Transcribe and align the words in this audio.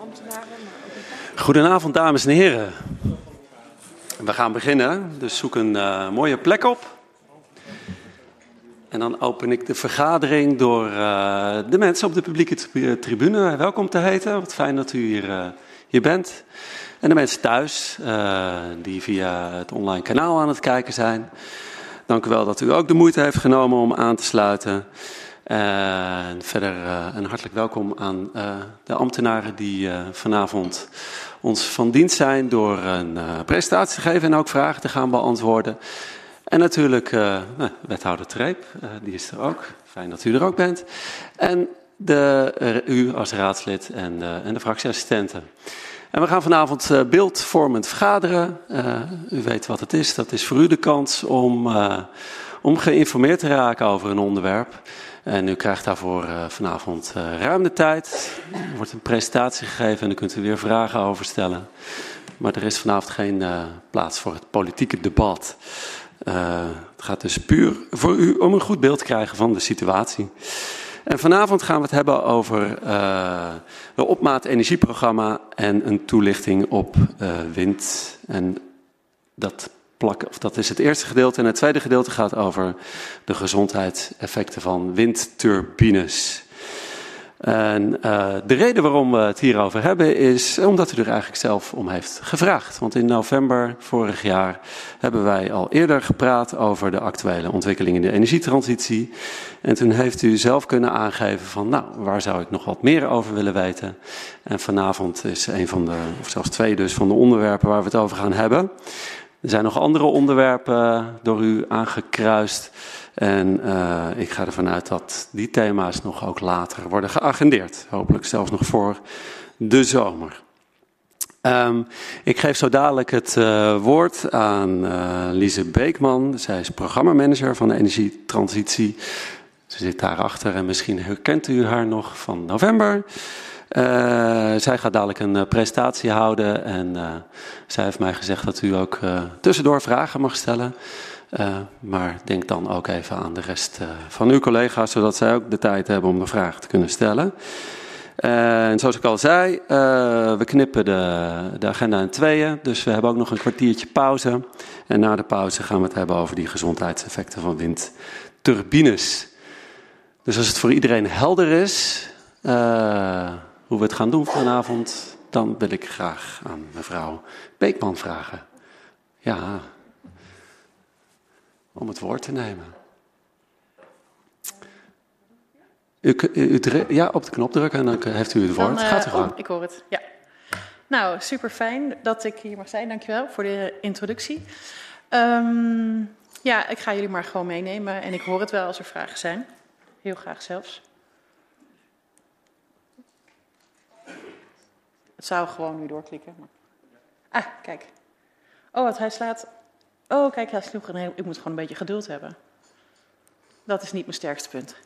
ambtenaren. 0.00 0.48
Maar 1.34 1.44
Goedenavond, 1.44 1.94
dames 1.94 2.26
en 2.26 2.30
heren. 2.30 2.72
We 4.24 4.32
gaan 4.32 4.52
beginnen, 4.52 5.12
dus 5.18 5.36
zoek 5.36 5.54
een 5.54 5.74
uh, 5.74 6.10
mooie 6.10 6.38
plek 6.38 6.64
op. 6.64 6.96
En 8.88 8.98
dan 8.98 9.20
open 9.20 9.52
ik 9.52 9.66
de 9.66 9.74
vergadering 9.74 10.58
door 10.58 10.86
uh, 10.86 11.58
de 11.70 11.78
mensen 11.78 12.06
op 12.08 12.14
de 12.14 12.22
publieke 12.22 12.98
tribune 12.98 13.56
welkom 13.56 13.88
te 13.88 13.98
heten. 13.98 14.40
Wat 14.40 14.54
fijn 14.54 14.76
dat 14.76 14.92
u 14.92 15.06
hier, 15.06 15.28
uh, 15.28 15.46
hier 15.88 16.02
bent. 16.02 16.44
En 17.00 17.08
de 17.08 17.14
mensen 17.14 17.40
thuis, 17.40 17.98
die 18.82 19.02
via 19.02 19.50
het 19.50 19.72
online 19.72 20.02
kanaal 20.02 20.40
aan 20.40 20.48
het 20.48 20.60
kijken 20.60 20.92
zijn. 20.92 21.30
Dank 22.06 22.26
u 22.26 22.28
wel 22.28 22.44
dat 22.44 22.60
u 22.60 22.72
ook 22.72 22.88
de 22.88 22.94
moeite 22.94 23.20
heeft 23.20 23.38
genomen 23.38 23.78
om 23.78 23.94
aan 23.94 24.16
te 24.16 24.22
sluiten. 24.22 24.84
En 25.44 26.42
verder 26.42 26.76
uh, 26.76 27.06
een 27.14 27.24
hartelijk 27.24 27.54
welkom 27.54 27.92
aan 27.96 28.30
uh, 28.36 28.56
de 28.84 28.94
ambtenaren 28.94 29.54
die 29.54 29.90
vanavond 30.12 30.88
ons 31.40 31.62
van 31.62 31.90
dienst 31.90 32.16
zijn 32.16 32.48
door 32.48 32.78
een 32.78 33.18
presentatie 33.46 33.94
te 33.94 34.00
geven 34.00 34.32
en 34.32 34.38
ook 34.38 34.48
vragen 34.48 34.80
te 34.80 34.88
gaan 34.88 35.10
beantwoorden. 35.10 35.78
En 36.44 36.58
natuurlijk 36.58 37.10
nou, 37.10 37.70
wethouder 37.80 38.26
Treep, 38.26 38.64
die 39.02 39.14
is 39.14 39.30
er 39.30 39.40
ook. 39.40 39.64
Fijn 39.84 40.10
dat 40.10 40.24
u 40.24 40.34
er 40.34 40.44
ook 40.44 40.56
bent. 40.56 40.84
En 41.36 41.68
de, 41.96 42.82
u 42.86 43.14
als 43.14 43.32
raadslid 43.32 43.90
en, 43.94 44.22
en 44.44 44.54
de 44.54 44.60
fractieassistenten. 44.60 45.42
En 46.10 46.20
we 46.20 46.26
gaan 46.26 46.42
vanavond 46.42 46.90
beeldvormend 47.10 47.86
vergaderen. 47.86 48.60
u 49.30 49.42
weet 49.42 49.66
wat 49.66 49.80
het 49.80 49.92
is. 49.92 50.14
Dat 50.14 50.32
is 50.32 50.46
voor 50.46 50.56
u 50.56 50.66
de 50.66 50.76
kans 50.76 51.24
om, 51.24 51.76
om 52.62 52.76
geïnformeerd 52.76 53.38
te 53.38 53.48
raken 53.48 53.86
over 53.86 54.10
een 54.10 54.18
onderwerp. 54.18 54.82
En 55.24 55.48
u 55.48 55.54
krijgt 55.54 55.84
daarvoor 55.84 56.24
uh, 56.24 56.48
vanavond 56.48 57.14
uh, 57.16 57.38
ruim 57.40 57.62
de 57.62 57.72
tijd. 57.72 58.38
Er 58.52 58.76
wordt 58.76 58.92
een 58.92 59.00
presentatie 59.00 59.66
gegeven 59.66 60.00
en 60.00 60.06
dan 60.06 60.16
kunt 60.16 60.36
u 60.36 60.42
weer 60.42 60.58
vragen 60.58 61.00
over 61.00 61.24
stellen. 61.24 61.68
Maar 62.36 62.56
er 62.56 62.62
is 62.62 62.78
vanavond 62.78 63.12
geen 63.12 63.40
uh, 63.40 63.62
plaats 63.90 64.18
voor 64.18 64.34
het 64.34 64.50
politieke 64.50 65.00
debat. 65.00 65.56
het 66.24 67.04
gaat 67.04 67.20
dus 67.20 67.38
puur 67.38 67.76
voor 67.90 68.14
u 68.14 68.32
om 68.32 68.54
een 68.54 68.60
goed 68.60 68.80
beeld 68.80 68.98
te 68.98 69.04
krijgen 69.04 69.36
van 69.36 69.52
de 69.52 69.60
situatie. 69.60 70.30
En 71.04 71.18
vanavond 71.18 71.62
gaan 71.62 71.76
we 71.76 71.82
het 71.82 71.90
hebben 71.90 72.24
over 72.24 72.78
de 73.94 74.04
opmaat 74.04 74.44
energieprogramma 74.44 75.40
en 75.54 75.88
een 75.88 76.04
toelichting 76.04 76.70
op 76.70 76.96
wind. 77.52 78.18
En 78.26 78.56
dat 79.34 79.70
Of 79.98 80.38
dat 80.38 80.56
is 80.56 80.68
het 80.68 80.78
eerste 80.78 81.06
gedeelte. 81.06 81.40
En 81.40 81.46
het 81.46 81.54
tweede 81.54 81.80
gedeelte 81.80 82.10
gaat 82.10 82.36
over 82.36 82.74
de 83.24 83.34
gezondheidseffecten 83.34 84.62
van 84.62 84.94
windturbines. 84.94 86.44
En 87.44 87.96
uh, 88.04 88.34
de 88.46 88.54
reden 88.54 88.82
waarom 88.82 89.12
we 89.12 89.18
het 89.18 89.40
hierover 89.40 89.82
hebben 89.82 90.16
is 90.16 90.58
omdat 90.58 90.96
u 90.96 91.00
er 91.00 91.08
eigenlijk 91.08 91.40
zelf 91.40 91.72
om 91.72 91.88
heeft 91.88 92.20
gevraagd. 92.22 92.78
Want 92.78 92.94
in 92.94 93.06
november 93.06 93.74
vorig 93.78 94.22
jaar 94.22 94.60
hebben 94.98 95.24
wij 95.24 95.52
al 95.52 95.66
eerder 95.70 96.02
gepraat 96.02 96.56
over 96.56 96.90
de 96.90 97.00
actuele 97.00 97.52
ontwikkeling 97.52 97.96
in 97.96 98.02
de 98.02 98.12
energietransitie. 98.12 99.12
En 99.60 99.74
toen 99.74 99.90
heeft 99.90 100.22
u 100.22 100.36
zelf 100.36 100.66
kunnen 100.66 100.90
aangeven 100.90 101.46
van 101.46 101.68
nou, 101.68 101.84
waar 101.96 102.22
zou 102.22 102.40
ik 102.40 102.50
nog 102.50 102.64
wat 102.64 102.82
meer 102.82 103.06
over 103.06 103.34
willen 103.34 103.54
weten. 103.54 103.96
En 104.42 104.60
vanavond 104.60 105.24
is 105.24 105.46
een 105.46 105.68
van 105.68 105.84
de, 105.84 105.96
of 106.20 106.28
zelfs 106.28 106.48
twee 106.48 106.76
dus, 106.76 106.94
van 106.94 107.08
de 107.08 107.14
onderwerpen 107.14 107.68
waar 107.68 107.78
we 107.78 107.84
het 107.84 107.94
over 107.94 108.16
gaan 108.16 108.32
hebben. 108.32 108.70
Er 109.44 109.50
zijn 109.50 109.64
nog 109.64 109.78
andere 109.78 110.04
onderwerpen 110.04 111.18
door 111.22 111.42
u 111.42 111.64
aangekruist. 111.68 112.70
En 113.14 113.60
uh, 113.64 114.06
ik 114.16 114.30
ga 114.30 114.46
ervan 114.46 114.68
uit 114.68 114.88
dat 114.88 115.28
die 115.30 115.50
thema's 115.50 116.02
nog 116.02 116.26
ook 116.26 116.40
later 116.40 116.88
worden 116.88 117.10
geagendeerd. 117.10 117.86
Hopelijk 117.88 118.24
zelfs 118.24 118.50
nog 118.50 118.66
voor 118.66 118.96
de 119.56 119.84
zomer. 119.84 120.42
Um, 121.42 121.86
ik 122.22 122.38
geef 122.38 122.56
zo 122.56 122.68
dadelijk 122.68 123.10
het 123.10 123.36
uh, 123.38 123.76
woord 123.82 124.32
aan 124.32 124.84
uh, 124.84 125.28
Lise 125.30 125.64
Beekman. 125.64 126.38
Zij 126.38 126.60
is 126.60 126.70
programmamanager 126.70 127.56
van 127.56 127.68
de 127.68 127.74
energietransitie. 127.74 128.96
Ze 129.66 129.78
zit 129.78 130.00
daarachter 130.00 130.54
en 130.54 130.66
misschien 130.66 131.02
herkent 131.02 131.48
u 131.48 131.66
haar 131.66 131.86
nog 131.86 132.18
van 132.18 132.44
november. 132.44 133.04
Uh, 133.78 134.54
zij 134.56 134.78
gaat 134.78 134.92
dadelijk 134.92 135.18
een 135.18 135.36
uh, 135.36 135.42
presentatie 135.48 136.10
houden 136.10 136.64
en 136.64 136.96
uh, 136.96 137.14
zij 137.66 137.84
heeft 137.84 137.98
mij 137.98 138.14
gezegd 138.14 138.44
dat 138.44 138.62
u 138.62 138.74
ook 138.74 138.98
tussendoor 139.40 139.82
vragen 139.82 140.20
mag 140.20 140.36
stellen. 140.36 140.74
maar 141.80 142.16
denk 142.24 142.48
dan 142.48 142.70
ook 142.70 142.86
even 142.86 143.16
aan 143.16 143.34
de 143.34 143.40
rest 143.40 143.80
van 144.08 144.30
uw 144.30 144.38
collega's, 144.38 144.90
zodat 144.90 145.16
zij 145.16 145.34
ook 145.34 145.50
de 145.50 145.58
tijd 145.58 145.88
hebben 145.88 146.10
om 146.10 146.18
de 146.18 146.26
vraag 146.26 146.60
te 146.60 146.66
kunnen 146.66 146.88
stellen. 146.88 147.34
en 148.16 148.78
zoals 148.78 148.96
ik 148.96 149.04
al 149.04 149.18
zei, 149.18 149.60
we 150.38 150.44
knippen 150.44 150.84
de, 150.84 151.40
de, 151.58 151.66
agenda 151.66 152.00
in 152.00 152.10
tweeën, 152.10 152.58
dus 152.62 152.84
we 152.84 152.90
hebben 152.90 153.10
ook 153.10 153.16
nog 153.16 153.30
een 153.30 153.38
kwartiertje 153.38 153.86
pauze. 153.86 154.40
En 154.86 155.00
na 155.00 155.16
de 155.16 155.22
pauze 155.22 155.62
gaan 155.62 155.78
we 155.78 155.84
het 155.86 155.94
hebben 155.94 156.16
over 156.16 156.34
die 156.34 156.46
gezondheidseffecten 156.46 157.40
van 157.40 157.56
windturbines. 157.56 159.28
Dus 160.22 160.36
als 160.36 160.46
het 160.46 160.58
voor 160.58 160.72
iedereen 160.72 161.08
helder 161.08 161.48
is, 161.48 162.08
hoe 163.74 163.82
we 163.82 163.88
het 163.88 163.98
gaan 163.98 164.10
doen 164.10 164.26
vanavond, 164.26 165.16
dan 165.30 165.58
wil 165.58 165.70
ik 165.70 165.88
graag 165.88 166.40
aan 166.46 166.66
mevrouw 166.72 167.22
Beekman 167.58 167.96
vragen. 167.96 168.46
Ja, 169.18 169.60
om 171.72 171.88
het 171.88 171.98
woord 171.98 172.22
te 172.22 172.32
nemen. 172.32 172.74
U, 176.00 176.16
u, 176.32 176.60
u, 176.72 176.84
ja, 176.88 177.08
op 177.08 177.24
de 177.24 177.30
knop 177.30 177.52
drukken 177.52 177.78
en 177.78 177.84
dan 177.84 178.12
heeft 178.12 178.34
u 178.34 178.42
het 178.42 178.54
woord. 178.54 178.68
Dan, 178.68 178.84
uh, 178.84 178.88
Gaat 178.88 179.06
u. 179.06 179.10
Oh, 179.10 179.28
ik 179.36 179.46
hoor 179.46 179.62
het, 179.62 179.84
ja. 179.88 180.00
Nou, 180.86 181.20
super 181.20 181.50
fijn 181.50 181.94
dat 182.02 182.24
ik 182.24 182.38
hier 182.38 182.56
mag 182.56 182.68
zijn. 182.68 182.88
Dankjewel 182.88 183.28
voor 183.28 183.44
de 183.44 183.74
introductie. 183.80 184.42
Um, 185.10 186.16
ja, 186.42 186.68
ik 186.68 186.78
ga 186.78 186.94
jullie 186.94 187.08
maar 187.08 187.24
gewoon 187.24 187.46
meenemen 187.46 188.02
en 188.02 188.12
ik 188.12 188.20
hoor 188.20 188.40
het 188.40 188.50
wel 188.50 188.66
als 188.66 188.78
er 188.78 188.84
vragen 188.84 189.18
zijn. 189.18 189.46
Heel 190.02 190.14
graag 190.14 190.42
zelfs. 190.42 190.82
Het 195.24 195.32
zou 195.32 195.48
gewoon 195.48 195.80
nu 195.80 195.86
doorklikken. 195.86 196.34
Maar... 196.38 196.48
Ah, 197.42 197.46
kijk. 197.62 197.84
Oh, 198.72 198.84
wat 198.84 198.98
hij 198.98 199.10
slaat. 199.10 199.46
Oh, 200.08 200.32
kijk, 200.32 200.50
hij 200.50 200.60
sloeg 200.60 200.88
een. 200.88 201.12
Ik 201.14 201.24
moet 201.24 201.36
gewoon 201.36 201.52
een 201.52 201.58
beetje 201.58 201.74
geduld 201.74 202.06
hebben. 202.06 202.36
Dat 203.64 203.82
is 203.82 203.92
niet 203.92 204.02
mijn 204.02 204.16
sterkste 204.16 204.48
punt. 204.48 204.76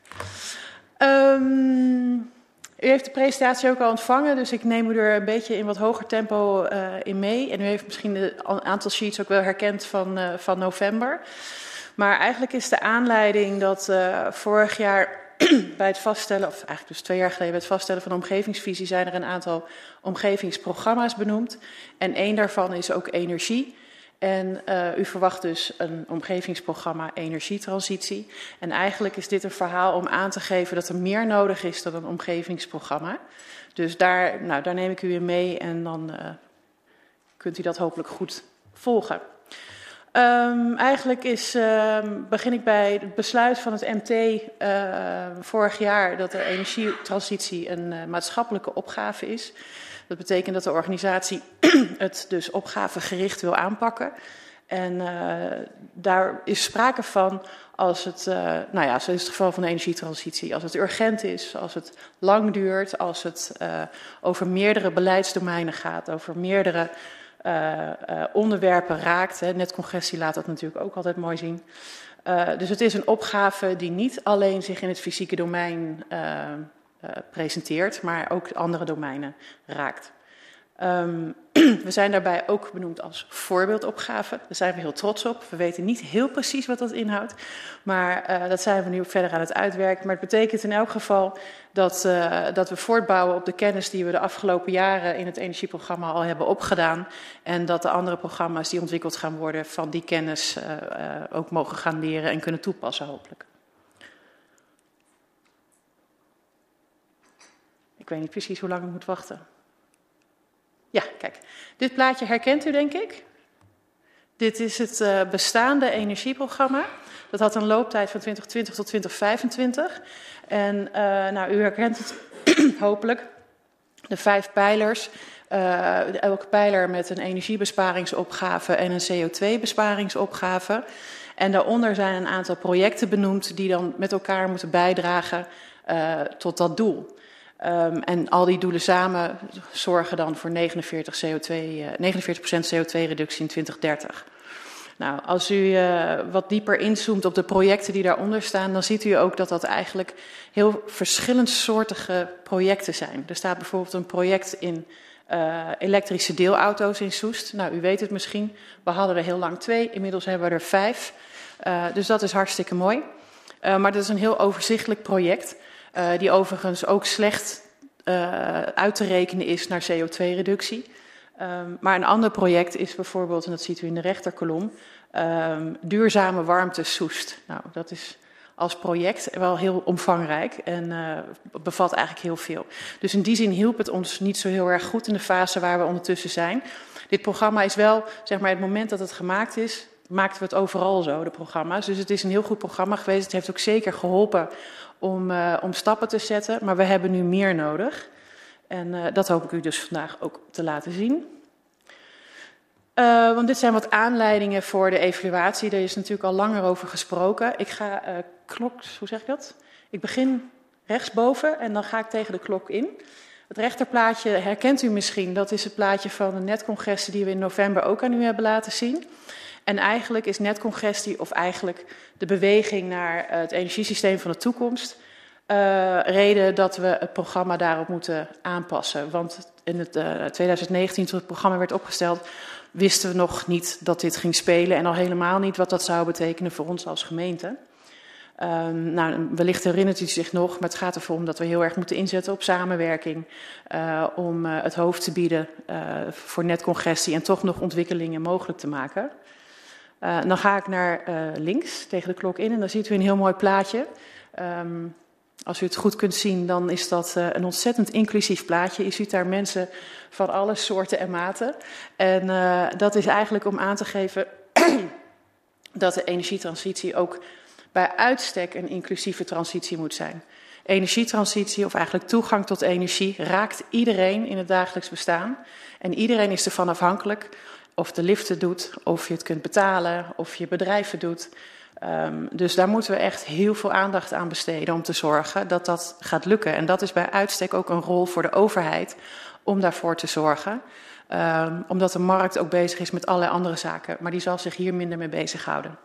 Um, 0.99 2.33
u 2.79 2.87
heeft 2.87 3.05
de 3.05 3.11
presentatie 3.11 3.71
ook 3.71 3.81
al 3.81 3.91
ontvangen, 3.91 4.37
dus 4.37 4.53
ik 4.53 4.65
neem 4.65 4.91
u 4.91 4.99
er 4.99 5.17
een 5.17 5.25
beetje 5.25 5.57
in 5.57 5.67
wat 5.67 5.77
hoger 5.77 6.07
tempo 6.07 6.65
uh, 6.65 6.95
in 7.03 7.19
mee. 7.19 7.51
En 7.51 7.61
u 7.61 7.65
heeft 7.65 7.85
misschien 7.85 8.17
een 8.17 8.65
aantal 8.65 8.91
sheets 8.91 9.21
ook 9.21 9.29
wel 9.29 9.43
herkend 9.43 9.85
van, 9.85 10.19
uh, 10.19 10.35
van 10.35 10.59
november. 10.59 11.21
Maar 11.95 12.19
eigenlijk 12.19 12.53
is 12.53 12.69
de 12.69 12.81
aanleiding 12.81 13.61
dat 13.61 13.89
uh, 13.91 14.31
vorig 14.31 14.77
jaar 14.77 15.28
bij 15.77 15.87
het 15.87 15.99
vaststellen, 15.99 16.49
of 16.49 16.55
eigenlijk 16.55 16.89
dus 16.89 17.01
twee 17.01 17.19
jaar 17.19 17.31
geleden, 17.31 17.53
bij 17.53 17.61
het 17.61 17.69
vaststellen 17.69 18.03
van 18.03 18.11
de 18.11 18.17
omgevingsvisie 18.17 18.87
zijn 18.87 19.07
er 19.07 19.15
een 19.15 19.25
aantal 19.25 19.69
omgevingsprogramma's 20.01 21.15
benoemd. 21.15 21.59
En 21.99 22.15
één 22.15 22.35
daarvan 22.35 22.73
is 22.73 22.93
ook 22.93 23.13
energie. 23.13 23.77
En 24.19 24.61
uh, 24.69 24.99
u 24.99 25.05
verwacht 25.05 25.43
dus 25.43 25.73
een 25.77 26.05
omgevingsprogramma 26.09 27.11
energietransitie. 27.15 28.31
En 28.59 28.71
eigenlijk 28.71 29.17
is 29.17 29.29
dit 29.29 29.45
een 29.45 29.51
verhaal 29.51 29.97
om 29.97 30.09
aan 30.09 30.31
te 30.31 30.41
geven 30.41 30.75
dat 30.75 30.89
er 30.89 30.97
meer 30.97 31.27
nodig 31.27 31.65
is 31.65 31.83
dan 31.83 31.95
een 31.95 32.07
omgevingsprogramma. 32.07 33.19
Dus 33.75 33.97
daar, 33.97 34.43
nou, 34.43 34.63
daar 34.63 34.75
neem 34.75 34.91
ik 34.91 35.03
u 35.03 35.13
in 35.15 35.25
mee 35.25 35.59
en 35.59 35.85
dan 35.85 36.11
uh, 36.11 36.31
kunt 37.37 37.59
u 37.59 37.63
dat 37.63 37.77
hopelijk 37.77 38.09
goed 38.09 38.43
volgen. 38.73 39.21
Um, 40.13 40.77
eigenlijk 40.77 41.25
is, 41.25 41.55
um, 41.55 42.27
begin 42.29 42.53
ik 42.53 42.65
bij 42.65 42.93
het 42.93 43.15
besluit 43.15 43.59
van 43.59 43.73
het 43.73 43.81
MT 43.81 44.11
uh, 44.11 45.27
vorig 45.41 45.79
jaar 45.79 46.17
dat 46.17 46.31
de 46.31 46.43
energietransitie 46.43 47.71
een 47.71 47.93
uh, 47.93 48.05
maatschappelijke 48.05 48.75
opgave 48.75 49.33
is. 49.33 49.53
Dat 50.07 50.19
betekent 50.19 50.55
dat 50.55 50.65
de 50.65 50.73
organisatie 50.73 51.43
het 51.99 52.27
dus 52.29 52.51
opgavegericht 52.51 53.41
wil 53.41 53.57
aanpakken. 53.57 54.13
En 54.67 54.93
uh, 54.93 55.67
daar 55.93 56.41
is 56.45 56.63
sprake 56.63 57.03
van 57.03 57.43
als 57.75 58.05
het, 58.05 58.27
nou 58.71 58.87
ja, 58.87 58.99
zo 58.99 59.13
het 59.13 59.29
geval 59.29 59.53
van 59.53 59.63
de 59.63 59.69
energietransitie, 59.69 60.55
als 60.55 60.63
het 60.63 60.75
urgent 60.75 61.23
is, 61.23 61.57
als 61.57 61.75
het 61.75 61.99
lang 62.19 62.53
duurt, 62.53 62.99
als 62.99 63.23
het 63.23 63.53
over 64.21 64.47
meerdere 64.47 64.91
beleidsdomeinen 64.91 65.73
gaat, 65.73 66.11
over 66.11 66.39
meerdere 66.39 66.91
uh, 67.49 67.89
uh, 68.11 68.25
onderwerpen 68.33 69.01
raakt. 69.01 69.41
Hè. 69.41 69.53
Netcongressie 69.53 70.19
laat 70.19 70.35
dat 70.35 70.47
natuurlijk 70.47 70.85
ook 70.85 70.95
altijd 70.95 71.17
mooi 71.17 71.37
zien. 71.37 71.63
Uh, 72.25 72.49
dus 72.59 72.69
het 72.69 72.81
is 72.81 72.95
een 72.95 73.07
opgave 73.07 73.77
die 73.77 73.91
niet 73.91 74.21
alleen 74.25 74.63
zich 74.63 74.83
in 74.83 74.89
het 74.89 75.01
fysieke 75.01 75.37
domein 75.37 76.05
presenteert, 77.31 78.03
maar 78.03 78.31
ook 78.31 78.53
andere 78.53 78.85
domeinen 78.85 79.35
raakt. 79.67 80.13
Um, 80.83 81.35
we 81.85 81.91
zijn 81.91 82.11
daarbij 82.11 82.49
ook 82.49 82.71
benoemd 82.73 83.03
als 83.03 83.27
voorbeeldopgave. 83.29 84.37
Daar 84.37 84.47
zijn 84.49 84.75
we 84.75 84.81
heel 84.81 84.93
trots 84.93 85.25
op. 85.25 85.45
We 85.51 85.57
weten 85.57 85.85
niet 85.85 86.01
heel 86.01 86.29
precies 86.29 86.67
wat 86.67 86.79
dat 86.79 86.93
inhoudt, 86.93 87.35
maar 87.83 88.31
uh, 88.31 88.49
dat 88.49 88.61
zijn 88.61 88.85
we 88.85 88.91
nu 88.91 89.05
verder 89.05 89.31
aan 89.31 89.41
het 89.41 89.55
uitwerken. 89.55 90.07
Maar 90.07 90.17
het 90.17 90.31
betekent 90.31 90.65
in 90.65 90.73
elk 90.73 90.91
geval 90.91 91.39
dat, 91.73 92.05
uh, 92.07 92.53
dat 92.53 92.69
we 92.69 92.77
voortbouwen 92.77 93.37
op 93.37 93.45
de 93.45 93.53
kennis 93.53 93.91
die 93.91 94.05
we 94.05 94.11
de 94.11 94.19
afgelopen 94.19 94.73
jaren 94.73 95.17
in 95.17 95.27
het 95.27 95.37
energieprogramma 95.37 96.11
al 96.11 96.23
hebben 96.23 96.47
opgedaan. 96.47 97.07
En 97.43 97.67
dat 97.67 97.83
de 97.83 97.91
andere 97.91 98.17
programma's 98.17 98.69
die 98.69 98.81
ontwikkeld 98.81 99.17
gaan 99.17 99.37
worden 99.37 99.67
van 99.67 99.91
die 99.91 100.05
kennis 100.05 100.57
uh, 100.57 100.65
ook 101.33 101.51
mogen 101.51 101.77
gaan 101.77 102.01
leren 102.01 102.31
en 102.31 102.41
kunnen 102.41 102.61
toepassen 102.61 103.07
hopelijk. 103.07 103.45
Ik 107.97 108.09
weet 108.09 108.21
niet 108.21 108.31
precies 108.31 108.61
hoe 108.61 108.69
lang 108.69 108.85
ik 108.85 108.91
moet 108.91 109.05
wachten. 109.05 109.47
Ja, 110.91 111.03
kijk. 111.19 111.39
Dit 111.77 111.95
plaatje 111.95 112.25
herkent 112.25 112.67
u, 112.67 112.71
denk 112.71 112.93
ik. 112.93 113.25
Dit 114.37 114.61
is 114.61 114.79
het 114.79 115.01
uh, 115.01 115.21
bestaande 115.31 115.91
energieprogramma. 115.91 116.85
Dat 117.31 117.41
had 117.41 117.55
een 117.55 117.67
looptijd 117.67 118.11
van 118.11 118.21
2020 118.21 118.75
tot 118.75 118.87
2025. 118.87 120.01
En 120.49 120.77
uh, 120.77 120.93
nou, 121.29 121.53
u 121.53 121.61
herkent 121.61 121.99
het 121.99 122.15
hopelijk. 122.81 123.27
De 124.09 124.17
vijf 124.17 124.53
pijlers. 124.53 125.11
Uh, 125.53 126.23
elke 126.23 126.47
pijler 126.47 126.91
met 126.91 127.11
een 127.11 127.19
energiebesparingsopgave 127.19 128.73
en 128.73 128.91
een 128.91 129.31
CO2-besparingsopgave. 129.31 130.85
En 131.35 131.53
daaronder 131.53 131.95
zijn 131.95 132.15
een 132.15 132.27
aantal 132.27 132.57
projecten 132.57 133.09
benoemd 133.09 133.57
die 133.57 133.69
dan 133.69 133.95
met 133.97 134.13
elkaar 134.13 134.49
moeten 134.49 134.71
bijdragen 134.71 135.47
tot 136.39 136.57
dat 136.57 136.77
doel. 136.77 137.18
Um, 137.67 138.03
en 138.03 138.29
al 138.29 138.45
die 138.45 138.59
doelen 138.59 138.81
samen 138.81 139.39
zorgen 139.73 140.17
dan 140.17 140.37
voor 140.37 140.51
49, 140.51 141.25
CO2, 141.25 141.55
uh, 141.55 141.87
49 141.99 142.75
CO2-reductie 142.75 143.41
in 143.41 143.47
2030. 143.47 144.27
Nou, 144.97 145.21
als 145.25 145.51
u 145.51 145.55
uh, 145.55 146.21
wat 146.31 146.49
dieper 146.49 146.79
inzoomt 146.79 147.25
op 147.25 147.35
de 147.35 147.43
projecten 147.43 147.93
die 147.93 148.03
daaronder 148.03 148.43
staan, 148.43 148.73
dan 148.73 148.83
ziet 148.83 149.05
u 149.05 149.13
ook 149.13 149.37
dat 149.37 149.49
dat 149.49 149.65
eigenlijk 149.65 150.15
heel 150.53 150.83
verschillendsoortige 150.87 152.29
projecten 152.43 152.95
zijn. 152.95 153.25
Er 153.29 153.37
staat 153.37 153.59
bijvoorbeeld 153.59 153.93
een 153.93 154.07
project 154.07 154.53
in 154.53 154.87
uh, 155.33 155.69
elektrische 155.79 156.35
deelauto's 156.35 157.01
in 157.01 157.13
Soest. 157.13 157.53
Nou, 157.53 157.75
u 157.75 157.81
weet 157.81 158.01
het 158.01 158.11
misschien, 158.11 158.57
we 158.83 158.91
hadden 158.91 159.17
er 159.17 159.25
heel 159.25 159.39
lang 159.39 159.59
twee, 159.59 159.91
inmiddels 159.91 160.25
hebben 160.25 160.49
we 160.49 160.55
er 160.55 160.61
vijf. 160.61 161.13
Uh, 161.67 161.85
dus 161.95 162.07
dat 162.07 162.23
is 162.23 162.33
hartstikke 162.33 162.75
mooi. 162.75 163.03
Maar 163.63 163.93
dat 163.93 164.03
is 164.03 164.09
een 164.09 164.19
heel 164.19 164.39
overzichtelijk 164.39 165.03
project. 165.03 165.57
Uh, 165.99 166.19
die 166.19 166.31
overigens 166.31 166.87
ook 166.87 167.05
slecht 167.05 167.63
uh, 168.05 168.63
uit 168.63 168.95
te 168.95 169.05
rekenen 169.05 169.47
is 169.47 169.69
naar 169.69 169.87
CO2-reductie. 169.93 170.85
Um, 171.43 171.79
maar 171.81 171.95
een 171.95 172.05
ander 172.05 172.31
project 172.31 172.77
is 172.77 172.95
bijvoorbeeld, 172.95 173.45
en 173.45 173.51
dat 173.51 173.63
ziet 173.63 173.83
u 173.83 173.87
in 173.87 173.95
de 173.95 174.01
rechterkolom, 174.01 174.73
um, 175.13 175.77
duurzame 175.81 176.45
warmte 176.45 176.83
Soest. 176.83 177.39
Nou, 177.47 177.61
dat 177.73 177.91
is 177.91 178.19
als 178.55 178.77
project 178.79 179.37
wel 179.37 179.59
heel 179.59 179.83
omvangrijk 179.85 180.59
en 180.65 180.91
uh, 180.91 181.19
bevat 181.63 181.93
eigenlijk 181.93 182.25
heel 182.25 182.37
veel. 182.37 182.67
Dus 183.01 183.15
in 183.15 183.23
die 183.23 183.37
zin 183.37 183.51
hielp 183.51 183.79
het 183.79 183.89
ons 183.89 184.21
niet 184.21 184.39
zo 184.39 184.49
heel 184.49 184.71
erg 184.71 184.85
goed 184.85 185.07
in 185.07 185.13
de 185.13 185.21
fase 185.21 185.61
waar 185.61 185.79
we 185.79 185.85
ondertussen 185.85 186.31
zijn. 186.31 186.63
Dit 187.09 187.23
programma 187.23 187.63
is 187.63 187.75
wel, 187.75 188.05
zeg 188.25 188.41
maar, 188.41 188.51
het 188.51 188.61
moment 188.61 188.91
dat 188.91 188.99
het 188.99 189.13
gemaakt 189.13 189.57
is, 189.57 189.87
maakten 190.09 190.39
we 190.39 190.45
het 190.45 190.55
overal 190.55 191.03
zo, 191.03 191.25
de 191.25 191.31
programma's. 191.31 191.87
Dus 191.87 191.99
het 191.99 192.11
is 192.11 192.23
een 192.23 192.31
heel 192.31 192.43
goed 192.43 192.59
programma 192.59 192.97
geweest. 192.97 193.23
Het 193.23 193.33
heeft 193.33 193.51
ook 193.51 193.59
zeker 193.59 193.93
geholpen 193.93 194.49
om, 194.99 195.31
uh, 195.31 195.57
om 195.61 195.73
stappen 195.73 196.09
te 196.09 196.19
zetten. 196.19 196.59
Maar 196.63 196.77
we 196.77 196.83
hebben 196.83 197.11
nu 197.11 197.23
meer 197.23 197.55
nodig. 197.55 198.09
En 198.67 198.87
uh, 198.87 199.05
dat 199.13 199.29
hoop 199.29 199.45
ik 199.45 199.51
u 199.51 199.61
dus 199.61 199.81
vandaag 199.81 200.17
ook 200.21 200.41
te 200.51 200.63
laten 200.63 200.93
zien. 200.93 201.41
Uh, 202.95 203.35
want 203.35 203.47
dit 203.47 203.59
zijn 203.59 203.73
wat 203.73 203.91
aanleidingen 203.91 204.63
voor 204.63 204.91
de 204.91 204.99
evaluatie. 204.99 205.71
Daar 205.71 205.81
is 205.81 205.97
natuurlijk 205.97 206.25
al 206.25 206.33
langer 206.33 206.63
over 206.63 206.89
gesproken. 206.89 207.53
Ik 207.57 207.69
ga 207.69 208.03
klok, 208.47 208.73
hoe 208.99 209.09
zeg 209.09 209.21
ik 209.21 209.27
dat? 209.27 209.55
Ik 209.91 210.01
begin 210.01 210.51
rechtsboven 210.87 211.59
en 211.59 211.73
dan 211.73 211.85
ga 211.85 211.99
ik 211.99 212.09
tegen 212.09 212.33
de 212.33 212.39
klok 212.39 212.71
in. 212.71 212.89
Het 213.49 213.57
rechterplaatje 213.57 214.31
herkent 214.31 214.83
u 214.83 214.91
misschien. 214.91 215.35
Dat 215.35 215.53
is 215.53 215.65
het 215.65 215.75
plaatje 215.75 216.11
van 216.11 216.35
de 216.35 216.41
netcongressen 216.41 217.13
die 217.13 217.25
we 217.25 217.31
in 217.31 217.39
november 217.39 217.83
ook 217.83 218.03
aan 218.03 218.13
u 218.13 218.25
hebben 218.25 218.43
laten 218.43 218.73
zien. 218.73 219.05
En 219.69 219.79
eigenlijk 219.79 220.27
is 220.27 220.39
netcongestie, 220.39 221.21
of 221.21 221.31
eigenlijk 221.31 221.85
de 222.19 222.27
beweging 222.27 222.89
naar 222.89 223.27
het 223.29 223.53
energiesysteem 223.53 224.19
van 224.19 224.31
de 224.31 224.37
toekomst, 224.37 224.97
uh, 225.47 226.01
reden 226.03 226.55
dat 226.55 226.77
we 226.77 226.87
het 226.87 227.13
programma 227.13 227.57
daarop 227.57 227.89
moeten 227.89 228.29
aanpassen. 228.43 229.11
Want 229.11 229.53
in 229.65 229.79
het 229.79 229.97
uh, 229.97 230.25
2019, 230.25 231.07
toen 231.07 231.19
het 231.19 231.27
programma 231.27 231.59
werd 231.59 231.73
opgesteld, 231.73 232.29
wisten 232.71 233.11
we 233.11 233.17
nog 233.17 233.47
niet 233.47 233.79
dat 233.81 234.01
dit 234.01 234.17
ging 234.17 234.35
spelen 234.35 234.77
en 234.77 234.87
al 234.87 234.95
helemaal 234.95 235.39
niet 235.39 235.57
wat 235.57 235.71
dat 235.71 235.83
zou 235.83 236.07
betekenen 236.07 236.53
voor 236.53 236.67
ons 236.67 236.87
als 236.87 237.03
gemeente. 237.03 237.57
Um, 238.43 238.93
nou, 238.93 239.29
wellicht 239.35 239.65
herinnert 239.65 240.01
u 240.01 240.07
zich 240.07 240.33
nog, 240.33 240.51
maar 240.61 240.69
het 240.69 240.79
gaat 240.79 240.95
ervoor 240.95 241.17
om 241.17 241.25
dat 241.25 241.39
we 241.39 241.45
heel 241.45 241.65
erg 241.65 241.77
moeten 241.77 241.97
inzetten 241.97 242.33
op 242.33 242.43
samenwerking. 242.43 243.25
Om 244.17 244.45
het 244.45 244.75
hoofd 244.75 245.05
te 245.05 245.13
bieden 245.13 245.49
voor 246.11 246.45
netcongestie 246.45 247.15
en 247.15 247.23
toch 247.23 247.43
nog 247.43 247.61
ontwikkelingen 247.61 248.23
mogelijk 248.23 248.59
te 248.59 248.69
maken. 248.69 249.11
Uh, 250.01 250.21
dan 250.23 250.39
ga 250.39 250.57
ik 250.57 250.67
naar 250.67 251.03
uh, 251.09 251.15
links 251.37 251.87
tegen 251.87 252.09
de 252.09 252.15
klok 252.15 252.39
in 252.39 252.53
en 252.53 252.61
dan 252.61 252.71
ziet 252.71 252.89
u 252.89 252.95
een 252.95 253.01
heel 253.01 253.17
mooi 253.17 253.33
plaatje. 253.33 253.87
Um, 254.41 254.95
als 255.43 255.61
u 255.61 255.67
het 255.67 255.77
goed 255.77 255.97
kunt 255.97 256.15
zien, 256.15 256.47
dan 256.47 256.71
is 256.71 256.89
dat 256.89 257.15
uh, 257.19 257.27
een 257.33 257.45
ontzettend 257.45 257.91
inclusief 257.91 258.45
plaatje. 258.45 258.85
Je 258.85 258.91
ziet 258.91 259.11
daar 259.11 259.27
mensen 259.27 259.69
van 260.11 260.31
alle 260.31 260.55
soorten 260.55 260.99
en 260.99 261.11
maten. 261.11 261.55
En 261.97 262.27
dat 262.77 262.95
is 262.95 263.07
eigenlijk 263.07 263.45
om 263.45 263.59
aan 263.59 263.77
te 263.77 263.85
geven 263.85 264.27
dat 265.73 265.95
de 265.95 266.05
energietransitie 266.05 266.97
ook 266.97 267.23
bij 267.73 267.97
uitstek 267.97 268.55
een 268.55 268.69
inclusieve 268.69 269.25
transitie 269.25 269.79
moet 269.79 269.95
zijn. 269.95 270.23
Energietransitie, 270.69 271.65
of 271.65 271.75
eigenlijk 271.75 272.09
toegang 272.09 272.47
tot 272.47 272.63
energie, 272.63 273.15
raakt 273.19 273.63
iedereen 273.71 274.27
in 274.27 274.39
het 274.39 274.49
dagelijks 274.49 274.89
bestaan. 274.89 275.39
En 275.79 275.95
iedereen 275.95 276.31
is 276.31 276.45
ervan 276.45 276.69
afhankelijk 276.69 277.29
of 277.79 277.93
de 277.93 278.03
liften 278.03 278.39
doet, 278.39 278.71
of 278.83 279.09
je 279.09 279.15
het 279.15 279.23
kunt 279.23 279.43
betalen, 279.43 280.07
of 280.17 280.35
je 280.35 280.49
bedrijven 280.49 280.99
doet. 280.99 281.29
Um, 281.83 282.29
dus 282.33 282.55
daar 282.55 282.69
moeten 282.69 282.91
we 282.91 282.99
echt 282.99 283.25
heel 283.25 283.55
veel 283.55 283.73
aandacht 283.73 284.13
aan 284.13 284.29
besteden 284.29 284.75
om 284.75 284.83
te 284.83 284.93
zorgen 284.93 285.49
dat 285.49 285.67
dat 285.67 285.97
gaat 286.01 286.25
lukken. 286.25 286.55
En 286.55 286.67
dat 286.67 286.83
is 286.83 286.93
bij 286.93 287.11
uitstek 287.11 287.55
ook 287.55 287.71
een 287.71 287.81
rol 287.81 288.07
voor 288.07 288.23
de 288.23 288.33
overheid 288.33 288.97
om 289.43 289.61
daarvoor 289.61 289.97
te 289.97 290.07
zorgen. 290.07 290.63
Um, 291.13 291.65
omdat 291.69 291.93
de 291.93 291.99
markt 291.99 292.39
ook 292.39 292.51
bezig 292.51 292.79
is 292.79 292.91
met 292.91 293.07
allerlei 293.07 293.33
andere 293.33 293.57
zaken, 293.57 293.97
maar 294.01 294.11
die 294.11 294.21
zal 294.21 294.39
zich 294.39 294.57
hier 294.57 294.75
minder 294.75 294.99
mee 294.99 295.09
bezighouden. 295.09 295.79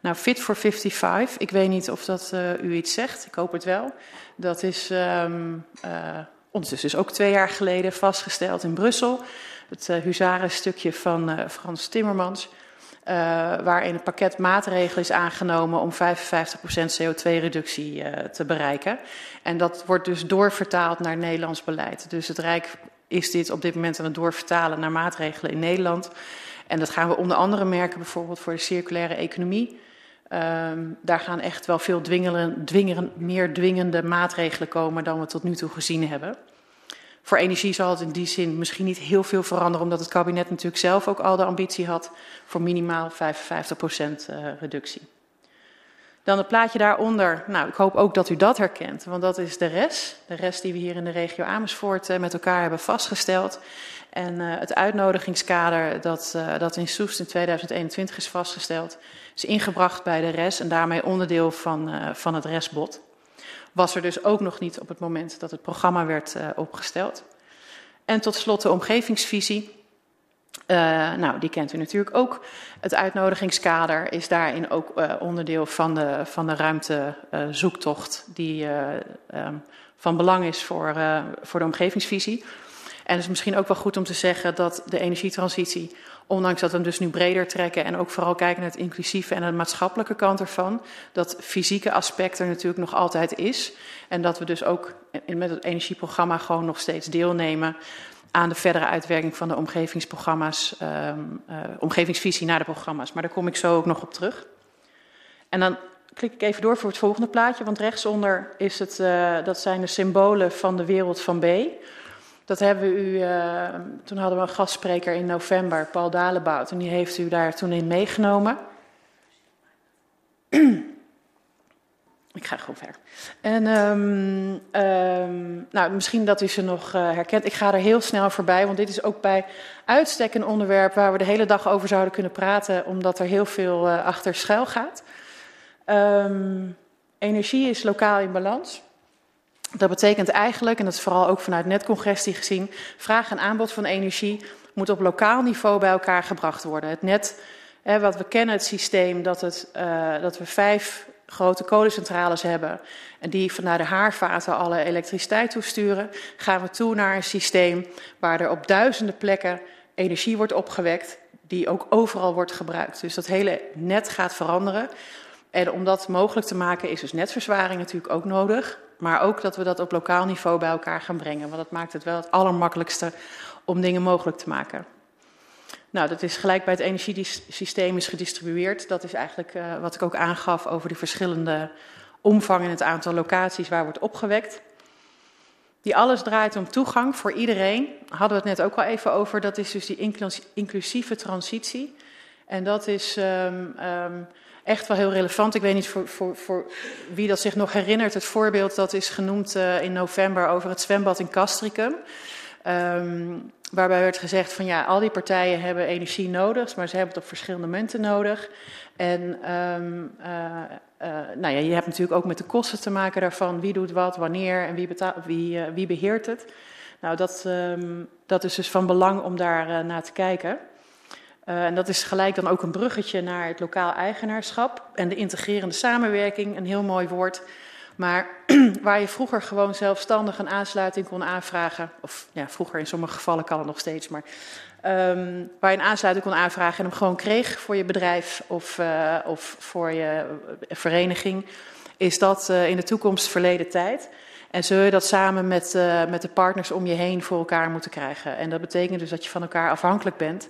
Nou, 0.00 0.16
Fit 0.16 0.40
for 0.40 0.56
55, 0.56 1.38
ik 1.38 1.50
weet 1.50 1.68
niet 1.68 1.90
of 1.90 2.04
dat 2.04 2.30
uh, 2.34 2.62
u 2.62 2.74
iets 2.74 2.94
zegt, 2.94 3.26
ik 3.26 3.34
hoop 3.34 3.52
het 3.52 3.64
wel. 3.64 3.92
Dat 4.36 4.62
is 4.62 4.90
um, 4.90 5.64
uh, 5.84 6.18
ondertussen 6.50 6.88
is 6.88 6.96
ook 6.96 7.10
twee 7.10 7.30
jaar 7.30 7.48
geleden 7.48 7.92
vastgesteld 7.92 8.62
in 8.62 8.72
Brussel. 8.72 9.20
Het 9.68 9.88
uh, 9.90 9.96
huzarenstukje 9.96 10.92
van 10.92 11.30
uh, 11.30 11.48
Frans 11.48 11.88
Timmermans. 11.88 12.48
Uh, 13.08 13.14
waarin 13.60 13.94
een 13.94 14.02
pakket 14.02 14.38
maatregelen 14.38 15.00
is 15.00 15.12
aangenomen 15.12 15.80
om 15.80 15.92
55% 15.92 15.94
CO2-reductie 17.02 18.02
uh, 18.02 18.12
te 18.12 18.44
bereiken. 18.44 18.98
En 19.42 19.56
dat 19.56 19.84
wordt 19.86 20.04
dus 20.04 20.26
doorvertaald 20.26 20.98
naar 20.98 21.16
Nederlands 21.16 21.64
beleid. 21.64 22.10
Dus 22.10 22.28
het 22.28 22.38
Rijk 22.38 22.78
is 23.06 23.30
dit 23.30 23.50
op 23.50 23.62
dit 23.62 23.74
moment 23.74 23.98
aan 23.98 24.04
het 24.04 24.14
doorvertalen 24.14 24.80
naar 24.80 24.92
maatregelen 24.92 25.52
in 25.52 25.58
Nederland. 25.58 26.10
En 26.66 26.78
dat 26.78 26.90
gaan 26.90 27.08
we 27.08 27.16
onder 27.16 27.36
andere 27.36 27.64
merken 27.64 27.98
bijvoorbeeld 27.98 28.38
voor 28.38 28.52
de 28.52 28.58
circulaire 28.58 29.14
economie. 29.14 29.80
Um, 30.32 30.96
daar 31.00 31.20
gaan 31.20 31.40
echt 31.40 31.66
wel 31.66 31.78
veel 31.78 32.00
dwingeren, 32.00 32.64
dwingeren, 32.64 33.12
meer 33.16 33.54
dwingende 33.54 34.02
maatregelen 34.02 34.68
komen 34.68 35.04
dan 35.04 35.20
we 35.20 35.26
tot 35.26 35.42
nu 35.42 35.54
toe 35.54 35.68
gezien 35.68 36.08
hebben. 36.08 36.36
Voor 37.28 37.38
energie 37.38 37.72
zal 37.72 37.90
het 37.90 38.00
in 38.00 38.10
die 38.10 38.26
zin 38.26 38.58
misschien 38.58 38.84
niet 38.84 38.98
heel 38.98 39.22
veel 39.22 39.42
veranderen, 39.42 39.80
omdat 39.80 40.00
het 40.00 40.08
kabinet 40.08 40.50
natuurlijk 40.50 40.76
zelf 40.76 41.08
ook 41.08 41.18
al 41.18 41.36
de 41.36 41.44
ambitie 41.44 41.86
had 41.86 42.10
voor 42.44 42.62
minimaal 42.62 43.10
55% 43.10 43.14
uh, 43.14 44.36
reductie. 44.60 45.02
Dan 46.22 46.38
het 46.38 46.48
plaatje 46.48 46.78
daaronder. 46.78 47.44
Nou, 47.46 47.68
ik 47.68 47.74
hoop 47.74 47.94
ook 47.94 48.14
dat 48.14 48.28
u 48.28 48.36
dat 48.36 48.58
herkent, 48.58 49.04
want 49.04 49.22
dat 49.22 49.38
is 49.38 49.58
de 49.58 49.66
rest. 49.66 50.16
De 50.26 50.34
rest 50.34 50.62
die 50.62 50.72
we 50.72 50.78
hier 50.78 50.96
in 50.96 51.04
de 51.04 51.10
regio 51.10 51.44
Amersfoort 51.44 52.08
uh, 52.08 52.18
met 52.18 52.32
elkaar 52.32 52.60
hebben 52.60 52.78
vastgesteld. 52.78 53.60
En 54.10 54.34
uh, 54.34 54.58
het 54.58 54.74
uitnodigingskader 54.74 56.00
dat, 56.00 56.38
dat 56.58 56.76
in 56.76 56.88
Soest 56.88 57.18
in 57.18 57.26
2021 57.26 58.16
is 58.16 58.28
vastgesteld, 58.28 58.98
is 59.34 59.44
ingebracht 59.44 60.04
bij 60.04 60.20
de 60.20 60.28
RES 60.28 60.60
en 60.60 60.68
daarmee 60.68 61.04
onderdeel 61.04 61.50
van, 61.50 62.14
van 62.14 62.34
het 62.34 62.44
RESbod 62.44 63.00
was 63.78 63.94
er 63.94 64.02
dus 64.02 64.24
ook 64.24 64.40
nog 64.40 64.58
niet 64.58 64.80
op 64.80 64.88
het 64.88 64.98
moment 64.98 65.40
dat 65.40 65.50
het 65.50 65.62
programma 65.62 66.06
werd 66.06 66.34
uh, 66.36 66.48
opgesteld. 66.56 67.24
En 68.04 68.20
tot 68.20 68.34
slot 68.34 68.62
de 68.62 68.70
omgevingsvisie. 68.70 69.76
Uh, 70.66 70.76
nou, 71.14 71.38
die 71.38 71.50
kent 71.50 71.72
u 71.72 71.78
natuurlijk 71.78 72.16
ook. 72.16 72.44
Het 72.80 72.94
uitnodigingskader 72.94 74.12
is 74.12 74.28
daarin 74.28 74.70
ook 74.70 74.92
uh, 74.96 75.12
onderdeel 75.18 75.66
van 75.66 75.94
de, 75.94 76.20
van 76.24 76.46
de 76.46 76.54
ruimtezoektocht 76.54 78.24
die 78.26 78.66
um, 79.34 79.62
van 79.96 80.16
belang 80.16 80.44
is 80.44 80.62
voor, 80.62 80.96
voor 81.42 81.60
de 81.60 81.66
omgevingsvisie. 81.66 82.44
En 83.04 83.14
het 83.14 83.22
is 83.22 83.28
misschien 83.28 83.56
ook 83.56 83.68
wel 83.68 83.76
goed 83.76 83.96
om 83.96 84.04
te 84.04 84.14
zeggen 84.14 84.54
dat 84.54 84.82
de 84.86 84.98
energietransitie, 84.98 85.96
ondanks 86.28 86.60
dat 86.60 86.70
we 86.70 86.76
hem 86.76 86.84
dus 86.84 86.98
nu 86.98 87.08
breder 87.08 87.46
trekken 87.46 87.84
en 87.84 87.96
ook 87.96 88.10
vooral 88.10 88.34
kijken 88.34 88.62
naar 88.62 88.70
het 88.70 88.80
inclusieve 88.80 89.34
en 89.34 89.42
de 89.42 89.52
maatschappelijke 89.52 90.14
kant 90.14 90.40
ervan, 90.40 90.82
dat 91.12 91.36
fysieke 91.40 91.92
aspect 91.92 92.38
er 92.38 92.46
natuurlijk 92.46 92.78
nog 92.78 92.94
altijd 92.94 93.34
is. 93.38 93.72
En 94.08 94.22
dat 94.22 94.38
we 94.38 94.44
dus 94.44 94.64
ook 94.64 94.94
met 95.26 95.50
het 95.50 95.64
energieprogramma 95.64 96.38
gewoon 96.38 96.64
nog 96.64 96.80
steeds 96.80 97.06
deelnemen 97.06 97.76
aan 98.30 98.48
de 98.48 98.54
verdere 98.54 98.86
uitwerking 98.86 99.36
van 99.36 99.48
de 99.48 99.56
omgevingsprogramma's, 99.56 100.76
um, 100.82 101.42
uh, 101.50 101.56
omgevingsvisie 101.78 102.46
naar 102.46 102.58
de 102.58 102.64
programma's. 102.64 103.12
Maar 103.12 103.22
daar 103.22 103.32
kom 103.32 103.46
ik 103.46 103.56
zo 103.56 103.76
ook 103.76 103.86
nog 103.86 104.02
op 104.02 104.12
terug. 104.12 104.46
En 105.48 105.60
dan 105.60 105.76
klik 106.14 106.32
ik 106.32 106.42
even 106.42 106.62
door 106.62 106.76
voor 106.76 106.88
het 106.88 106.98
volgende 106.98 107.28
plaatje, 107.28 107.64
want 107.64 107.78
rechtsonder 107.78 108.54
is 108.58 108.78
het, 108.78 108.98
uh, 108.98 109.44
dat 109.44 109.58
zijn 109.58 109.80
de 109.80 109.86
symbolen 109.86 110.52
van 110.52 110.76
de 110.76 110.84
wereld 110.84 111.20
van 111.20 111.38
B. 111.38 111.46
Dat 112.48 112.58
hebben 112.58 112.94
we 112.94 113.00
u, 113.00 113.18
uh, 113.18 113.74
toen 114.04 114.18
hadden 114.18 114.38
we 114.38 114.44
een 114.44 114.54
gastspreker 114.54 115.14
in 115.14 115.26
november, 115.26 115.86
Paul 115.86 116.10
Dalebout, 116.10 116.70
en 116.70 116.78
die 116.78 116.88
heeft 116.88 117.18
u 117.18 117.28
daar 117.28 117.54
toen 117.54 117.72
in 117.72 117.86
meegenomen. 117.86 118.58
Ik 122.32 122.46
ga 122.46 122.56
gewoon 122.56 122.76
ver. 122.76 122.94
En 123.40 123.66
um, 123.66 124.82
um, 124.82 125.66
nou, 125.70 125.90
misschien 125.90 126.24
dat 126.24 126.40
u 126.40 126.46
ze 126.46 126.62
nog 126.62 126.94
uh, 126.94 127.10
herkent. 127.10 127.44
Ik 127.44 127.52
ga 127.52 127.72
er 127.72 127.80
heel 127.80 128.00
snel 128.00 128.30
voorbij, 128.30 128.64
want 128.66 128.76
dit 128.76 128.88
is 128.88 129.02
ook 129.02 129.20
bij 129.20 129.44
uitstek 129.84 130.34
een 130.34 130.46
onderwerp 130.46 130.94
waar 130.94 131.12
we 131.12 131.18
de 131.18 131.24
hele 131.24 131.46
dag 131.46 131.68
over 131.68 131.88
zouden 131.88 132.12
kunnen 132.12 132.32
praten, 132.32 132.86
omdat 132.86 133.18
er 133.18 133.26
heel 133.26 133.46
veel 133.46 133.88
uh, 133.88 134.04
achter 134.04 134.34
schuil 134.34 134.66
gaat. 134.66 135.02
Um, 135.86 136.76
energie 137.18 137.68
is 137.68 137.82
lokaal 137.82 138.20
in 138.20 138.32
balans. 138.32 138.82
Dat 139.76 139.88
betekent 139.88 140.28
eigenlijk, 140.28 140.78
en 140.78 140.84
dat 140.84 140.94
is 140.94 141.00
vooral 141.00 141.28
ook 141.28 141.40
vanuit 141.40 141.66
netcongestie 141.66 142.34
gezien, 142.34 142.70
vraag 142.96 143.30
en 143.30 143.38
aanbod 143.38 143.72
van 143.72 143.84
energie 143.84 144.44
moet 144.72 144.88
op 144.88 145.00
lokaal 145.00 145.42
niveau 145.42 145.78
bij 145.78 145.90
elkaar 145.90 146.22
gebracht 146.22 146.64
worden. 146.64 146.90
Het 146.90 147.02
net, 147.02 147.40
hè, 147.82 148.00
wat 148.00 148.16
we 148.16 148.24
kennen, 148.24 148.54
het 148.54 148.64
systeem 148.64 149.22
dat, 149.22 149.40
het, 149.40 149.68
uh, 149.76 150.20
dat 150.20 150.38
we 150.38 150.46
vijf 150.46 151.06
grote 151.26 151.64
kolencentrales 151.64 152.42
hebben 152.42 152.80
en 153.18 153.30
die 153.30 153.52
vanuit 153.52 153.78
de 153.78 153.84
haarvaten 153.84 154.56
alle 154.56 154.84
elektriciteit 154.84 155.50
toesturen, 155.50 156.10
gaan 156.36 156.62
we 156.62 156.70
toe 156.70 156.94
naar 156.94 157.16
een 157.16 157.22
systeem 157.22 157.86
waar 158.18 158.40
er 158.40 158.50
op 158.50 158.66
duizenden 158.66 159.16
plekken 159.16 159.60
energie 159.94 160.36
wordt 160.36 160.52
opgewekt, 160.52 161.18
die 161.46 161.68
ook 161.68 161.86
overal 161.90 162.34
wordt 162.34 162.52
gebruikt. 162.52 163.00
Dus 163.00 163.14
dat 163.14 163.26
hele 163.26 163.60
net 163.74 164.08
gaat 164.08 164.34
veranderen. 164.34 164.88
En 165.50 165.70
om 165.72 165.84
dat 165.84 166.08
mogelijk 166.08 166.46
te 166.46 166.54
maken 166.54 166.90
is 166.90 167.00
dus 167.00 167.12
netverzwaring 167.12 167.78
natuurlijk 167.78 168.12
ook 168.12 168.24
nodig. 168.24 168.78
Maar 168.98 169.20
ook 169.20 169.40
dat 169.40 169.56
we 169.56 169.64
dat 169.64 169.80
op 169.80 169.92
lokaal 169.92 170.24
niveau 170.24 170.58
bij 170.58 170.68
elkaar 170.68 171.00
gaan 171.00 171.16
brengen. 171.16 171.48
Want 171.48 171.62
dat 171.62 171.70
maakt 171.70 171.92
het 171.92 172.04
wel 172.04 172.16
het 172.16 172.30
allermakkelijkste 172.30 173.12
om 173.64 173.80
dingen 173.80 174.02
mogelijk 174.02 174.38
te 174.38 174.48
maken. 174.48 174.86
Nou, 175.90 176.08
dat 176.08 176.22
is 176.22 176.36
gelijk 176.36 176.64
bij 176.64 176.74
het 176.74 176.82
energiesysteem 176.82 177.96
is 177.96 178.06
gedistribueerd. 178.06 178.88
Dat 178.88 179.04
is 179.04 179.12
eigenlijk 179.12 179.54
uh, 179.54 179.80
wat 179.80 179.94
ik 179.94 180.02
ook 180.02 180.16
aangaf 180.16 180.66
over 180.66 180.88
de 180.88 180.94
verschillende 180.94 181.70
omvang 182.20 182.64
en 182.64 182.70
het 182.70 182.82
aantal 182.82 183.12
locaties 183.12 183.68
waar 183.68 183.82
wordt 183.82 183.98
opgewekt. 183.98 184.60
Die 185.82 185.96
alles 185.96 186.22
draait 186.22 186.56
om 186.56 186.70
toegang 186.70 187.16
voor 187.16 187.32
iedereen. 187.32 187.88
Hadden 188.08 188.42
we 188.42 188.48
het 188.48 188.58
net 188.58 188.66
ook 188.66 188.74
al 188.74 188.82
even 188.82 189.12
over. 189.12 189.40
Dat 189.40 189.58
is 189.58 189.70
dus 189.70 189.86
die 189.86 190.12
inclusieve 190.54 191.16
transitie. 191.16 191.96
En 192.48 192.64
dat 192.64 192.86
is 192.86 193.16
um, 193.16 193.74
um, 194.04 194.26
echt 194.64 194.86
wel 194.86 194.96
heel 194.96 195.12
relevant. 195.12 195.54
Ik 195.54 195.62
weet 195.62 195.74
niet 195.74 195.88
voor, 195.88 196.08
voor, 196.08 196.36
voor, 196.36 196.70
wie 197.14 197.28
dat 197.28 197.40
zich 197.40 197.56
nog 197.56 197.72
herinnert. 197.72 198.14
Het 198.14 198.24
voorbeeld 198.24 198.74
dat 198.74 198.92
is 198.92 199.08
genoemd 199.08 199.56
uh, 199.56 199.82
in 199.82 199.92
november 199.92 200.48
over 200.48 200.68
het 200.68 200.80
zwembad 200.80 201.18
in 201.18 201.30
Castricum. 201.30 201.94
Um, 202.66 203.52
waarbij 203.72 204.00
werd 204.00 204.18
gezegd 204.18 204.52
van 204.52 204.64
ja, 204.64 204.84
al 204.84 205.00
die 205.00 205.10
partijen 205.10 205.60
hebben 205.60 205.86
energie 205.86 206.28
nodig, 206.28 206.76
maar 206.76 206.88
ze 206.88 206.96
hebben 206.96 207.14
het 207.14 207.22
op 207.22 207.28
verschillende 207.28 207.66
momenten 207.66 208.00
nodig. 208.00 208.50
En 208.96 209.38
uh, 209.42 209.76
uh, 209.76 211.36
nou 211.36 211.54
ja, 211.54 211.58
je 211.58 211.74
hebt 211.74 211.86
natuurlijk 211.86 212.16
ook 212.16 212.24
met 212.24 212.38
de 212.38 212.44
kosten 212.44 212.80
te 212.80 212.90
maken 212.90 213.20
daarvan. 213.20 213.60
Wie 213.60 213.72
doet 213.72 213.90
wat, 213.90 214.16
wanneer 214.16 214.66
en 214.66 214.74
wie, 214.74 214.88
wie, 215.24 215.60
wie 215.74 215.86
beheert 215.86 216.26
het. 216.26 216.44
Nou, 217.00 217.16
dat, 217.16 217.48
dat 218.26 218.44
is 218.44 218.54
dus 218.54 218.70
van 218.70 218.86
belang 218.86 219.22
om 219.22 219.36
daar 219.36 219.84
naar 219.84 220.02
te 220.02 220.12
kijken. 220.12 220.58
En 221.56 221.74
dat 221.74 221.88
is 221.88 222.02
gelijk 222.02 222.34
dan 222.34 222.48
ook 222.48 222.62
een 222.62 222.70
bruggetje 222.70 223.20
naar 223.20 223.46
het 223.46 223.60
lokaal 223.60 223.92
eigenaarschap 223.92 224.82
en 224.94 225.08
de 225.08 225.14
integrerende 225.14 225.74
samenwerking, 225.74 226.56
een 226.56 226.66
heel 226.66 226.82
mooi 226.82 227.08
woord. 227.08 227.42
Maar 227.96 228.26
waar 228.82 229.00
je 229.00 229.08
vroeger 229.08 229.42
gewoon 229.42 229.74
zelfstandig 229.74 230.38
een 230.38 230.48
aansluiting 230.48 231.08
kon 231.08 231.24
aanvragen, 231.24 231.90
of 232.00 232.26
ja, 232.32 232.48
vroeger 232.48 232.78
in 232.78 232.86
sommige 232.86 233.12
gevallen 233.12 233.44
kan 233.44 233.58
het 233.58 233.66
nog 233.66 233.78
steeds, 233.78 234.08
maar 234.08 234.22
um, 234.86 235.50
waar 235.60 235.70
je 235.70 235.76
een 235.76 235.84
aansluiting 235.84 236.26
kon 236.26 236.34
aanvragen 236.34 236.78
en 236.78 236.90
hem 236.90 236.98
gewoon 236.98 237.16
kreeg 237.16 237.58
voor 237.58 237.76
je 237.76 237.84
bedrijf 237.84 238.42
of, 238.46 238.78
uh, 238.78 239.16
of 239.24 239.56
voor 239.58 239.92
je 239.92 240.24
vereniging, 240.68 241.46
is 241.96 242.18
dat 242.18 242.48
in 242.48 242.76
de 242.76 242.82
toekomst 242.82 243.28
verleden 243.28 243.68
tijd. 243.68 244.08
En 244.50 244.64
zul 244.64 244.80
je 244.80 244.90
dat 244.90 245.04
samen 245.04 245.48
met, 245.48 245.78
met 246.08 246.22
de 246.22 246.28
partners 246.28 246.70
om 246.70 246.86
je 246.86 246.94
heen 246.94 247.22
voor 247.22 247.38
elkaar 247.38 247.70
moeten 247.70 247.90
krijgen. 247.90 248.36
En 248.36 248.50
dat 248.50 248.60
betekent 248.60 248.98
dus 248.98 249.10
dat 249.10 249.24
je 249.24 249.30
van 249.30 249.42
elkaar 249.42 249.70
afhankelijk 249.70 250.16
bent. 250.16 250.48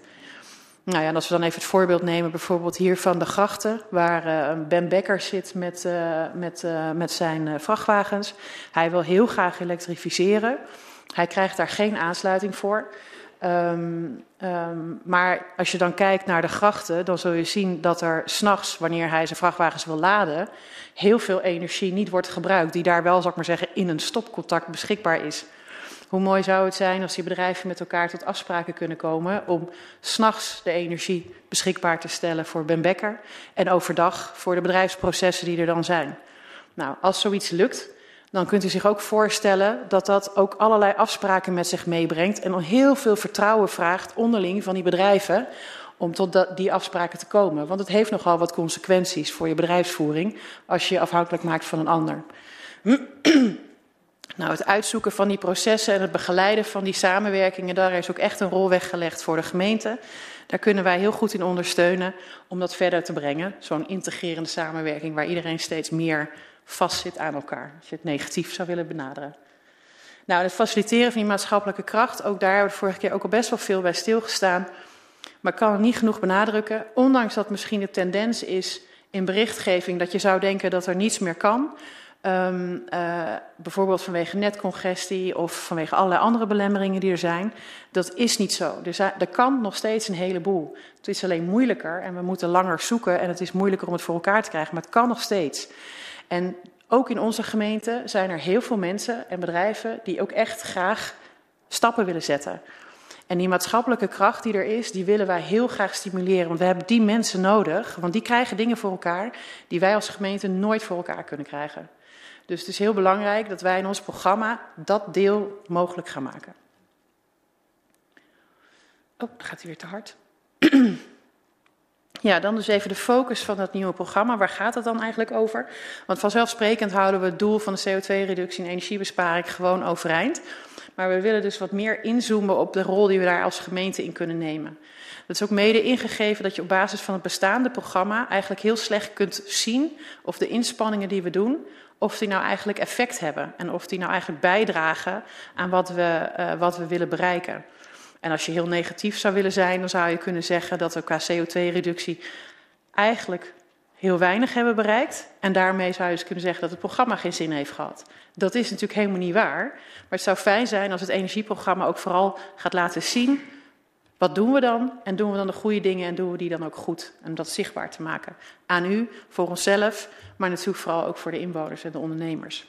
Nou 0.88 1.02
ja, 1.02 1.09
en 1.09 1.14
als 1.14 1.28
we 1.28 1.35
dan 1.35 1.42
even 1.42 1.61
het 1.61 1.68
voorbeeld 1.68 2.02
nemen, 2.02 2.30
bijvoorbeeld 2.30 2.76
hier 2.76 2.97
van 2.97 3.18
de 3.18 3.25
grachten, 3.25 3.80
waar 3.90 4.26
uh, 4.26 4.66
Ben 4.68 4.88
Becker 4.88 5.21
zit 5.21 5.54
met, 5.54 5.85
uh, 5.87 6.23
met, 6.35 6.62
uh, 6.64 6.90
met 6.90 7.11
zijn 7.11 7.61
vrachtwagens. 7.61 8.35
Hij 8.73 8.90
wil 8.90 9.00
heel 9.00 9.26
graag 9.26 9.61
elektrificeren. 9.61 10.59
Hij 11.14 11.26
krijgt 11.26 11.57
daar 11.57 11.68
geen 11.68 11.97
aansluiting 11.97 12.57
voor. 12.57 12.88
Um, 13.45 14.25
um, 14.42 15.00
maar 15.04 15.47
als 15.57 15.73
je 15.73 15.78
dan 15.78 15.95
kijkt 15.95 16.26
naar 16.26 16.42
de 16.42 16.49
grachten, 16.49 17.04
dan 17.04 17.18
zul 17.18 17.33
je 17.33 17.45
zien 17.45 17.80
dat 17.80 18.00
er 18.00 18.23
s'nachts, 18.25 18.78
wanneer 18.78 19.11
hij 19.11 19.26
zijn 19.26 19.38
vrachtwagens 19.38 19.85
wil 19.85 19.99
laden, 19.99 20.49
heel 20.95 21.18
veel 21.18 21.40
energie 21.40 21.92
niet 21.92 22.11
wordt 22.11 22.28
gebruikt, 22.28 22.73
die 22.73 22.83
daar 22.83 23.02
wel, 23.02 23.21
zal 23.21 23.30
ik 23.30 23.37
maar 23.37 23.45
zeggen, 23.45 23.68
in 23.75 23.88
een 23.88 24.00
stopcontact 24.00 24.66
beschikbaar 24.66 25.25
is. 25.25 25.45
Hoe 26.08 26.20
mooi 26.20 26.42
zou 26.42 26.64
het 26.64 26.74
zijn 26.74 27.02
als 27.02 27.14
die 27.14 27.24
bedrijven 27.24 27.68
met 27.68 27.80
elkaar 27.80 28.08
tot 28.08 28.24
afspraken 28.24 28.74
kunnen 28.74 28.96
komen 28.96 29.42
om 29.46 29.70
s'nachts 30.00 30.60
de 30.64 30.70
energie 30.70 31.34
beschikbaar 31.48 32.00
te 32.00 32.08
stellen 32.08 32.46
voor 32.46 32.64
Ben 32.64 32.80
Becker 32.80 33.20
en 33.54 33.70
overdag 33.70 34.32
voor 34.34 34.54
de 34.54 34.60
bedrijfsprocessen 34.60 35.46
die 35.46 35.58
er 35.58 35.66
dan 35.66 35.84
zijn. 35.84 36.18
Nou, 36.74 36.96
als 37.00 37.20
zoiets 37.20 37.50
lukt, 37.50 37.88
dan 38.30 38.46
kunt 38.46 38.64
u 38.64 38.68
zich 38.68 38.86
ook 38.86 39.00
voorstellen 39.00 39.78
dat 39.88 40.06
dat 40.06 40.36
ook 40.36 40.54
allerlei 40.54 40.92
afspraken 40.96 41.54
met 41.54 41.66
zich 41.66 41.86
meebrengt 41.86 42.40
en 42.40 42.58
heel 42.58 42.94
veel 42.94 43.16
vertrouwen 43.16 43.68
vraagt 43.68 44.14
onderling 44.14 44.64
van 44.64 44.74
die 44.74 44.82
bedrijven 44.82 45.46
om 45.96 46.14
tot 46.14 46.46
die 46.56 46.72
afspraken 46.72 47.18
te 47.18 47.26
komen. 47.26 47.66
Want 47.66 47.80
het 47.80 47.88
heeft 47.88 48.10
nogal 48.10 48.38
wat 48.38 48.52
consequenties 48.52 49.32
voor 49.32 49.48
je 49.48 49.54
bedrijfsvoering 49.54 50.38
als 50.66 50.88
je 50.88 50.94
je 50.94 51.00
afhankelijk 51.00 51.42
maakt 51.42 51.64
van 51.64 51.78
een 51.78 51.88
ander. 51.88 52.22
Nou, 54.38 54.50
het 54.50 54.66
uitzoeken 54.66 55.12
van 55.12 55.28
die 55.28 55.38
processen 55.38 55.95
en 55.95 56.00
het 56.00 56.12
begeleiden 56.12 56.64
van 56.64 56.85
die 56.85 56.92
samenwerkingen, 56.92 57.75
daar 57.75 57.92
is 57.92 58.11
ook 58.11 58.18
echt 58.18 58.40
een 58.40 58.49
rol 58.49 58.68
weggelegd 58.68 59.23
voor 59.23 59.37
de 59.37 59.42
gemeente. 59.42 59.99
Daar 60.47 60.59
kunnen 60.59 60.85
wij 60.85 60.99
heel 60.99 61.12
goed 61.12 61.35
in 61.35 61.42
ondersteunen 61.42 62.14
om 62.49 62.59
dat 62.59 62.75
verder 62.75 63.04
te 63.04 63.12
brengen. 63.12 63.54
Zo'n 63.59 63.88
integrerende 63.88 64.49
samenwerking 64.49 65.14
waar 65.14 65.26
iedereen 65.26 65.59
steeds 65.59 65.90
meer 65.90 66.30
vastzit 66.64 67.18
aan 67.18 67.35
elkaar. 67.35 67.73
Als 67.78 67.88
je 67.88 67.95
het 67.95 68.04
negatief 68.04 68.52
zou 68.52 68.68
willen 68.68 68.87
benaderen. 68.87 69.37
Nou, 70.25 70.42
het 70.42 70.52
faciliteren 70.52 71.12
van 71.12 71.21
die 71.21 71.30
maatschappelijke 71.30 71.83
kracht, 71.83 72.25
ook 72.25 72.40
daar 72.40 72.50
hebben 72.50 72.66
we 72.66 72.73
de 72.73 72.78
vorige 72.78 72.99
keer 72.99 73.12
ook 73.12 73.23
al 73.23 73.28
best 73.28 73.50
wel 73.50 73.59
veel 73.59 73.80
bij 73.80 73.92
stilgestaan. 73.92 74.68
Maar 75.40 75.52
kan 75.52 75.80
niet 75.80 75.97
genoeg 75.97 76.21
benadrukken, 76.21 76.87
ondanks 76.95 77.35
dat 77.35 77.50
misschien 77.50 77.80
de 77.80 77.90
tendens 77.90 78.45
is 78.45 78.80
in 79.11 79.25
berichtgeving 79.25 79.99
dat 79.99 80.12
je 80.12 80.18
zou 80.18 80.40
denken 80.40 80.71
dat 80.71 80.87
er 80.87 80.97
niets 80.97 81.18
meer 81.18 81.35
kan. 81.35 81.71
Um, 82.22 82.84
uh, 82.94 83.34
bijvoorbeeld 83.56 84.02
vanwege 84.02 84.37
netcongestie 84.37 85.38
of 85.38 85.66
vanwege 85.66 85.94
allerlei 85.94 86.20
andere 86.20 86.46
belemmeringen 86.46 87.00
die 87.00 87.10
er 87.10 87.18
zijn. 87.18 87.54
Dat 87.90 88.14
is 88.14 88.37
niet 88.37 88.52
zo. 88.52 88.75
Er, 88.84 89.14
er 89.18 89.26
kan 89.26 89.60
nog 89.60 89.76
steeds 89.76 90.08
een 90.08 90.14
heleboel. 90.14 90.76
Het 90.96 91.08
is 91.08 91.25
alleen 91.25 91.44
moeilijker 91.44 92.02
en 92.02 92.14
we 92.14 92.22
moeten 92.22 92.48
langer 92.48 92.80
zoeken 92.80 93.20
en 93.20 93.28
het 93.28 93.40
is 93.40 93.52
moeilijker 93.52 93.87
om 93.87 93.92
het 93.92 94.02
voor 94.02 94.14
elkaar 94.14 94.42
te 94.42 94.50
krijgen, 94.50 94.75
maar 94.75 94.82
het 94.82 94.92
kan 94.92 95.08
nog 95.08 95.20
steeds. 95.20 95.68
En 96.28 96.56
ook 96.88 97.10
in 97.10 97.20
onze 97.20 97.42
gemeente 97.42 98.02
zijn 98.04 98.30
er 98.30 98.38
heel 98.38 98.60
veel 98.60 98.76
mensen 98.76 99.30
en 99.30 99.40
bedrijven 99.40 100.00
die 100.04 100.20
ook 100.20 100.32
echt 100.32 100.60
graag 100.60 101.14
stappen 101.68 102.04
willen 102.04 102.22
zetten. 102.22 102.60
En 103.26 103.38
die 103.38 103.48
maatschappelijke 103.48 104.08
kracht 104.08 104.42
die 104.42 104.54
er 104.54 104.64
is, 104.64 104.92
die 104.92 105.04
willen 105.04 105.26
wij 105.26 105.40
heel 105.40 105.68
graag 105.68 105.94
stimuleren. 105.94 106.46
Want 106.46 106.58
we 106.58 106.64
hebben 106.64 106.87
die 106.87 107.02
mensen 107.02 107.40
nodig, 107.40 107.96
want 108.00 108.12
die 108.12 108.22
krijgen 108.22 108.56
dingen 108.56 108.76
voor 108.76 108.90
elkaar 108.90 109.30
die 109.68 109.80
wij 109.80 109.94
als 109.94 110.08
gemeente 110.08 110.48
nooit 110.48 110.82
voor 110.82 110.96
elkaar 110.96 111.25
kunnen 111.25 111.46
krijgen. 111.46 111.88
Dus 112.49 112.61
het 112.61 112.69
is 112.69 112.78
heel 112.78 112.95
belangrijk 112.95 113.49
dat 113.49 113.61
wij 113.61 113.78
in 113.78 113.87
ons 113.87 114.00
programma 114.00 114.61
dat 114.75 115.14
deel 115.14 115.62
mogelijk 115.67 116.09
gaan 116.09 116.23
maken. 116.23 116.55
Oh, 119.19 119.28
dan 119.37 119.47
gaat 119.47 119.62
hij 119.62 119.67
weer 119.67 119.76
te 119.76 119.87
hard. 119.87 120.17
Ja, 122.21 122.40
dan 122.40 122.55
dus 122.55 122.67
even 122.67 122.88
de 122.88 122.95
focus 122.95 123.43
van 123.43 123.59
het 123.59 123.73
nieuwe 123.73 123.93
programma. 123.93 124.37
Waar 124.37 124.49
gaat 124.49 124.75
het 124.75 124.85
dan 124.85 125.00
eigenlijk 125.00 125.33
over? 125.33 125.69
Want 126.07 126.19
vanzelfsprekend 126.19 126.93
houden 126.93 127.21
we 127.21 127.26
het 127.26 127.38
doel 127.38 127.59
van 127.59 127.75
de 127.75 127.81
CO2-reductie 127.81 128.64
en 128.64 128.71
energiebesparing 128.71 129.55
gewoon 129.55 129.85
overeind. 129.85 130.40
Maar 130.95 131.09
we 131.09 131.21
willen 131.21 131.43
dus 131.43 131.59
wat 131.59 131.73
meer 131.73 132.05
inzoomen 132.05 132.57
op 132.57 132.73
de 132.73 132.83
rol 132.83 133.07
die 133.07 133.19
we 133.19 133.25
daar 133.25 133.45
als 133.45 133.61
gemeente 133.61 134.05
in 134.05 134.12
kunnen 134.12 134.38
nemen. 134.38 134.78
Dat 135.26 135.37
is 135.37 135.43
ook 135.43 135.50
mede 135.50 135.83
ingegeven 135.83 136.43
dat 136.43 136.55
je 136.55 136.62
op 136.62 136.69
basis 136.69 137.00
van 137.00 137.14
het 137.14 137.23
bestaande 137.23 137.71
programma 137.71 138.28
eigenlijk 138.28 138.61
heel 138.61 138.76
slecht 138.76 139.12
kunt 139.12 139.43
zien 139.47 139.99
of 140.23 140.38
de 140.38 140.49
inspanningen 140.49 141.09
die 141.09 141.23
we 141.23 141.31
doen, 141.31 141.67
of 141.99 142.19
die 142.19 142.28
nou 142.28 142.43
eigenlijk 142.43 142.78
effect 142.78 143.21
hebben. 143.21 143.55
En 143.57 143.73
of 143.73 143.87
die 143.87 143.99
nou 143.99 144.11
eigenlijk 144.11 144.40
bijdragen 144.40 145.23
aan 145.55 145.71
wat 145.71 145.88
we, 145.88 146.31
uh, 146.38 146.52
wat 146.52 146.78
we 146.78 146.87
willen 146.87 147.09
bereiken. 147.09 147.64
En 148.21 148.31
als 148.31 148.47
je 148.47 148.52
heel 148.52 148.67
negatief 148.67 149.19
zou 149.19 149.35
willen 149.35 149.52
zijn, 149.52 149.81
dan 149.81 149.88
zou 149.88 150.11
je 150.11 150.17
kunnen 150.17 150.45
zeggen 150.45 150.78
dat 150.78 150.95
we 150.95 151.02
qua 151.02 151.21
CO2-reductie 151.21 152.21
eigenlijk 152.95 153.55
heel 153.95 154.19
weinig 154.19 154.55
hebben 154.55 154.76
bereikt. 154.76 155.28
En 155.40 155.52
daarmee 155.52 155.93
zou 155.93 156.09
je 156.09 156.14
dus 156.14 156.25
kunnen 156.25 156.45
zeggen 156.45 156.61
dat 156.61 156.71
het 156.71 156.78
programma 156.78 157.17
geen 157.17 157.33
zin 157.33 157.50
heeft 157.50 157.71
gehad. 157.71 158.05
Dat 158.35 158.55
is 158.55 158.64
natuurlijk 158.64 158.99
helemaal 158.99 159.19
niet 159.19 159.35
waar. 159.35 159.64
Maar 159.75 160.07
het 160.09 160.21
zou 160.21 160.37
fijn 160.37 160.67
zijn 160.67 160.93
als 160.93 161.00
het 161.00 161.11
energieprogramma 161.11 161.87
ook 161.87 161.99
vooral 161.99 162.38
gaat 162.57 162.73
laten 162.73 163.02
zien. 163.02 163.43
Wat 164.18 164.34
doen 164.34 164.52
we 164.52 164.60
dan? 164.60 164.92
En 165.04 165.16
doen 165.16 165.30
we 165.30 165.37
dan 165.37 165.46
de 165.46 165.52
goede 165.52 165.80
dingen 165.80 166.08
en 166.08 166.14
doen 166.14 166.30
we 166.30 166.38
die 166.38 166.48
dan 166.48 166.64
ook 166.64 166.76
goed? 166.76 167.12
En 167.22 167.34
dat 167.34 167.48
zichtbaar 167.48 167.90
te 167.90 168.02
maken. 168.02 168.37
Aan 168.66 168.84
u, 168.84 169.10
voor 169.28 169.48
onszelf, 169.48 170.08
maar 170.37 170.50
natuurlijk 170.50 170.78
vooral 170.78 171.04
ook 171.04 171.16
voor 171.16 171.30
de 171.30 171.40
inwoners 171.40 171.84
en 171.84 171.92
de 171.92 171.98
ondernemers. 171.98 172.66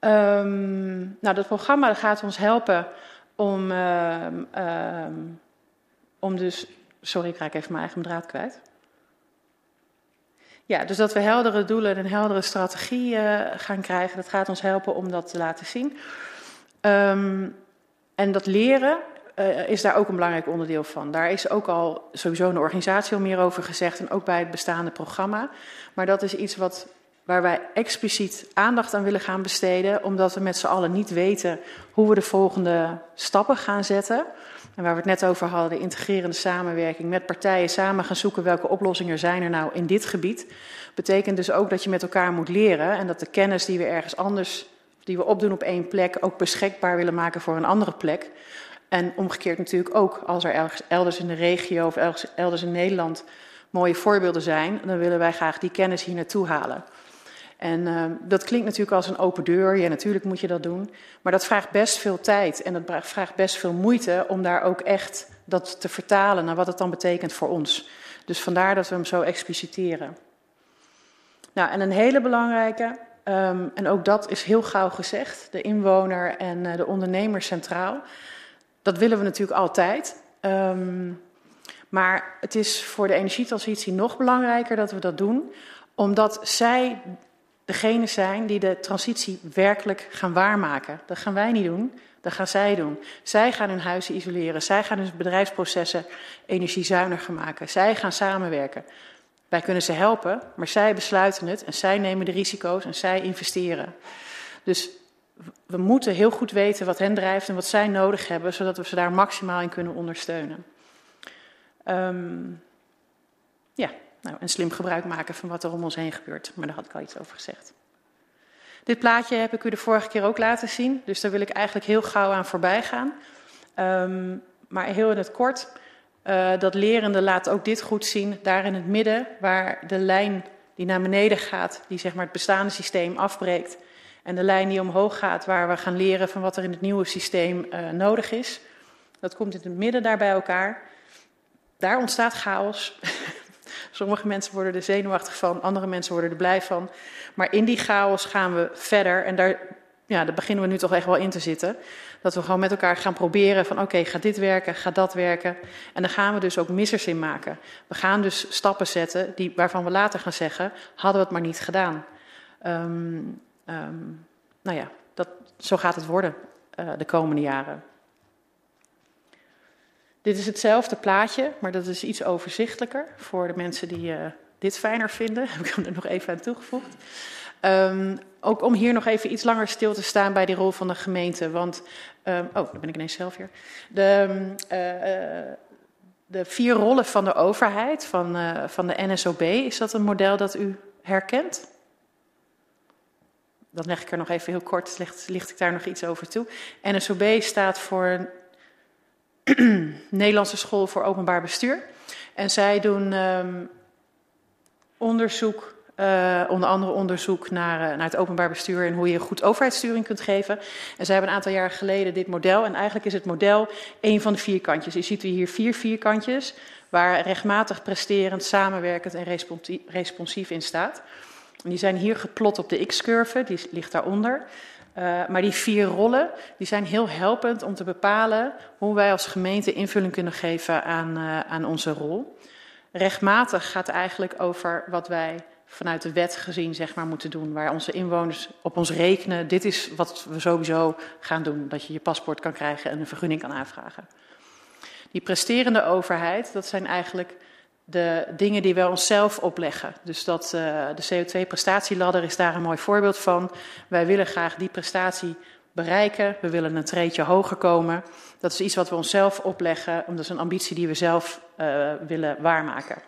Um, 0.00 1.18
nou, 1.20 1.34
dat 1.34 1.46
programma 1.46 1.94
gaat 1.94 2.22
ons 2.22 2.36
helpen 2.36 2.86
om, 3.34 3.70
uh, 3.70 4.26
uh, 4.56 5.06
om 6.18 6.36
dus. 6.36 6.66
Sorry, 7.00 7.28
ik 7.28 7.36
raak 7.36 7.54
even 7.54 7.72
mijn 7.72 7.84
eigen 7.84 8.02
draad 8.02 8.26
kwijt. 8.26 8.60
Ja, 10.66 10.84
dus 10.84 10.96
dat 10.96 11.12
we 11.12 11.20
heldere 11.20 11.64
doelen 11.64 11.96
en 11.96 12.06
heldere 12.06 12.42
strategie 12.42 13.14
uh, 13.14 13.40
gaan 13.56 13.80
krijgen, 13.80 14.16
dat 14.16 14.28
gaat 14.28 14.48
ons 14.48 14.60
helpen 14.60 14.94
om 14.94 15.10
dat 15.10 15.28
te 15.28 15.38
laten 15.38 15.66
zien. 15.66 15.96
En 18.14 18.32
dat 18.32 18.46
leren 18.46 18.98
uh, 19.38 19.68
is 19.68 19.82
daar 19.82 19.96
ook 19.96 20.08
een 20.08 20.14
belangrijk 20.14 20.48
onderdeel 20.48 20.84
van. 20.84 21.10
Daar 21.10 21.30
is 21.30 21.50
ook 21.50 21.68
al 21.68 22.08
sowieso 22.12 22.48
een 22.48 22.58
organisatie 22.58 23.14
al 23.14 23.22
meer 23.22 23.38
over 23.38 23.62
gezegd 23.62 24.00
en 24.00 24.10
ook 24.10 24.24
bij 24.24 24.38
het 24.38 24.50
bestaande 24.50 24.90
programma. 24.90 25.50
Maar 25.94 26.06
dat 26.06 26.22
is 26.22 26.36
iets 26.36 26.56
wat, 26.56 26.86
waar 27.24 27.42
wij 27.42 27.60
expliciet 27.74 28.50
aandacht 28.52 28.94
aan 28.94 29.02
willen 29.02 29.20
gaan 29.20 29.42
besteden, 29.42 30.04
omdat 30.04 30.34
we 30.34 30.40
met 30.40 30.56
z'n 30.56 30.66
allen 30.66 30.92
niet 30.92 31.10
weten 31.10 31.60
hoe 31.92 32.08
we 32.08 32.14
de 32.14 32.22
volgende 32.22 32.98
stappen 33.14 33.56
gaan 33.56 33.84
zetten. 33.84 34.24
En 34.74 34.82
waar 34.82 34.92
we 34.92 34.98
het 34.98 35.20
net 35.20 35.24
over 35.24 35.46
hadden, 35.46 35.78
de 35.78 35.84
integrerende 35.84 36.36
samenwerking 36.36 37.08
met 37.08 37.26
partijen 37.26 37.68
samen 37.68 38.04
gaan 38.04 38.16
zoeken 38.16 38.42
welke 38.42 38.68
oplossingen 38.68 39.18
zijn 39.18 39.42
er 39.42 39.50
nou 39.50 39.70
in 39.72 39.86
dit 39.86 40.06
gebied. 40.06 40.46
Betekent 40.94 41.36
dus 41.36 41.50
ook 41.50 41.70
dat 41.70 41.84
je 41.84 41.90
met 41.90 42.02
elkaar 42.02 42.32
moet 42.32 42.48
leren 42.48 42.92
en 42.92 43.06
dat 43.06 43.20
de 43.20 43.26
kennis 43.26 43.64
die 43.64 43.78
we 43.78 43.84
ergens 43.84 44.16
anders, 44.16 44.66
die 45.04 45.16
we 45.16 45.24
opdoen 45.24 45.52
op 45.52 45.62
één 45.62 45.88
plek, 45.88 46.16
ook 46.20 46.38
beschikbaar 46.38 46.96
willen 46.96 47.14
maken 47.14 47.40
voor 47.40 47.56
een 47.56 47.64
andere 47.64 47.92
plek. 47.92 48.30
En 48.94 49.12
omgekeerd 49.16 49.58
natuurlijk 49.58 49.94
ook, 49.94 50.22
als 50.26 50.44
er 50.44 50.82
elders 50.88 51.18
in 51.18 51.26
de 51.26 51.34
regio 51.34 51.86
of 51.86 51.96
elders 52.36 52.62
in 52.62 52.72
Nederland 52.72 53.24
mooie 53.70 53.94
voorbeelden 53.94 54.42
zijn, 54.42 54.80
dan 54.84 54.98
willen 54.98 55.18
wij 55.18 55.32
graag 55.32 55.58
die 55.58 55.70
kennis 55.70 56.04
hier 56.04 56.14
naartoe 56.14 56.46
halen. 56.46 56.84
En 57.56 57.80
uh, 57.80 58.04
dat 58.20 58.44
klinkt 58.44 58.66
natuurlijk 58.66 58.96
als 58.96 59.08
een 59.08 59.18
open 59.18 59.44
deur. 59.44 59.76
Ja, 59.76 59.88
natuurlijk 59.88 60.24
moet 60.24 60.40
je 60.40 60.46
dat 60.46 60.62
doen. 60.62 60.90
Maar 61.22 61.32
dat 61.32 61.44
vraagt 61.44 61.70
best 61.70 61.98
veel 61.98 62.20
tijd 62.20 62.62
en 62.62 62.72
dat 62.72 63.06
vraagt 63.06 63.34
best 63.34 63.56
veel 63.56 63.72
moeite 63.72 64.24
om 64.28 64.42
daar 64.42 64.62
ook 64.62 64.80
echt 64.80 65.30
dat 65.44 65.80
te 65.80 65.88
vertalen 65.88 66.44
naar 66.44 66.54
wat 66.54 66.66
het 66.66 66.78
dan 66.78 66.90
betekent 66.90 67.32
voor 67.32 67.48
ons. 67.48 67.88
Dus 68.24 68.40
vandaar 68.40 68.74
dat 68.74 68.88
we 68.88 68.94
hem 68.94 69.04
zo 69.04 69.20
expliciteren. 69.20 70.16
Nou, 71.52 71.70
en 71.70 71.80
een 71.80 71.92
hele 71.92 72.20
belangrijke, 72.20 72.98
um, 73.24 73.70
en 73.74 73.88
ook 73.88 74.04
dat 74.04 74.30
is 74.30 74.42
heel 74.42 74.62
gauw 74.62 74.88
gezegd, 74.88 75.48
de 75.50 75.60
inwoner 75.60 76.36
en 76.36 76.64
uh, 76.64 76.76
de 76.76 76.86
ondernemer 76.86 77.42
centraal. 77.42 78.02
Dat 78.84 78.98
willen 78.98 79.18
we 79.18 79.24
natuurlijk 79.24 79.58
altijd. 79.58 80.22
Um, 80.40 81.22
maar 81.88 82.36
het 82.40 82.54
is 82.54 82.84
voor 82.84 83.06
de 83.06 83.14
energietransitie 83.14 83.92
nog 83.92 84.16
belangrijker 84.16 84.76
dat 84.76 84.90
we 84.90 84.98
dat 84.98 85.18
doen, 85.18 85.52
omdat 85.94 86.38
zij 86.42 87.02
degene 87.64 88.06
zijn 88.06 88.46
die 88.46 88.58
de 88.58 88.80
transitie 88.80 89.40
werkelijk 89.54 90.08
gaan 90.10 90.32
waarmaken. 90.32 91.00
Dat 91.06 91.18
gaan 91.18 91.34
wij 91.34 91.52
niet 91.52 91.64
doen, 91.64 91.98
dat 92.20 92.32
gaan 92.32 92.46
zij 92.46 92.74
doen. 92.74 92.98
Zij 93.22 93.52
gaan 93.52 93.68
hun 93.68 93.80
huizen 93.80 94.14
isoleren, 94.14 94.62
zij 94.62 94.84
gaan 94.84 94.98
hun 94.98 95.10
bedrijfsprocessen 95.16 96.06
energiezuiniger 96.46 97.34
maken, 97.34 97.68
zij 97.68 97.94
gaan 97.94 98.12
samenwerken. 98.12 98.84
Wij 99.48 99.60
kunnen 99.60 99.82
ze 99.82 99.92
helpen, 99.92 100.42
maar 100.56 100.68
zij 100.68 100.94
besluiten 100.94 101.46
het 101.46 101.64
en 101.64 101.74
zij 101.74 101.98
nemen 101.98 102.26
de 102.26 102.32
risico's 102.32 102.84
en 102.84 102.94
zij 102.94 103.20
investeren. 103.20 103.94
Dus 104.62 104.88
we 105.66 105.76
moeten 105.76 106.14
heel 106.14 106.30
goed 106.30 106.50
weten 106.50 106.86
wat 106.86 106.98
hen 106.98 107.14
drijft 107.14 107.48
en 107.48 107.54
wat 107.54 107.66
zij 107.66 107.88
nodig 107.88 108.28
hebben, 108.28 108.54
zodat 108.54 108.76
we 108.76 108.84
ze 108.84 108.94
daar 108.94 109.12
maximaal 109.12 109.60
in 109.60 109.68
kunnen 109.68 109.94
ondersteunen. 109.94 110.64
Um, 111.84 112.62
ja, 113.74 113.90
nou, 114.20 114.36
en 114.40 114.48
slim 114.48 114.70
gebruik 114.70 115.04
maken 115.04 115.34
van 115.34 115.48
wat 115.48 115.64
er 115.64 115.72
om 115.72 115.84
ons 115.84 115.94
heen 115.94 116.12
gebeurt. 116.12 116.52
Maar 116.54 116.66
daar 116.66 116.76
had 116.76 116.84
ik 116.84 116.94
al 116.94 117.00
iets 117.00 117.18
over 117.18 117.34
gezegd. 117.34 117.72
Dit 118.84 118.98
plaatje 118.98 119.36
heb 119.36 119.52
ik 119.52 119.64
u 119.64 119.70
de 119.70 119.76
vorige 119.76 120.08
keer 120.08 120.22
ook 120.22 120.38
laten 120.38 120.68
zien, 120.68 121.02
dus 121.04 121.20
daar 121.20 121.30
wil 121.30 121.40
ik 121.40 121.50
eigenlijk 121.50 121.86
heel 121.86 122.02
gauw 122.02 122.30
aan 122.30 122.46
voorbij 122.46 122.82
gaan. 122.82 123.12
Um, 123.78 124.42
maar 124.68 124.84
heel 124.84 125.10
in 125.10 125.16
het 125.16 125.30
kort, 125.30 125.68
uh, 126.24 126.58
dat 126.58 126.74
lerende 126.74 127.22
laat 127.22 127.48
ook 127.48 127.64
dit 127.64 127.82
goed 127.82 128.04
zien. 128.04 128.38
Daar 128.42 128.64
in 128.64 128.74
het 128.74 128.86
midden, 128.86 129.26
waar 129.40 129.78
de 129.86 129.98
lijn 129.98 130.44
die 130.74 130.86
naar 130.86 131.00
beneden 131.00 131.38
gaat, 131.38 131.82
die 131.88 131.98
zeg 131.98 132.14
maar 132.14 132.24
het 132.24 132.32
bestaande 132.32 132.72
systeem 132.72 133.16
afbreekt. 133.16 133.76
En 134.24 134.34
de 134.34 134.42
lijn 134.42 134.68
die 134.68 134.80
omhoog 134.80 135.18
gaat, 135.18 135.44
waar 135.44 135.68
we 135.68 135.76
gaan 135.76 135.96
leren 135.96 136.28
van 136.28 136.42
wat 136.42 136.56
er 136.56 136.64
in 136.64 136.70
het 136.70 136.80
nieuwe 136.80 137.04
systeem 137.04 137.66
uh, 137.70 137.90
nodig 137.90 138.32
is. 138.32 138.60
Dat 139.20 139.36
komt 139.36 139.54
in 139.54 139.60
het 139.62 139.78
midden 139.78 140.02
daar 140.02 140.18
bij 140.18 140.30
elkaar. 140.30 140.82
Daar 141.78 141.98
ontstaat 141.98 142.32
chaos. 142.32 142.98
Sommige 143.90 144.26
mensen 144.26 144.54
worden 144.54 144.74
er 144.74 144.82
zenuwachtig 144.82 145.36
van, 145.36 145.62
andere 145.62 145.86
mensen 145.86 146.12
worden 146.12 146.30
er 146.30 146.36
blij 146.36 146.62
van. 146.62 146.90
Maar 147.34 147.52
in 147.52 147.64
die 147.64 147.78
chaos 147.78 148.24
gaan 148.24 148.54
we 148.54 148.70
verder 148.72 149.24
en 149.24 149.36
daar, 149.36 149.58
ja, 150.06 150.24
daar 150.24 150.34
beginnen 150.34 150.64
we 150.64 150.70
nu 150.70 150.78
toch 150.78 150.92
echt 150.92 151.06
wel 151.06 151.16
in 151.16 151.30
te 151.30 151.38
zitten. 151.38 151.76
Dat 152.20 152.34
we 152.34 152.42
gewoon 152.42 152.60
met 152.60 152.70
elkaar 152.70 152.96
gaan 152.96 153.14
proberen 153.14 153.66
van 153.66 153.80
oké, 153.80 154.04
gaat 154.04 154.22
dit 154.22 154.36
werken, 154.36 154.74
gaat 154.74 154.94
dat 154.94 155.14
werken. 155.14 155.56
En 155.92 156.02
dan 156.02 156.10
gaan 156.10 156.34
we 156.34 156.40
dus 156.40 156.58
ook 156.58 156.68
missers 156.68 157.06
in 157.06 157.18
maken. 157.18 157.58
We 157.86 157.94
gaan 157.94 158.22
dus 158.22 158.46
stappen 158.48 158.86
zetten 158.86 159.32
die, 159.36 159.52
waarvan 159.56 159.84
we 159.84 159.90
later 159.90 160.20
gaan 160.20 160.32
zeggen, 160.32 160.72
hadden 160.94 161.20
we 161.20 161.26
het 161.26 161.36
maar 161.36 161.46
niet 161.46 161.60
gedaan. 161.60 162.04
Um, 162.66 163.42
um, 163.66 164.26
nou 164.62 164.76
ja, 164.76 164.90
dat, 165.14 165.28
zo 165.58 165.76
gaat 165.76 165.94
het 165.94 166.06
worden 166.06 166.34
uh, 166.80 166.92
de 166.98 167.04
komende 167.04 167.42
jaren. 167.42 167.82
Dit 170.22 170.38
is 170.38 170.46
hetzelfde 170.46 170.96
plaatje, 170.96 171.52
maar 171.60 171.72
dat 171.72 171.86
is 171.86 172.04
iets 172.04 172.24
overzichtelijker 172.24 173.06
voor 173.16 173.46
de 173.46 173.56
mensen 173.56 173.88
die 173.88 174.10
uh, 174.10 174.26
dit 174.58 174.78
fijner 174.78 175.10
vinden. 175.10 175.46
Heb 175.48 175.66
ik 175.66 175.74
hem 175.74 175.84
er 175.84 175.92
nog 175.92 176.06
even 176.06 176.32
aan 176.32 176.40
toegevoegd. 176.40 176.96
Um, 177.60 178.18
ook 178.40 178.62
om 178.62 178.74
hier 178.74 178.92
nog 178.92 179.06
even 179.06 179.32
iets 179.32 179.44
langer 179.44 179.68
stil 179.68 179.94
te 179.94 180.02
staan 180.02 180.32
bij 180.32 180.46
die 180.46 180.54
rol 180.54 180.70
van 180.70 180.88
de 180.88 180.94
gemeente. 180.94 181.50
Want, 181.50 181.82
um, 182.24 182.46
oh, 182.46 182.52
daar 182.54 182.80
ben 182.80 182.88
ik 182.88 182.94
ineens 182.94 183.12
zelf 183.12 183.36
weer. 183.36 183.50
De, 183.88 184.26
uh, 184.62 185.52
de 186.26 186.44
vier 186.44 186.74
rollen 186.74 187.04
van 187.04 187.24
de 187.24 187.34
overheid, 187.34 188.04
van, 188.04 188.36
van 188.68 188.86
de 188.86 188.94
NSOB, 188.96 189.40
is 189.40 189.78
dat 189.78 189.92
een 189.92 190.02
model 190.02 190.36
dat 190.36 190.56
u 190.56 190.76
herkent? 191.02 191.73
Dan 193.74 193.84
leg 193.86 194.02
ik 194.02 194.10
er 194.10 194.18
nog 194.18 194.28
even 194.28 194.52
heel 194.52 194.62
kort, 194.62 194.98
licht, 194.98 195.28
licht 195.28 195.50
ik 195.50 195.58
daar 195.58 195.72
nog 195.72 195.84
iets 195.84 196.04
over 196.04 196.28
toe. 196.28 196.46
NSOB 196.82 197.22
staat 197.38 197.78
voor 197.78 198.30
Nederlandse 200.08 200.56
School 200.56 200.86
voor 200.86 201.02
Openbaar 201.02 201.40
Bestuur. 201.40 201.82
En 202.34 202.50
zij 202.50 202.80
doen 202.80 203.12
um, 203.12 203.70
onderzoek, 204.96 205.74
uh, 205.96 206.44
onder 206.48 206.68
andere 206.68 206.92
onderzoek 206.92 207.50
naar, 207.50 207.90
uh, 207.90 207.96
naar 207.96 208.06
het 208.06 208.16
openbaar 208.16 208.48
bestuur 208.48 208.86
en 208.86 208.94
hoe 208.94 209.08
je 209.08 209.18
goed 209.18 209.42
overheidssturing 209.42 210.04
kunt 210.04 210.20
geven. 210.20 210.58
En 210.98 211.06
zij 211.06 211.14
hebben 211.14 211.30
een 211.30 211.36
aantal 211.36 211.52
jaar 211.52 211.70
geleden 211.70 212.14
dit 212.14 212.26
model. 212.26 212.64
En 212.64 212.74
eigenlijk 212.74 213.06
is 213.06 213.12
het 213.12 213.24
model 213.24 213.68
een 214.00 214.20
van 214.20 214.32
de 214.32 214.38
vierkantjes. 214.38 214.94
Je 214.94 215.02
ziet 215.02 215.22
hier 215.22 215.48
vier 215.48 215.74
vierkantjes 215.74 216.54
waar 216.88 217.20
rechtmatig 217.20 217.82
presterend, 217.82 218.44
samenwerkend 218.44 219.14
en 219.14 219.38
responsief 219.86 220.50
in 220.50 220.62
staat. 220.62 221.02
Die 221.68 221.78
zijn 221.78 221.96
hier 221.96 222.16
geplot 222.16 222.58
op 222.58 222.68
de 222.68 222.84
x-curve, 222.84 223.42
die 223.42 223.60
ligt 223.70 223.92
daaronder. 223.92 224.42
Uh, 224.98 225.26
maar 225.28 225.42
die 225.42 225.52
vier 225.52 225.84
rollen 225.84 226.30
die 226.58 226.66
zijn 226.66 226.84
heel 226.84 227.08
helpend 227.08 227.62
om 227.62 227.74
te 227.74 227.84
bepalen 227.84 228.52
hoe 228.78 228.94
wij 228.94 229.12
als 229.12 229.26
gemeente 229.26 229.72
invulling 229.72 230.12
kunnen 230.12 230.32
geven 230.32 230.84
aan, 230.84 231.18
uh, 231.18 231.40
aan 231.40 231.64
onze 231.64 231.92
rol. 231.92 232.38
Rechtmatig 232.92 233.70
gaat 233.70 233.88
eigenlijk 233.88 234.34
over 234.38 234.84
wat 234.86 235.08
wij 235.08 235.44
vanuit 235.66 236.02
de 236.02 236.12
wet 236.12 236.36
gezien 236.36 236.74
zeg 236.74 236.94
maar, 236.94 237.06
moeten 237.06 237.30
doen, 237.30 237.52
waar 237.52 237.72
onze 237.72 237.92
inwoners 237.92 238.48
op 238.62 238.76
ons 238.76 238.90
rekenen. 238.90 239.48
Dit 239.48 239.64
is 239.64 239.90
wat 239.96 240.26
we 240.28 240.40
sowieso 240.40 240.96
gaan 241.20 241.42
doen, 241.42 241.68
dat 241.68 241.84
je 241.84 241.92
je 241.92 242.00
paspoort 242.00 242.40
kan 242.40 242.52
krijgen 242.52 242.90
en 242.90 243.00
een 243.00 243.06
vergunning 243.06 243.40
kan 243.40 243.52
aanvragen. 243.52 244.08
Die 245.10 245.20
presterende 245.20 245.84
overheid, 245.84 246.52
dat 246.52 246.66
zijn 246.66 246.86
eigenlijk 246.86 247.34
de 247.84 248.26
dingen 248.36 248.62
die 248.62 248.74
we 248.74 248.88
onszelf 248.88 249.38
opleggen. 249.38 249.94
Dus 250.02 250.24
dat, 250.24 250.52
uh, 250.54 250.86
de 250.94 251.04
CO2-prestatieladder 251.08 252.22
is 252.22 252.36
daar 252.36 252.54
een 252.54 252.62
mooi 252.62 252.78
voorbeeld 252.78 253.18
van. 253.18 253.50
Wij 253.88 254.06
willen 254.06 254.26
graag 254.26 254.54
die 254.54 254.68
prestatie 254.68 255.36
bereiken. 255.72 256.36
We 256.40 256.50
willen 256.50 256.76
een 256.76 256.84
treetje 256.84 257.22
hoger 257.22 257.56
komen. 257.56 258.04
Dat 258.40 258.52
is 258.52 258.60
iets 258.60 258.74
wat 258.74 258.88
we 258.88 258.96
onszelf 258.96 259.40
opleggen, 259.40 259.92
omdat 259.92 260.16
dat 260.16 260.24
is 260.24 260.28
een 260.28 260.38
ambitie 260.38 260.76
die 260.76 260.86
we 260.86 260.94
zelf 260.94 261.40
uh, 261.58 261.92
willen 262.06 262.36
waarmaken. 262.40 263.02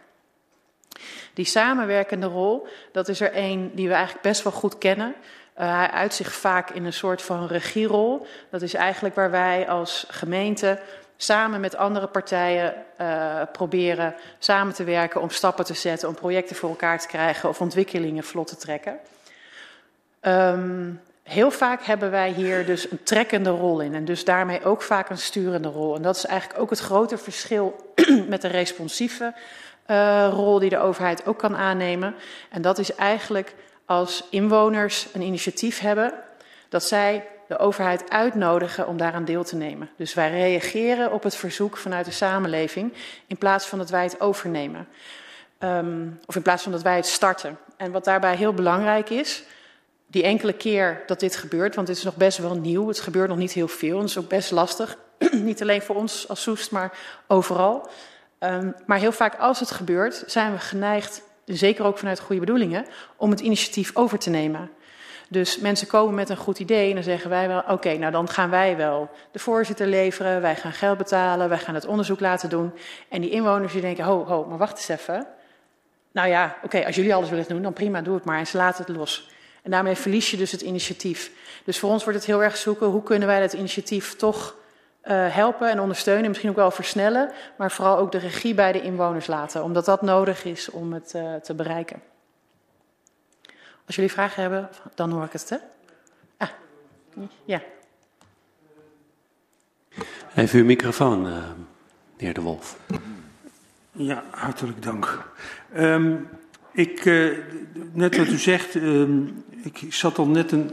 Die 1.34 1.44
samenwerkende 1.44 2.26
rol, 2.26 2.66
dat 2.92 3.08
is 3.08 3.20
er 3.20 3.32
één 3.32 3.74
die 3.74 3.88
we 3.88 3.94
eigenlijk 3.94 4.22
best 4.22 4.42
wel 4.42 4.52
goed 4.52 4.78
kennen. 4.78 5.14
Uh, 5.58 5.76
hij 5.76 5.90
uit 5.90 6.14
zich 6.14 6.32
vaak 6.32 6.70
in 6.70 6.84
een 6.84 6.92
soort 6.92 7.22
van 7.22 7.46
regierol. 7.46 8.26
Dat 8.50 8.62
is 8.62 8.74
eigenlijk 8.74 9.14
waar 9.14 9.30
wij 9.30 9.68
als 9.68 10.06
gemeente 10.08 10.78
samen 11.16 11.60
met 11.60 11.76
andere 11.76 12.06
partijen 12.06 12.74
uh, 13.00 13.42
proberen 13.52 14.14
samen 14.38 14.74
te 14.74 14.84
werken 14.84 15.20
om 15.20 15.30
stappen 15.30 15.64
te 15.64 15.74
zetten, 15.74 16.08
om 16.08 16.14
projecten 16.14 16.56
voor 16.56 16.68
elkaar 16.68 16.98
te 16.98 17.06
krijgen 17.06 17.48
of 17.48 17.60
ontwikkelingen 17.60 18.24
vlot 18.24 18.46
te 18.46 18.56
trekken. 18.56 18.98
Um, 20.20 21.00
heel 21.22 21.50
vaak 21.50 21.82
hebben 21.82 22.10
wij 22.10 22.30
hier 22.30 22.66
dus 22.66 22.90
een 22.90 23.02
trekkende 23.02 23.50
rol 23.50 23.80
in 23.80 23.94
en 23.94 24.04
dus 24.04 24.24
daarmee 24.24 24.64
ook 24.64 24.82
vaak 24.82 25.10
een 25.10 25.18
sturende 25.18 25.68
rol. 25.68 25.96
En 25.96 26.02
dat 26.02 26.16
is 26.16 26.24
eigenlijk 26.24 26.60
ook 26.60 26.70
het 26.70 26.78
grote 26.78 27.18
verschil 27.18 27.92
met 28.28 28.42
de 28.42 28.48
responsieve 28.48 29.34
uh, 29.90 30.28
rol 30.32 30.58
die 30.58 30.70
de 30.70 30.78
overheid 30.78 31.26
ook 31.26 31.38
kan 31.38 31.56
aannemen. 31.56 32.14
En 32.50 32.62
dat 32.62 32.78
is 32.78 32.94
eigenlijk 32.94 33.54
als 33.84 34.24
inwoners 34.30 35.08
een 35.12 35.22
initiatief 35.22 35.78
hebben, 35.78 36.12
dat 36.68 36.84
zij 36.84 37.26
de 37.48 37.58
overheid 37.58 38.10
uitnodigen 38.10 38.86
om 38.86 38.96
daaraan 38.96 39.24
deel 39.24 39.44
te 39.44 39.56
nemen. 39.56 39.90
Dus 39.96 40.14
wij 40.14 40.30
reageren 40.30 41.12
op 41.12 41.22
het 41.22 41.36
verzoek 41.36 41.76
vanuit 41.76 42.04
de 42.04 42.10
samenleving 42.10 42.92
in 43.26 43.38
plaats 43.38 43.66
van 43.66 43.78
dat 43.78 43.90
wij 43.90 44.02
het 44.02 44.20
overnemen. 44.20 44.88
Um, 45.58 46.20
of 46.26 46.36
in 46.36 46.42
plaats 46.42 46.62
van 46.62 46.72
dat 46.72 46.82
wij 46.82 46.96
het 46.96 47.06
starten. 47.06 47.58
En 47.76 47.92
wat 47.92 48.04
daarbij 48.04 48.36
heel 48.36 48.52
belangrijk 48.52 49.10
is, 49.10 49.42
die 50.06 50.22
enkele 50.22 50.52
keer 50.52 51.02
dat 51.06 51.20
dit 51.20 51.36
gebeurt, 51.36 51.74
want 51.74 51.86
dit 51.86 51.96
is 51.96 52.02
nog 52.02 52.16
best 52.16 52.38
wel 52.38 52.54
nieuw, 52.54 52.88
het 52.88 53.00
gebeurt 53.00 53.28
nog 53.28 53.38
niet 53.38 53.52
heel 53.52 53.68
veel 53.68 53.94
en 53.94 54.00
het 54.00 54.10
is 54.10 54.18
ook 54.18 54.28
best 54.28 54.50
lastig. 54.50 54.96
niet 55.30 55.62
alleen 55.62 55.82
voor 55.82 55.96
ons 55.96 56.28
als 56.28 56.42
Soest, 56.42 56.70
maar 56.70 56.98
overal. 57.26 57.88
Um, 58.40 58.74
maar 58.86 58.98
heel 58.98 59.12
vaak 59.12 59.34
als 59.38 59.60
het 59.60 59.70
gebeurt, 59.70 60.22
zijn 60.26 60.52
we 60.52 60.58
geneigd, 60.58 61.22
zeker 61.44 61.84
ook 61.84 61.98
vanuit 61.98 62.20
goede 62.20 62.40
bedoelingen, 62.40 62.86
om 63.16 63.30
het 63.30 63.40
initiatief 63.40 63.90
over 63.94 64.18
te 64.18 64.30
nemen. 64.30 64.70
Dus 65.28 65.58
mensen 65.58 65.86
komen 65.86 66.14
met 66.14 66.28
een 66.28 66.36
goed 66.36 66.58
idee 66.58 66.88
en 66.88 66.94
dan 66.94 67.04
zeggen 67.04 67.30
wij 67.30 67.48
wel, 67.48 67.62
oké, 67.68 67.96
nou 67.96 68.12
dan 68.12 68.28
gaan 68.28 68.50
wij 68.50 68.76
wel 68.76 69.10
de 69.30 69.38
voorzitter 69.38 69.86
leveren, 69.86 70.40
wij 70.40 70.56
gaan 70.56 70.72
geld 70.72 70.98
betalen, 70.98 71.48
wij 71.48 71.58
gaan 71.58 71.74
het 71.74 71.86
onderzoek 71.86 72.20
laten 72.20 72.48
doen. 72.48 72.72
En 73.08 73.20
die 73.20 73.30
inwoners 73.30 73.72
die 73.72 73.80
denken, 73.80 74.04
ho, 74.04 74.24
ho, 74.24 74.44
maar 74.44 74.58
wacht 74.58 74.76
eens 74.76 75.00
even. 75.00 75.26
Nou 76.12 76.28
ja, 76.28 76.56
oké, 76.62 76.86
als 76.86 76.96
jullie 76.96 77.14
alles 77.14 77.30
willen 77.30 77.48
doen, 77.48 77.62
dan 77.62 77.72
prima, 77.72 78.02
doe 78.02 78.14
het 78.14 78.24
maar. 78.24 78.38
En 78.38 78.46
ze 78.46 78.56
laten 78.56 78.84
het 78.84 78.96
los. 78.96 79.30
En 79.62 79.70
daarmee 79.70 79.94
verlies 79.94 80.30
je 80.30 80.36
dus 80.36 80.52
het 80.52 80.60
initiatief. 80.60 81.30
Dus 81.64 81.78
voor 81.78 81.90
ons 81.90 82.04
wordt 82.04 82.18
het 82.18 82.28
heel 82.28 82.42
erg 82.42 82.56
zoeken, 82.56 82.86
hoe 82.86 83.02
kunnen 83.02 83.28
wij 83.28 83.40
dat 83.40 83.52
initiatief 83.52 84.16
toch 84.16 84.54
uh, 85.04 85.34
helpen 85.34 85.70
en 85.70 85.80
ondersteunen, 85.80 86.28
misschien 86.28 86.50
ook 86.50 86.56
wel 86.56 86.70
versnellen, 86.70 87.32
maar 87.56 87.70
vooral 87.70 87.98
ook 87.98 88.12
de 88.12 88.18
regie 88.18 88.54
bij 88.54 88.72
de 88.72 88.82
inwoners 88.82 89.26
laten, 89.26 89.62
omdat 89.62 89.84
dat 89.84 90.02
nodig 90.02 90.44
is 90.44 90.70
om 90.70 90.92
het 90.92 91.12
uh, 91.16 91.34
te 91.34 91.54
bereiken. 91.54 92.02
Als 93.86 93.96
jullie 93.96 94.10
vragen 94.10 94.42
hebben, 94.42 94.68
dan 94.94 95.10
hoor 95.10 95.24
ik 95.24 95.32
het. 95.32 95.48
Hè? 95.48 95.56
Ah, 96.36 96.48
ja. 97.44 97.62
Even 100.34 100.58
uw 100.58 100.64
microfoon, 100.64 101.26
uh, 101.26 101.44
meneer 102.16 102.34
De 102.34 102.40
Wolf. 102.40 102.78
Ja, 103.92 104.24
hartelijk 104.30 104.82
dank. 104.82 105.30
Um, 105.76 106.28
ik, 106.72 107.04
uh, 107.04 107.38
net 107.92 108.16
wat 108.16 108.26
u 108.26 108.38
zegt, 108.38 108.74
um, 108.74 109.44
ik 109.62 109.86
zat 109.88 110.18
al 110.18 110.26
net 110.26 110.52
een 110.52 110.70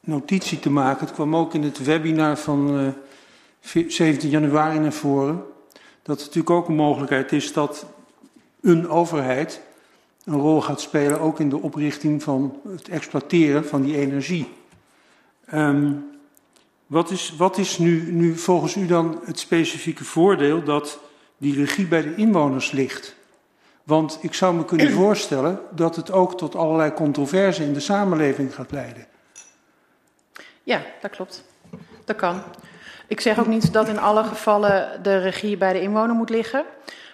notitie 0.00 0.58
te 0.58 0.70
maken. 0.70 1.06
Het 1.06 1.14
kwam 1.14 1.36
ook 1.36 1.54
in 1.54 1.62
het 1.62 1.84
webinar 1.84 2.38
van 2.38 2.80
uh, 2.80 3.88
17 3.88 4.30
januari 4.30 4.78
naar 4.78 4.92
voren. 4.92 5.44
Dat 6.02 6.16
het 6.16 6.26
natuurlijk 6.26 6.50
ook 6.50 6.68
een 6.68 6.74
mogelijkheid 6.74 7.32
is 7.32 7.52
dat 7.52 7.86
een 8.60 8.88
overheid 8.88 9.60
een 10.24 10.40
rol 10.40 10.60
gaat 10.60 10.80
spelen, 10.80 11.20
ook 11.20 11.40
in 11.40 11.48
de 11.48 11.60
oprichting 11.60 12.22
van 12.22 12.60
het 12.68 12.88
exploiteren 12.88 13.66
van 13.66 13.82
die 13.82 13.96
energie. 13.96 14.52
Um, 15.54 16.12
wat 16.86 17.10
is, 17.10 17.34
wat 17.36 17.58
is 17.58 17.78
nu, 17.78 18.12
nu 18.12 18.36
volgens 18.36 18.76
u 18.76 18.86
dan 18.86 19.20
het 19.24 19.38
specifieke 19.38 20.04
voordeel 20.04 20.62
dat 20.62 20.98
die 21.36 21.54
regie 21.54 21.86
bij 21.86 22.02
de 22.02 22.14
inwoners 22.14 22.70
ligt? 22.70 23.14
Want 23.82 24.18
ik 24.20 24.34
zou 24.34 24.54
me 24.54 24.64
kunnen 24.64 24.90
voorstellen 25.02 25.60
dat 25.70 25.96
het 25.96 26.10
ook 26.10 26.38
tot 26.38 26.54
allerlei 26.54 26.92
controverse 26.92 27.64
in 27.64 27.72
de 27.72 27.80
samenleving 27.80 28.54
gaat 28.54 28.70
leiden. 28.70 29.06
Ja, 30.62 30.82
dat 31.00 31.10
klopt. 31.10 31.44
Dat 32.04 32.16
kan. 32.16 32.42
Ik 33.06 33.20
zeg 33.20 33.38
ook 33.38 33.46
niet 33.46 33.72
dat 33.72 33.88
in 33.88 33.98
alle 33.98 34.24
gevallen 34.24 35.02
de 35.02 35.16
regie 35.16 35.56
bij 35.56 35.72
de 35.72 35.80
inwoner 35.80 36.14
moet 36.14 36.30
liggen. 36.30 36.64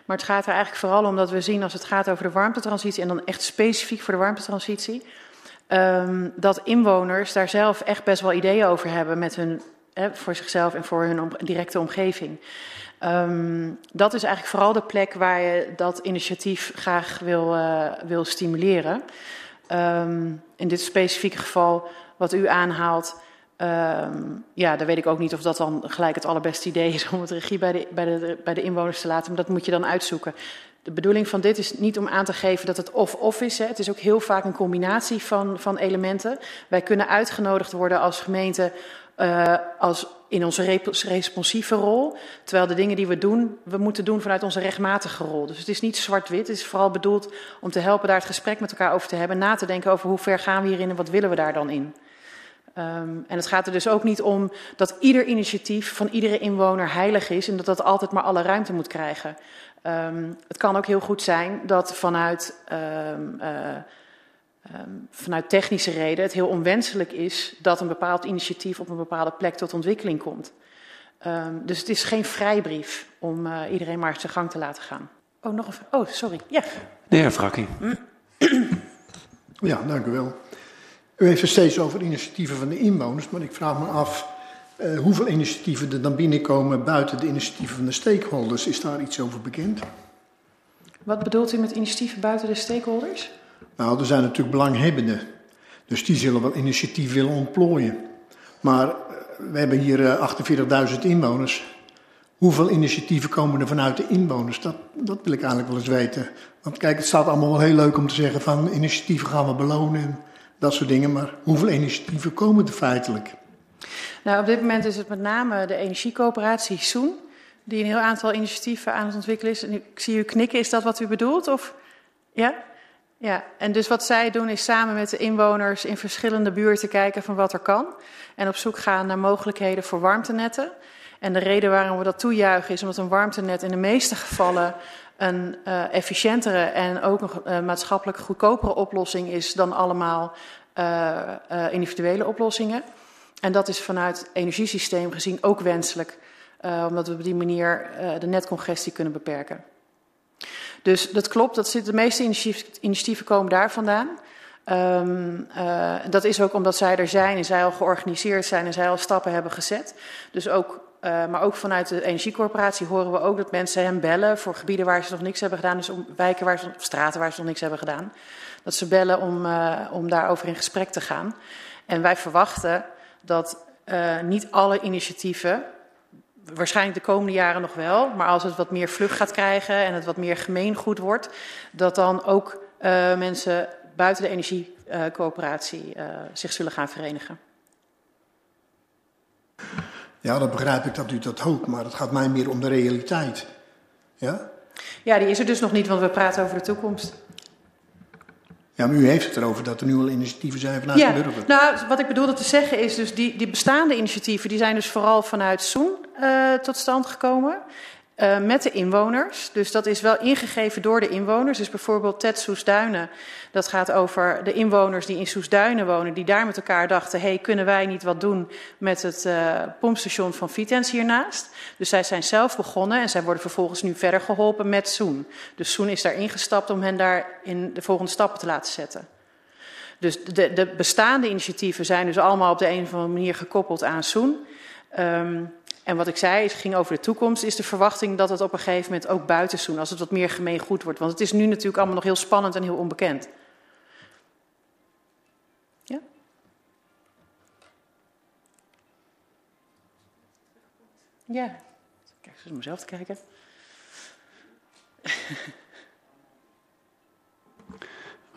Maar 0.06 0.16
het 0.16 0.26
gaat 0.26 0.46
er 0.46 0.52
eigenlijk 0.52 0.80
vooral 0.80 1.04
om 1.04 1.16
dat 1.16 1.30
we 1.30 1.40
zien 1.40 1.62
als 1.62 1.72
het 1.72 1.84
gaat 1.84 2.10
over 2.10 2.24
de 2.24 2.30
warmtetransitie 2.30 3.02
en 3.02 3.08
dan 3.08 3.24
echt 3.24 3.42
specifiek 3.42 4.00
voor 4.00 4.14
de 4.14 4.20
warmtetransitie. 4.20 5.06
Um, 5.68 6.32
dat 6.36 6.60
inwoners 6.64 7.32
daar 7.32 7.48
zelf 7.48 7.80
echt 7.80 8.04
best 8.04 8.22
wel 8.22 8.32
ideeën 8.32 8.64
over 8.64 8.90
hebben 8.90 9.18
met 9.18 9.34
hun, 9.34 9.62
voor 10.12 10.34
zichzelf 10.34 10.74
en 10.74 10.84
voor 10.84 11.02
hun 11.02 11.32
directe 11.38 11.78
omgeving. 11.78 12.40
Um, 13.04 13.78
dat 13.92 14.14
is 14.14 14.22
eigenlijk 14.22 14.54
vooral 14.54 14.72
de 14.72 14.82
plek 14.82 15.14
waar 15.14 15.40
je 15.40 15.72
dat 15.76 15.98
initiatief 15.98 16.72
graag 16.74 17.18
wil, 17.18 17.56
uh, 17.56 17.92
wil 18.04 18.24
stimuleren. 18.24 19.02
Um, 19.72 20.42
in 20.56 20.68
dit 20.68 20.80
specifieke 20.80 21.38
geval, 21.38 21.88
wat 22.16 22.32
u 22.32 22.48
aanhaalt, 22.48 23.20
Um, 23.62 24.44
ja, 24.54 24.76
dan 24.76 24.86
weet 24.86 24.98
ik 24.98 25.06
ook 25.06 25.18
niet 25.18 25.34
of 25.34 25.42
dat 25.42 25.56
dan 25.56 25.82
gelijk 25.86 26.14
het 26.14 26.24
allerbeste 26.24 26.68
idee 26.68 26.92
is 26.92 27.08
om 27.12 27.20
het 27.20 27.30
regie 27.30 27.58
bij 27.58 27.72
de, 27.72 27.86
bij, 27.90 28.04
de, 28.04 28.38
bij 28.44 28.54
de 28.54 28.62
inwoners 28.62 29.00
te 29.00 29.06
laten. 29.06 29.28
Maar 29.28 29.44
dat 29.44 29.48
moet 29.48 29.64
je 29.64 29.70
dan 29.70 29.86
uitzoeken. 29.86 30.34
De 30.82 30.90
bedoeling 30.90 31.28
van 31.28 31.40
dit 31.40 31.58
is 31.58 31.72
niet 31.72 31.98
om 31.98 32.08
aan 32.08 32.24
te 32.24 32.32
geven 32.32 32.66
dat 32.66 32.76
het 32.76 32.90
of-of 32.90 33.40
is. 33.40 33.58
Hè. 33.58 33.66
Het 33.66 33.78
is 33.78 33.90
ook 33.90 33.98
heel 33.98 34.20
vaak 34.20 34.44
een 34.44 34.52
combinatie 34.52 35.22
van, 35.22 35.58
van 35.58 35.76
elementen. 35.76 36.38
Wij 36.68 36.80
kunnen 36.80 37.08
uitgenodigd 37.08 37.72
worden 37.72 38.00
als 38.00 38.20
gemeente 38.20 38.72
uh, 39.16 39.54
als 39.78 40.06
in 40.28 40.44
onze 40.44 40.80
responsieve 41.08 41.74
rol. 41.74 42.16
Terwijl 42.44 42.66
de 42.66 42.74
dingen 42.74 42.96
die 42.96 43.06
we 43.06 43.18
doen, 43.18 43.58
we 43.62 43.76
moeten 43.76 44.04
doen 44.04 44.20
vanuit 44.20 44.42
onze 44.42 44.60
rechtmatige 44.60 45.24
rol. 45.24 45.46
Dus 45.46 45.58
het 45.58 45.68
is 45.68 45.80
niet 45.80 45.96
zwart-wit. 45.96 46.48
Het 46.48 46.56
is 46.56 46.66
vooral 46.66 46.90
bedoeld 46.90 47.32
om 47.60 47.70
te 47.70 47.78
helpen 47.78 48.08
daar 48.08 48.16
het 48.16 48.26
gesprek 48.26 48.60
met 48.60 48.70
elkaar 48.70 48.92
over 48.92 49.08
te 49.08 49.16
hebben. 49.16 49.38
Na 49.38 49.54
te 49.54 49.66
denken 49.66 49.92
over 49.92 50.08
hoe 50.08 50.18
ver 50.18 50.38
gaan 50.38 50.62
we 50.62 50.68
hierin 50.68 50.90
en 50.90 50.96
wat 50.96 51.10
willen 51.10 51.30
we 51.30 51.36
daar 51.36 51.52
dan 51.52 51.70
in. 51.70 51.94
Um, 52.80 53.24
en 53.28 53.36
het 53.36 53.46
gaat 53.46 53.66
er 53.66 53.72
dus 53.72 53.88
ook 53.88 54.04
niet 54.04 54.22
om 54.22 54.52
dat 54.76 54.96
ieder 55.00 55.24
initiatief 55.24 55.94
van 55.94 56.08
iedere 56.08 56.38
inwoner 56.38 56.92
heilig 56.92 57.30
is 57.30 57.48
en 57.48 57.56
dat 57.56 57.66
dat 57.66 57.82
altijd 57.82 58.10
maar 58.10 58.22
alle 58.22 58.42
ruimte 58.42 58.72
moet 58.72 58.86
krijgen. 58.86 59.36
Um, 59.82 60.36
het 60.48 60.56
kan 60.56 60.76
ook 60.76 60.86
heel 60.86 61.00
goed 61.00 61.22
zijn 61.22 61.60
dat 61.66 61.94
vanuit, 61.94 62.54
um, 62.72 63.40
uh, 63.40 63.76
vanuit 65.10 65.48
technische 65.48 65.90
reden 65.90 66.24
het 66.24 66.32
heel 66.32 66.46
onwenselijk 66.46 67.12
is 67.12 67.54
dat 67.58 67.80
een 67.80 67.88
bepaald 67.88 68.24
initiatief 68.24 68.80
op 68.80 68.88
een 68.88 68.96
bepaalde 68.96 69.32
plek 69.32 69.54
tot 69.54 69.74
ontwikkeling 69.74 70.18
komt. 70.18 70.52
dus 71.62 71.78
het 71.78 71.88
is 71.88 72.04
geen 72.04 72.24
vrijbrief 72.24 73.08
om 73.18 73.46
uh, 73.46 73.60
iedereen 73.72 73.98
maar 73.98 74.20
zijn 74.20 74.32
gang 74.32 74.50
te 74.50 74.58
laten 74.58 74.82
gaan. 74.82 75.10
Oh, 75.42 75.52
nog 75.52 75.66
een. 75.66 75.74
Oh, 75.90 76.06
sorry. 76.06 76.40
Ja. 76.46 76.62
De 77.08 77.16
heer 77.16 77.30
Frakking. 77.30 77.68
Ja, 79.60 79.82
dank 79.86 80.06
u 80.06 80.10
wel. 80.10 80.36
U 81.20 81.26
heeft 81.26 81.40
het 81.40 81.50
steeds 81.50 81.78
over 81.78 82.02
initiatieven 82.02 82.56
van 82.56 82.68
de 82.68 82.78
inwoners, 82.78 83.30
maar 83.30 83.42
ik 83.42 83.52
vraag 83.52 83.78
me 83.78 83.86
af 83.86 84.28
uh, 84.78 84.98
hoeveel 84.98 85.28
initiatieven 85.28 85.92
er 85.92 86.02
dan 86.02 86.14
binnenkomen 86.14 86.84
buiten 86.84 87.18
de 87.18 87.26
initiatieven 87.26 87.76
van 87.76 87.84
de 87.84 87.92
stakeholders. 87.92 88.66
Is 88.66 88.80
daar 88.80 89.00
iets 89.00 89.20
over 89.20 89.40
bekend? 89.40 89.80
Wat 91.02 91.22
bedoelt 91.22 91.52
u 91.52 91.58
met 91.58 91.70
initiatieven 91.70 92.20
buiten 92.20 92.48
de 92.48 92.54
stakeholders? 92.54 93.30
Nou, 93.76 93.98
er 93.98 94.06
zijn 94.06 94.22
natuurlijk 94.22 94.50
belanghebbenden. 94.50 95.20
Dus 95.86 96.04
die 96.04 96.16
zullen 96.16 96.42
wel 96.42 96.56
initiatief 96.56 97.12
willen 97.12 97.32
ontplooien. 97.32 97.98
Maar 98.60 98.86
uh, 98.86 98.92
we 99.52 99.58
hebben 99.58 99.78
hier 99.78 100.00
uh, 100.00 100.90
48.000 100.92 100.98
inwoners. 101.00 101.64
Hoeveel 102.38 102.70
initiatieven 102.70 103.30
komen 103.30 103.60
er 103.60 103.66
vanuit 103.66 103.96
de 103.96 104.06
inwoners? 104.08 104.60
Dat, 104.60 104.76
dat 104.94 105.18
wil 105.22 105.32
ik 105.32 105.40
eigenlijk 105.40 105.68
wel 105.68 105.78
eens 105.78 105.88
weten. 105.88 106.30
Want 106.62 106.76
kijk, 106.76 106.96
het 106.96 107.06
staat 107.06 107.26
allemaal 107.26 107.50
wel 107.50 107.60
heel 107.60 107.74
leuk 107.74 107.96
om 107.96 108.08
te 108.08 108.14
zeggen 108.14 108.40
van 108.40 108.72
initiatieven 108.72 109.28
gaan 109.28 109.46
we 109.46 109.54
belonen 109.54 110.18
dat 110.60 110.74
soort 110.74 110.88
dingen. 110.88 111.12
Maar 111.12 111.34
hoeveel 111.42 111.68
initiatieven 111.68 112.34
komen 112.34 112.66
er 112.66 112.72
feitelijk? 112.72 113.34
Nou, 114.22 114.40
op 114.40 114.46
dit 114.46 114.60
moment 114.60 114.84
is 114.84 114.96
het 114.96 115.08
met 115.08 115.20
name 115.20 115.66
de 115.66 115.74
energiecoöperatie 115.74 116.78
Soen, 116.78 117.14
die 117.64 117.80
een 117.80 117.86
heel 117.86 117.98
aantal 117.98 118.34
initiatieven 118.34 118.94
aan 118.94 119.06
het 119.06 119.14
ontwikkelen 119.14 119.52
is. 119.52 119.62
En 119.62 119.72
ik 119.72 120.00
zie 120.00 120.18
u 120.18 120.22
knikken, 120.22 120.58
is 120.58 120.70
dat 120.70 120.82
wat 120.82 121.00
u 121.00 121.06
bedoelt? 121.06 121.48
Of 121.48 121.74
ja? 122.32 122.54
Ja, 123.16 123.44
en 123.58 123.72
dus 123.72 123.88
wat 123.88 124.04
zij 124.04 124.30
doen 124.30 124.48
is 124.48 124.64
samen 124.64 124.94
met 124.94 125.10
de 125.10 125.16
inwoners 125.16 125.84
in 125.84 125.96
verschillende 125.96 126.50
buurten 126.50 126.88
kijken 126.88 127.22
van 127.22 127.34
wat 127.34 127.52
er 127.52 127.58
kan. 127.58 127.86
En 128.34 128.48
op 128.48 128.56
zoek 128.56 128.78
gaan 128.78 129.06
naar 129.06 129.18
mogelijkheden 129.18 129.84
voor 129.84 130.00
warmtenetten. 130.00 130.72
En 131.18 131.32
de 131.32 131.38
reden 131.38 131.70
waarom 131.70 131.98
we 131.98 132.04
dat 132.04 132.18
toejuichen 132.18 132.74
is 132.74 132.80
omdat 132.80 132.96
een 132.96 133.08
warmtenet 133.08 133.62
in 133.62 133.68
de 133.68 133.76
meeste 133.76 134.14
gevallen 134.14 134.74
een 135.20 135.56
uh, 135.64 135.94
efficiëntere 135.94 136.64
en 136.64 137.02
ook 137.02 137.20
nog 137.20 137.40
uh, 137.46 137.60
maatschappelijk 137.60 138.18
goedkopere 138.18 138.74
oplossing 138.74 139.28
is 139.28 139.52
dan 139.52 139.72
allemaal 139.72 140.32
uh, 140.78 141.36
individuele 141.70 142.26
oplossingen. 142.26 142.82
En 143.40 143.52
dat 143.52 143.68
is 143.68 143.80
vanuit 143.80 144.30
energiesysteem 144.32 145.12
gezien 145.12 145.38
ook 145.40 145.60
wenselijk, 145.60 146.18
omdat 146.62 147.08
we 147.08 147.14
op 147.14 147.22
die 147.22 147.34
manier 147.34 147.90
de 148.18 148.26
netcongestie 148.26 148.92
kunnen 148.92 149.12
beperken. 149.12 149.64
Dus 150.82 151.10
dat 151.10 151.28
klopt, 151.28 151.54
dat 151.54 151.68
zit, 151.68 151.84
de 151.84 151.92
meeste 151.92 152.22
initiatieven 152.80 153.24
komen 153.24 153.50
daar 153.50 153.70
vandaan. 153.70 154.08
Uh, 154.70 155.94
dat 156.10 156.24
is 156.24 156.40
ook 156.40 156.54
omdat 156.54 156.76
zij 156.76 156.96
er 156.96 157.08
zijn 157.08 157.36
en 157.36 157.44
zij 157.44 157.64
al 157.64 157.72
georganiseerd 157.72 158.44
zijn 158.44 158.66
en 158.66 158.72
zij 158.72 158.90
al 158.90 158.96
stappen 158.96 159.32
hebben 159.32 159.52
gezet. 159.52 159.94
Dus 160.30 160.48
ook, 160.48 160.80
uh, 161.00 161.26
maar 161.26 161.42
ook 161.42 161.54
vanuit 161.54 161.88
de 161.88 162.04
energiecorporatie 162.04 162.86
horen 162.86 163.12
we 163.12 163.20
ook 163.20 163.36
dat 163.36 163.50
mensen 163.50 163.84
hem 163.84 164.00
bellen 164.00 164.38
voor 164.38 164.54
gebieden 164.54 164.86
waar 164.86 165.04
ze 165.04 165.12
nog 165.12 165.20
niks 165.20 165.40
hebben 165.40 165.58
gedaan. 165.58 165.76
Dus 165.76 165.88
om 165.88 166.06
wijken 166.16 166.44
waar 166.44 166.58
ze, 166.58 166.66
of 166.76 166.82
straten 166.82 167.20
waar 167.20 167.32
ze 167.32 167.38
nog 167.38 167.46
niks 167.46 167.60
hebben 167.60 167.78
gedaan. 167.78 168.12
Dat 168.62 168.74
ze 168.74 168.86
bellen 168.86 169.20
om, 169.20 169.46
uh, 169.46 169.80
om 169.92 170.10
daarover 170.10 170.48
in 170.48 170.54
gesprek 170.54 170.88
te 170.88 171.00
gaan. 171.00 171.34
En 171.86 172.02
wij 172.02 172.16
verwachten 172.16 172.84
dat 173.20 173.68
niet 174.22 174.50
alle 174.50 174.80
initiatieven 174.80 175.64
waarschijnlijk 176.54 176.98
de 176.98 177.04
komende 177.04 177.32
jaren 177.32 177.60
nog 177.60 177.74
wel. 177.74 178.08
Maar 178.08 178.26
als 178.26 178.42
het 178.42 178.56
wat 178.56 178.70
meer 178.70 178.88
vlucht 178.88 179.16
gaat 179.16 179.30
krijgen 179.30 179.74
en 179.74 179.94
het 179.94 180.04
wat 180.04 180.16
meer 180.16 180.36
gemeengoed 180.36 180.98
wordt, 180.98 181.28
dat 181.70 181.94
dan 181.94 182.24
ook 182.24 182.62
mensen 183.16 183.68
buiten 183.96 184.24
de 184.24 184.30
energiecoöperatie 184.30 185.96
zich 186.32 186.52
zullen 186.52 186.72
gaan 186.72 186.88
verenigen. 186.88 187.38
Ja, 190.20 190.38
dan 190.38 190.50
begrijp 190.50 190.84
ik 190.84 190.94
dat 190.94 191.10
u 191.10 191.18
dat 191.18 191.40
hoopt, 191.40 191.66
maar 191.66 191.84
het 191.84 191.94
gaat 191.94 192.12
mij 192.12 192.28
meer 192.28 192.50
om 192.50 192.60
de 192.60 192.68
realiteit. 192.68 193.46
Ja? 194.16 194.50
Ja, 195.02 195.18
die 195.18 195.28
is 195.28 195.38
er 195.38 195.46
dus 195.46 195.60
nog 195.60 195.72
niet, 195.72 195.86
want 195.86 196.00
we 196.00 196.08
praten 196.08 196.42
over 196.42 196.56
de 196.58 196.64
toekomst. 196.64 197.14
Ja, 198.74 198.86
maar 198.86 198.96
u 198.96 199.08
heeft 199.08 199.26
het 199.26 199.36
erover 199.36 199.64
dat 199.64 199.80
er 199.80 199.86
nu 199.86 199.94
al 199.96 200.08
initiatieven 200.08 200.60
zijn 200.60 200.80
vanuit 200.80 200.98
ja, 200.98 201.12
de 201.12 201.22
burger. 201.22 201.44
Nou, 201.46 201.76
wat 201.88 201.98
ik 201.98 202.06
bedoelde 202.06 202.32
te 202.32 202.44
zeggen 202.44 202.78
is 202.78 202.94
dus 202.94 203.14
die, 203.14 203.36
die 203.36 203.48
bestaande 203.48 203.96
initiatieven, 203.96 204.48
die 204.48 204.58
zijn 204.58 204.74
dus 204.74 204.86
vooral 204.86 205.22
vanuit 205.22 205.62
Soen 205.62 205.92
uh, 206.20 206.54
tot 206.54 206.76
stand 206.76 207.06
gekomen. 207.06 207.58
Uh, 208.22 208.38
met 208.38 208.62
de 208.62 208.70
inwoners. 208.70 209.50
Dus 209.52 209.72
dat 209.72 209.86
is 209.86 210.00
wel 210.00 210.18
ingegeven 210.18 210.82
door 210.82 211.00
de 211.00 211.08
inwoners. 211.08 211.58
Dus 211.58 211.70
bijvoorbeeld 211.70 212.20
Ted 212.20 212.38
Soesduinen. 212.38 213.10
Dat 213.50 213.68
gaat 213.68 213.92
over 213.92 214.40
de 214.44 214.52
inwoners 214.52 215.06
die 215.06 215.18
in 215.18 215.26
Soesduinen 215.26 215.86
wonen. 215.86 216.14
Die 216.14 216.24
daar 216.24 216.46
met 216.46 216.56
elkaar 216.56 216.88
dachten: 216.88 217.20
hey, 217.20 217.38
kunnen 217.38 217.64
wij 217.64 217.86
niet 217.86 218.02
wat 218.02 218.20
doen 218.20 218.50
met 218.78 219.02
het 219.02 219.24
uh, 219.26 219.62
pompstation 219.80 220.32
van 220.32 220.50
Vitens 220.50 220.90
hiernaast? 220.90 221.48
Dus 221.76 221.88
zij 221.88 222.02
zijn 222.02 222.22
zelf 222.22 222.56
begonnen 222.56 223.00
en 223.00 223.08
zij 223.08 223.22
worden 223.22 223.42
vervolgens 223.42 223.82
nu 223.82 223.94
verder 223.94 224.20
geholpen 224.20 224.68
met 224.68 224.88
Soen. 224.88 225.26
Dus 225.54 225.72
Soen 225.72 225.88
is 225.88 226.02
daar 226.02 226.14
ingestapt 226.14 226.70
om 226.70 226.82
hen 226.82 226.96
daar 226.96 227.26
in 227.42 227.74
de 227.74 227.82
volgende 227.82 228.10
stappen 228.10 228.38
te 228.38 228.46
laten 228.46 228.72
zetten. 228.72 229.08
Dus 229.98 230.24
de, 230.24 230.52
de 230.52 230.66
bestaande 230.66 231.28
initiatieven 231.28 231.84
zijn 231.84 232.06
dus 232.06 232.18
allemaal 232.18 232.52
op 232.52 232.58
de 232.58 232.68
een 232.68 232.82
of 232.82 232.92
andere 232.92 233.12
manier 233.12 233.34
gekoppeld 233.34 233.84
aan 233.84 234.02
Soen. 234.02 234.46
Um, 234.98 235.52
en 235.90 235.96
wat 235.96 236.06
ik 236.06 236.16
zei, 236.16 236.42
het 236.42 236.52
ging 236.52 236.74
over 236.74 236.94
de 236.94 237.00
toekomst, 237.00 237.42
is 237.42 237.56
de 237.56 237.62
verwachting 237.62 238.18
dat 238.18 238.28
het 238.28 238.40
op 238.40 238.52
een 238.52 238.58
gegeven 238.58 238.92
moment 238.92 239.10
ook 239.10 239.26
buiten 239.26 239.78
als 239.78 239.90
het 239.90 239.98
wat 239.98 240.10
meer 240.10 240.30
gemeengoed 240.30 240.82
wordt. 240.82 240.98
Want 240.98 241.10
het 241.10 241.20
is 241.20 241.32
nu 241.32 241.46
natuurlijk 241.46 241.76
allemaal 241.76 241.94
nog 241.94 242.04
heel 242.04 242.16
spannend 242.16 242.54
en 242.54 242.62
heel 242.62 242.76
onbekend. 242.76 243.28
Ja? 245.84 246.00
Ja. 251.24 251.56
Kijk 252.20 252.36
eens 252.44 252.56
mezelf 252.56 252.78
te 252.78 252.84
kijken. 252.84 253.18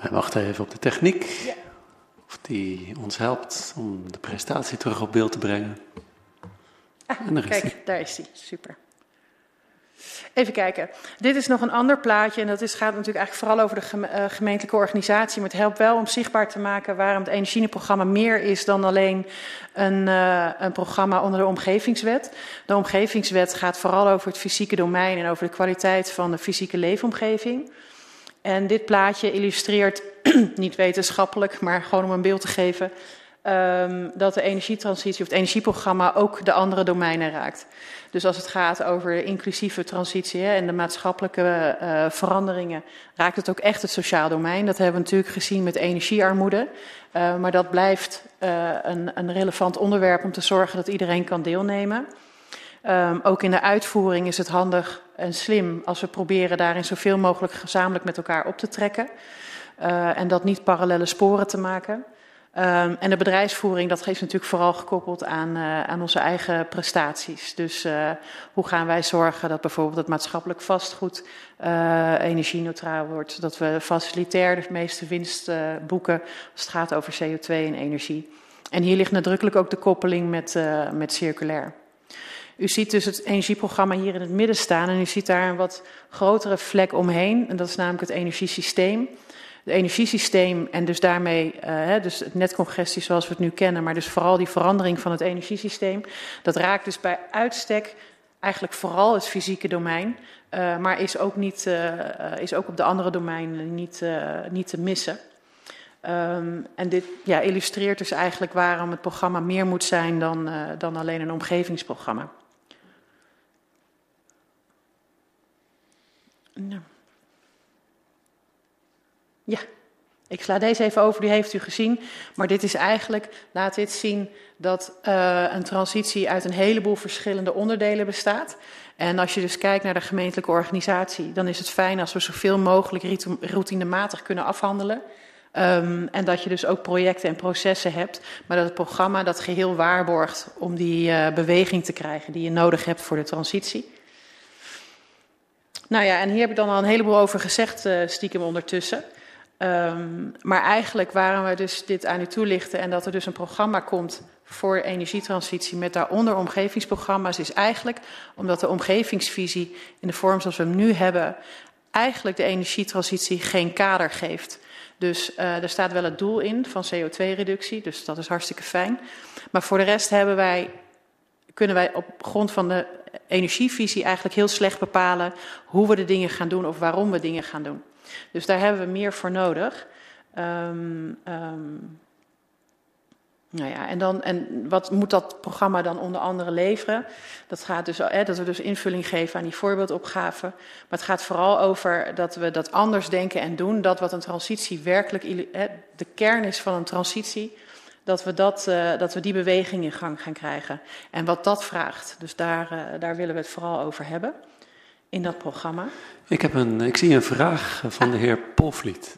Wij 0.01 0.11
wachten 0.11 0.45
even 0.45 0.63
op 0.63 0.71
de 0.71 0.79
techniek. 0.79 1.23
Ja. 1.23 1.53
Of 2.25 2.39
die 2.41 2.95
ons 2.99 3.17
helpt 3.17 3.73
om 3.77 4.11
de 4.11 4.19
presentatie 4.19 4.77
terug 4.77 5.01
op 5.01 5.11
beeld 5.11 5.31
te 5.31 5.37
brengen. 5.37 5.77
Ah, 7.35 7.47
kijk, 7.47 7.75
daar 7.85 7.99
is 7.99 8.17
hij. 8.17 8.25
Super. 8.31 8.75
Even 10.33 10.53
kijken. 10.53 10.89
Dit 11.19 11.35
is 11.35 11.47
nog 11.47 11.61
een 11.61 11.71
ander 11.71 11.99
plaatje 11.99 12.41
en 12.41 12.47
dat 12.47 12.61
is, 12.61 12.73
gaat 12.73 12.95
natuurlijk 12.95 13.17
eigenlijk 13.17 13.45
vooral 13.45 13.65
over 13.65 13.99
de 13.99 14.07
eh, 14.07 14.25
gemeentelijke 14.27 14.75
organisatie. 14.75 15.41
Maar 15.41 15.49
het 15.49 15.59
helpt 15.59 15.77
wel 15.77 15.97
om 15.97 16.07
zichtbaar 16.07 16.49
te 16.49 16.59
maken 16.59 16.95
waarom 16.95 17.23
het 17.23 17.31
energieprogramma 17.31 18.03
meer 18.03 18.41
is 18.41 18.65
dan 18.65 18.83
alleen 18.83 19.25
een, 19.73 20.07
uh, 20.07 20.49
een 20.59 20.71
programma 20.71 21.21
onder 21.21 21.39
de 21.39 21.45
omgevingswet. 21.45 22.31
De 22.65 22.75
omgevingswet 22.75 23.53
gaat 23.53 23.77
vooral 23.77 24.07
over 24.07 24.27
het 24.27 24.37
fysieke 24.37 24.75
domein 24.75 25.17
en 25.17 25.29
over 25.29 25.47
de 25.47 25.53
kwaliteit 25.53 26.11
van 26.11 26.31
de 26.31 26.37
fysieke 26.37 26.77
leefomgeving. 26.77 27.71
En 28.41 28.67
dit 28.67 28.85
plaatje 28.85 29.31
illustreert, 29.31 30.03
niet 30.55 30.75
wetenschappelijk, 30.75 31.59
maar 31.59 31.81
gewoon 31.81 32.03
om 32.03 32.11
een 32.11 32.21
beeld 32.21 32.41
te 32.41 32.47
geven, 32.47 32.91
um, 33.43 34.11
dat 34.15 34.33
de 34.33 34.41
energietransitie 34.41 35.23
of 35.23 35.29
het 35.29 35.37
energieprogramma 35.37 36.13
ook 36.13 36.45
de 36.45 36.53
andere 36.53 36.83
domeinen 36.83 37.31
raakt. 37.31 37.65
Dus 38.11 38.25
als 38.25 38.37
het 38.37 38.47
gaat 38.47 38.83
over 38.83 39.15
de 39.15 39.23
inclusieve 39.23 39.83
transitie 39.83 40.41
hè, 40.41 40.55
en 40.55 40.65
de 40.65 40.73
maatschappelijke 40.73 41.77
uh, 41.81 42.09
veranderingen, 42.09 42.83
raakt 43.15 43.35
het 43.35 43.49
ook 43.49 43.59
echt 43.59 43.81
het 43.81 43.91
sociaal 43.91 44.29
domein. 44.29 44.65
Dat 44.65 44.77
hebben 44.77 44.95
we 44.95 45.01
natuurlijk 45.01 45.33
gezien 45.33 45.63
met 45.63 45.75
energiearmoede. 45.75 46.67
Uh, 47.13 47.35
maar 47.35 47.51
dat 47.51 47.69
blijft 47.69 48.25
uh, 48.39 48.69
een, 48.83 49.11
een, 49.15 49.33
relevant 49.33 49.77
onderwerp 49.77 50.23
om 50.23 50.31
te 50.31 50.41
zorgen 50.41 50.77
dat 50.77 50.87
iedereen 50.87 51.23
kan 51.23 51.41
deelnemen. 51.41 52.05
Um, 52.89 53.19
ook 53.23 53.43
in 53.43 53.51
de 53.51 53.61
uitvoering 53.61 54.27
is 54.27 54.37
het 54.37 54.47
handig 54.47 55.01
en 55.15 55.33
slim 55.33 55.81
als 55.85 56.01
we 56.01 56.07
proberen 56.07 56.57
daarin 56.57 56.85
zoveel 56.85 57.17
mogelijk 57.17 57.53
gezamenlijk 57.53 58.05
met 58.05 58.17
elkaar 58.17 58.45
op 58.45 58.57
te 58.57 58.67
trekken. 58.67 59.09
en 60.15 60.27
dat 60.27 60.43
niet 60.43 60.63
parallele 60.63 61.05
sporen 61.05 61.47
te 61.47 61.57
maken. 61.57 62.05
Um, 62.57 62.97
en 62.99 63.09
de 63.09 63.17
bedrijfsvoering, 63.17 63.89
dat 63.89 64.01
geeft 64.01 64.21
natuurlijk 64.21 64.49
vooral 64.49 64.73
gekoppeld 64.73 65.23
aan, 65.23 65.57
uh, 65.57 65.83
aan 65.83 66.01
onze 66.01 66.19
eigen 66.19 66.67
prestaties. 66.67 67.55
Dus 67.55 67.85
uh, 67.85 68.11
hoe 68.53 68.67
gaan 68.67 68.87
wij 68.87 69.03
zorgen 69.03 69.49
dat 69.49 69.61
bijvoorbeeld 69.61 69.97
het 69.97 70.07
maatschappelijk 70.07 70.61
vastgoed 70.61 71.27
uh, 71.63 72.13
energie-neutraal 72.19 73.05
wordt. 73.05 73.41
Dat 73.41 73.57
we 73.57 73.77
facilitair 73.81 74.55
de 74.55 74.67
meeste 74.69 75.05
winst 75.05 75.51
boeken 75.87 76.21
als 76.51 76.61
het 76.61 76.69
gaat 76.69 76.93
over 76.93 77.13
CO2 77.23 77.47
en 77.47 77.73
energie. 77.73 78.29
En 78.69 78.83
hier 78.83 78.95
ligt 78.95 79.11
nadrukkelijk 79.11 79.55
ook 79.55 79.69
de 79.69 79.77
koppeling 79.77 80.29
met, 80.29 80.57
met 80.93 81.13
circulair. 81.13 81.73
U 82.55 82.67
ziet 82.67 82.91
dus 82.91 83.05
het 83.05 83.23
energieprogramma 83.23 83.95
hier 83.95 84.15
in 84.15 84.21
het 84.21 84.29
midden 84.29 84.55
staan 84.55 84.89
en 84.89 84.99
u 84.99 85.05
ziet 85.05 85.25
daar 85.25 85.49
een 85.49 85.55
wat 85.55 85.83
grotere 86.09 86.57
vlek 86.57 86.93
omheen. 86.93 87.49
En 87.49 87.55
dat 87.55 87.67
is 87.67 87.75
namelijk 87.75 88.01
het 88.01 88.17
energiesysteem 88.17 89.07
het 89.63 89.73
energiesysteem 89.73 90.67
en 90.71 90.85
dus 90.85 90.99
daarmee 90.99 91.55
uh, 91.65 92.01
dus 92.01 92.19
het 92.19 92.33
netcongestie 92.33 93.01
zoals 93.01 93.27
we 93.27 93.33
het 93.33 93.43
nu 93.43 93.49
kennen, 93.49 93.83
maar 93.83 93.93
dus 93.93 94.07
vooral 94.07 94.37
die 94.37 94.47
verandering 94.47 94.99
van 94.99 95.11
het 95.11 95.21
energiesysteem, 95.21 96.01
dat 96.41 96.55
raakt 96.55 96.85
dus 96.85 96.99
bij 96.99 97.19
uitstek 97.31 97.95
eigenlijk 98.39 98.73
vooral 98.73 99.13
het 99.13 99.27
fysieke 99.27 99.67
domein, 99.67 100.17
uh, 100.53 100.77
maar 100.77 100.99
is 100.99 101.17
ook, 101.17 101.35
niet, 101.35 101.65
uh, 101.67 102.37
is 102.37 102.53
ook 102.53 102.67
op 102.67 102.77
de 102.77 102.83
andere 102.83 103.09
domeinen 103.09 103.75
niet, 103.75 104.03
niet 104.49 104.67
te 104.67 104.79
missen. 104.79 105.17
Um, 106.05 106.67
en 106.75 106.89
dit 106.89 107.05
ja, 107.23 107.39
illustreert 107.39 107.97
dus 107.97 108.11
eigenlijk 108.11 108.53
waarom 108.53 108.91
het 108.91 109.01
programma 109.01 109.39
meer 109.39 109.65
moet 109.65 109.83
zijn 109.83 110.19
dan, 110.19 110.49
dan 110.77 110.95
alleen 110.95 111.21
een 111.21 111.31
omgevingsprogramma. 111.31 112.29
Nou. 116.53 116.81
Ja, 119.43 119.59
ik 120.27 120.43
sla 120.43 120.59
deze 120.59 120.83
even 120.83 121.01
over, 121.01 121.21
die 121.21 121.29
heeft 121.29 121.53
u 121.53 121.59
gezien. 121.59 121.99
Maar 122.35 122.47
dit 122.47 122.63
is 122.63 122.73
eigenlijk, 122.73 123.29
laat 123.51 123.75
dit 123.75 123.91
zien 123.91 124.29
dat 124.57 124.97
uh, 125.07 125.45
een 125.51 125.63
transitie 125.63 126.29
uit 126.29 126.45
een 126.45 126.53
heleboel 126.53 126.95
verschillende 126.95 127.53
onderdelen 127.53 128.05
bestaat. 128.05 128.57
En 128.95 129.19
als 129.19 129.33
je 129.33 129.41
dus 129.41 129.57
kijkt 129.57 129.83
naar 129.83 129.93
de 129.93 130.01
gemeentelijke 130.01 130.51
organisatie, 130.51 131.31
dan 131.31 131.47
is 131.47 131.57
het 131.57 131.69
fijn 131.69 131.99
als 131.99 132.13
we 132.13 132.19
zoveel 132.19 132.57
mogelijk 132.57 133.19
routinematig 133.41 134.21
kunnen 134.21 134.45
afhandelen. 134.45 135.01
Um, 135.57 136.07
en 136.11 136.25
dat 136.25 136.43
je 136.43 136.49
dus 136.49 136.65
ook 136.65 136.81
projecten 136.81 137.29
en 137.29 137.35
processen 137.35 137.93
hebt, 137.93 138.21
maar 138.45 138.57
dat 138.57 138.65
het 138.65 138.75
programma 138.75 139.23
dat 139.23 139.39
geheel 139.39 139.75
waarborgt 139.75 140.47
om 140.57 140.75
die 140.75 141.09
uh, 141.09 141.33
beweging 141.33 141.85
te 141.85 141.93
krijgen 141.93 142.33
die 142.33 142.43
je 142.43 142.51
nodig 142.51 142.85
hebt 142.85 143.01
voor 143.01 143.17
de 143.17 143.23
transitie. 143.23 143.93
Nou 145.87 146.05
ja, 146.05 146.19
en 146.19 146.29
hier 146.29 146.39
heb 146.39 146.49
ik 146.49 146.55
dan 146.55 146.69
al 146.69 146.77
een 146.77 146.83
heleboel 146.83 147.17
over 147.17 147.39
gezegd, 147.39 147.85
uh, 147.85 148.07
stiekem 148.07 148.41
ondertussen. 148.41 149.03
Um, 149.63 150.33
maar 150.41 150.61
eigenlijk 150.61 151.11
waarom 151.11 151.45
we 151.45 151.55
dus 151.55 151.85
dit 151.85 152.05
aan 152.05 152.21
u 152.21 152.25
toelichten 152.25 152.79
en 152.79 152.89
dat 152.89 153.05
er 153.05 153.11
dus 153.11 153.25
een 153.25 153.31
programma 153.31 153.79
komt 153.79 154.23
voor 154.43 154.77
energietransitie 154.77 155.77
met 155.77 155.93
daaronder 155.93 156.35
omgevingsprogramma's, 156.35 157.39
is 157.39 157.53
eigenlijk 157.53 157.99
omdat 158.35 158.59
de 158.59 158.67
omgevingsvisie 158.67 159.75
in 159.99 160.07
de 160.07 160.13
vorm 160.13 160.41
zoals 160.41 160.57
we 160.57 160.63
hem 160.63 160.75
nu 160.75 160.93
hebben, 160.93 161.35
eigenlijk 161.91 162.37
de 162.37 162.43
energietransitie 162.43 163.39
geen 163.39 163.73
kader 163.73 164.09
geeft. 164.09 164.59
Dus 164.97 165.31
uh, 165.37 165.63
er 165.63 165.69
staat 165.69 165.91
wel 165.91 166.03
het 166.03 166.17
doel 166.17 166.39
in 166.39 166.65
van 166.65 166.85
CO2-reductie, 166.85 167.81
dus 167.81 168.05
dat 168.05 168.17
is 168.17 168.27
hartstikke 168.27 168.63
fijn. 168.63 168.99
Maar 169.51 169.63
voor 169.63 169.77
de 169.77 169.83
rest 169.83 170.09
hebben 170.09 170.35
wij, 170.35 170.69
kunnen 171.53 171.75
wij 171.75 171.93
op 171.93 172.05
grond 172.21 172.51
van 172.51 172.67
de 172.67 172.85
energievisie 173.27 174.03
eigenlijk 174.03 174.35
heel 174.35 174.47
slecht 174.47 174.79
bepalen 174.79 175.33
hoe 175.65 175.87
we 175.87 175.95
de 175.95 176.05
dingen 176.05 176.29
gaan 176.29 176.47
doen 176.47 176.65
of 176.65 176.79
waarom 176.79 177.11
we 177.11 177.19
dingen 177.19 177.43
gaan 177.43 177.63
doen. 177.63 177.81
Dus 178.31 178.45
daar 178.45 178.59
hebben 178.59 178.85
we 178.85 178.91
meer 178.91 179.13
voor 179.13 179.31
nodig. 179.31 179.87
Um, 180.37 181.19
um, 181.27 181.99
Nou 183.53 183.69
ja, 183.69 183.87
en, 183.87 183.97
dan, 183.97 184.23
en 184.23 184.69
wat 184.69 184.91
moet 184.91 185.09
dat 185.09 185.41
programma 185.41 185.81
dan 185.81 185.99
onder 185.99 186.21
andere 186.21 186.51
leveren? 186.51 187.05
Dat 187.47 187.63
gaat 187.63 187.85
dus, 187.85 187.97
hè, 187.97 188.23
dat 188.23 188.37
we 188.37 188.43
dus 188.43 188.59
invulling 188.59 189.07
geven 189.07 189.39
aan 189.39 189.45
die 189.45 189.55
voorbeeldopgaven. 189.55 190.49
Maar 190.57 190.99
het 190.99 191.01
gaat 191.01 191.23
vooral 191.23 191.59
over 191.59 192.11
dat 192.15 192.35
we 192.35 192.51
dat 192.51 192.71
anders 192.71 193.09
denken 193.09 193.41
en 193.41 193.55
doen. 193.55 193.81
Dat 193.81 193.99
wat 193.99 194.13
een 194.13 194.19
transitie 194.19 194.79
werkelijk, 194.79 195.47
hè, 195.51 195.67
de 195.95 196.05
kern 196.15 196.43
is 196.43 196.59
van 196.59 196.73
een 196.73 196.83
transitie. 196.83 197.57
Dat 198.03 198.23
we, 198.23 198.33
dat, 198.33 198.65
uh, 198.69 198.97
dat 198.97 199.13
we 199.13 199.19
die 199.19 199.33
beweging 199.33 199.83
in 199.83 199.91
gang 199.91 200.21
gaan 200.21 200.33
krijgen. 200.33 200.81
En 201.11 201.25
wat 201.25 201.43
dat 201.43 201.63
vraagt. 201.63 202.15
Dus 202.19 202.35
daar, 202.35 202.69
uh, 202.71 202.99
daar 202.99 203.15
willen 203.15 203.35
we 203.35 203.41
het 203.41 203.49
vooral 203.49 203.79
over 203.79 204.07
hebben. 204.07 204.33
In 205.13 205.21
dat 205.21 205.37
programma. 205.37 205.87
Ik, 206.27 206.41
heb 206.41 206.53
een, 206.53 206.81
ik 206.81 206.97
zie 206.97 207.15
een 207.15 207.21
vraag 207.21 207.83
van 207.87 208.11
de 208.11 208.17
heer 208.17 208.37
Polvliet. 208.37 209.17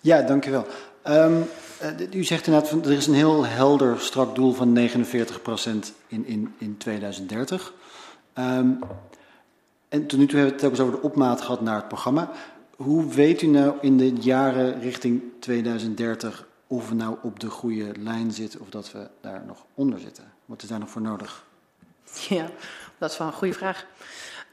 Ja, 0.00 0.22
dank 0.22 0.46
u 0.46 0.50
wel. 0.50 0.66
Um, 1.06 1.44
uh, 1.82 2.14
u 2.14 2.24
zegt 2.24 2.46
inderdaad, 2.46 2.70
van, 2.70 2.84
er 2.84 2.90
is 2.92 3.06
een 3.06 3.14
heel 3.14 3.46
helder 3.46 4.00
strak 4.00 4.34
doel 4.34 4.52
van 4.52 4.78
49% 4.78 4.82
in, 6.06 6.26
in, 6.26 6.54
in 6.58 6.76
2030. 6.76 7.72
Um, 8.38 8.78
en 9.88 10.06
tot 10.06 10.18
nu 10.18 10.26
toe 10.26 10.38
hebben 10.38 10.44
we 10.44 10.50
het 10.50 10.58
telkens 10.58 10.80
over 10.80 10.94
de 10.94 11.06
opmaat 11.06 11.40
gehad 11.40 11.60
naar 11.60 11.76
het 11.76 11.88
programma. 11.88 12.30
Hoe 12.76 13.08
weet 13.08 13.42
u 13.42 13.46
nou 13.46 13.74
in 13.80 13.96
de 13.96 14.12
jaren 14.12 14.80
richting 14.80 15.22
2030 15.40 16.46
of 16.66 16.88
we 16.88 16.94
nou 16.94 17.16
op 17.22 17.40
de 17.40 17.50
goede 17.50 17.92
lijn 17.98 18.30
zitten 18.30 18.60
of 18.60 18.68
dat 18.68 18.92
we 18.92 19.08
daar 19.20 19.42
nog 19.46 19.64
onder 19.74 20.00
zitten? 20.00 20.32
Wat 20.44 20.62
is 20.62 20.68
daar 20.68 20.78
nog 20.78 20.90
voor 20.90 21.02
nodig? 21.02 21.44
Ja, 22.28 22.50
dat 22.98 23.10
is 23.10 23.18
wel 23.18 23.26
een 23.26 23.32
goede 23.32 23.54
vraag. 23.54 23.86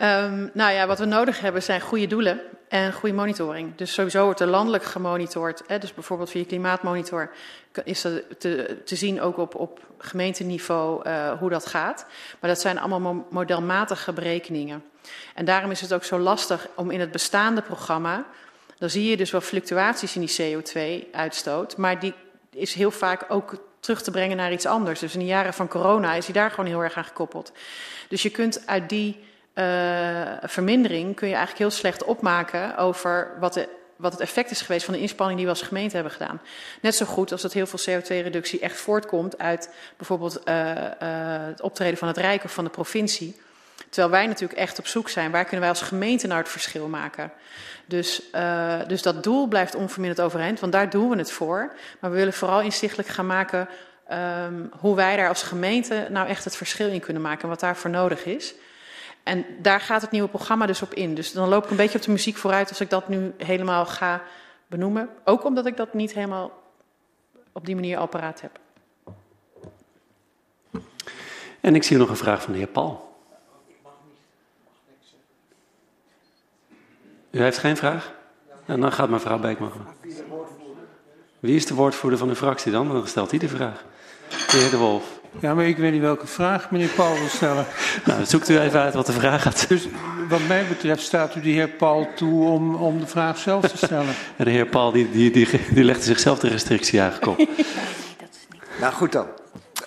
Um, 0.02 0.50
nou 0.54 0.72
ja, 0.72 0.88
wat 0.88 1.00
we 1.00 1.06
nodig 1.06 1.40
hebben 1.40 1.64
zijn 1.64 1.82
goede 1.82 2.08
doelen 2.08 2.42
en 2.68 2.94
goede 2.94 3.16
monitoring. 3.16 3.76
Dus 3.76 3.94
sowieso 3.94 4.24
wordt 4.24 4.40
er 4.40 4.48
landelijk 4.48 4.84
gemonitord. 4.84 5.64
Hè, 5.68 5.80
dus 5.80 5.94
bijvoorbeeld 5.94 6.30
via 6.30 6.46
Klimaatmonitor 6.46 7.32
is 7.84 8.02
dat 8.02 8.22
te, 8.38 8.78
te 8.86 8.96
zien 8.96 9.22
ook 9.22 9.38
op, 9.38 9.56
op 9.56 9.80
gemeenteniveau 9.98 11.08
uh, 11.10 11.32
hoe 11.40 11.50
dat 11.50 11.66
gaat. 11.66 12.06
Maar 12.40 12.50
dat 12.50 12.62
zijn 12.62 12.80
allemaal 12.80 13.28
modelmatige 13.30 14.14
berekeningen. 14.14 14.84
En 15.36 15.46
daarom 15.46 15.72
is 15.72 15.82
het 15.82 15.94
ook 15.94 16.04
zo 16.04 16.20
lastig 16.20 16.68
om 16.76 16.92
in 16.92 17.00
het 17.00 17.12
bestaande 17.12 17.62
programma... 17.62 18.26
dan 18.78 18.90
zie 18.90 19.10
je 19.10 19.18
dus 19.18 19.32
wel 19.32 19.42
fluctuaties 19.42 20.16
in 20.16 20.26
die 20.26 20.56
CO2-uitstoot... 20.56 21.78
maar 21.78 22.00
die 22.00 22.14
is 22.52 22.74
heel 22.74 22.92
vaak 22.92 23.26
ook 23.28 23.68
terug 23.80 24.02
te 24.02 24.12
brengen 24.12 24.38
naar 24.38 24.52
iets 24.52 24.66
anders. 24.66 25.00
Dus 25.00 25.14
in 25.14 25.20
de 25.20 25.26
jaren 25.26 25.54
van 25.54 25.68
corona 25.68 26.14
is 26.14 26.26
hij 26.26 26.34
daar 26.34 26.50
gewoon 26.50 26.70
heel 26.70 26.84
erg 26.84 26.96
aan 26.96 27.04
gekoppeld. 27.04 27.52
Dus 28.10 28.22
je 28.22 28.30
kunt 28.30 28.68
uit 28.68 28.90
die 28.90 29.28
uh, 29.56 30.34
vermindering 30.44 31.16
kun 31.16 31.28
je 31.28 31.36
eigenlijk 31.36 31.64
heel 31.64 31.80
slecht 31.80 32.04
opmaken 32.04 32.78
over 32.78 33.32
wat, 33.40 33.54
de, 33.54 33.70
wat 33.96 34.12
het 34.12 34.22
effect 34.22 34.52
is 34.52 34.62
geweest 34.62 34.86
van 34.86 34.94
de 34.94 35.00
inspanning 35.00 35.38
die 35.38 35.48
we 35.48 35.54
als 35.54 35.62
gemeente 35.68 35.96
hebben 35.96 36.14
gedaan. 36.14 36.42
Net 36.82 36.96
zo 36.96 37.06
goed 37.06 37.32
als 37.32 37.42
dat 37.42 37.54
heel 37.54 37.68
veel 37.68 38.00
CO2-reductie 38.00 38.60
echt 38.60 38.78
voortkomt 38.78 39.38
uit 39.38 39.74
bijvoorbeeld 39.98 40.42
uh, 40.46 40.56
uh, 40.66 40.74
het 41.46 41.62
optreden 41.62 41.98
van 41.98 42.08
het 42.08 42.18
Rijk 42.18 42.44
of 42.44 42.54
van 42.54 42.64
de 42.64 42.70
provincie. 42.70 43.42
Terwijl 43.90 44.14
wij 44.14 44.28
natuurlijk 44.28 44.60
echt 44.60 44.80
op 44.80 44.88
zoek 44.88 45.10
zijn, 45.10 45.32
waar 45.32 45.44
kunnen 45.44 45.60
wij 45.60 45.70
als 45.70 45.82
gemeente 45.82 46.28
nou 46.28 46.40
het 46.40 46.50
verschil 46.50 46.88
maken? 46.88 47.32
Dus, 47.86 48.22
dus 48.88 49.02
dat 49.02 49.24
doel 49.24 49.48
blijft 49.48 49.76
onverminderd 49.76 50.22
overeind, 50.22 50.60
want 50.60 50.72
daar 50.72 50.90
doen 50.90 51.10
we 51.10 51.18
het 51.18 51.32
voor. 51.32 51.74
Maar 52.00 52.12
we 52.12 52.18
willen 52.18 52.34
vooral 52.34 52.62
inzichtelijk 52.62 53.10
gaan 53.10 53.26
maken 53.26 53.68
um, 54.12 54.72
hoe 54.80 54.96
wij 54.96 55.16
daar 55.16 55.28
als 55.28 55.44
gemeente 55.44 56.08
nou 56.10 56.28
echt 56.28 56.44
het 56.44 56.56
verschil 56.56 56.88
in 56.88 57.00
kunnen 57.00 57.22
maken 57.22 57.44
en 57.44 57.50
wat 57.50 57.60
daarvoor 57.60 57.90
nodig 57.90 58.26
is. 58.26 58.54
En 59.24 59.46
daar 59.62 59.82
gaat 59.82 60.02
het 60.02 60.12
nieuwe 60.12 60.30
programma 60.30 60.66
dus 60.66 60.82
op 60.82 60.94
in. 60.94 61.16
Dus 61.16 61.32
dan 61.32 61.50
loop 61.50 61.64
ik 61.64 61.70
een 61.70 61.76
beetje 61.76 61.98
op 61.98 62.04
de 62.04 62.12
muziek 62.12 62.38
vooruit 62.38 62.70
als 62.70 62.82
ik 62.82 62.90
dat 62.90 63.08
nu 63.08 63.34
helemaal 63.38 63.86
ga 63.86 64.22
benoemen. 64.68 65.10
Ook 65.24 65.44
omdat 65.44 65.66
ik 65.66 65.78
dat 65.78 65.94
niet 65.94 66.14
helemaal 66.14 66.52
op 67.52 67.66
die 67.66 67.76
manier 67.76 67.98
al 67.98 68.08
paraat 68.08 68.42
heb. 68.42 68.60
En 71.60 71.76
ik 71.76 71.84
zie 71.84 71.98
nog 71.98 72.10
een 72.10 72.16
vraag 72.16 72.42
van 72.42 72.52
de 72.52 72.58
heer 72.58 72.68
Paul. 72.68 73.18
U 77.32 77.42
heeft 77.42 77.58
geen 77.58 77.78
vraag? 77.78 78.14
En 78.66 78.82
dan 78.82 78.92
gaat 78.92 79.10
mevrouw 79.10 79.40
Beekman. 79.40 79.72
Wie 81.40 81.56
is 81.56 81.66
de 81.66 81.74
woordvoerder 81.74 82.20
van 82.20 82.28
de 82.28 82.36
fractie 82.36 82.72
dan? 82.72 82.88
Dan 82.88 83.08
stelt 83.08 83.30
hij 83.30 83.40
de 83.40 83.48
vraag. 83.48 83.84
De 84.30 84.58
heer 84.58 84.70
De 84.70 84.78
Wolf. 84.78 85.19
Ja, 85.40 85.54
maar 85.54 85.66
ik 85.66 85.78
weet 85.78 85.92
niet 85.92 86.02
welke 86.02 86.28
vraag 86.28 86.72
meneer 86.72 86.88
Paul 86.88 87.14
wil 87.14 87.28
stellen. 87.28 87.66
Nou, 88.06 88.26
zoekt 88.26 88.50
u 88.50 88.60
even 88.60 88.80
uit 88.80 88.94
wat 88.94 89.06
de 89.06 89.12
vraag 89.12 89.42
gaat. 89.42 89.68
Dus 89.68 89.88
wat 90.30 90.48
mij 90.48 90.68
betreft 90.68 91.02
staat 91.02 91.36
u 91.36 91.42
de 91.42 91.50
heer 91.50 91.68
Paul 91.68 92.08
toe 92.16 92.50
om, 92.50 92.76
om 92.76 93.00
de 93.00 93.08
vraag 93.08 93.38
zelf 93.38 93.68
te 93.68 93.78
stellen. 93.78 94.14
En 94.38 94.46
de 94.46 94.52
heer 94.52 94.66
Paul 94.66 94.92
die, 94.92 95.12
die, 95.12 95.32
die, 95.32 95.48
die 95.74 95.84
legde 95.84 96.04
zichzelf 96.04 96.40
de 96.40 96.48
restrictie 96.48 97.02
aangekomen. 97.02 97.48
Nee, 97.48 98.16
dat 98.20 98.30
is 98.32 98.48
niet. 98.50 98.80
Nou 98.80 98.94
goed 98.94 99.12
dan. 99.12 99.28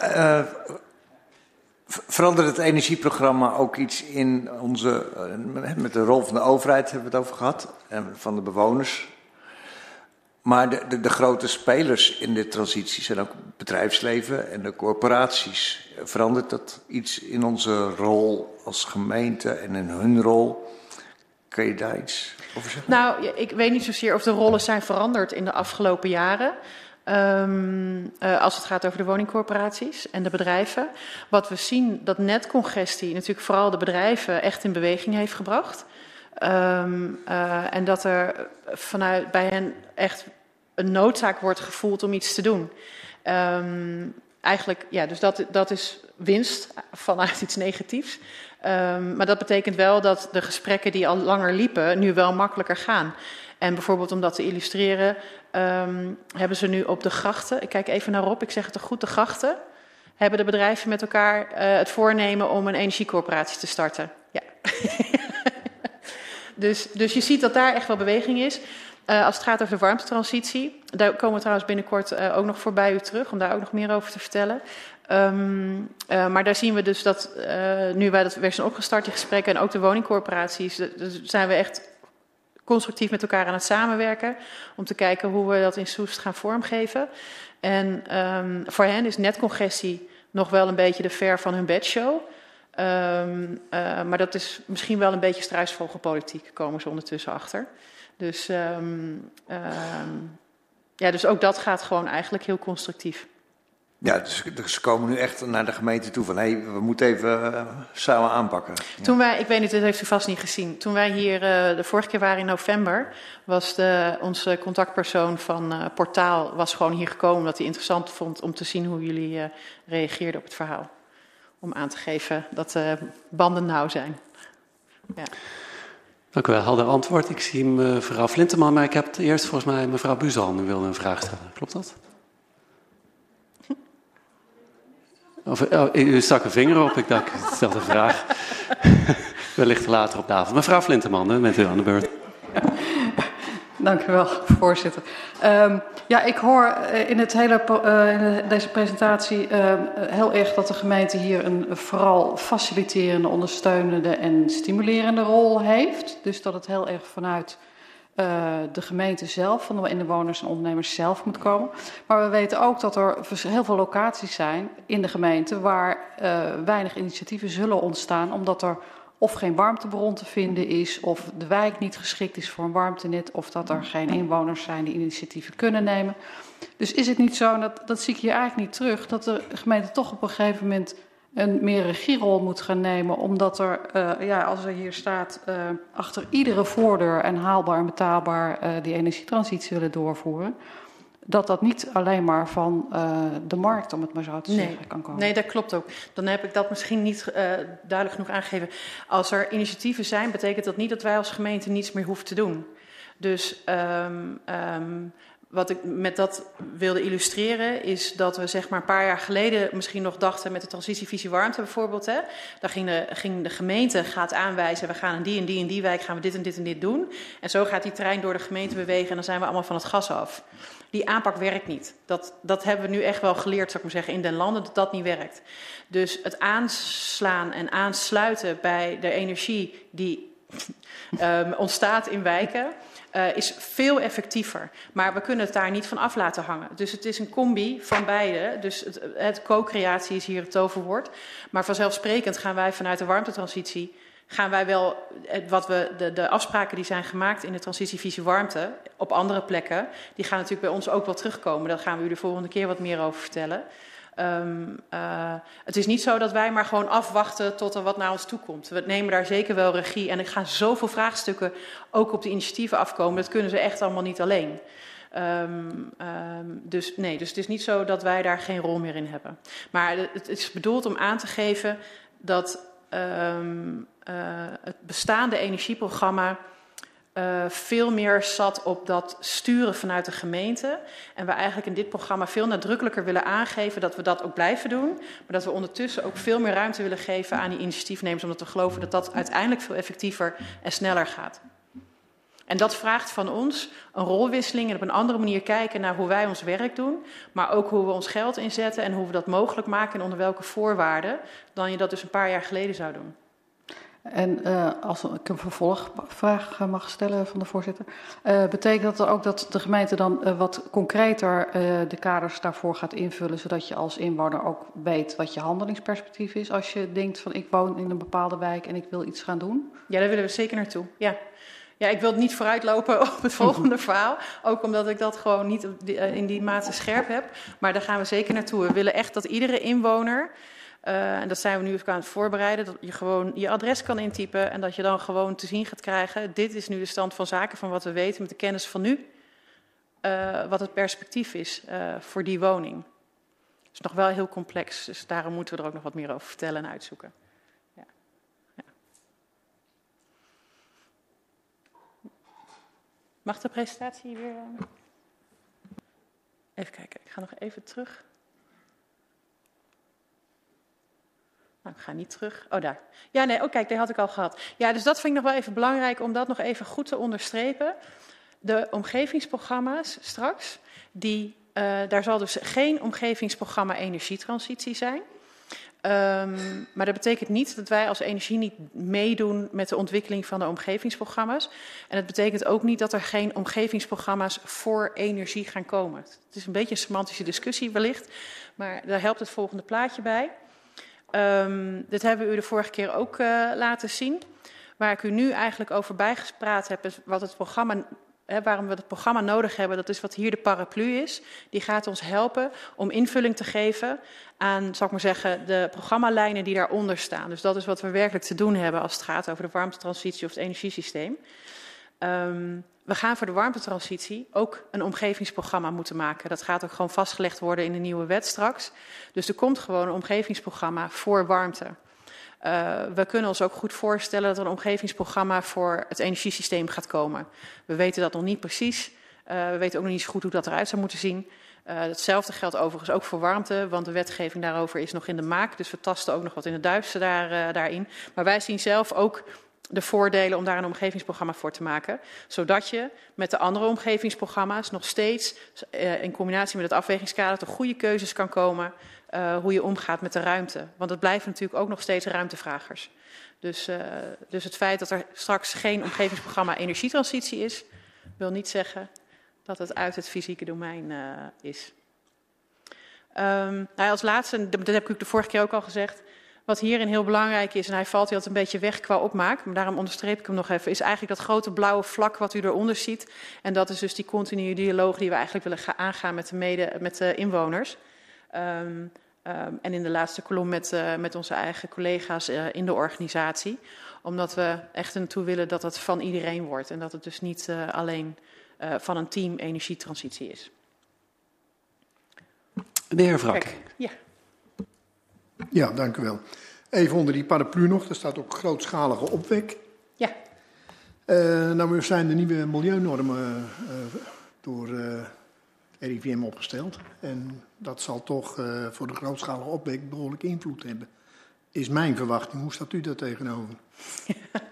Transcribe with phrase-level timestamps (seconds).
[0.02, 0.40] Uh,
[1.87, 5.07] verandert het energieprogramma ook iets in onze,
[5.55, 8.40] uh, met de rol van de overheid hebben we het over gehad, en van de
[8.40, 9.09] bewoners.
[10.42, 15.88] Maar de, de, grote spelers in de transitie zijn ook bedrijfsleven en de corporaties.
[16.02, 20.70] Verandert dat iets in onze rol als gemeente en in hun rol?
[21.48, 22.90] Kun je daar iets over zeggen?
[22.90, 26.55] Nou, ik weet niet zozeer of de rollen zijn veranderd in de afgelopen jaren.
[27.05, 30.88] Um, uh, als het gaat over de woningcorporaties en de bedrijven.
[31.28, 35.85] Wat we zien dat netcongestie natuurlijk vooral de bedrijven echt in beweging heeft gebracht.
[36.42, 40.26] Um, uh, en dat er vanuit bij hen echt
[40.74, 42.70] een noodzaak wordt gevoeld om iets te doen.
[43.24, 48.18] Um, eigenlijk, ja, dus dat, dat is winst vanuit iets negatiefs.
[48.66, 52.76] Um, maar dat betekent wel dat de gesprekken die al langer liepen, nu wel makkelijker
[52.76, 53.14] gaan.
[53.59, 55.16] En bijvoorbeeld om dat te illustreren,
[56.37, 58.83] hebben ze nu op de grachten, ik kijk even naar Rob, ik zeg het toch
[58.83, 59.57] goed, de grachten,
[60.16, 64.11] hebben de bedrijven met elkaar uh, het voornemen om een energiecorporatie te starten.
[64.31, 64.40] Ja.
[66.54, 68.60] dus, dus je ziet dat daar echt wel beweging is.
[69.06, 72.58] Uh, als het gaat over de warmtetransitie, daar komen we trouwens binnenkort uh, ook nog
[72.58, 74.60] voorbij u terug om daar ook nog meer over te vertellen.
[75.10, 77.30] Um, uh, maar daar zien we dus dat
[77.94, 80.80] nu wij dat weer zijn opgestart, die gesprekken en ook de woningcorporaties,
[81.22, 81.90] zijn we echt
[82.64, 84.36] constructief met elkaar aan het samenwerken
[84.74, 87.08] om te kijken hoe we dat in Soest gaan vormgeven.
[87.60, 92.20] En um, voor hen is netcongestie nog wel een beetje de ver van hun bedshow.
[92.80, 93.61] Um,
[94.08, 97.66] maar dat is misschien wel een beetje struisvogelpolitiek, komen ze ondertussen achter.
[98.16, 100.38] Dus, um, um,
[100.96, 103.26] ja, dus ook dat gaat gewoon eigenlijk heel constructief.
[103.98, 106.80] Ja, dus, dus ze komen nu echt naar de gemeente toe van hé, hey, we
[106.80, 108.74] moeten even uh, samen aanpakken.
[108.96, 109.02] Ja.
[109.02, 110.78] Toen wij, ik weet niet, dat heeft u vast niet gezien.
[110.78, 115.72] Toen wij hier uh, de vorige keer waren in november, was de, onze contactpersoon van
[115.72, 119.51] uh, Portaal was gewoon hier gekomen omdat hij interessant vond om te zien hoe jullie
[119.86, 120.90] reageerden op het verhaal.
[121.62, 122.98] Om aan te geven dat de
[123.28, 124.18] banden nauw zijn.
[125.16, 125.24] Ja.
[126.30, 127.30] Dank u wel, helder antwoord.
[127.30, 130.94] Ik zie mevrouw Flinteman, maar ik heb eerst volgens mij mevrouw Buzal nu wilde een
[130.94, 131.50] vraag stellen.
[131.54, 131.94] Klopt dat?
[135.44, 138.24] Of, oh, u stak een vinger op, ik dacht, ik stel de vraag.
[139.56, 140.54] Wellicht later op tafel.
[140.54, 142.08] Mevrouw Flinteman, bent u aan de beurt.
[143.83, 145.03] Dank u wel, voorzitter.
[145.45, 147.62] Um, Ja, ik hoor eh, in, het hele,
[148.43, 154.51] in deze presentatie uh, heel erg dat de gemeente hier een vooral faciliterende, ondersteunende en
[154.51, 156.18] stimulerende rol heeft.
[156.22, 157.59] Dus dat het heel erg vanuit
[158.72, 161.70] de gemeente zelf, van de inwoners en ondernemers zelf moet komen.
[162.07, 163.16] Maar we weten ook dat er
[163.49, 165.97] heel veel locaties zijn in de gemeente waar
[166.64, 168.76] weinig initiatieven zullen ontstaan, omdat er
[169.23, 173.31] of geen warmtebron te vinden is, of de wijk niet geschikt is voor een warmtenet,
[173.31, 176.14] of dat er geen inwoners zijn die initiatieven kunnen nemen.
[176.77, 179.43] Dus is het niet zo, dat, dat zie ik hier eigenlijk niet terug, dat de
[179.53, 180.95] gemeente toch op een gegeven moment
[181.35, 185.55] een meer regierol moet gaan nemen, omdat er, uh, ja, als er hier staat, uh,
[185.95, 190.55] achter iedere voordeur en haalbaar en betaalbaar uh, die energietransitie willen doorvoeren
[191.25, 194.66] dat dat niet alleen maar van uh, de markt, om het maar zo te nee,
[194.66, 195.20] zeggen, kan komen.
[195.20, 195.87] Nee, dat klopt ook.
[196.12, 197.35] Dan heb ik dat misschien niet uh,
[197.83, 198.68] duidelijk genoeg aangegeven.
[199.09, 202.35] Als er initiatieven zijn, betekent dat niet dat wij als gemeente niets meer hoeven te
[202.35, 202.66] doen.
[203.16, 205.12] Dus um, um,
[205.53, 206.45] wat ik met dat
[206.77, 210.61] wilde illustreren is dat we zeg maar een paar jaar geleden misschien nog dachten met
[210.61, 212.07] de transitievisie warmte bijvoorbeeld.
[212.07, 212.20] Hè,
[212.61, 215.66] daar ging de, ging de gemeente gaat aanwijzen, we gaan in die en die en
[215.66, 217.12] die wijk gaan we dit en dit en dit doen.
[217.41, 219.77] En zo gaat die trein door de gemeente bewegen en dan zijn we allemaal van
[219.77, 220.45] het gas af.
[220.93, 221.95] Die aanpak werkt niet.
[222.05, 224.64] Dat, dat hebben we nu echt wel geleerd, zou ik maar zeggen, in den landen,
[224.64, 225.43] dat dat niet werkt.
[225.86, 230.36] Dus het aanslaan en aansluiten bij de energie die
[231.20, 232.72] um, ontstaat in wijken
[233.16, 234.70] uh, is veel effectiever.
[234.93, 236.68] Maar we kunnen het daar niet van af laten hangen.
[236.74, 238.59] Dus het is een combi van beide.
[238.61, 241.11] Dus het, het co-creatie is hier het toverwoord.
[241.51, 243.95] Maar vanzelfsprekend gaan wij vanuit de warmtetransitie
[244.33, 244.97] gaan wij wel,
[245.49, 249.89] wat we, de, de afspraken die zijn gemaakt in de transitievisie warmte op andere plekken,
[250.14, 251.68] die gaan natuurlijk bij ons ook wel terugkomen.
[251.68, 253.62] Daar gaan we u de volgende keer wat meer over vertellen.
[254.16, 258.11] Um, uh, het is niet zo dat wij maar gewoon afwachten tot er wat naar
[258.11, 258.68] ons toe komt.
[258.68, 260.11] We nemen daar zeker wel regie.
[260.11, 261.53] En er gaan zoveel vraagstukken
[261.91, 263.16] ook op de initiatieven afkomen.
[263.16, 264.61] Dat kunnen ze echt allemaal niet alleen.
[265.16, 265.93] Um,
[266.39, 269.07] um, dus nee, dus het is niet zo dat wij daar geen rol meer in
[269.07, 269.39] hebben.
[269.70, 271.78] Maar het is bedoeld om aan te geven
[272.18, 272.70] dat
[274.62, 276.38] het bestaande energieprogramma
[277.14, 280.78] uh, veel meer zat op dat sturen vanuit de gemeente.
[281.14, 284.70] En we eigenlijk in dit programma veel nadrukkelijker willen aangeven dat we dat ook blijven
[284.70, 284.88] doen.
[284.96, 288.22] Maar dat we ondertussen ook veel meer ruimte willen geven aan die initiatiefnemers.
[288.22, 291.40] Omdat we geloven dat dat uiteindelijk veel effectiever en sneller gaat.
[292.46, 296.09] En dat vraagt van ons een rolwisseling en op een andere manier kijken naar hoe
[296.09, 297.05] wij ons werk doen.
[297.32, 300.18] Maar ook hoe we ons geld inzetten en hoe we dat mogelijk maken en onder
[300.18, 301.18] welke voorwaarden.
[301.53, 303.14] Dan je dat dus een paar jaar geleden zou doen.
[304.03, 307.84] En uh, als ik een vervolgvraag mag stellen van de voorzitter.
[308.24, 311.48] Uh, betekent dat ook dat de gemeente dan uh, wat concreter
[311.88, 316.50] de kaders daarvoor gaat invullen, zodat je als inwoner ook weet wat je handelingsperspectief is
[316.50, 319.38] als je denkt van ik woon in een bepaalde wijk en ik wil iets gaan
[319.38, 319.72] doen?
[319.88, 320.84] Ja, daar willen we zeker naartoe.
[320.96, 321.16] Ja.
[321.76, 324.16] Ja, ik wil niet vooruitlopen op het volgende verhaal.
[324.42, 327.24] Ook omdat ik dat gewoon niet in die mate scherp heb.
[327.59, 328.66] Maar daar gaan we zeker naartoe.
[328.66, 330.30] We willen echt dat iedere inwoner
[330.85, 332.64] uh, en dat zijn we nu even aan het voorbereiden.
[332.64, 335.80] Dat je gewoon je adres kan intypen en dat je dan gewoon te zien gaat
[335.80, 336.35] krijgen.
[336.35, 338.80] Dit is nu de stand van zaken van wat we weten met de kennis van
[338.80, 339.11] nu.
[340.03, 342.85] Uh, wat het perspectief is uh, voor die woning.
[343.62, 346.12] Het is nog wel heel complex, dus daarom moeten we er ook nog wat meer
[346.12, 347.12] over vertellen en uitzoeken.
[353.22, 354.35] Mag de presentatie weer.
[356.55, 358.05] Even kijken, ik ga nog even terug.
[361.62, 362.46] Nou, ik ga niet terug.
[362.50, 362.80] Oh, daar.
[363.10, 364.40] Ja, nee, oh kijk, die had ik al gehad.
[364.56, 366.96] Ja, dus dat vind ik nog wel even belangrijk om dat nog even goed te
[366.96, 367.74] onderstrepen.
[368.38, 370.58] De omgevingsprogramma's straks,
[370.92, 375.02] die, uh, daar zal dus geen omgevingsprogramma energietransitie zijn.
[375.86, 380.38] Um, maar dat betekent niet dat wij als energie niet meedoen met de ontwikkeling van
[380.38, 381.50] de omgevingsprogramma's.
[381.88, 386.00] En het betekent ook niet dat er geen omgevingsprogramma's voor energie gaan komen.
[386.02, 388.08] Het is een beetje een semantische discussie wellicht,
[388.54, 390.30] maar daar helpt het volgende plaatje bij.
[391.16, 394.22] Um, dit hebben we u de vorige keer ook uh, laten zien.
[394.76, 397.86] Waar ik u nu eigenlijk over bijgespraat heb, wat het programma,
[398.26, 399.76] hè, waarom we het programma nodig hebben.
[399.76, 401.22] Dat is wat hier de paraplu is.
[401.50, 404.00] Die gaat ons helpen om invulling te geven
[404.36, 407.28] aan, zal ik maar zeggen, de programmalijnen die daaronder staan.
[407.28, 410.26] Dus dat is wat we werkelijk te doen hebben als het gaat over de warmtetransitie
[410.26, 411.18] of het energiesysteem.
[412.03, 416.28] Um, we gaan voor de warmtetransitie ook een omgevingsprogramma moeten maken.
[416.28, 418.72] Dat gaat ook gewoon vastgelegd worden in de nieuwe wet straks.
[419.12, 421.66] Dus er komt gewoon een omgevingsprogramma voor warmte.
[422.46, 426.86] Uh, we kunnen ons ook goed voorstellen dat er een omgevingsprogramma voor het energiesysteem gaat
[426.86, 427.26] komen.
[427.64, 428.90] We weten dat nog niet precies.
[429.30, 431.28] Uh, we weten ook nog niet zo goed hoe dat eruit zou moeten zien.
[431.66, 435.22] Uh, hetzelfde geldt overigens ook voor warmte, want de wetgeving daarover is nog in de
[435.22, 435.57] maak.
[435.57, 437.88] Dus we tasten ook nog wat in het duister daar, daarin.
[438.14, 439.22] Maar wij zien zelf ook
[439.70, 442.00] de voordelen om daar een omgevingsprogramma voor te maken.
[442.26, 445.34] Zodat je met de andere omgevingsprogramma's nog steeds
[445.74, 448.72] uh, in combinatie met het afwegingskader tot goede keuzes kan komen
[449.10, 450.66] uh, hoe je omgaat met de ruimte.
[450.76, 452.90] Want het blijven natuurlijk ook nog steeds ruimtevragers.
[453.38, 453.76] Dus, uh,
[454.28, 457.64] dus het feit dat er straks geen omgevingsprogramma energietransitie is,
[458.16, 458.90] wil niet zeggen
[459.42, 460.92] dat het uit het fysieke domein
[461.40, 461.72] is.
[463.16, 466.02] Um, nou, als laatste, dat heb ik de vorige keer ook al gezegd,
[466.53, 469.44] wat hierin heel belangrijk is, en hij valt hier altijd een beetje weg qua opmaak,
[469.44, 472.40] maar daarom onderstreep ik hem nog even, is eigenlijk dat grote blauwe vlak wat u
[472.40, 473.12] eronder ziet.
[473.42, 476.36] En dat is dus die continue dialoog die we eigenlijk willen gaan aangaan met de,
[476.36, 477.76] mede, met de inwoners.
[478.34, 478.92] Um,
[479.22, 482.72] um, en in de laatste kolom met, uh, met onze eigen collega's uh, in de
[482.72, 483.59] organisatie.
[484.03, 486.70] Omdat we echt ertoe willen dat het van iedereen wordt.
[486.70, 488.16] En dat het dus niet uh, alleen
[488.78, 490.50] van een team energietransitie is.
[492.88, 493.46] De heer Wrak.
[493.76, 493.90] Ja.
[495.53, 496.20] Ja, dank u wel.
[496.70, 499.57] Even onder die paraplu nog, daar staat ook grootschalige opwek.
[499.94, 500.12] Ja.
[501.07, 503.70] Uh, nou zijn de nieuwe milieunormen uh,
[504.40, 505.05] door uh,
[505.78, 506.78] RIVM opgesteld.
[507.00, 508.34] En dat zal toch
[508.70, 510.88] voor de grootschalige opwek behoorlijk invloed hebben.
[511.50, 512.42] Is mijn verwachting.
[512.42, 513.55] Hoe staat u daar tegenover?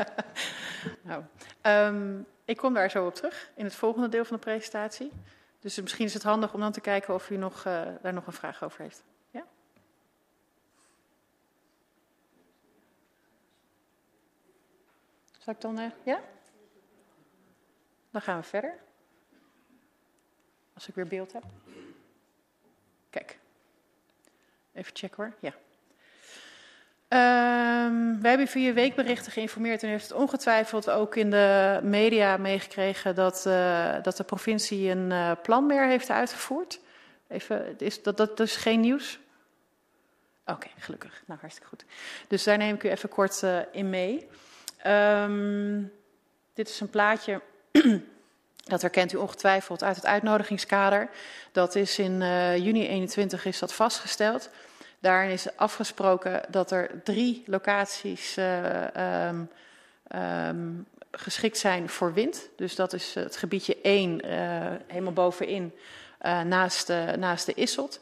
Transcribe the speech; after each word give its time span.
nou, 1.09 1.22
um, 1.62 2.26
ik 2.44 2.57
kom 2.57 2.74
daar 2.74 2.90
zo 2.90 3.07
op 3.07 3.14
terug 3.14 3.51
in 3.57 3.64
het 3.64 3.74
volgende 3.74 4.09
deel 4.09 4.24
van 4.24 4.36
de 4.36 4.42
presentatie. 4.42 5.12
Dus 5.61 5.80
misschien 5.80 6.07
is 6.07 6.14
het 6.14 6.22
handig 6.22 6.55
om 6.55 6.61
dan 6.61 6.72
te 6.72 6.80
kijken 6.80 7.14
of 7.14 7.30
u 7.30 7.36
nog, 7.36 7.62
daar 8.03 8.12
nog 8.12 8.26
een 8.26 8.32
vraag 8.32 8.64
over 8.64 8.82
heeft. 8.82 9.03
Dan, 15.59 15.80
uh, 15.80 15.90
ja? 16.03 16.20
Dan 18.11 18.22
gaan 18.22 18.40
we 18.40 18.42
verder. 18.42 18.78
Als 20.74 20.88
ik 20.88 20.94
weer 20.94 21.07
beeld 21.07 21.32
heb. 21.32 21.44
Kijk. 23.11 23.38
Even 24.72 24.96
checken 24.96 25.24
hoor. 25.24 25.34
Ja. 25.40 25.55
Um, 27.12 28.20
wij 28.20 28.30
hebben 28.30 28.48
via 28.48 28.72
weekberichten 28.72 29.32
geïnformeerd 29.32 29.82
en 29.82 29.88
u 29.88 29.90
heeft 29.90 30.09
het 30.09 30.18
ongetwijfeld 30.18 30.90
ook 30.90 31.16
in 31.16 31.30
de 31.30 31.80
media 31.82 32.36
meegekregen 32.36 33.14
dat, 33.14 33.44
uh, 33.46 34.03
dat 34.03 34.16
de 34.16 34.24
provincie 34.24 34.90
een 34.90 35.11
uh, 35.11 35.32
plan 35.42 35.66
meer 35.66 35.86
heeft 35.86 36.11
uitgevoerd. 36.11 36.80
Even, 37.28 37.78
is, 37.78 38.03
dat, 38.03 38.16
dat 38.16 38.40
is 38.40 38.57
geen 38.57 38.80
nieuws? 38.80 39.18
Oké, 40.44 40.68
gelukkig. 40.78 41.22
Nou, 41.26 41.40
hartstikke 41.40 41.68
goed. 41.68 41.84
Dus 42.28 42.44
daar 42.44 42.59
neem 42.59 42.74
ik 42.74 42.82
u 42.82 42.88
even 42.88 43.09
kort 43.09 43.42
in 43.72 43.90
mee. 43.90 44.28
Um, 44.87 45.93
dit 46.55 46.68
is 46.68 46.81
een 46.81 46.91
plaatje, 46.91 47.41
dat 48.72 48.81
herkent 48.81 49.12
u 49.12 49.16
ongetwijfeld 49.16 49.83
uit 49.83 49.97
het 49.97 50.07
uitnodigingskader. 50.07 51.09
Dat 51.53 51.74
is 51.74 51.99
in 51.99 52.20
uh, 52.20 52.57
juni 52.57 52.89
21 52.89 53.45
is 53.45 53.59
dat 53.59 53.74
vastgesteld. 53.74 54.51
Daarin 54.99 55.31
is 55.31 55.57
afgesproken 55.57 56.43
dat 56.49 56.70
er 56.70 57.03
drie 57.05 57.43
locaties 57.47 58.37
uh, 58.39 59.26
um, 59.28 59.51
um, 60.14 60.87
geschikt 61.11 61.59
zijn 61.59 61.89
voor 61.89 62.12
wind. 62.12 62.49
Dus 62.57 62.74
dat 62.74 62.93
is 62.93 63.14
het 63.14 63.37
gebiedje 63.37 63.76
1, 63.83 64.26
uh, 64.26 64.66
helemaal 64.87 65.12
bovenin, 65.12 65.74
naast, 66.45 66.89
naast 67.16 67.47
de 67.47 67.55
Isselt. 67.55 68.01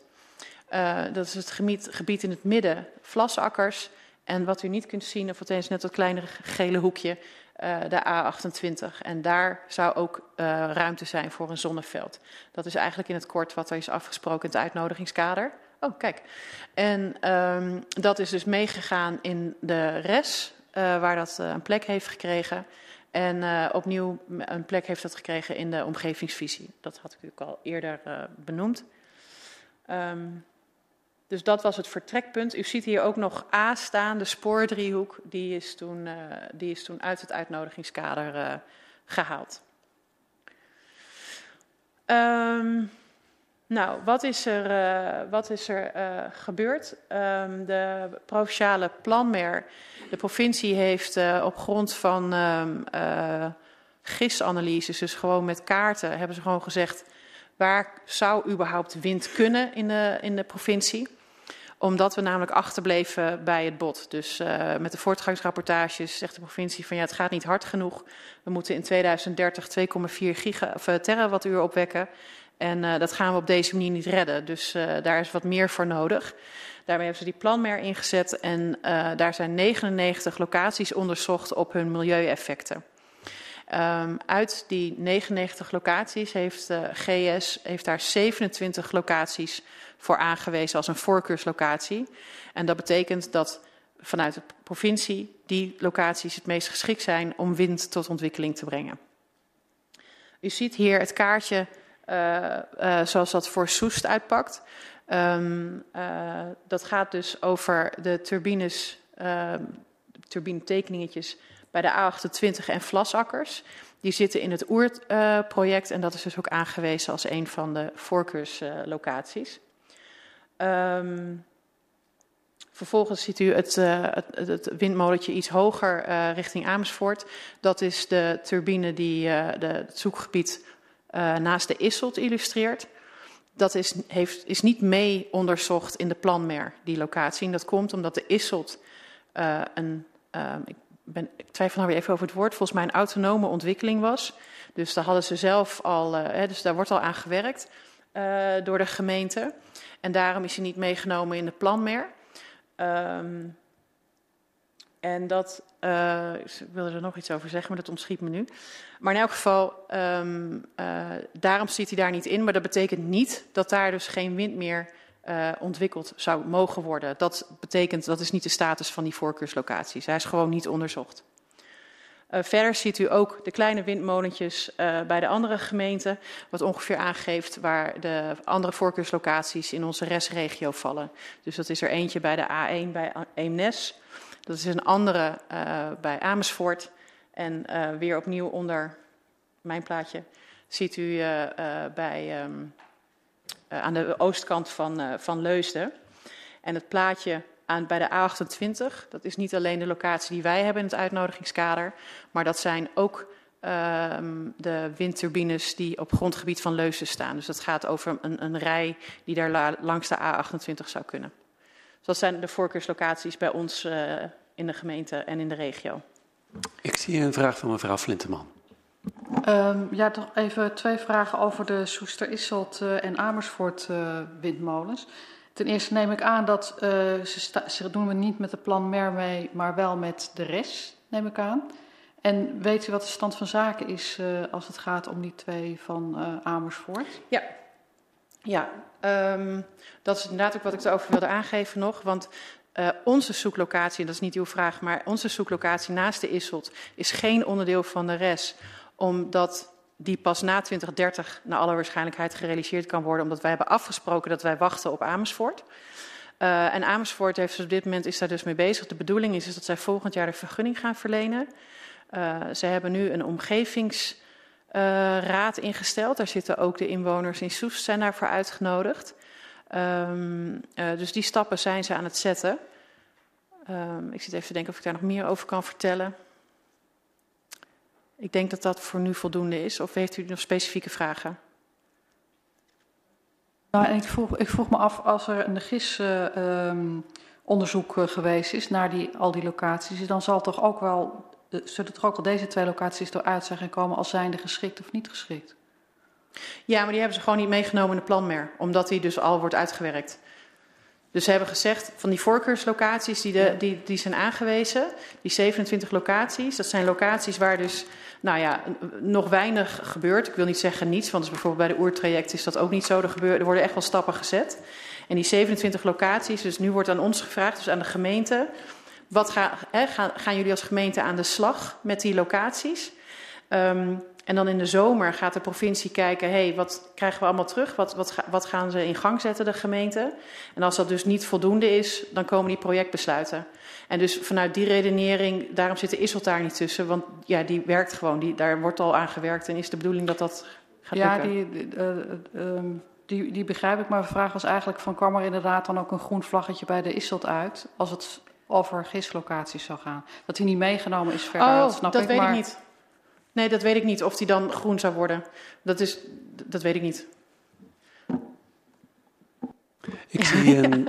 Dat 1.13 1.27
is 1.27 1.35
het 1.35 1.51
gebied, 1.51 1.89
gebied 1.91 2.23
in 2.23 2.31
het 2.31 2.45
midden, 2.45 2.87
vlasakkers. 3.01 3.91
En 4.29 4.45
wat 4.45 4.63
u 4.63 4.69
niet 4.69 4.87
kunt 4.87 5.05
zien, 5.05 5.31
of 5.31 5.41
althans 5.41 5.69
net 5.69 5.81
dat 5.81 5.91
kleinere 5.91 6.27
gele 6.27 6.79
hoekje, 6.79 7.19
uh, 7.63 7.81
de 7.89 8.03
A28. 8.07 9.03
En 9.03 9.23
daar 9.23 9.61
zou 9.69 9.95
ook 9.95 10.17
uh, 10.17 10.47
ruimte 10.73 11.05
zijn 11.05 11.31
voor 11.31 11.51
een 11.51 11.59
zonneveld. 11.59 12.21
Dat 12.53 12.67
is 12.67 12.75
eigenlijk 12.75 13.09
in 13.09 13.15
het 13.15 13.27
kort 13.27 13.55
wat 13.55 13.71
er 13.71 13.77
is 13.77 13.89
afgesproken 13.89 14.43
in 14.43 14.55
het 14.55 14.59
uitnodigingskader. 14.59 15.53
Oh, 15.81 15.99
kijk. 15.99 16.23
En 16.75 17.31
um, 17.33 17.85
dat 17.89 18.19
is 18.19 18.31
dus 18.31 18.45
meegegaan 18.45 19.19
in 19.23 19.57
de 19.61 19.99
RES, 19.99 20.53
uh, 20.75 21.01
waar 21.01 21.17
dat 21.17 21.39
een 21.39 21.63
plek 21.63 21.85
heeft 21.85 22.07
gekregen. 22.07 22.67
En 23.11 23.73
opnieuw 23.73 24.19
een 24.29 24.65
plek 24.65 24.87
heeft 24.87 25.03
dat 25.03 25.15
gekregen 25.15 25.57
in 25.57 25.71
de 25.71 25.85
omgevingsvisie. 25.85 26.71
Dat 26.81 26.99
had 26.99 27.17
ik 27.21 27.31
u 27.31 27.33
al 27.45 27.59
eerder 27.63 28.01
benoemd. 28.37 28.85
Um, 29.91 30.45
dus 31.29 31.43
dat 31.43 31.63
was 31.63 31.77
het 31.77 31.89
vertrekpunt. 31.89 32.57
U 32.57 32.63
ziet 32.63 32.85
hier 32.85 33.03
ook 33.03 33.17
nog 33.17 33.47
A 33.55 33.75
staan, 33.75 34.19
de 34.19 34.25
spoordriehoek. 34.25 35.19
Die 35.23 35.57
is 35.57 35.75
toen, 35.75 36.07
uh, 36.07 36.15
die 36.53 36.71
is 36.71 36.85
toen 36.85 37.03
uit 37.03 37.21
het 37.21 37.33
uitnodigingskader 37.33 38.35
uh, 38.35 38.55
gehaald. 39.05 39.63
Um, 42.07 42.91
nou, 43.67 44.01
wat 44.05 44.23
is 44.23 44.47
er, 44.47 44.71
uh, 44.71 45.31
wat 45.31 45.51
is 45.51 45.69
er 45.69 45.93
gebeurd? 46.33 46.95
Um, 47.09 47.67
de 47.67 48.09
provinciale 48.27 48.91
planmer, 49.03 49.65
de 50.11 50.17
provincie 50.17 50.75
heeft 50.75 51.17
op 51.43 51.57
grond 51.57 51.95
van 51.95 52.33
um, 52.33 52.85
GIS-analyses, 54.03 54.99
dus 54.99 55.15
gewoon 55.15 55.45
met 55.45 55.65
kaarten, 55.65 56.19
hebben 56.19 56.37
ze 56.37 56.43
gewoon 56.43 56.63
gezegd... 56.63 57.05
waar 57.57 57.93
zou 58.05 58.51
überhaupt 58.51 59.01
wind 59.01 59.33
kunnen 59.33 59.75
in 59.75 59.89
de, 59.89 60.19
in 60.21 60.37
de 60.37 60.45
provincie 60.45 61.17
omdat 61.79 62.15
we 62.15 62.21
namelijk 62.21 62.51
achterbleven 62.51 63.45
bij 63.45 63.65
het 63.65 63.79
bod. 63.79 64.11
Dus 64.11 64.41
uh, 64.41 64.77
met 64.77 64.93
de 64.93 64.99
voortgangsrapportages 64.99 66.19
zegt 66.19 66.35
de 66.35 66.41
provincie 66.41 66.87
van 66.87 66.97
ja, 66.97 67.03
het 67.03 67.13
gaat 67.13 67.31
niet 67.31 67.45
hard 67.45 67.65
genoeg. 67.65 68.05
We 68.43 68.51
moeten 68.51 68.75
in 68.75 68.83
2030 68.83 69.69
2,4 69.69 70.15
giga 70.19 70.73
of, 70.75 70.89
uh, 70.89 70.95
terawattuur 70.95 71.61
opwekken. 71.61 72.09
En 72.57 72.83
uh, 72.83 72.99
dat 72.99 73.13
gaan 73.13 73.33
we 73.33 73.39
op 73.39 73.47
deze 73.47 73.75
manier 73.75 73.91
niet 73.91 74.07
redden. 74.07 74.45
Dus 74.45 74.73
daar 75.03 75.21
is 75.21 75.31
wat 75.31 75.45
meer 75.45 75.69
voor 75.69 75.87
nodig. 75.87 76.35
Daarmee 76.85 77.07
hebben 77.07 77.25
ze 77.27 77.31
die 77.31 77.41
planmer 77.41 77.79
ingezet 77.79 78.41
en 78.41 78.79
daar 79.17 79.35
zijn 79.35 79.55
99 79.55 80.39
locaties 80.39 80.95
onderzocht 80.95 81.55
op 81.55 81.73
hun 81.73 81.91
milieueffecten. 81.91 82.85
Um, 83.75 84.17
uit 84.27 84.65
die 84.69 84.95
99 84.99 85.71
locaties 85.71 86.33
heeft 86.33 86.71
uh, 86.71 86.81
GS 86.93 87.59
heeft 87.63 87.85
daar 87.85 88.01
27 88.01 88.93
locaties 88.93 89.63
voor 89.99 90.17
aangewezen 90.17 90.77
als 90.77 90.87
een 90.87 90.97
voorkeurslocatie. 90.97 92.09
En 92.53 92.67
dat 92.67 92.77
betekent 92.77 93.33
dat 93.33 93.61
vanuit 94.01 94.35
de 94.35 94.43
provincie 94.63 95.41
die 95.47 95.77
locaties 95.79 96.35
het 96.35 96.47
meest 96.47 96.69
geschikt 96.69 97.03
zijn 97.03 97.35
om 97.37 97.55
wind 97.55 97.91
tot 97.91 98.09
ontwikkeling 98.09 98.57
te 98.57 98.65
brengen. 98.65 98.99
U 100.41 100.51
ziet 100.51 100.75
hier 100.75 100.99
het 100.99 101.13
kaartje 101.13 101.67
uh, 102.07 102.57
uh, 102.81 103.07
zoals 103.07 103.31
dat 103.31 103.49
voor 103.49 103.69
Soest 103.69 104.07
uitpakt. 104.07 104.63
Um, 105.09 105.85
uh, 105.97 106.47
dat 106.67 106.85
gaat 106.85 107.11
dus 107.11 107.43
over 107.43 107.93
de 108.03 108.21
turbines, 108.21 108.99
turbinetekeningetjes 110.29 111.37
bij 111.71 111.83
de 111.83 112.13
A28 112.13 112.67
en 112.67 112.81
Vlasakkers. 112.81 113.63
Die 114.01 114.13
zitten 114.13 114.41
in 114.41 114.51
het 114.51 114.71
Oert-project 114.71 115.91
en 115.91 116.01
dat 116.01 116.15
is 116.15 116.23
dus 116.23 116.39
ook 116.39 116.49
aangewezen 116.49 117.13
als 117.13 117.31
een 117.31 117.47
van 117.47 117.75
de 117.75 117.91
voorkeurslocaties. 117.95 119.61
Um, 120.63 121.45
vervolgens 122.71 123.23
ziet 123.23 123.39
u 123.39 123.55
het, 123.55 123.77
uh, 123.77 124.07
het, 124.31 124.49
het 124.49 125.29
iets 125.29 125.49
hoger 125.49 126.09
uh, 126.09 126.35
richting 126.35 126.67
Amersfoort. 126.67 127.27
Dat 127.61 127.81
is 127.81 128.09
de 128.09 128.41
turbine 128.43 128.93
die 128.93 129.27
uh, 129.27 129.49
de, 129.59 129.67
het 129.67 129.99
zoekgebied 129.99 130.65
naast 131.39 131.69
de 131.69 131.77
Isselt 131.77 132.17
illustreert. 132.17 132.87
Dat 133.55 133.75
is, 133.75 133.95
heeft, 134.07 134.47
is 134.47 134.61
niet 134.61 134.81
mee 134.81 135.29
onderzocht 135.31 135.95
in 135.95 136.09
de 136.09 136.15
planmer, 136.15 136.73
die 136.85 136.97
locatie. 136.97 137.47
En 137.47 137.53
dat 137.53 137.65
komt 137.65 137.93
omdat 137.93 138.15
de 138.15 138.27
Isselt 138.27 138.79
een, 139.75 140.07
ik, 140.65 140.77
ben, 141.05 141.29
ik 141.37 141.51
twijfel 141.51 141.77
nou 141.77 141.93
weer 141.93 142.01
even 142.01 142.13
over 142.13 142.27
het 142.27 142.35
woord, 142.35 142.55
volgens 142.55 142.79
mij 142.79 142.83
een 142.83 142.95
autonome 142.95 143.47
ontwikkeling 143.47 144.01
was. 144.01 144.33
Dus 144.75 144.95
daar 144.95 145.05
hadden 145.05 145.25
ze 145.25 145.37
zelf 145.37 145.81
al, 145.83 146.13
hè, 146.13 146.47
dus 146.47 146.63
daar 146.63 146.75
wordt 146.75 146.91
al 146.91 147.01
aan 147.01 147.15
gewerkt 147.15 147.69
door 148.65 148.79
de 148.79 148.87
gemeente. 148.87 149.55
En 150.01 150.13
daarom 150.13 150.45
is 150.45 150.55
hij 150.55 150.65
niet 150.65 150.77
meegenomen 150.77 151.37
in 151.37 151.45
de 151.45 151.51
planmer. 151.51 152.07
Um, 152.77 153.57
en 155.01 155.27
dat, 155.27 155.63
uh, 155.81 156.35
ik 156.35 156.67
wilde 156.73 156.91
er 156.91 157.01
nog 157.01 157.17
iets 157.17 157.31
over 157.31 157.49
zeggen, 157.49 157.69
maar 157.69 157.81
dat 157.81 157.89
ontschiet 157.89 158.21
me 158.21 158.29
nu. 158.29 158.45
Maar 158.99 159.15
in 159.15 159.21
elk 159.21 159.31
geval, 159.31 159.75
um, 159.95 160.65
uh, 160.77 161.07
daarom 161.33 161.69
zit 161.69 161.89
hij 161.89 161.99
daar 161.99 162.11
niet 162.11 162.27
in. 162.27 162.45
Maar 162.45 162.53
dat 162.53 162.63
betekent 162.63 163.07
niet 163.07 163.45
dat 163.53 163.69
daar 163.69 163.91
dus 163.91 164.07
geen 164.07 164.35
wind 164.35 164.55
meer 164.55 164.89
uh, 165.29 165.53
ontwikkeld 165.59 166.13
zou 166.17 166.47
mogen 166.47 166.83
worden. 166.83 167.15
Dat 167.19 167.51
betekent, 167.61 168.05
dat 168.05 168.21
is 168.21 168.31
niet 168.31 168.43
de 168.43 168.49
status 168.49 168.91
van 168.91 169.05
die 169.05 169.15
voorkeurslocaties. 169.15 170.07
Hij 170.07 170.17
is 170.17 170.25
gewoon 170.25 170.49
niet 170.49 170.69
onderzocht. 170.69 171.25
Uh, 172.31 172.43
verder 172.43 172.75
ziet 172.75 172.99
u 172.99 173.13
ook 173.13 173.41
de 173.45 173.51
kleine 173.51 173.83
windmolentjes 173.83 174.71
uh, 174.77 175.01
bij 175.03 175.21
de 175.21 175.29
andere 175.29 175.59
gemeenten, 175.59 176.19
wat 176.49 176.61
ongeveer 176.61 176.97
aangeeft 176.97 177.57
waar 177.57 178.01
de 178.01 178.37
andere 178.45 178.73
voorkeurslocaties 178.73 179.73
in 179.73 179.85
onze 179.85 180.05
restregio 180.05 180.71
vallen. 180.71 181.11
Dus 181.43 181.57
dat 181.57 181.69
is 181.69 181.83
er 181.83 181.89
eentje 181.89 182.21
bij 182.21 182.37
de 182.37 182.47
A1 182.47 182.93
bij 182.93 183.13
Eemnes, 183.35 183.99
dat 184.41 184.57
is 184.57 184.65
een 184.65 184.85
andere 184.85 185.39
uh, 185.53 185.91
bij 186.01 186.21
Amersfoort 186.21 186.91
en 187.31 187.67
weer 187.99 188.17
opnieuw 188.17 188.47
onder 188.47 188.99
mijn 189.61 189.83
plaatje 189.83 190.23
ziet 190.67 190.97
u 190.97 191.23
bij, 191.95 192.43
um, 192.43 192.75
aan 193.69 193.95
de 193.95 194.15
oostkant 194.19 194.69
van, 194.69 195.21
van 195.21 195.43
Leusden. 195.43 195.93
En 196.61 196.75
het 196.75 196.89
plaatje 196.89 197.43
aan, 197.69 197.87
bij 197.87 197.99
de 197.99 198.09
A28. 198.09 199.09
Dat 199.09 199.25
is 199.25 199.37
niet 199.37 199.55
alleen 199.55 199.79
de 199.79 199.87
locatie 199.87 200.33
die 200.33 200.43
wij 200.43 200.63
hebben 200.63 200.83
in 200.83 200.89
het 200.89 200.99
uitnodigingskader, 200.99 201.93
maar 202.31 202.45
dat 202.45 202.59
zijn 202.59 202.89
ook 202.95 203.27
uh, 203.61 204.17
de 204.57 204.91
windturbines 204.97 205.75
die 205.75 206.01
op 206.01 206.13
grondgebied 206.13 206.61
van 206.61 206.73
Leuzen 206.73 207.07
staan. 207.07 207.37
Dus 207.37 207.47
dat 207.47 207.61
gaat 207.61 207.87
over 207.87 208.19
een, 208.21 208.45
een 208.45 208.59
rij 208.59 208.97
die 209.25 209.35
daar 209.35 209.51
la, 209.51 209.77
langs 209.81 210.09
de 210.09 210.17
A28 210.17 210.87
zou 210.87 211.05
kunnen. 211.05 211.33
Dus 211.97 212.07
dat 212.07 212.17
zijn 212.17 212.41
de 212.41 212.49
voorkeurslocaties 212.49 213.37
bij 213.37 213.51
ons 213.51 213.85
uh, 213.85 214.23
in 214.55 214.67
de 214.67 214.73
gemeente 214.73 215.17
en 215.17 215.41
in 215.41 215.49
de 215.49 215.55
regio. 215.55 216.01
Ik 216.81 216.97
zie 216.97 217.21
een 217.21 217.33
vraag 217.33 217.59
van 217.59 217.71
mevrouw 217.71 217.97
Flinteman. 217.97 218.47
Um, 219.49 219.89
ja, 219.91 220.11
toch 220.11 220.31
even 220.35 220.75
twee 220.75 220.99
vragen 220.99 221.39
over 221.39 221.67
de 221.67 221.87
Soester 221.87 222.31
Isselt 222.31 222.81
uh, 222.83 223.05
en 223.05 223.19
Amersfoort 223.19 223.89
uh, 223.91 224.19
windmolens. 224.41 225.07
Ten 225.59 225.67
eerste 225.67 225.93
neem 225.93 226.11
ik 226.11 226.23
aan 226.23 226.45
dat 226.45 226.75
uh, 226.81 227.25
ze, 227.67 227.91
doen 227.91 228.09
we 228.09 228.15
niet 228.15 228.39
met 228.39 228.51
de 228.51 228.57
plan 228.57 228.89
MER 228.89 229.13
mee, 229.13 229.51
maar 229.53 229.75
wel 229.75 229.97
met 229.97 230.31
de 230.35 230.43
rest, 230.43 230.97
neem 231.09 231.27
ik 231.27 231.39
aan. 231.39 231.71
En 232.21 232.63
weet 232.63 232.87
u 232.87 232.93
wat 232.93 233.01
de 233.01 233.07
stand 233.07 233.37
van 233.37 233.47
zaken 233.47 233.89
is 233.89 234.19
uh, 234.21 234.41
als 234.51 234.67
het 234.67 234.79
gaat 234.79 235.09
om 235.09 235.21
die 235.21 235.35
twee 235.35 235.81
van 235.81 236.15
uh, 236.17 236.37
Amersfoort? 236.43 237.21
Ja, 237.29 237.43
ja 238.43 238.69
um, 239.35 239.67
dat 240.03 240.17
is 240.17 240.23
inderdaad 240.23 240.57
ook 240.57 240.63
wat 240.63 240.73
ik 240.73 240.85
erover 240.85 241.11
wilde 241.11 241.27
aangeven 241.27 241.81
nog. 241.81 242.03
Want 242.03 242.29
uh, 242.75 242.89
onze 243.05 243.33
zoeklocatie, 243.33 244.01
en 244.01 244.07
dat 244.07 244.15
is 244.15 244.21
niet 244.21 244.35
uw 244.35 244.47
vraag, 244.47 244.81
maar 244.81 245.03
onze 245.05 245.29
zoeklocatie 245.29 245.95
naast 245.95 246.21
de 246.21 246.31
Isselt 246.31 246.71
is 246.95 247.11
geen 247.11 247.47
onderdeel 247.47 247.83
van 247.83 248.07
de 248.07 248.15
rest. 248.15 248.61
Omdat 248.95 249.73
die 250.01 250.17
pas 250.17 250.43
na 250.43 250.61
2030 250.61 251.41
naar 251.45 251.59
alle 251.59 251.75
waarschijnlijkheid 251.75 252.35
gerealiseerd 252.35 252.87
kan 252.87 253.03
worden, 253.03 253.23
omdat 253.23 253.41
wij 253.41 253.51
hebben 253.51 253.69
afgesproken 253.69 254.31
dat 254.31 254.43
wij 254.43 254.57
wachten 254.57 254.93
op 254.93 255.03
Amersfoort. 255.03 255.65
Uh, 256.39 256.75
en 256.75 256.85
Amersfoort 256.85 257.37
heeft 257.37 257.61
op 257.61 257.71
dit 257.71 257.85
moment 257.85 258.07
is 258.07 258.19
daar 258.19 258.29
dus 258.29 258.43
mee 258.43 258.55
bezig. 258.55 258.87
De 258.87 258.95
bedoeling 258.95 259.35
is, 259.35 259.47
is 259.47 259.55
dat 259.55 259.65
zij 259.65 259.77
volgend 259.77 260.15
jaar 260.15 260.27
de 260.27 260.33
vergunning 260.33 260.79
gaan 260.79 260.95
verlenen. 260.95 261.49
Uh, 262.11 262.41
ze 262.55 262.67
hebben 262.67 262.93
nu 262.93 263.11
een 263.11 263.25
omgevingsraad 263.25 265.59
uh, 265.59 265.65
ingesteld. 265.65 266.17
Daar 266.17 266.29
zitten 266.29 266.57
ook 266.57 266.79
de 266.79 266.87
inwoners 266.87 267.41
in 267.41 267.51
Soest 267.51 267.85
zijn 267.85 268.01
daarvoor 268.01 268.29
uitgenodigd. 268.29 269.15
Um, 269.75 270.61
dus 270.75 271.13
die 271.13 271.23
stappen 271.23 271.59
zijn 271.59 271.85
ze 271.85 271.95
aan 271.95 272.05
het 272.05 272.17
zetten. 272.17 272.59
Um, 273.71 274.13
ik 274.13 274.23
zit 274.23 274.33
even 274.33 274.47
te 274.47 274.53
denken 274.53 274.73
of 274.73 274.79
ik 274.79 274.85
daar 274.85 274.93
nog 274.93 275.03
meer 275.03 275.27
over 275.27 275.47
kan 275.47 275.65
vertellen. 275.65 276.15
Ik 278.21 278.33
denk 278.33 278.51
dat 278.51 278.63
dat 278.63 278.81
voor 278.81 279.01
nu 279.01 279.15
voldoende 279.15 279.65
is. 279.65 279.81
Of 279.81 279.95
heeft 279.95 280.17
u 280.17 280.23
nog 280.23 280.41
specifieke 280.41 280.91
vragen? 280.91 281.39
Nou, 283.71 283.87
ik, 283.87 284.03
vroeg, 284.03 284.37
ik 284.37 284.49
vroeg 284.49 284.71
me 284.71 284.77
af, 284.77 285.01
als 285.05 285.29
er 285.29 285.49
een 285.49 285.61
GIS-onderzoek 285.61 287.97
uh, 287.97 288.03
um, 288.03 288.09
geweest 288.09 288.53
is 288.53 288.69
naar 288.69 288.91
die, 288.91 289.17
al 289.17 289.31
die 289.31 289.43
locaties, 289.43 290.07
dan 290.07 290.23
zal 290.23 290.41
toch 290.41 290.63
ook 290.63 290.81
wel, 290.81 291.25
uh, 291.51 291.61
zullen 291.65 291.95
er 291.95 292.07
ook 292.07 292.17
al 292.17 292.23
deze 292.23 292.47
twee 292.47 292.65
locaties 292.65 293.13
eruit 293.13 293.45
zijn 293.45 293.59
gekomen 293.59 293.97
als 293.97 294.11
zijnde 294.11 294.39
geschikt 294.39 294.81
of 294.81 294.93
niet 294.93 295.09
geschikt? 295.09 295.57
Ja, 296.65 296.81
maar 296.81 296.91
die 296.91 296.99
hebben 296.99 297.19
ze 297.19 297.23
gewoon 297.23 297.39
niet 297.39 297.49
meegenomen 297.49 297.91
in 297.91 297.97
de 297.97 298.03
planmer, 298.03 298.51
omdat 298.59 298.89
die 298.89 299.01
dus 299.01 299.19
al 299.19 299.41
wordt 299.41 299.55
uitgewerkt. 299.55 300.19
Dus 301.11 301.25
ze 301.25 301.31
hebben 301.31 301.49
gezegd 301.49 301.93
van 301.97 302.11
die 302.11 302.21
voorkeurslocaties 302.21 303.21
die, 303.21 303.33
de, 303.33 303.55
die, 303.59 303.81
die 303.85 303.97
zijn 303.97 304.15
aangewezen, 304.15 304.87
die 305.23 305.31
27 305.31 305.91
locaties, 305.91 306.57
dat 306.57 306.67
zijn 306.67 306.85
locaties 306.85 307.39
waar 307.39 307.57
dus 307.57 307.85
nou 308.21 308.39
ja, 308.39 308.63
nog 309.01 309.29
weinig 309.29 309.81
gebeurt. 309.83 310.29
Ik 310.29 310.35
wil 310.35 310.45
niet 310.45 310.59
zeggen 310.59 310.89
niets, 310.89 311.11
want 311.11 311.25
dus 311.25 311.33
bijvoorbeeld 311.33 311.69
bij 311.69 311.77
de 311.77 311.83
oertraject 311.83 312.33
is 312.33 312.45
dat 312.45 312.59
ook 312.59 312.71
niet 312.71 312.85
zo. 312.85 313.01
Er, 313.01 313.25
er 313.25 313.45
worden 313.45 313.63
echt 313.63 313.73
wel 313.73 313.83
stappen 313.83 314.15
gezet. 314.15 314.59
En 315.09 315.15
die 315.15 315.25
27 315.25 315.83
locaties, 315.83 316.43
dus 316.43 316.59
nu 316.59 316.71
wordt 316.71 316.89
aan 316.89 316.99
ons 316.99 317.21
gevraagd, 317.21 317.57
dus 317.57 317.69
aan 317.69 317.79
de 317.79 317.85
gemeente, 317.85 318.49
wat 319.09 319.31
ga, 319.31 319.59
hè, 319.71 319.87
gaan, 319.87 320.11
gaan 320.17 320.37
jullie 320.37 320.51
als 320.51 320.63
gemeente 320.63 321.03
aan 321.03 321.17
de 321.17 321.23
slag 321.23 321.79
met 321.83 322.01
die 322.01 322.15
locaties? 322.15 322.93
Um, 323.49 324.03
en 324.29 324.35
dan 324.35 324.49
in 324.49 324.59
de 324.59 324.67
zomer 324.67 325.13
gaat 325.13 325.33
de 325.33 325.41
provincie 325.41 325.91
kijken, 325.91 326.31
hé, 326.31 326.47
hey, 326.47 326.55
wat 326.55 326.91
krijgen 326.95 327.21
we 327.21 327.27
allemaal 327.27 327.45
terug? 327.45 327.77
Wat, 327.77 327.95
wat, 327.95 328.15
wat 328.31 328.45
gaan 328.45 328.71
ze 328.71 328.87
in 328.87 328.95
gang 328.95 329.21
zetten, 329.21 329.45
de 329.45 329.53
gemeente? 329.53 330.15
En 330.55 330.63
als 330.63 330.77
dat 330.77 330.89
dus 330.89 331.05
niet 331.05 331.27
voldoende 331.27 331.77
is, 331.77 332.05
dan 332.13 332.25
komen 332.25 332.49
die 332.49 332.57
projectbesluiten. 332.57 333.47
En 333.89 333.99
dus 333.99 334.19
vanuit 334.19 334.55
die 334.55 334.67
redenering, 334.67 335.55
daarom 335.55 335.77
zit 335.77 335.91
de 335.91 335.99
Isselt 335.99 336.25
daar 336.25 336.41
niet 336.41 336.57
tussen, 336.57 336.87
want 336.87 337.05
ja, 337.25 337.43
die 337.43 337.63
werkt 337.67 337.93
gewoon, 337.93 338.19
die, 338.19 338.35
daar 338.35 338.61
wordt 338.61 338.81
al 338.81 338.97
aan 338.97 339.09
gewerkt 339.09 339.49
en 339.49 339.57
is 339.57 339.71
de 339.71 339.77
bedoeling 339.77 340.07
dat 340.07 340.19
dat 340.19 340.47
gaat 340.81 340.99
ja, 340.99 341.13
lukken. 341.13 341.33
Ja, 341.33 341.45
die, 341.45 341.69
uh, 341.77 342.55
uh, 342.55 342.61
die, 343.07 343.33
die 343.33 343.45
begrijp 343.45 343.81
ik, 343.81 343.89
maar 343.89 344.03
de 344.03 344.09
vraag 344.09 344.33
was 344.33 344.45
eigenlijk 344.45 344.81
van, 344.81 344.95
kwam 344.95 345.17
er 345.17 345.25
inderdaad 345.25 345.67
dan 345.67 345.79
ook 345.79 345.91
een 345.91 345.99
groen 345.99 346.23
vlaggetje 346.23 346.67
bij 346.67 346.83
de 346.83 346.93
Isselt 346.93 347.27
uit, 347.27 347.69
als 347.77 347.91
het 347.91 348.21
over 348.47 348.85
gistlocaties 348.85 349.65
zou 349.65 349.79
gaan? 349.79 350.05
Dat 350.25 350.37
die 350.37 350.47
niet 350.47 350.59
meegenomen 350.59 351.15
is 351.15 351.23
verder, 351.23 351.49
oh, 351.49 351.59
dat 351.59 351.75
snap 351.75 351.93
dat 351.93 352.03
ik, 352.03 352.09
weet 352.09 352.17
maar... 352.17 352.29
ik 352.29 352.37
niet. 352.37 352.67
Nee, 353.39 353.49
dat 353.49 353.63
weet 353.63 353.77
ik 353.77 353.85
niet. 353.85 354.03
Of 354.03 354.17
die 354.17 354.27
dan 354.27 354.53
groen 354.53 354.79
zou 354.79 354.95
worden. 354.95 355.25
Dat, 355.63 355.81
is, 355.81 355.99
dat 356.45 356.63
weet 356.63 356.75
ik 356.75 356.83
niet. 356.83 357.07
Ik 360.09 360.25
zie 360.25 360.57
een. 360.63 360.89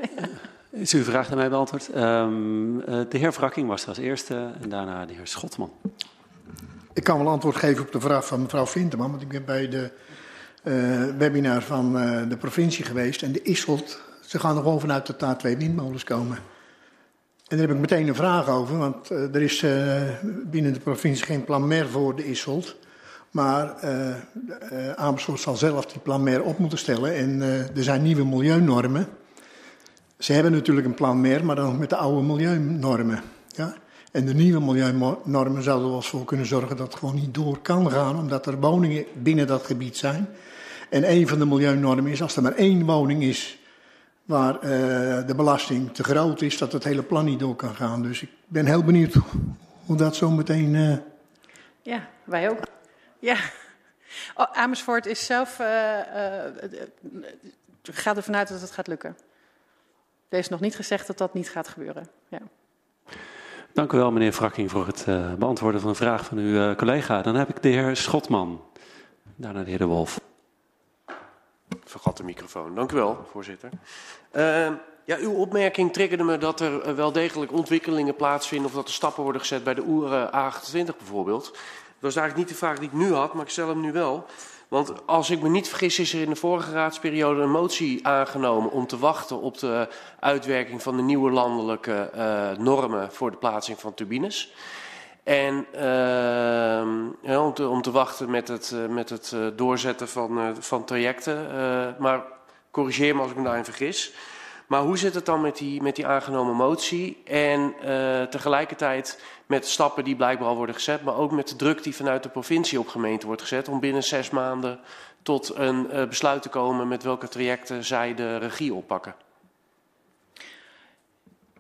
Is 0.70 0.94
uw 0.94 1.04
vraag 1.04 1.28
naar 1.28 1.38
mij 1.38 1.50
beantwoord? 1.50 1.96
Um, 1.96 2.80
de 2.86 3.18
heer 3.18 3.32
Wrakking 3.32 3.68
was 3.68 3.82
er 3.82 3.88
als 3.88 3.98
eerste 3.98 4.52
en 4.62 4.70
daarna 4.70 5.06
de 5.06 5.14
heer 5.14 5.28
Schotman. 5.28 5.72
Ik 6.94 7.04
kan 7.04 7.18
wel 7.18 7.28
antwoord 7.28 7.56
geven 7.56 7.86
op 7.86 7.92
de 7.92 8.00
vraag 8.00 8.28
van 8.28 8.42
mevrouw 8.42 8.66
Vinterman, 8.66 9.10
want 9.10 9.22
ik 9.22 9.28
ben 9.28 9.46
bij 9.46 9.70
de 9.70 9.92
uh, 10.64 11.06
webinar 11.18 11.62
van 11.62 12.04
uh, 12.04 12.30
de 12.30 12.38
provincie 12.38 12.86
geweest 12.86 13.22
en 13.22 13.32
de 13.32 13.42
Isselt, 13.42 14.02
ze 14.26 14.40
gaan 14.40 14.56
er 14.56 14.64
gewoon 14.64 14.80
vanuit 14.80 15.08
dat 15.08 15.20
daar 15.20 15.38
twee 15.38 15.58
windmolens 15.58 16.04
komen. 16.04 16.38
En 17.50 17.58
daar 17.58 17.68
heb 17.68 17.76
ik 17.76 17.82
meteen 17.82 18.08
een 18.08 18.16
vraag 18.16 18.50
over, 18.50 18.78
want 18.78 19.12
uh, 19.12 19.36
er 19.36 19.42
is 19.42 19.64
uh, 19.64 20.02
binnen 20.46 20.74
de 20.74 20.80
provincie 20.80 21.26
geen 21.26 21.44
plan 21.44 21.68
meer 21.68 21.90
voor 21.90 22.16
de 22.16 22.26
Isselt. 22.26 22.76
Maar 23.32 23.76
uh, 23.84 24.92
Amersfoort 24.96 25.40
zal 25.40 25.56
zelf 25.56 25.86
die 25.86 26.02
plan 26.02 26.24
meer 26.24 26.44
op 26.44 26.58
moeten 26.58 26.78
stellen. 26.78 27.16
En 27.16 27.42
er 27.76 27.84
zijn 27.84 28.02
nieuwe 28.02 28.26
milieunormen. 28.26 29.08
Ze 30.18 30.34
hebben 30.34 30.52
natuurlijk 30.52 30.88
een 30.88 30.94
plan 30.94 31.22
meer, 31.22 31.46
maar 31.46 31.56
dan 31.56 31.66
nog 31.66 31.80
met 31.80 31.90
de 31.90 31.96
oude 31.96 32.22
milieunormen. 32.28 33.22
Ja? 33.48 33.76
En 34.12 34.26
de 34.26 34.34
nieuwe 34.34 34.60
milieunormen 34.60 35.64
zouden 35.64 35.84
er 35.84 35.90
wel 35.90 35.96
eens 35.96 36.10
voor 36.10 36.26
kunnen 36.26 36.46
zorgen 36.46 36.78
dat 36.78 36.88
het 36.88 37.00
gewoon 37.00 37.16
niet 37.16 37.34
door 37.34 37.60
kan 37.62 37.92
gaan, 37.92 38.18
omdat 38.18 38.46
er 38.46 38.60
woningen 38.60 39.06
binnen 39.14 39.48
dat 39.48 39.66
gebied 39.66 39.98
zijn. 39.98 40.28
En 40.90 41.12
een 41.12 41.28
van 41.28 41.40
de 41.40 41.46
milieunormen 41.46 42.12
is, 42.12 42.22
als 42.22 42.36
er 42.36 42.42
maar 42.42 42.56
één 42.56 42.86
woning 42.86 43.24
is 43.24 43.59
waar 44.30 44.56
uh, 44.56 44.62
de 45.28 45.34
belasting 45.36 45.94
te 45.94 46.04
groot 46.04 46.42
is, 46.42 46.58
dat 46.58 46.72
het 46.72 46.84
hele 46.84 47.04
plan 47.04 47.26
niet 47.26 47.40
door 47.40 47.56
kan 47.56 47.76
gaan. 47.76 48.02
Dus 48.02 48.22
ik 48.22 48.30
ben 48.48 48.66
heel 48.66 48.84
benieuwd 48.84 49.16
hoe 49.86 49.98
dat 49.98 50.16
zo 50.16 50.30
meteen. 50.30 50.74
Uh... 50.74 50.98
Ja, 51.82 52.10
wij 52.24 52.50
ook. 52.50 52.60
Ja. 53.20 53.38
Oh, 54.36 54.46
Amersfoort 54.52 55.06
is 55.06 55.26
zelf. 55.26 55.60
Uh, 55.60 55.68
gaat 57.82 58.18
ervan 58.18 58.36
uit 58.36 58.48
dat 58.48 58.62
het 58.62 58.72
gaat 58.72 58.88
lukken. 58.88 59.18
Er 60.28 60.38
is 60.38 60.50
nog 60.50 60.60
niet 60.60 60.76
gezegd 60.76 61.08
dat 61.08 61.18
dat 61.18 61.34
niet 61.34 61.50
gaat 61.50 61.68
gebeuren. 61.68 62.08
Ja. 62.28 62.40
Dank 63.74 63.94
u 63.94 63.98
wel, 63.98 64.12
meneer 64.12 64.32
Wrakking, 64.32 64.72
voor 64.72 64.88
het 64.88 65.06
beantwoorden 65.40 65.82
van 65.82 65.90
een 65.90 65.96
vraag 65.96 66.26
van 66.26 66.38
uw 66.38 66.76
collega. 66.76 67.22
Dan 67.22 67.36
heb 67.36 67.50
ik 67.50 67.62
de 67.62 67.70
heer 67.70 67.96
Schotman. 67.96 68.64
Daarna 69.36 69.64
de 69.64 69.70
heer 69.70 69.78
De 69.78 69.86
Wolf. 69.86 70.20
Vergat 71.86 72.18
de 72.18 72.24
microfoon. 72.24 72.76
Dank 72.76 72.92
u 72.92 72.96
wel, 72.96 73.28
voorzitter. 73.32 73.70
Uh, 74.32 74.68
ja, 75.06 75.18
uw 75.18 75.34
opmerking 75.34 75.94
triggerde 75.94 76.24
me 76.24 76.38
dat 76.38 76.60
er 76.60 76.88
uh, 76.88 76.94
wel 76.94 77.12
degelijk 77.12 77.52
ontwikkelingen 77.52 78.16
plaatsvinden 78.16 78.68
of 78.68 78.76
dat 78.76 78.88
er 78.88 78.94
stappen 78.94 79.24
worden 79.24 79.42
gezet 79.42 79.64
bij 79.64 79.74
de 79.74 79.84
Oer 79.88 80.28
A28 80.28 80.98
bijvoorbeeld. 80.98 81.44
Dat 81.44 82.14
was 82.14 82.16
eigenlijk 82.16 82.36
niet 82.36 82.48
de 82.48 82.66
vraag 82.66 82.80
die 82.80 82.88
ik 82.88 82.94
nu 82.94 83.14
had, 83.14 83.34
maar 83.34 83.44
ik 83.44 83.52
stel 83.52 83.68
hem 83.68 83.82
nu 83.82 83.92
wel. 83.92 84.26
Want 84.68 84.94
als 85.06 85.30
ik 85.30 85.42
me 85.42 85.50
niet 85.50 85.68
vergis, 85.68 86.00
is 86.00 86.14
er 86.14 86.22
in 86.22 86.30
de 86.30 86.36
vorige 86.36 86.72
raadsperiode 86.72 87.42
een 87.42 87.52
motie 87.52 88.08
aangenomen 88.08 88.72
om 88.72 88.88
te 88.88 88.98
wachten 88.98 89.42
op 89.42 89.58
de 89.58 89.88
uitwerking 90.20 90.82
van 90.82 90.98
de 90.98 91.04
nieuwe 91.04 91.32
landelijke 91.32 92.12
uh, 92.16 92.50
normen 92.66 93.12
voor 93.12 93.32
de 93.32 93.38
plaatsing 93.38 93.80
van 93.80 93.94
turbines. 93.94 94.54
En 95.24 95.66
ja, 97.22 97.46
om, 97.46 97.54
te, 97.54 97.68
om, 97.68 97.82
te, 97.82 97.92
wachten 97.92 98.30
met 98.30 98.48
het, 98.48 98.76
met 98.90 99.10
het 99.10 99.36
doorzetten 99.56 100.08
van, 100.08 100.56
van 100.60 100.86
trajecten. 100.86 101.48
maar 102.00 102.24
corrigeer 102.72 103.16
me 103.16 103.22
als 103.22 103.32
ik 103.32 103.38
me 103.38 103.44
daarin 103.44 103.66
vergis. 103.66 104.14
Maar 104.68 104.82
hoe 104.82 104.98
zit 104.98 105.16
het 105.16 105.26
dan 105.26 105.42
met 105.42 105.58
die, 105.58 105.82
met 105.82 105.96
die 105.96 106.08
aangenomen 106.08 106.56
motie? 106.56 107.22
En 107.26 107.74
uh, 107.84 108.24
tegelijkertijd 108.24 109.24
met 109.46 109.68
stappen 109.68 110.04
die 110.04 110.16
blijkbaar 110.16 110.48
al 110.48 110.56
worden 110.56 110.76
gezet, 110.76 111.04
maar 111.04 111.16
ook 111.16 111.32
met 111.32 111.48
de 111.48 111.56
druk 111.56 111.84
die 111.84 111.96
vanuit 111.96 112.24
de 112.24 112.30
provincie 112.30 112.80
op 112.80 112.88
gemeente 112.88 113.26
wordt 113.26 113.42
gezet 113.42 113.68
om 113.68 113.80
binnen 113.80 114.04
zes 114.04 114.30
maanden 114.30 114.80
tot 115.22 115.56
een 115.56 115.88
uh, 115.94 116.08
besluit 116.08 116.42
te 116.42 116.50
komen 116.50 116.88
met 116.88 117.04
welke 117.04 117.28
trajecten 117.28 117.84
zij 117.84 118.16
de 118.16 118.38
regie 118.38 118.74
oppakken. 118.74 119.16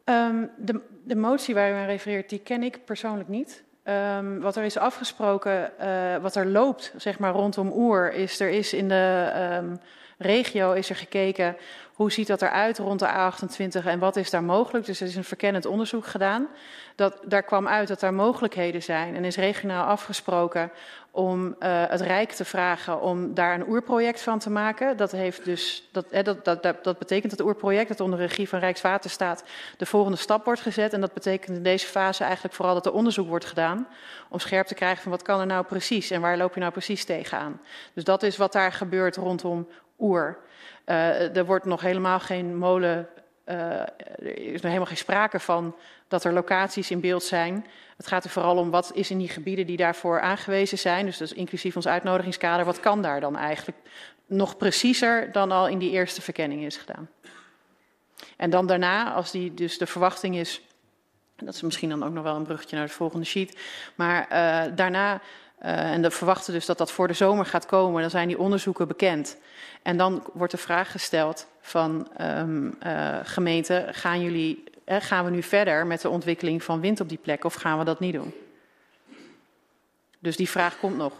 Um, 0.05 0.49
de, 0.57 0.82
de, 1.03 1.16
motie 1.16 1.53
waar 1.53 1.72
u 1.72 1.74
aan 1.74 1.86
refereert, 1.86 2.30
die 2.30 2.39
ken 2.39 2.64
ik 2.64 2.86
persoonlijk 2.86 3.30
niet. 3.30 3.64
Um, 3.84 4.39
wat 4.39 4.55
er 4.55 4.64
is 4.64 4.78
afgesproken, 4.78 5.72
uh, 5.82 6.16
wat 6.18 6.36
er 6.36 6.47
loopt, 6.47 6.93
zeg 6.97 7.20
maar 7.20 7.34
rondom 7.34 7.72
Oer, 7.76 8.14
is 8.14 8.39
er 8.39 8.49
is 8.49 8.74
in 8.74 8.88
de 8.88 9.32
um, 9.62 9.80
regio 10.20 10.72
is 10.72 10.90
er 10.90 10.96
gekeken 10.96 11.58
hoe 11.94 12.12
ziet 12.12 12.28
dat 12.28 12.42
eruit 12.42 12.78
rond 12.78 13.00
de 13.00 13.08
A28 13.08 13.86
en 13.86 14.00
wat 14.00 14.16
is 14.16 14.30
daar 14.30 14.44
mogelijk. 14.44 14.86
Dus 14.86 15.02
er 15.02 15.08
is 15.08 15.16
een 15.16 15.24
verkennend 15.24 15.66
onderzoek 15.66 16.06
gedaan. 16.06 16.48
Dat, 16.96 17.20
daar 17.26 17.44
kwam 17.44 17.68
uit 17.68 17.88
dat 17.88 18.02
er 18.02 18.14
mogelijkheden 18.14 18.84
zijn 18.84 19.16
en 19.16 19.26
is 19.26 19.36
regionaal 19.36 19.86
afgesproken 19.86 20.72
om 21.12 21.46
uh, 21.48 21.84
het 21.88 22.02
Rijk 22.02 22.32
te 22.32 22.46
vragen 22.46 23.02
om 23.02 23.34
daar 23.34 23.54
een 23.54 23.68
oerproject 23.68 24.22
van 24.22 24.40
te 24.40 24.50
maken. 24.50 24.98
Dat, 24.98 25.12
heeft 25.12 25.46
dus, 25.46 25.90
dat, 25.92 26.06
eh, 26.06 26.24
dat, 26.24 26.46
dat, 26.46 26.64
dat, 26.64 26.98
betekent 26.98 27.30
dat 27.30 27.40
het 27.40 27.48
oerproject, 27.48 27.88
dat 27.88 28.00
onder 28.00 28.20
regie 28.20 28.50
van 28.50 28.60
Rijkswaterstaat, 28.60 29.44
de 29.78 29.86
volgende 29.86 30.18
stap 30.18 30.46
wordt 30.46 30.62
gezet. 30.62 30.94
En 30.94 31.02
dat 31.02 31.14
betekent 31.14 31.58
in 31.58 31.64
deze 31.64 31.88
fase 31.88 32.24
eigenlijk 32.24 32.56
vooral 32.56 32.74
dat 32.74 32.86
er 32.86 32.94
onderzoek 32.94 33.28
wordt 33.28 33.46
gedaan 33.46 33.88
om 34.30 34.40
scherp 34.40 34.68
te 34.68 34.76
krijgen 34.76 35.02
van 35.02 35.12
wat 35.12 35.22
kan 35.22 35.40
er 35.40 35.46
nou 35.46 35.66
precies 35.66 36.12
en 36.12 36.22
waar 36.22 36.38
loop 36.38 36.54
je 36.54 36.60
nou 36.60 36.72
precies 36.72 37.06
tegenaan. 37.06 37.62
Dus 37.94 38.04
dat 38.04 38.24
is 38.24 38.38
wat 38.38 38.52
daar 38.52 38.72
gebeurt 38.72 39.16
rondom 39.16 39.68
oer. 40.00 40.38
Uh, 40.86 41.36
er 41.38 41.45
wordt 41.45 41.66
nog 41.66 41.82
helemaal 41.82 42.20
geen 42.20 42.58
molen, 42.58 43.08
uh, 43.45 43.56
er 43.56 44.38
is 44.38 44.52
nog 44.52 44.62
helemaal 44.62 44.86
geen 44.86 44.97
sprake 44.97 45.39
van 45.39 45.76
dat 46.08 46.24
er 46.24 46.34
locaties 46.34 46.91
in 46.91 47.00
beeld 47.00 47.24
zijn. 47.24 47.66
Het 47.97 48.08
gaat 48.08 48.24
er 48.24 48.30
vooral 48.30 48.58
om 48.58 48.70
wat 48.70 48.91
is 48.93 49.12
in 49.12 49.18
die 49.18 49.30
gebieden 49.30 49.66
die 49.66 49.78
daarvoor 49.78 50.22
aangewezen 50.22 50.78
zijn. 50.78 51.06
Dus 51.06 51.18
dat 51.18 51.32
is 51.32 51.38
inclusief 51.38 51.76
ons 51.76 51.88
uitnodigingskader. 51.88 52.66
Wat 52.66 52.80
kan 52.80 53.02
daar 53.02 53.20
dan 53.20 53.38
eigenlijk 53.38 53.78
nog 54.26 54.58
preciezer 54.58 55.32
dan 55.32 55.52
al 55.52 55.68
in 55.68 55.78
die 55.78 55.91
eerste 55.91 56.22
verkenning 56.22 56.64
is 56.64 56.78
gedaan? 56.78 57.10
En 58.38 58.50
dan 58.50 58.68
daarna, 58.68 59.14
als 59.14 59.32
die, 59.32 59.54
dus 59.54 59.78
de 59.78 59.88
verwachting 59.88 60.36
is, 60.36 60.62
dat 61.36 61.54
is 61.54 61.62
misschien 61.62 61.89
dan 61.89 62.04
ook 62.04 62.14
nog 62.14 62.24
wel 62.24 62.36
een 62.36 62.43
bruggetje 62.43 62.76
naar 62.76 62.86
de 62.86 62.93
volgende 62.93 63.26
sheet, 63.26 63.58
maar 63.95 64.28
uh, 64.32 64.76
daarna 64.76 65.22
en 65.60 66.02
we 66.02 66.12
verwachten 66.12 66.54
dus 66.54 66.66
dat 66.66 66.78
dat 66.78 66.91
voor 66.91 67.08
de 67.08 67.14
zomer 67.14 67.45
gaat 67.45 67.66
komen. 67.66 68.02
Dan 68.02 68.10
zijn 68.10 68.28
die 68.28 68.39
onderzoeken 68.39 68.88
bekend. 68.88 69.38
En 69.82 69.98
dan 69.98 70.24
wordt 70.34 70.52
de 70.52 70.58
vraag 70.58 70.92
gesteld 70.92 71.48
van 71.62 72.08
um, 72.22 72.78
gemeenten, 73.24 73.94
gaan, 73.94 74.22
jullie, 74.22 74.64
eh, 74.84 74.98
gaan 75.00 75.26
we 75.26 75.32
nu 75.32 75.44
verder 75.44 75.88
met 75.88 76.02
de 76.02 76.10
ontwikkeling 76.10 76.64
van 76.64 76.80
wind 76.80 77.00
op 77.00 77.10
die 77.10 77.18
plek 77.18 77.44
of 77.44 77.54
gaan 77.54 77.78
we 77.80 77.86
dat 77.86 78.00
niet 78.00 78.14
doen? 78.14 78.34
Dus 80.20 80.36
die 80.36 80.50
vraag 80.50 80.80
komt 80.80 80.98
nog. 80.98 81.14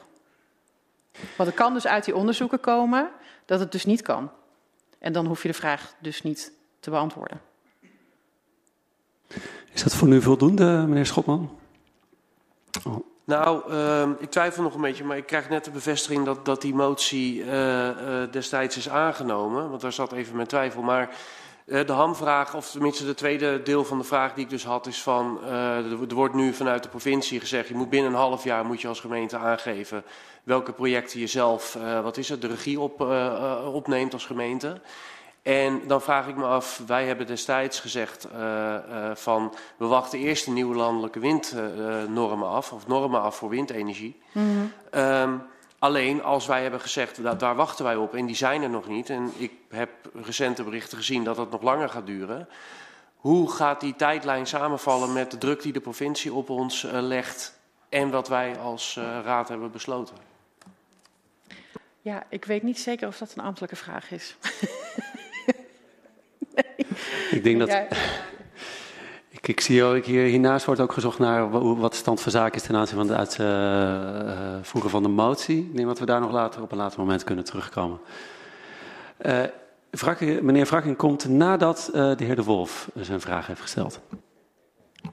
Want 1.12 1.50
het 1.50 1.58
kan 1.58 1.74
dus 1.74 1.88
uit 1.88 2.06
die 2.06 2.16
onderzoeken 2.16 2.60
komen 2.60 3.10
dat 3.46 3.60
het 3.60 3.72
dus 3.72 3.86
niet 3.86 4.02
kan. 4.02 4.32
En 5.00 5.14
dan 5.14 5.26
hoef 5.26 5.42
je 5.42 5.48
de 5.48 5.54
vraag 5.54 5.94
dus 6.00 6.22
niet 6.22 6.52
te 6.80 6.90
beantwoorden. 6.90 7.42
Is 9.74 9.84
dat 9.84 9.96
voor 9.96 10.08
nu 10.08 10.22
voldoende, 10.22 10.86
meneer 10.88 11.06
Schotman? 11.06 11.60
Oh. 12.84 13.09
Nou, 13.30 13.72
uh, 13.72 14.10
ik 14.20 14.30
twijfel 14.30 14.64
nog 14.64 14.76
een 14.76 14.82
beetje, 14.82 15.04
maar 15.04 15.18
ik 15.18 15.26
krijg 15.26 15.50
net 15.50 15.64
de 15.64 15.72
bevestiging 15.72 16.26
dat, 16.26 16.46
dat 16.46 16.62
die 16.62 16.76
motie 16.76 17.36
uh, 17.36 17.88
uh, 17.88 17.94
destijds 18.32 18.78
is 18.78 18.90
aangenomen. 18.90 19.70
Want 19.70 19.82
daar 19.82 19.94
zat 19.94 20.12
even 20.12 20.36
mijn 20.36 20.48
twijfel. 20.48 20.82
Maar 20.82 21.10
uh, 21.66 21.86
de 21.86 21.92
hamvraag, 21.92 22.56
of 22.56 22.72
tenminste 22.72 23.06
de 23.06 23.14
tweede 23.14 23.62
deel 23.64 23.86
van 23.86 23.98
de 23.98 24.04
vraag 24.04 24.34
die 24.34 24.44
ik 24.44 24.50
dus 24.50 24.64
had, 24.64 24.88
is 24.88 25.02
van... 25.02 25.40
er 25.44 26.14
wordt 26.14 26.34
nu 26.34 26.54
vanuit 26.54 26.84
de 26.84 26.90
provincie 26.90 27.40
gezegd, 27.40 27.68
je 27.68 27.76
moet 27.76 27.90
binnen 27.90 28.12
een 28.12 28.18
half 28.18 28.44
jaar 28.44 28.66
moet 28.66 28.82
je 28.82 28.88
als 28.88 29.00
gemeente 29.00 29.38
aangeven 29.38 30.04
welke 30.44 30.72
projecten 30.72 31.20
je 31.20 31.28
zelf, 31.28 31.78
wat 32.04 32.18
is 32.18 32.30
het, 32.30 32.42
de 32.42 32.48
regie 32.48 32.80
op, 32.80 33.02
opneemt 33.74 34.14
als 34.14 34.26
gemeente. 34.26 34.82
En 35.42 35.82
dan 35.88 36.02
vraag 36.02 36.28
ik 36.28 36.36
me 36.36 36.46
af, 36.46 36.82
wij 36.88 37.06
hebben 37.06 37.28
destijds 37.28 37.80
gezegd 37.80 38.28
uh, 38.34 38.40
uh, 38.90 39.16
van 39.16 39.54
we 39.78 39.86
wachten 39.86 40.20
eerst 40.20 40.46
de 40.46 40.52
nieuwe 40.52 40.76
landelijke 40.76 41.20
windnormen 41.20 42.50
af, 42.50 42.72
of 42.72 42.88
normen 42.88 43.22
af 43.22 43.36
voor 43.36 43.50
windenergie. 43.50 44.22
Mm 44.32 44.72
-hmm. 44.92 45.02
um, 45.02 45.42
alleen 45.80 46.24
als 46.24 46.46
wij 46.46 46.62
hebben 46.62 46.82
gezegd, 46.82 47.24
dat, 47.24 47.40
daar 47.40 47.56
wachten 47.56 47.86
wij 47.86 47.96
op 47.96 48.16
en 48.16 48.26
die 48.26 48.36
zijn 48.36 48.62
er 48.62 48.70
nog 48.70 48.88
niet. 48.88 49.10
En 49.10 49.32
ik 49.38 49.52
heb 49.70 49.90
recente 50.14 50.64
berichten 50.64 50.98
gezien 50.98 51.24
dat 51.24 51.36
dat 51.36 51.52
nog 51.52 51.62
langer 51.62 51.90
gaat 51.90 52.06
duren. 52.06 52.48
Hoe 53.16 53.52
gaat 53.52 53.82
die 53.82 53.96
tijdlijn 53.96 54.48
samenvallen 54.48 55.14
met 55.14 55.32
de 55.32 55.38
druk 55.38 55.62
die 55.62 55.74
de 55.74 55.80
provincie 55.80 56.34
op 56.34 56.50
ons 56.50 56.82
legt 56.92 57.60
en 57.90 58.10
wat 58.10 58.28
wij 58.28 58.58
als 58.58 59.00
raad 59.24 59.48
hebben 59.50 59.72
besloten? 59.72 60.16
Ja, 62.02 62.24
ik 62.30 62.46
weet 62.46 62.64
niet 62.64 62.80
zeker 62.80 63.08
of 63.08 63.18
dat 63.18 63.34
een 63.36 63.44
ambtelijke 63.44 63.76
vraag 63.76 64.12
is. 64.12 64.36
Ik 67.32 67.44
denk 67.44 67.60
dat. 67.60 67.68
Ja. 67.68 67.88
Ik, 69.30 69.48
ik, 69.48 69.60
zie 69.60 69.84
ook 69.84 70.06
hier, 70.06 70.24
hiernaast 70.24 70.66
wordt 70.66 70.82
ook 70.82 70.92
gezocht 70.94 71.20
naar 71.20 71.50
wat 71.80 71.92
de 71.92 71.98
stand 71.98 72.22
van 72.22 72.32
zaken 72.32 72.56
is 72.56 72.68
ten 72.68 72.76
aanzien 72.76 72.98
van 72.98 73.08
het 73.08 73.18
uitvoeren 73.18 74.62
uh, 74.86 74.92
van 74.92 75.04
de 75.04 75.10
motie. 75.10 75.58
Ik 75.58 75.76
denk 75.76 75.88
dat 75.88 76.00
we 76.00 76.06
daar 76.06 76.20
nog 76.20 76.32
later 76.32 76.62
op 76.62 76.72
een 76.72 76.78
later 76.78 77.00
moment 77.00 77.24
kunnen 77.24 77.44
terugkomen. 77.44 78.00
Uh, 79.26 80.42
meneer 80.42 80.66
Vrakking 80.66 80.98
komt 80.98 81.28
nadat 81.28 81.90
uh, 81.94 82.16
de 82.18 82.24
heer 82.24 82.36
De 82.36 82.44
Wolf 82.44 82.90
zijn 82.96 83.22
vraag 83.22 83.48
heeft 83.48 83.62
gesteld. 83.62 84.00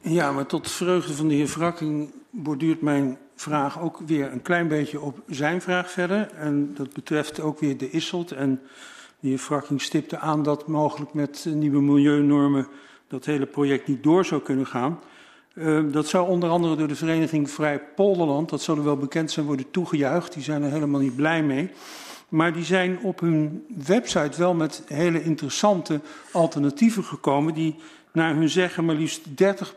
Ja, 0.01 0.33
maar 0.33 0.47
tot 0.47 0.71
vreugde 0.71 1.13
van 1.13 1.29
de 1.29 1.35
heer 1.35 1.49
Vrakking 1.49 2.13
borduurt 2.31 2.81
mijn 2.81 3.19
vraag 3.37 3.81
ook 3.81 4.01
weer 4.07 4.33
een 4.33 4.43
klein 4.43 4.69
beetje 4.69 5.01
op 5.01 5.23
zijn 5.29 5.61
vraag 5.61 5.91
verder. 5.91 6.31
En 6.31 6.75
dat 6.75 6.93
betreft 6.93 7.41
ook 7.41 7.61
weer 7.61 7.77
de 7.77 7.91
Isselt 7.91 8.33
en 8.33 8.61
de 9.27 9.33
heer 9.33 9.41
Frakking 9.41 9.83
stipte 9.83 10.19
aan 10.19 10.43
dat 10.43 10.67
mogelijk 10.67 11.15
met 11.15 11.47
nieuwe 11.49 11.81
milieunormen 11.81 12.67
dat 13.09 13.25
hele 13.25 13.47
project 13.47 13.87
niet 13.87 14.03
door 14.03 14.25
zou 14.25 14.43
kunnen 14.43 14.67
gaan. 14.67 15.01
Uh, 15.55 15.93
dat 15.93 16.07
zou 16.07 16.29
onder 16.29 16.49
andere 16.49 16.77
door 16.77 16.89
de 16.89 16.95
vereniging 16.95 17.51
Vrij 17.51 17.81
Polderland, 17.95 18.49
dat 18.49 18.63
zullen 18.63 18.85
wel 18.85 18.97
bekend 18.97 19.31
zijn, 19.31 19.47
worden 19.47 19.71
toegejuicht. 19.71 20.33
Die 20.33 20.43
zijn 20.43 20.63
er 20.63 20.71
helemaal 20.71 21.01
niet 21.01 21.17
blij 21.17 21.43
mee. 21.43 21.71
Maar 22.29 22.53
die 22.53 22.65
zijn 22.65 22.99
op 22.99 23.21
hun 23.21 23.65
website 23.87 24.39
wel 24.39 24.55
met 24.55 24.83
hele 24.87 25.23
interessante 25.23 26.01
alternatieven 26.33 27.05
gekomen. 27.05 27.55
Die 27.55 27.77
naar 28.13 28.35
hun 28.35 28.49
zeggen 28.49 28.85
maar 28.85 28.95
liefst 28.95 29.37
30, 29.37 29.75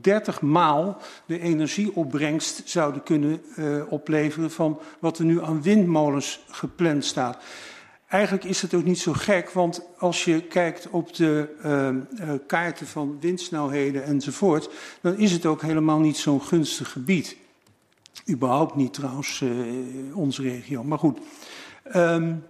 30 0.00 0.40
maal 0.40 1.00
de 1.26 1.40
energieopbrengst 1.40 2.62
zouden 2.64 3.02
kunnen 3.02 3.40
uh, 3.56 3.82
opleveren 3.88 4.50
van 4.50 4.80
wat 4.98 5.18
er 5.18 5.24
nu 5.24 5.42
aan 5.42 5.62
windmolens 5.62 6.40
gepland 6.50 7.04
staat. 7.04 7.38
Eigenlijk 8.08 8.44
is 8.44 8.62
het 8.62 8.74
ook 8.74 8.84
niet 8.84 8.98
zo 8.98 9.12
gek, 9.12 9.50
want 9.50 9.82
als 9.98 10.24
je 10.24 10.42
kijkt 10.42 10.88
op 10.90 11.14
de 11.14 11.48
uh, 11.64 11.88
uh, 12.28 12.34
kaarten 12.46 12.86
van 12.86 13.16
windsnelheden 13.20 14.04
enzovoort, 14.04 14.70
dan 15.00 15.18
is 15.18 15.32
het 15.32 15.46
ook 15.46 15.62
helemaal 15.62 15.98
niet 15.98 16.16
zo'n 16.16 16.42
gunstig 16.42 16.92
gebied. 16.92 17.36
Überhaupt 18.28 18.74
niet 18.74 18.94
trouwens, 18.94 19.40
uh, 19.40 20.16
onze 20.16 20.42
regio. 20.42 20.84
Maar 20.84 20.98
goed. 20.98 21.18
Um, 21.96 22.44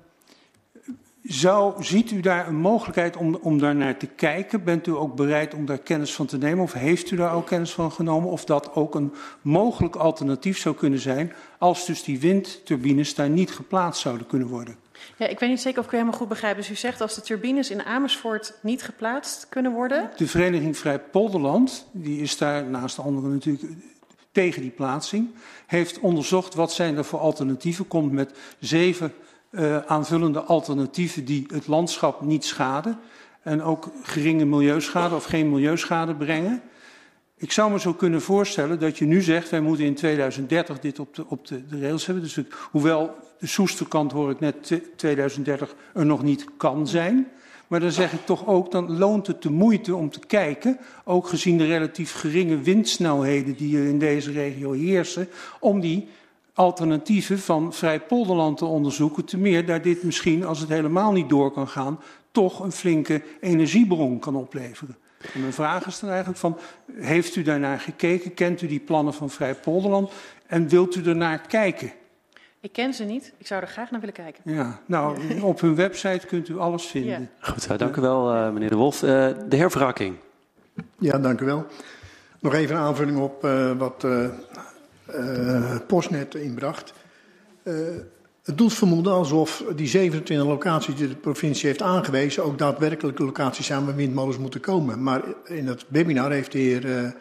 zou, 1.23 1.85
ziet 1.85 2.11
u 2.11 2.21
daar 2.21 2.49
een 2.49 2.61
mogelijkheid 2.61 3.17
om, 3.17 3.35
om 3.35 3.59
daar 3.59 3.77
naar 3.77 3.97
te 3.97 4.07
kijken? 4.07 4.65
Bent 4.65 4.87
u 4.87 4.91
ook 4.91 5.17
bereid 5.17 5.55
om 5.55 5.67
daar 5.67 5.79
kennis 5.79 6.15
van 6.15 6.27
te 6.27 6.39
nemen? 6.39 6.65
Of 6.65 6.73
heeft 6.73 7.11
u 7.11 7.17
daar 7.17 7.35
ook 7.35 7.47
kennis 7.47 7.73
van 7.73 7.93
genomen? 7.93 8.31
Of 8.31 8.45
dat 8.45 8.75
ook 8.75 8.95
een 8.95 9.13
mogelijk 9.43 9.97
alternatief 9.97 10.59
zou 10.59 10.75
kunnen 10.75 10.99
zijn 10.99 11.33
als 11.59 11.87
dus 11.87 12.03
die 12.03 12.21
windturbines 12.21 13.15
daar 13.15 13.31
niet 13.31 13.51
geplaatst 13.51 14.01
zouden 14.01 14.27
kunnen 14.27 14.49
worden? 14.49 14.77
Ja, 15.17 15.27
ik 15.27 15.39
weet 15.39 15.49
niet 15.49 15.61
zeker 15.61 15.79
of 15.79 15.85
ik 15.85 15.93
u 15.93 15.97
helemaal 15.97 16.19
goed 16.19 16.29
begrijp. 16.29 16.57
Dus 16.57 16.71
u 16.71 16.75
zegt 16.75 17.01
als 17.01 17.15
de 17.15 17.21
turbines 17.21 17.71
in 17.71 17.83
Amersfoort 17.83 18.55
niet 18.63 18.83
geplaatst 18.83 19.47
kunnen 19.49 19.73
worden? 19.73 20.11
De 20.17 20.27
Vereniging 20.27 20.77
Vrij 20.77 20.99
Polderland, 20.99 21.87
die 21.93 22.21
is 22.21 22.37
daar 22.37 22.65
naast 22.65 22.99
anderen 22.99 23.33
natuurlijk 23.33 23.65
tegen 24.33 24.63
die 24.63 24.71
plaatsing, 24.71 25.31
heeft 25.67 26.01
onderzocht 26.01 26.55
wat 26.55 26.73
zijn 26.73 26.97
er 26.97 27.05
voor 27.05 27.19
alternatieven, 27.19 27.89
komt 27.89 28.13
met 28.13 28.39
zeven 28.59 29.13
uh, 29.51 29.79
aanvullende 29.79 30.41
alternatieven 30.41 31.25
die 31.25 31.47
het 31.53 31.67
landschap 31.67 32.21
niet 32.21 32.45
schaden 32.45 32.99
en 33.43 33.63
ook 33.63 33.91
geringe 34.03 34.45
milieuschade 34.45 35.15
of 35.15 35.25
geen 35.25 35.51
milieuschade 35.51 36.15
brengen. 36.15 36.63
Ik 37.37 37.53
zou 37.53 37.73
me 37.73 37.81
zo 37.81 37.95
kunnen 37.95 38.23
voorstellen 38.23 38.81
dat 38.81 38.99
je 38.99 39.05
nu 39.05 39.23
zegt, 39.23 39.51
wij 39.51 39.61
moeten 39.61 39.85
in 39.85 39.95
2030 39.95 40.79
dit 40.79 40.99
op 40.99 41.15
de, 41.15 41.25
op 41.29 41.47
de, 41.47 41.67
de 41.67 41.81
rails 41.81 42.07
hebben. 42.07 42.25
Dus 42.25 42.39
hoewel 42.71 43.15
de 43.39 43.47
Soesterkant, 43.47 44.13
hoor 44.13 44.31
ik 44.31 44.41
net, 44.41 44.81
2030 44.97 45.75
er 45.95 46.07
nog 46.07 46.23
niet 46.23 46.45
kan 46.57 46.87
zijn. 46.87 47.29
Maar 47.67 47.81
dan 47.81 47.93
zeg 47.93 48.13
ik 48.13 48.27
toch 48.27 48.47
ook, 48.47 48.71
dan 48.71 48.99
loont 48.99 49.27
het 49.27 49.43
de 49.43 49.51
moeite 49.51 49.95
om 49.95 50.11
te 50.11 50.21
kijken, 50.27 50.79
ook 51.05 51.29
gezien 51.29 51.59
de 51.59 51.67
relatief 51.67 52.13
geringe 52.13 52.59
windsnelheden 52.61 53.57
die 53.57 53.79
er 53.79 53.87
in 53.87 53.99
deze 53.99 54.33
regio 54.33 54.73
heersen, 54.73 55.29
om 55.61 55.81
die 55.81 56.09
alternatieven 56.55 57.39
van 57.39 57.73
Vrij 57.73 58.01
Polderland 58.01 58.59
te 58.59 58.65
onderzoeken. 58.65 59.25
Te 59.25 59.39
meer 59.39 59.67
daar 59.67 59.83
dit 59.83 60.03
misschien, 60.03 60.45
als 60.45 60.61
het 60.61 60.69
helemaal 60.69 61.13
niet 61.13 61.29
door 61.29 61.53
kan 61.53 61.69
gaan, 61.69 62.01
toch 62.31 62.61
een 62.61 62.73
flinke 62.73 63.23
energiebron 63.41 64.19
kan 64.19 64.37
opleveren. 64.37 64.97
En 65.35 65.41
mijn 65.41 65.53
vraag 65.53 65.87
is 65.87 66.01
dan 66.01 66.09
eigenlijk 66.09 66.39
van, 66.39 66.59
heeft 66.93 67.37
u 67.37 67.43
daarnaar 67.43 67.81
gekeken? 67.81 68.35
Kent 68.35 68.63
u 68.63 68.67
die 68.67 68.81
plannen 68.81 69.15
van 69.15 69.31
Vrij 69.31 69.55
Polderland? 69.55 70.13
En 70.47 70.69
wilt 70.69 70.95
u 70.97 71.05
ernaar 71.05 71.41
kijken? 71.41 71.93
Ik 72.69 72.75
ken 72.75 72.95
ze 72.95 73.05
niet. 73.05 73.33
Ik 73.39 73.47
zou 73.47 73.63
er 73.63 73.69
graag 73.69 73.91
naar 73.91 74.01
willen 74.01 74.15
kijken. 74.15 74.43
Ja, 74.45 74.81
nou, 74.87 75.19
op 75.43 75.61
hun 75.61 75.75
website 75.75 76.27
kunt 76.27 76.49
u 76.49 76.59
alles 76.59 76.85
vinden. 76.85 77.31
Ja. 77.41 77.51
Goed, 77.51 77.79
dank 77.79 77.97
u 77.97 78.01
wel, 78.01 78.35
uh, 78.35 78.51
meneer 78.51 78.69
De 78.69 78.77
Wolf. 78.77 79.03
Uh, 79.03 79.09
de 79.49 79.57
heer 79.57 79.71
Verrakking. 79.71 80.17
Ja, 80.99 81.19
dank 81.19 81.41
u 81.41 81.45
wel. 81.45 81.67
Nog 82.41 82.55
even 82.55 82.77
een 82.77 82.83
aanvulling 82.83 83.19
op 83.19 83.45
uh, 83.45 83.73
wat 83.73 84.07
Postnet 85.87 86.35
inbracht. 86.35 86.93
Het 88.43 88.59
doet 88.59 88.73
vermoeden 88.73 89.13
alsof 89.13 89.65
die 89.77 89.89
27 89.89 90.47
locaties 90.47 90.95
die 90.95 91.09
de 91.09 91.17
provincie 91.17 91.69
heeft 91.69 91.83
aangewezen 91.83 92.45
ook 92.45 92.59
daadwerkelijke 92.59 93.25
locaties 93.25 93.67
zijn 93.67 93.85
waar 93.85 93.95
windmolens 93.95 94.39
moeten 94.39 94.61
komen. 94.61 95.03
Maar 95.03 95.23
in 95.45 95.67
het 95.67 95.85
webinar 95.89 96.31
heeft 96.31 96.53
de 96.53 96.59
heer 96.59 97.15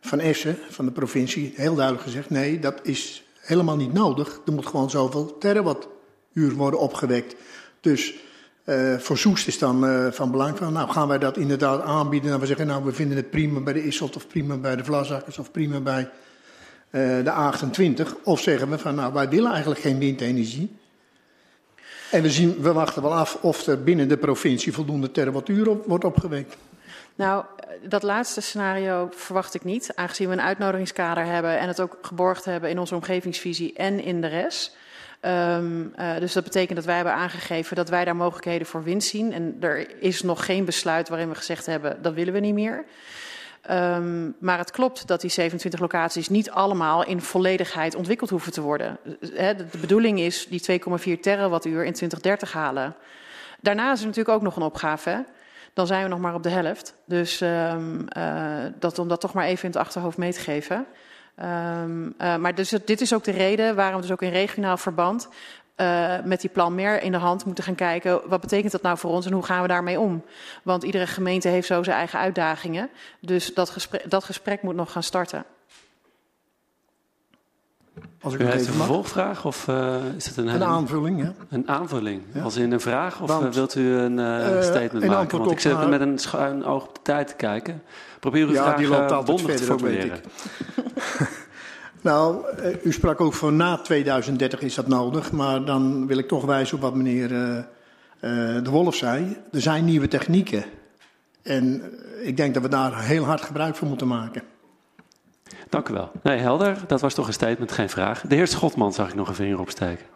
Van 0.00 0.20
Essen 0.20 0.56
van 0.70 0.84
de 0.84 0.92
provincie 0.92 1.52
heel 1.56 1.74
duidelijk 1.74 2.04
gezegd: 2.04 2.30
nee, 2.30 2.58
dat 2.58 2.80
is 2.82 3.23
helemaal 3.44 3.76
niet 3.76 3.92
nodig. 3.92 4.40
Er 4.46 4.52
moet 4.52 4.66
gewoon 4.66 4.90
zoveel 4.90 5.38
terawattuur 5.38 6.54
worden 6.56 6.80
opgewekt. 6.80 7.34
Dus 7.80 8.14
uh, 8.64 8.98
voor 8.98 9.18
Soest 9.18 9.46
is 9.46 9.58
dan 9.58 9.84
uh, 9.84 10.06
van 10.10 10.30
belang 10.30 10.58
van, 10.58 10.72
nou 10.72 10.90
gaan 10.90 11.08
wij 11.08 11.18
dat 11.18 11.36
inderdaad 11.36 11.82
aanbieden. 11.82 12.32
En 12.32 12.40
we 12.40 12.46
zeggen, 12.46 12.66
nou 12.66 12.84
we 12.84 12.92
vinden 12.92 13.16
het 13.16 13.30
prima 13.30 13.60
bij 13.60 13.72
de 13.72 13.86
Isselt 13.86 14.16
of 14.16 14.26
prima 14.26 14.56
bij 14.56 14.76
de 14.76 14.84
Vlazakkers 14.84 15.38
of 15.38 15.50
prima 15.50 15.80
bij 15.80 16.10
de 16.90 17.52
A28. 17.52 18.22
Of 18.22 18.40
zeggen 18.40 18.70
we 18.70 18.78
van 18.78 18.94
nou, 18.94 19.12
wij 19.12 19.28
willen 19.28 19.50
eigenlijk 19.50 19.80
geen 19.80 19.98
windenergie. 19.98 20.76
En 22.10 22.22
we, 22.22 22.30
zien, 22.30 22.56
we 22.60 22.72
wachten 22.72 23.02
wel 23.02 23.14
af 23.14 23.38
of 23.40 23.66
er 23.66 23.82
binnen 23.82 24.08
de 24.08 24.16
provincie 24.16 24.72
voldoende 24.72 25.10
terawattuur 25.10 25.76
wordt 25.86 26.04
opgewekt. 26.04 26.56
Nou, 27.14 27.44
dat 27.82 28.02
laatste 28.02 28.40
scenario 28.40 29.08
verwacht 29.10 29.54
ik 29.54 29.64
niet, 29.64 29.92
aangezien 29.94 30.26
we 30.28 30.32
een 30.32 30.40
uitnodigingskader 30.40 31.24
hebben 31.24 31.58
en 31.58 31.68
het 31.68 31.80
ook 31.80 31.98
geborgd 32.02 32.44
hebben 32.44 32.70
in 32.70 32.78
onze 32.78 32.94
omgevingsvisie 32.94 33.72
en 33.72 34.00
in 34.00 34.20
de 34.20 34.26
rest. 34.26 34.76
Um, 35.20 35.92
uh, 35.98 36.18
dus 36.18 36.32
dat 36.32 36.44
betekent 36.44 36.76
dat 36.76 36.84
wij 36.84 36.94
hebben 36.94 37.14
aangegeven 37.14 37.76
dat 37.76 37.88
wij 37.88 38.04
daar 38.04 38.16
mogelijkheden 38.16 38.66
voor 38.66 38.82
winst 38.82 39.08
zien. 39.08 39.32
En 39.32 39.56
er 39.60 40.02
is 40.02 40.22
nog 40.22 40.44
geen 40.44 40.64
besluit 40.64 41.08
waarin 41.08 41.28
we 41.28 41.34
gezegd 41.34 41.66
hebben 41.66 42.02
dat 42.02 42.14
willen 42.14 42.32
we 42.32 42.40
niet 42.40 42.54
meer. 42.54 42.84
Um, 43.70 44.36
maar 44.38 44.58
het 44.58 44.70
klopt 44.70 45.06
dat 45.06 45.20
die 45.20 45.30
27 45.30 45.80
locaties 45.80 46.28
niet 46.28 46.50
allemaal 46.50 47.04
in 47.04 47.20
volledigheid 47.20 47.94
ontwikkeld 47.94 48.30
hoeven 48.30 48.52
te 48.52 48.60
worden. 48.60 48.98
De, 49.20 49.66
bedoeling 49.80 50.20
is 50.20 50.46
die 50.48 50.80
2,4 51.16 51.20
terawattuur 51.20 51.84
in 51.84 51.92
2030 51.92 52.52
halen. 52.52 52.94
Daarna 53.60 53.92
is 53.92 54.00
er 54.00 54.06
natuurlijk 54.06 54.36
ook 54.36 54.42
nog 54.42 54.56
een 54.56 54.62
opgave. 54.62 55.24
Dan 55.74 55.86
zijn 55.86 56.02
we 56.02 56.08
nog 56.08 56.18
maar 56.18 56.34
op 56.34 56.42
de 56.42 56.48
helft. 56.48 56.94
Dus 57.06 57.40
um, 57.40 58.06
uh, 58.16 58.64
dat, 58.78 58.98
om 58.98 59.08
dat 59.08 59.20
toch 59.20 59.32
maar 59.32 59.46
even 59.46 59.64
in 59.64 59.70
het 59.70 59.80
achterhoofd 59.80 60.16
mee 60.16 60.32
te 60.32 60.40
geven. 60.40 60.86
Um, 61.42 62.14
uh, 62.18 62.36
maar 62.36 62.54
dus, 62.54 62.68
dit 62.84 63.00
is 63.00 63.14
ook 63.14 63.24
de 63.24 63.30
reden 63.30 63.74
waarom 63.74 63.94
we 63.94 64.02
dus 64.02 64.12
ook 64.12 64.22
in 64.22 64.30
regionaal 64.30 64.76
verband 64.76 65.28
uh, 65.76 66.14
met 66.24 66.40
die 66.40 66.50
plan 66.50 66.74
meer 66.74 67.02
in 67.02 67.12
de 67.12 67.18
hand 67.18 67.44
moeten 67.44 67.64
gaan 67.64 67.74
kijken. 67.74 68.28
Wat 68.28 68.40
betekent 68.40 68.72
dat 68.72 68.82
nou 68.82 68.98
voor 68.98 69.10
ons 69.10 69.26
en 69.26 69.32
hoe 69.32 69.44
gaan 69.44 69.62
we 69.62 69.68
daarmee 69.68 70.00
om? 70.00 70.24
Want 70.62 70.82
iedere 70.82 71.06
gemeente 71.06 71.48
heeft 71.48 71.66
zo 71.66 71.82
zijn 71.82 71.96
eigen 71.96 72.18
uitdagingen. 72.18 72.90
Dus 73.20 73.54
dat 73.54 73.70
gesprek, 73.70 74.10
dat 74.10 74.24
gesprek 74.24 74.62
moet 74.62 74.74
nog 74.74 74.92
gaan 74.92 75.02
starten. 75.02 75.44
Als 78.20 78.34
ik 78.34 78.40
U 78.40 78.44
heeft 78.44 78.66
een 78.66 78.72
vervolgvraag 78.72 79.44
of 79.44 79.68
uh, 79.68 79.96
is 80.16 80.26
het 80.26 80.36
een, 80.36 80.48
een 80.48 80.64
aanvulling? 80.64 81.20
Ja. 81.22 81.32
Een 81.48 81.68
aanvulling, 81.68 82.22
ja. 82.32 82.42
als 82.42 82.56
in 82.56 82.72
een 82.72 82.80
vraag 82.80 83.20
of 83.20 83.28
Want, 83.28 83.54
wilt 83.54 83.74
u 83.74 83.92
een 83.92 84.18
uh, 84.18 84.62
statement 84.62 85.06
maken? 85.06 85.38
Want 85.38 85.50
ik 85.50 85.60
zit 85.60 85.88
met 85.88 86.00
een 86.00 86.18
schuin 86.18 86.64
oog 86.64 86.86
op 86.86 86.94
de 86.94 87.00
tijd 87.02 87.28
te 87.28 87.34
kijken. 87.34 87.82
Probeer 88.20 88.46
uw 88.46 88.52
ja, 88.52 88.62
vraag 88.62 88.76
die 88.76 88.88
loopt 88.88 89.12
altijd 89.12 89.40
verder, 89.40 89.56
te 89.56 89.62
formuleren. 89.62 90.20
Nou, 92.00 92.44
u 92.82 92.92
sprak 92.92 93.20
ook 93.20 93.34
van 93.34 93.56
na 93.56 93.76
2030 93.76 94.60
is 94.60 94.74
dat 94.74 94.86
nodig, 94.86 95.32
maar 95.32 95.64
dan 95.64 96.06
wil 96.06 96.18
ik 96.18 96.28
toch 96.28 96.44
wijzen 96.44 96.76
op 96.76 96.82
wat 96.82 96.94
meneer 96.94 97.28
De 98.62 98.70
Wolf 98.70 98.94
zei. 98.94 99.36
Er 99.52 99.60
zijn 99.60 99.84
nieuwe 99.84 100.08
technieken 100.08 100.64
en 101.42 101.82
ik 102.22 102.36
denk 102.36 102.54
dat 102.54 102.62
we 102.62 102.68
daar 102.68 103.02
heel 103.02 103.24
hard 103.24 103.40
gebruik 103.40 103.76
van 103.76 103.88
moeten 103.88 104.08
maken. 104.08 104.42
Dank 105.68 105.88
u 105.88 105.92
wel. 105.92 106.10
Nee, 106.22 106.38
helder. 106.38 106.76
Dat 106.86 107.00
was 107.00 107.14
toch 107.14 107.26
een 107.26 107.32
statement, 107.32 107.72
geen 107.72 107.90
vraag. 107.90 108.20
De 108.20 108.34
heer 108.34 108.46
Schotman 108.46 108.92
zag 108.92 109.08
ik 109.08 109.14
nog 109.14 109.28
een 109.28 109.34
vinger 109.34 109.58
opsteken. 109.58 110.06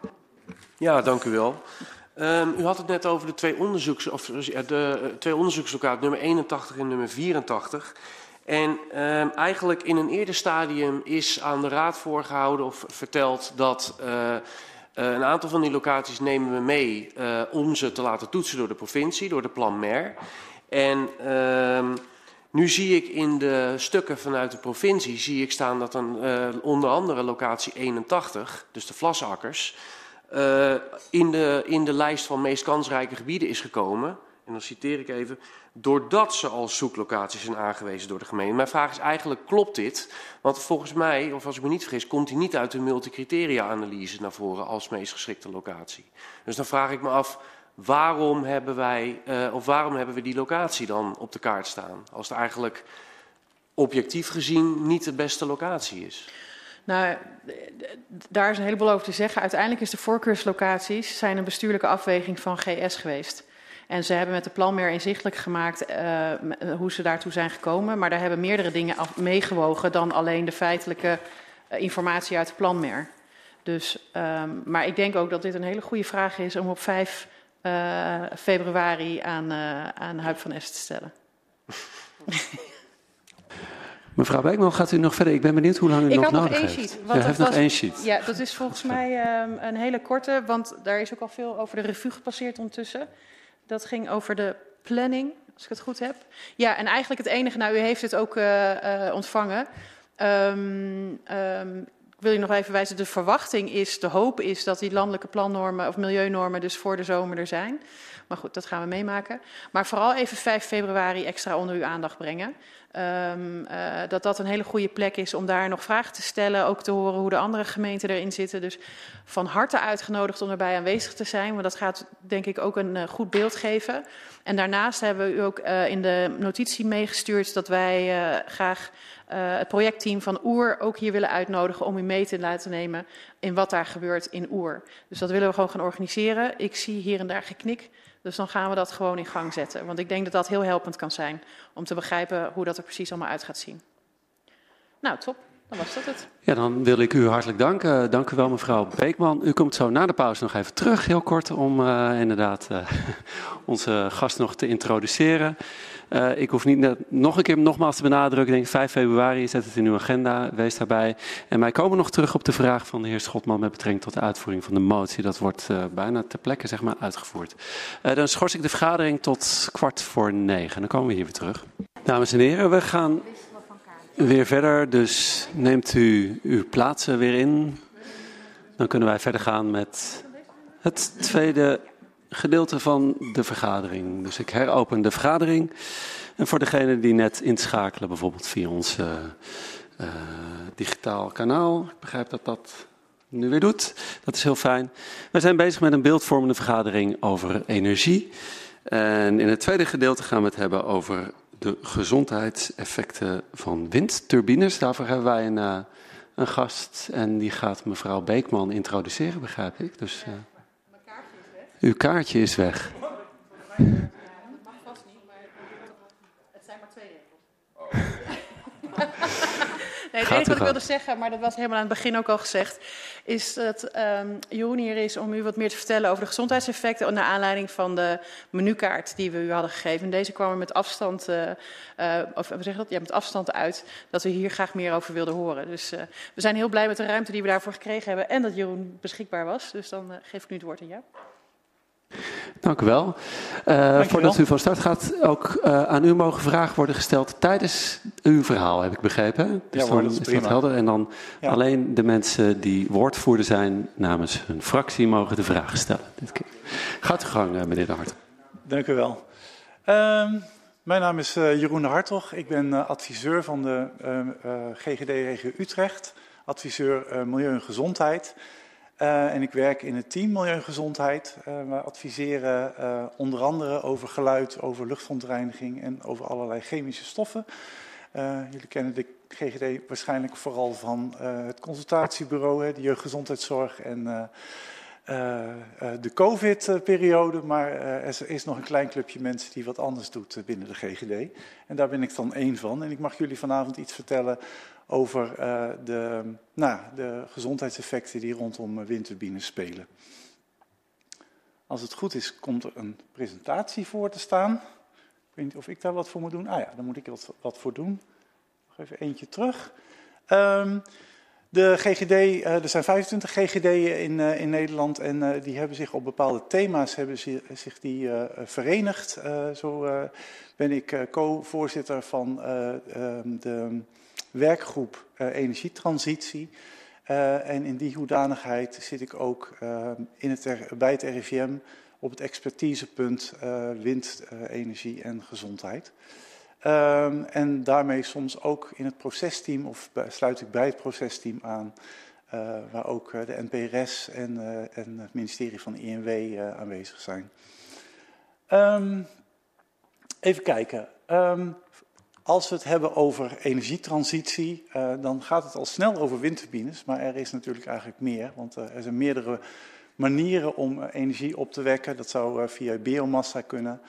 Ja, 0.76 1.02
dank 1.02 1.24
u 1.24 1.30
wel. 1.30 1.62
Um, 2.20 2.54
u 2.58 2.64
had 2.64 2.76
het 2.76 2.86
net 2.86 3.06
over 3.06 3.26
de 3.26 3.34
twee, 3.34 3.56
onderzoeks, 3.56 4.08
of, 4.08 4.24
de, 4.24 5.00
uh, 5.02 5.08
twee 5.18 5.34
nummer 6.00 6.18
81 6.18 6.78
en 6.78 6.88
nummer 6.88 7.08
84. 7.08 7.94
En 8.44 8.78
uh, 8.94 9.36
eigenlijk 9.36 9.82
in 9.82 9.96
een 9.96 10.08
eerder 10.08 10.34
stadium 10.34 11.00
is 11.04 11.40
aan 11.40 11.60
de 11.60 11.68
raad 11.68 11.98
voorgehouden 11.98 12.66
of 12.66 12.84
verteld 12.86 13.52
dat 13.56 13.98
uh, 14.00 14.06
uh, 14.28 14.38
een 14.94 15.24
aantal 15.24 15.48
van 15.48 15.60
die 15.60 15.70
locaties 15.70 16.20
nemen 16.20 16.54
we 16.54 16.60
mee 16.60 17.12
uh, 17.18 17.42
om 17.50 17.74
ze 17.74 17.92
te 17.92 18.02
laten 18.02 18.28
toetsen 18.28 18.58
door 18.58 18.68
de 18.68 18.74
provincie, 18.74 19.28
door 19.28 19.42
de 19.42 19.48
plan 19.48 19.78
MER. 19.78 20.14
En 20.68 21.08
uh, 21.24 21.84
nu 22.58 22.68
zie 22.68 22.96
ik 22.96 23.08
in 23.08 23.38
de 23.38 23.74
stukken 23.76 24.18
vanuit 24.18 24.50
de 24.50 24.56
provincie 24.56 25.18
zie 25.18 25.42
ik 25.42 25.52
staan 25.52 25.78
dat 25.78 25.94
een, 25.94 26.16
onder 26.62 26.90
andere 26.90 27.22
locatie 27.22 27.72
81, 27.74 28.66
dus 28.72 28.86
de 28.86 28.94
Vlasakkers, 28.94 29.76
in, 31.10 31.30
de, 31.30 31.62
in 31.66 31.84
de 31.84 31.92
lijst 31.92 32.26
van 32.26 32.40
meest 32.40 32.64
kansrijke 32.64 33.16
gebieden 33.16 33.48
is 33.48 33.60
gekomen. 33.60 34.18
En 34.44 34.52
dan 34.52 34.60
citeer 34.60 34.98
ik 34.98 35.08
even 35.08 35.38
doordat 35.72 36.34
ze 36.34 36.48
als 36.48 36.76
zoeklocaties 36.76 37.44
zijn 37.44 37.56
aangewezen 37.56 38.08
door 38.08 38.18
de 38.18 38.24
gemeente. 38.24 38.54
Mijn 38.54 38.68
vraag 38.68 38.90
is 38.90 38.98
eigenlijk, 38.98 39.46
klopt 39.46 39.74
dit? 39.74 40.14
Want 40.40 40.58
volgens 40.58 40.92
mij, 40.92 41.32
of 41.32 41.46
als 41.46 41.56
ik 41.56 41.62
me 41.62 41.68
niet 41.68 41.82
vergis, 41.82 42.06
komt 42.06 42.28
hij 42.28 42.38
niet 42.38 42.56
uit 42.56 42.70
de 42.70 42.80
multicriteria-analyse 42.80 44.20
naar 44.20 44.32
voren 44.32 44.66
als 44.66 44.88
meest 44.88 45.12
geschikte 45.12 45.50
locatie. 45.50 46.04
Dus 46.44 46.56
dan 46.56 46.64
vraag 46.64 46.90
ik 46.90 47.02
me 47.02 47.08
af, 47.08 47.38
waarom 47.84 48.44
hebben 48.44 48.76
wij, 48.76 49.20
uh, 49.28 49.54
of 49.54 49.66
waarom 49.66 49.96
hebben 49.96 50.14
we 50.14 50.22
die 50.22 50.34
locatie 50.34 50.86
dan 50.86 51.16
op 51.18 51.32
de 51.32 51.38
kaart 51.38 51.66
staan? 51.66 52.06
Als 52.12 52.28
het 52.28 52.38
eigenlijk 52.38 52.84
objectief 53.74 54.28
gezien 54.28 54.86
niet 54.86 55.04
de 55.04 55.12
beste 55.12 55.46
locatie 55.46 56.06
is. 56.06 56.28
Nou, 56.84 57.16
daar 58.28 58.50
is 58.50 58.58
een 58.58 58.64
heleboel 58.64 58.90
over 58.90 59.04
te 59.04 59.12
zeggen. 59.12 59.40
Uiteindelijk 59.40 59.80
is 59.80 59.90
de 59.90 59.96
voorkeurslocaties 59.96 61.18
zijn 61.18 61.36
een 61.36 61.44
bestuurlijke 61.44 61.86
afweging 61.86 62.40
van 62.40 62.58
GS 62.58 62.96
geweest. 62.96 63.44
En 63.86 64.04
ze 64.04 64.12
hebben 64.12 64.34
met 64.34 64.44
de 64.44 64.50
plan 64.50 64.74
meer 64.74 64.90
inzichtelijk 64.90 65.36
gemaakt 65.36 65.90
uh, 65.90 66.32
hoe 66.76 66.92
ze 66.92 67.02
daartoe 67.02 67.32
zijn 67.32 67.50
gekomen. 67.50 67.98
Maar 67.98 68.10
daar 68.10 68.20
hebben 68.20 68.40
meerdere 68.40 68.70
dingen 68.70 68.96
meegewogen 69.16 69.92
dan 69.92 70.12
alleen 70.12 70.44
de 70.44 70.52
feitelijke 70.52 71.18
uh, 71.72 71.80
informatie 71.80 72.36
uit 72.36 72.46
de 72.46 72.54
planmer. 72.54 73.08
Dus, 73.62 74.10
um, 74.16 74.62
maar 74.64 74.86
ik 74.86 74.96
denk 74.96 75.16
ook 75.16 75.30
dat 75.30 75.42
dit 75.42 75.54
een 75.54 75.62
hele 75.62 75.80
goede 75.80 76.04
vraag 76.04 76.38
is 76.38 76.56
om 76.56 76.68
op 76.68 76.78
5 76.78 77.28
uh, 77.30 77.37
februari 78.36 79.20
aan, 79.20 79.52
aan 79.94 80.18
Huip 80.18 80.38
van 80.38 80.52
Es 80.52 80.70
te 80.70 80.78
stellen. 80.78 81.12
Mevrouw 84.18 84.42
Beekman, 84.42 84.72
gaat 84.72 84.92
u 84.92 84.98
nog 84.98 85.14
verder? 85.14 85.34
Ik 85.34 85.40
ben 85.40 85.54
benieuwd 85.54 85.76
hoe 85.76 85.90
lang 85.90 86.02
u 86.02 86.12
ik 86.12 86.20
nog 86.20 86.30
nodig 86.30 86.60
heeft. 86.60 86.94
Ik 86.94 87.00
had 87.06 87.08
nog 87.08 87.14
één 87.14 87.14
sheet. 87.14 87.16
U 87.16 87.26
heeft 87.26 87.38
nog 87.38 87.50
één 87.50 87.70
sheet. 87.70 88.04
Ja, 88.04 88.20
dat 88.26 88.38
is 88.38 88.54
volgens 88.54 88.82
mij 88.82 89.40
um, 89.42 89.58
een 89.60 89.76
hele 89.76 90.02
korte, 90.02 90.42
want 90.46 90.74
daar 90.82 91.00
is 91.00 91.12
ook 91.14 91.20
al 91.20 91.28
veel 91.28 91.58
over 91.58 91.76
de 91.76 91.82
revue 91.82 92.10
gepasseerd 92.10 92.58
ondertussen. 92.58 93.08
Dat 93.66 93.84
ging 93.84 94.10
over 94.10 94.34
de 94.34 94.54
planning, 94.82 95.32
als 95.54 95.62
ik 95.62 95.68
het 95.68 95.80
goed 95.80 95.98
heb. 95.98 96.14
Ja, 96.56 96.76
en 96.76 96.86
eigenlijk 96.86 97.20
het 97.24 97.32
enige, 97.32 97.58
nou 97.58 97.74
u 97.74 97.78
heeft 97.78 98.02
het 98.02 98.14
ook 98.14 98.36
uh, 98.36 98.70
uh, 98.70 99.14
ontvangen. 99.14 99.66
Um, 100.16 101.20
um, 101.32 101.86
ik 102.18 102.24
wil 102.24 102.32
je 102.32 102.38
nog 102.38 102.50
even 102.50 102.72
wijzen, 102.72 102.96
de 102.96 103.04
verwachting 103.04 103.70
is, 103.70 104.00
de 104.00 104.06
hoop 104.06 104.40
is 104.40 104.64
dat 104.64 104.78
die 104.78 104.92
landelijke 104.92 105.26
plannormen 105.26 105.88
of 105.88 105.96
milieunormen 105.96 106.60
dus 106.60 106.76
voor 106.76 106.96
de 106.96 107.02
zomer 107.02 107.38
er 107.38 107.46
zijn. 107.46 107.80
Maar 108.26 108.38
goed, 108.38 108.54
dat 108.54 108.66
gaan 108.66 108.80
we 108.80 108.86
meemaken. 108.86 109.40
Maar 109.72 109.86
vooral 109.86 110.14
even 110.14 110.36
5 110.36 110.64
februari 110.64 111.24
extra 111.24 111.56
onder 111.56 111.74
uw 111.74 111.84
aandacht 111.84 112.16
brengen. 112.16 112.54
Um, 112.96 113.66
uh, 113.70 114.00
dat 114.08 114.22
dat 114.22 114.38
een 114.38 114.46
hele 114.46 114.64
goede 114.64 114.88
plek 114.88 115.16
is 115.16 115.34
om 115.34 115.46
daar 115.46 115.68
nog 115.68 115.82
vragen 115.82 116.12
te 116.12 116.22
stellen. 116.22 116.66
Ook 116.66 116.82
te 116.82 116.90
horen 116.90 117.20
hoe 117.20 117.30
de 117.30 117.36
andere 117.36 117.64
gemeenten 117.64 118.10
erin 118.10 118.32
zitten. 118.32 118.60
Dus 118.60 118.78
van 119.24 119.46
harte 119.46 119.80
uitgenodigd 119.80 120.42
om 120.42 120.50
erbij 120.50 120.76
aanwezig 120.76 121.14
te 121.14 121.24
zijn. 121.24 121.50
Want 121.50 121.62
dat 121.62 121.76
gaat 121.76 122.04
denk 122.20 122.46
ik 122.46 122.58
ook 122.58 122.76
een 122.76 122.94
uh, 122.94 123.02
goed 123.02 123.30
beeld 123.30 123.56
geven. 123.56 124.04
En 124.42 124.56
daarnaast 124.56 125.00
hebben 125.00 125.26
we 125.26 125.34
u 125.34 125.42
ook 125.42 125.58
uh, 125.58 125.88
in 125.88 126.02
de 126.02 126.36
notitie 126.38 126.86
meegestuurd 126.86 127.54
dat 127.54 127.68
wij 127.68 128.42
graag 128.46 128.90
het 129.36 129.68
projectteam 129.68 130.22
van 130.22 130.40
Oer 130.44 130.80
ook 130.80 130.98
hier 130.98 131.12
willen 131.12 131.30
uitnodigen 131.30 131.86
om 131.86 131.98
u 131.98 132.02
mee 132.02 132.26
te 132.26 132.38
laten 132.38 132.70
nemen 132.70 133.06
in 133.38 133.54
wat 133.54 133.70
daar 133.70 133.86
gebeurt 133.86 134.26
in 134.26 134.48
Oer. 134.50 134.82
Dus 135.08 135.18
dat 135.18 135.30
willen 135.30 135.48
we 135.48 135.54
gewoon 135.54 135.70
gaan 135.70 135.80
organiseren. 135.80 136.54
Ik 136.56 136.76
zie 136.76 137.00
hier 137.00 137.20
en 137.20 137.26
daar 137.26 137.42
geknik. 137.42 137.90
Dus 138.22 138.36
dan 138.36 138.48
gaan 138.48 138.68
we 138.68 138.74
dat 138.74 138.92
gewoon 138.92 139.18
in 139.18 139.26
gang 139.26 139.52
zetten. 139.52 139.86
Want 139.86 139.98
ik 139.98 140.08
denk 140.08 140.24
dat 140.24 140.32
dat 140.32 140.48
heel 140.48 140.64
helpend 140.64 140.96
kan 140.96 141.10
zijn 141.10 141.42
om 141.72 141.84
te 141.84 141.94
begrijpen 141.94 142.50
hoe 142.54 142.64
dat 142.64 142.76
er 142.76 142.82
precies 142.82 143.10
allemaal 143.10 143.28
uit 143.28 143.44
gaat 143.44 143.58
zien. 143.58 143.80
Nou, 145.00 145.18
top. 145.18 145.36
Dan 145.68 145.78
was 145.78 145.94
dat 145.94 146.04
het. 146.04 146.28
Ja, 146.40 146.54
dan 146.54 146.84
wil 146.84 146.98
ik 146.98 147.14
u 147.14 147.28
hartelijk 147.28 147.58
danken. 147.58 148.10
Dank 148.10 148.30
u 148.30 148.36
wel, 148.36 148.48
mevrouw 148.48 148.88
Beekman. 148.96 149.40
U 149.44 149.52
komt 149.52 149.74
zo 149.74 149.90
na 149.90 150.06
de 150.06 150.12
pauze 150.12 150.42
nog 150.42 150.54
even 150.54 150.74
terug, 150.74 151.06
heel 151.06 151.20
kort, 151.20 151.50
om 151.50 151.80
uh, 151.80 152.20
inderdaad 152.20 152.68
uh, 152.72 152.78
onze 153.64 154.06
gast 154.10 154.38
nog 154.38 154.54
te 154.54 154.68
introduceren. 154.68 155.56
Uh, 156.10 156.40
ik 156.40 156.50
hoef 156.50 156.64
niet 156.64 156.96
nog 157.08 157.36
een 157.36 157.42
keer 157.42 157.58
nogmaals 157.58 157.96
te 157.96 158.02
benadrukken. 158.02 158.54
Ik 158.54 158.60
denk 158.60 158.66
5 158.66 158.90
februari, 158.90 159.48
zet 159.48 159.64
het 159.64 159.76
in 159.76 159.86
uw 159.86 159.94
agenda, 159.94 160.50
wees 160.54 160.78
daarbij. 160.78 161.16
En 161.48 161.60
wij 161.60 161.72
komen 161.72 161.96
nog 161.96 162.10
terug 162.10 162.34
op 162.34 162.44
de 162.44 162.52
vraag 162.52 162.86
van 162.86 163.02
de 163.02 163.08
heer 163.08 163.20
Schotman 163.20 163.60
met 163.60 163.70
betrekking 163.70 164.02
tot 164.02 164.14
de 164.14 164.20
uitvoering 164.20 164.64
van 164.64 164.74
de 164.74 164.80
motie. 164.80 165.22
Dat 165.22 165.38
wordt 165.38 165.68
uh, 165.70 165.84
bijna 165.94 166.24
ter 166.28 166.38
plekke 166.38 166.68
zeg 166.68 166.82
maar, 166.82 166.94
uitgevoerd. 167.00 167.54
Uh, 168.02 168.14
dan 168.14 168.28
schors 168.28 168.54
ik 168.54 168.62
de 168.62 168.68
vergadering 168.68 169.22
tot 169.22 169.68
kwart 169.72 170.02
voor 170.02 170.32
negen. 170.32 170.80
Dan 170.80 170.88
komen 170.88 171.08
we 171.08 171.14
hier 171.14 171.24
weer 171.24 171.32
terug. 171.32 171.64
Dames 172.02 172.32
en 172.32 172.38
heren, 172.38 172.70
we 172.70 172.80
gaan 172.80 173.20
weer 174.14 174.46
verder. 174.46 174.90
Dus 174.90 175.48
neemt 175.52 175.94
u 175.94 176.40
uw 176.42 176.68
plaatsen 176.68 177.18
weer 177.18 177.34
in. 177.34 177.78
Dan 178.76 178.86
kunnen 178.86 179.08
wij 179.08 179.18
verder 179.18 179.40
gaan 179.40 179.70
met 179.70 180.24
het 180.80 181.12
tweede 181.20 181.80
gedeelte 182.30 182.80
van 182.80 183.16
de 183.32 183.44
vergadering. 183.44 184.24
Dus 184.24 184.38
ik 184.38 184.50
heropen 184.50 185.02
de 185.02 185.10
vergadering. 185.10 185.72
En 186.36 186.46
voor 186.46 186.58
degenen 186.58 187.00
die 187.00 187.14
net 187.14 187.40
inschakelen, 187.40 188.08
bijvoorbeeld 188.08 188.46
via 188.46 188.68
ons 188.68 188.98
uh, 188.98 189.06
uh, 190.00 190.06
digitaal 190.74 191.30
kanaal. 191.30 191.82
Ik 191.82 192.00
begrijp 192.00 192.30
dat 192.30 192.44
dat 192.44 192.86
nu 193.28 193.48
weer 193.48 193.60
doet. 193.60 193.94
Dat 194.24 194.34
is 194.34 194.42
heel 194.42 194.54
fijn. 194.54 194.90
We 195.30 195.40
zijn 195.40 195.56
bezig 195.56 195.80
met 195.80 195.92
een 195.92 196.02
beeldvormende 196.02 196.54
vergadering 196.54 197.16
over 197.20 197.62
energie. 197.66 198.30
En 198.82 199.40
in 199.40 199.48
het 199.48 199.60
tweede 199.60 199.86
gedeelte 199.86 200.22
gaan 200.22 200.40
we 200.40 200.48
het 200.48 200.56
hebben 200.56 200.84
over 200.84 201.32
de 201.58 201.76
gezondheidseffecten 201.82 203.42
van 203.54 203.90
windturbines. 203.90 204.78
Daarvoor 204.78 205.06
hebben 205.06 205.24
wij 205.24 205.46
een, 205.46 205.56
uh, 205.56 205.78
een 206.34 206.46
gast 206.46 207.08
en 207.12 207.38
die 207.38 207.50
gaat 207.50 207.84
mevrouw 207.84 208.20
Beekman 208.20 208.70
introduceren, 208.70 209.40
begrijp 209.40 209.78
ik. 209.78 209.98
Dus, 209.98 210.24
uw 211.80 211.94
kaartje 211.94 212.40
is 212.40 212.56
weg. 212.56 212.90
Ja, 213.76 213.84
dat 213.86 214.64
mag 214.64 214.74
vast 214.84 215.02
niet, 215.06 215.24
maar 215.26 215.36
het 216.52 216.64
zijn 216.64 216.78
maar 216.80 216.90
twee 216.90 217.20
Nee, 220.12 220.22
het 220.22 220.30
enige 220.30 220.48
wat 220.48 220.58
ik 220.58 220.64
wilde 220.64 220.80
zeggen, 220.80 221.18
maar 221.18 221.30
dat 221.30 221.40
was 221.40 221.54
helemaal 221.54 221.76
aan 221.76 221.88
het 221.88 221.94
begin 221.94 222.16
ook 222.16 222.28
al 222.28 222.38
gezegd, 222.38 222.78
is 223.24 223.54
dat 223.54 223.96
um, 223.96 224.38
Jeroen 224.48 224.78
hier 224.78 224.96
is 224.96 225.16
om 225.16 225.32
u 225.32 225.42
wat 225.42 225.56
meer 225.56 225.68
te 225.68 225.76
vertellen 225.76 226.10
over 226.10 226.22
de 226.22 226.28
gezondheidseffecten 226.28 227.14
naar 227.14 227.24
aanleiding 227.24 227.70
van 227.70 227.94
de 227.94 228.18
menukaart 228.50 229.16
die 229.16 229.30
we 229.30 229.38
u 229.38 229.52
hadden 229.52 229.70
gegeven. 229.70 230.10
Deze 230.10 230.32
kwam 230.32 230.50
er 230.50 230.56
met 230.56 230.74
afstand, 230.74 231.28
uh, 231.28 231.50
uh, 231.96 232.22
of 232.34 232.48
we 232.48 232.62
zeggen 232.62 232.82
dat? 232.82 232.90
Ja, 232.90 232.98
met 232.98 233.12
afstand 233.12 233.52
uit, 233.52 233.84
dat 234.10 234.22
we 234.22 234.28
hier 234.28 234.50
graag 234.50 234.74
meer 234.74 234.92
over 234.92 235.14
wilden 235.14 235.34
horen. 235.34 235.68
Dus 235.68 235.92
uh, 235.92 236.00
we 236.34 236.40
zijn 236.40 236.56
heel 236.56 236.68
blij 236.68 236.86
met 236.86 236.96
de 236.96 237.06
ruimte 237.06 237.32
die 237.32 237.42
we 237.42 237.48
daarvoor 237.48 237.72
gekregen 237.72 238.08
hebben 238.08 238.28
en 238.28 238.42
dat 238.42 238.56
Jeroen 238.56 238.98
beschikbaar 239.00 239.44
was. 239.44 239.70
Dus 239.72 239.88
dan 239.88 240.12
geef 240.22 240.42
ik 240.42 240.50
nu 240.50 240.56
het 240.56 240.64
woord 240.64 240.80
aan 240.80 240.86
jou. 240.86 241.02
Dank 242.60 242.80
u 242.80 242.86
wel. 242.86 243.16
Uh, 243.66 244.00
voordat 244.00 244.38
u 244.38 244.46
van 244.46 244.58
start 244.58 244.78
gaat, 244.78 245.14
ook 245.22 245.60
uh, 245.64 245.82
aan 245.82 246.04
u 246.04 246.14
mogen 246.14 246.42
vragen 246.42 246.76
worden 246.76 246.94
gesteld 246.94 247.36
tijdens 247.38 248.00
uw 248.22 248.44
verhaal, 248.44 248.80
heb 248.80 248.92
ik 248.92 249.00
begrepen. 249.00 249.62
Dus 249.70 249.82
ja, 249.82 249.88
hoor, 249.88 250.02
dat 250.02 250.12
is, 250.12 250.18
is 250.18 250.40
dat 250.40 250.48
helder. 250.48 250.74
En 250.74 250.84
dan 250.84 251.10
ja. 251.40 251.50
alleen 251.50 251.94
de 251.94 252.02
mensen 252.02 252.60
die 252.60 252.86
woordvoerder 252.90 253.44
zijn 253.44 253.88
namens 253.94 254.46
hun 254.46 254.62
fractie 254.62 255.08
mogen 255.08 255.36
de 255.36 255.42
vragen 255.42 255.78
stellen. 255.78 256.04
Dit 256.14 256.32
keer. 256.32 256.46
Gaat 257.00 257.22
uw 257.24 257.30
gang, 257.30 257.54
uh, 257.54 257.62
meneer 257.62 257.86
De 257.86 257.92
Hart. 257.92 258.14
Dank 258.62 258.86
u 258.86 258.94
wel. 258.94 259.26
Uh, 259.86 260.32
mijn 260.82 261.00
naam 261.00 261.18
is 261.18 261.34
Jeroen 261.34 261.82
de 261.82 261.88
Hartog. 261.88 262.32
Ik 262.32 262.48
ben 262.48 262.88
adviseur 262.88 263.44
van 263.44 263.62
de 263.62 263.86
GGD-regio 264.74 265.50
Utrecht, 265.58 266.14
adviseur 266.44 267.26
Milieu 267.26 267.52
en 267.52 267.60
Gezondheid. 267.60 268.34
Uh, 269.02 269.34
en 269.34 269.42
ik 269.42 269.52
werk 269.52 269.82
in 269.82 269.94
het 269.94 270.10
team 270.10 270.32
Milieugezondheid. 270.32 271.36
Uh, 271.48 271.68
we 271.68 271.80
adviseren 271.80 272.74
uh, 272.80 273.04
onder 273.16 273.42
andere 273.42 273.82
over 273.82 274.08
geluid, 274.08 274.60
over 274.60 274.86
luchtverontreiniging 274.86 275.82
en 275.82 276.02
over 276.02 276.26
allerlei 276.26 276.60
chemische 276.60 277.04
stoffen. 277.04 277.44
jullie 278.50 278.66
kennen 278.68 278.94
de 278.94 279.06
GGD 279.28 279.88
waarschijnlijk 279.88 280.36
vooral 280.36 280.72
van 280.72 281.14
het 281.18 281.60
consultatiebureau, 281.60 282.64
hè, 282.64 282.72
de 282.72 282.80
jeugdgezondheidszorg 282.80 283.80
en 283.82 284.30
de 286.00 286.12
COVID-periode. 286.14 287.42
Maar 287.42 287.70
er 287.70 288.28
is 288.28 288.44
nog 288.44 288.56
een 288.56 288.62
klein 288.62 288.88
clubje 288.88 289.20
mensen 289.20 289.52
die 289.52 289.64
wat 289.64 289.78
anders 289.78 290.10
doet 290.10 290.42
binnen 290.46 290.68
de 290.68 290.74
GGD. 290.74 291.38
En 291.66 291.76
daar 291.76 291.88
ben 291.88 292.02
ik 292.02 292.14
dan 292.14 292.34
één 292.34 292.56
van. 292.56 292.82
En 292.82 292.90
ik 292.90 292.98
mag 292.98 293.18
jullie 293.18 293.38
vanavond 293.38 293.76
iets 293.76 293.92
vertellen 293.92 294.38
over 294.90 295.38
uh, 295.38 295.70
de, 295.84 296.22
nou, 296.54 296.80
de 296.94 297.24
gezondheidseffecten 297.30 298.20
die 298.20 298.34
rondom 298.34 298.84
windturbines 298.84 299.44
spelen. 299.44 299.86
Als 301.66 301.80
het 301.80 301.92
goed 301.92 302.14
is, 302.14 302.38
komt 302.40 302.64
er 302.64 302.72
een 302.74 302.98
presentatie 303.12 303.86
voor 303.86 304.10
te 304.10 304.18
staan. 304.18 304.52
Ik 304.94 305.34
weet 305.34 305.44
niet 305.44 305.56
of 305.56 305.68
ik 305.68 305.80
daar 305.80 305.92
wat 305.92 306.08
voor 306.08 306.20
moet 306.20 306.30
doen. 306.30 306.46
Ah 306.46 306.58
ja, 306.58 306.72
daar 306.76 306.84
moet 306.84 306.96
ik 306.96 307.06
wat, 307.06 307.34
wat 307.40 307.58
voor 307.58 307.72
doen. 307.72 308.00
Nog 308.68 308.78
even 308.78 308.98
eentje 308.98 309.28
terug. 309.28 309.72
Um, 310.28 310.82
de 311.48 311.76
GGD, 311.76 312.10
uh, 312.10 312.46
er 312.46 312.68
zijn 312.68 312.84
25 312.84 313.32
GGD'en 313.32 313.98
in, 313.98 314.20
in 314.20 314.50
Nederland 314.50 314.98
en 314.98 315.40
die 315.40 315.58
hebben 315.58 315.76
zich 315.76 315.92
op 315.92 316.04
bepaalde 316.04 316.46
thema's 316.46 316.94
hebben 316.94 317.18
zich 317.52 317.80
die, 317.80 318.10
verenigd. 318.44 319.18
zo 319.54 319.80
ben 320.56 320.70
ik 320.70 321.08
co-voorzitter 321.10 322.02
van 322.02 322.42
ehm, 322.42 323.38
de 323.38 323.80
werkgroep 324.30 325.04
uh, 325.16 325.34
energietransitie. 325.34 326.48
Uh, 327.10 327.48
en 327.48 327.64
in 327.64 327.76
die 327.76 327.94
hoedanigheid 327.94 328.74
zit 328.80 329.00
ik 329.00 329.20
ook 329.20 329.56
uh, 329.62 329.90
in 330.16 330.30
het 330.30 330.68
bij 330.78 330.90
het 330.90 331.02
RIVM 331.02 331.50
op 331.98 332.10
het 332.10 332.20
expertisepunt 332.20 333.32
windenergie 333.80 335.02
en 335.02 335.22
gezondheid. 335.22 335.92
Ehm, 336.58 337.22
en 337.22 337.64
daarmee 337.64 338.02
soms 338.02 338.40
ook 338.42 338.70
in 338.74 338.84
het 338.84 338.98
procesteam, 338.98 339.66
of 339.66 339.90
sluit 340.08 340.40
ik 340.40 340.50
bij 340.50 340.66
het 340.66 340.76
procesteam 340.76 341.38
aan, 341.42 341.74
waar 342.70 342.86
ook 342.86 343.10
de 343.10 343.46
NPRS 343.50 344.08
en, 344.08 344.38
en, 344.72 344.98
het 344.98 345.14
ministerie 345.14 345.60
van 345.60 345.76
INW 345.76 346.38
aanwezig 346.40 347.00
zijn. 347.00 347.30
Um, 348.52 349.06
even 350.20 350.42
kijken. 350.42 350.88
Um, 351.10 351.56
als 352.28 352.48
we 352.48 352.54
het 352.54 352.64
hebben 352.64 352.96
over 352.96 353.38
energietransitie, 353.42 354.64
uh, 354.76 354.92
dan 355.00 355.22
gaat 355.22 355.44
het 355.44 355.54
al 355.54 355.66
snel 355.66 355.96
over 355.96 356.20
windturbines. 356.20 356.84
Maar 356.84 357.00
er 357.00 357.16
is 357.16 357.32
natuurlijk 357.32 357.66
eigenlijk 357.66 358.00
meer, 358.00 358.32
want 358.34 358.56
uh, 358.56 358.74
er 358.74 358.82
zijn 358.82 358.96
meerdere 358.96 359.40
manieren 359.96 360.56
om 360.56 360.78
uh, 360.78 360.84
energie 360.92 361.36
op 361.36 361.52
te 361.52 361.62
wekken. 361.62 361.96
Dat 361.96 362.08
zou 362.08 362.48
via 362.48 362.78
biomassa 362.78 363.40
kunnen, 363.40 363.80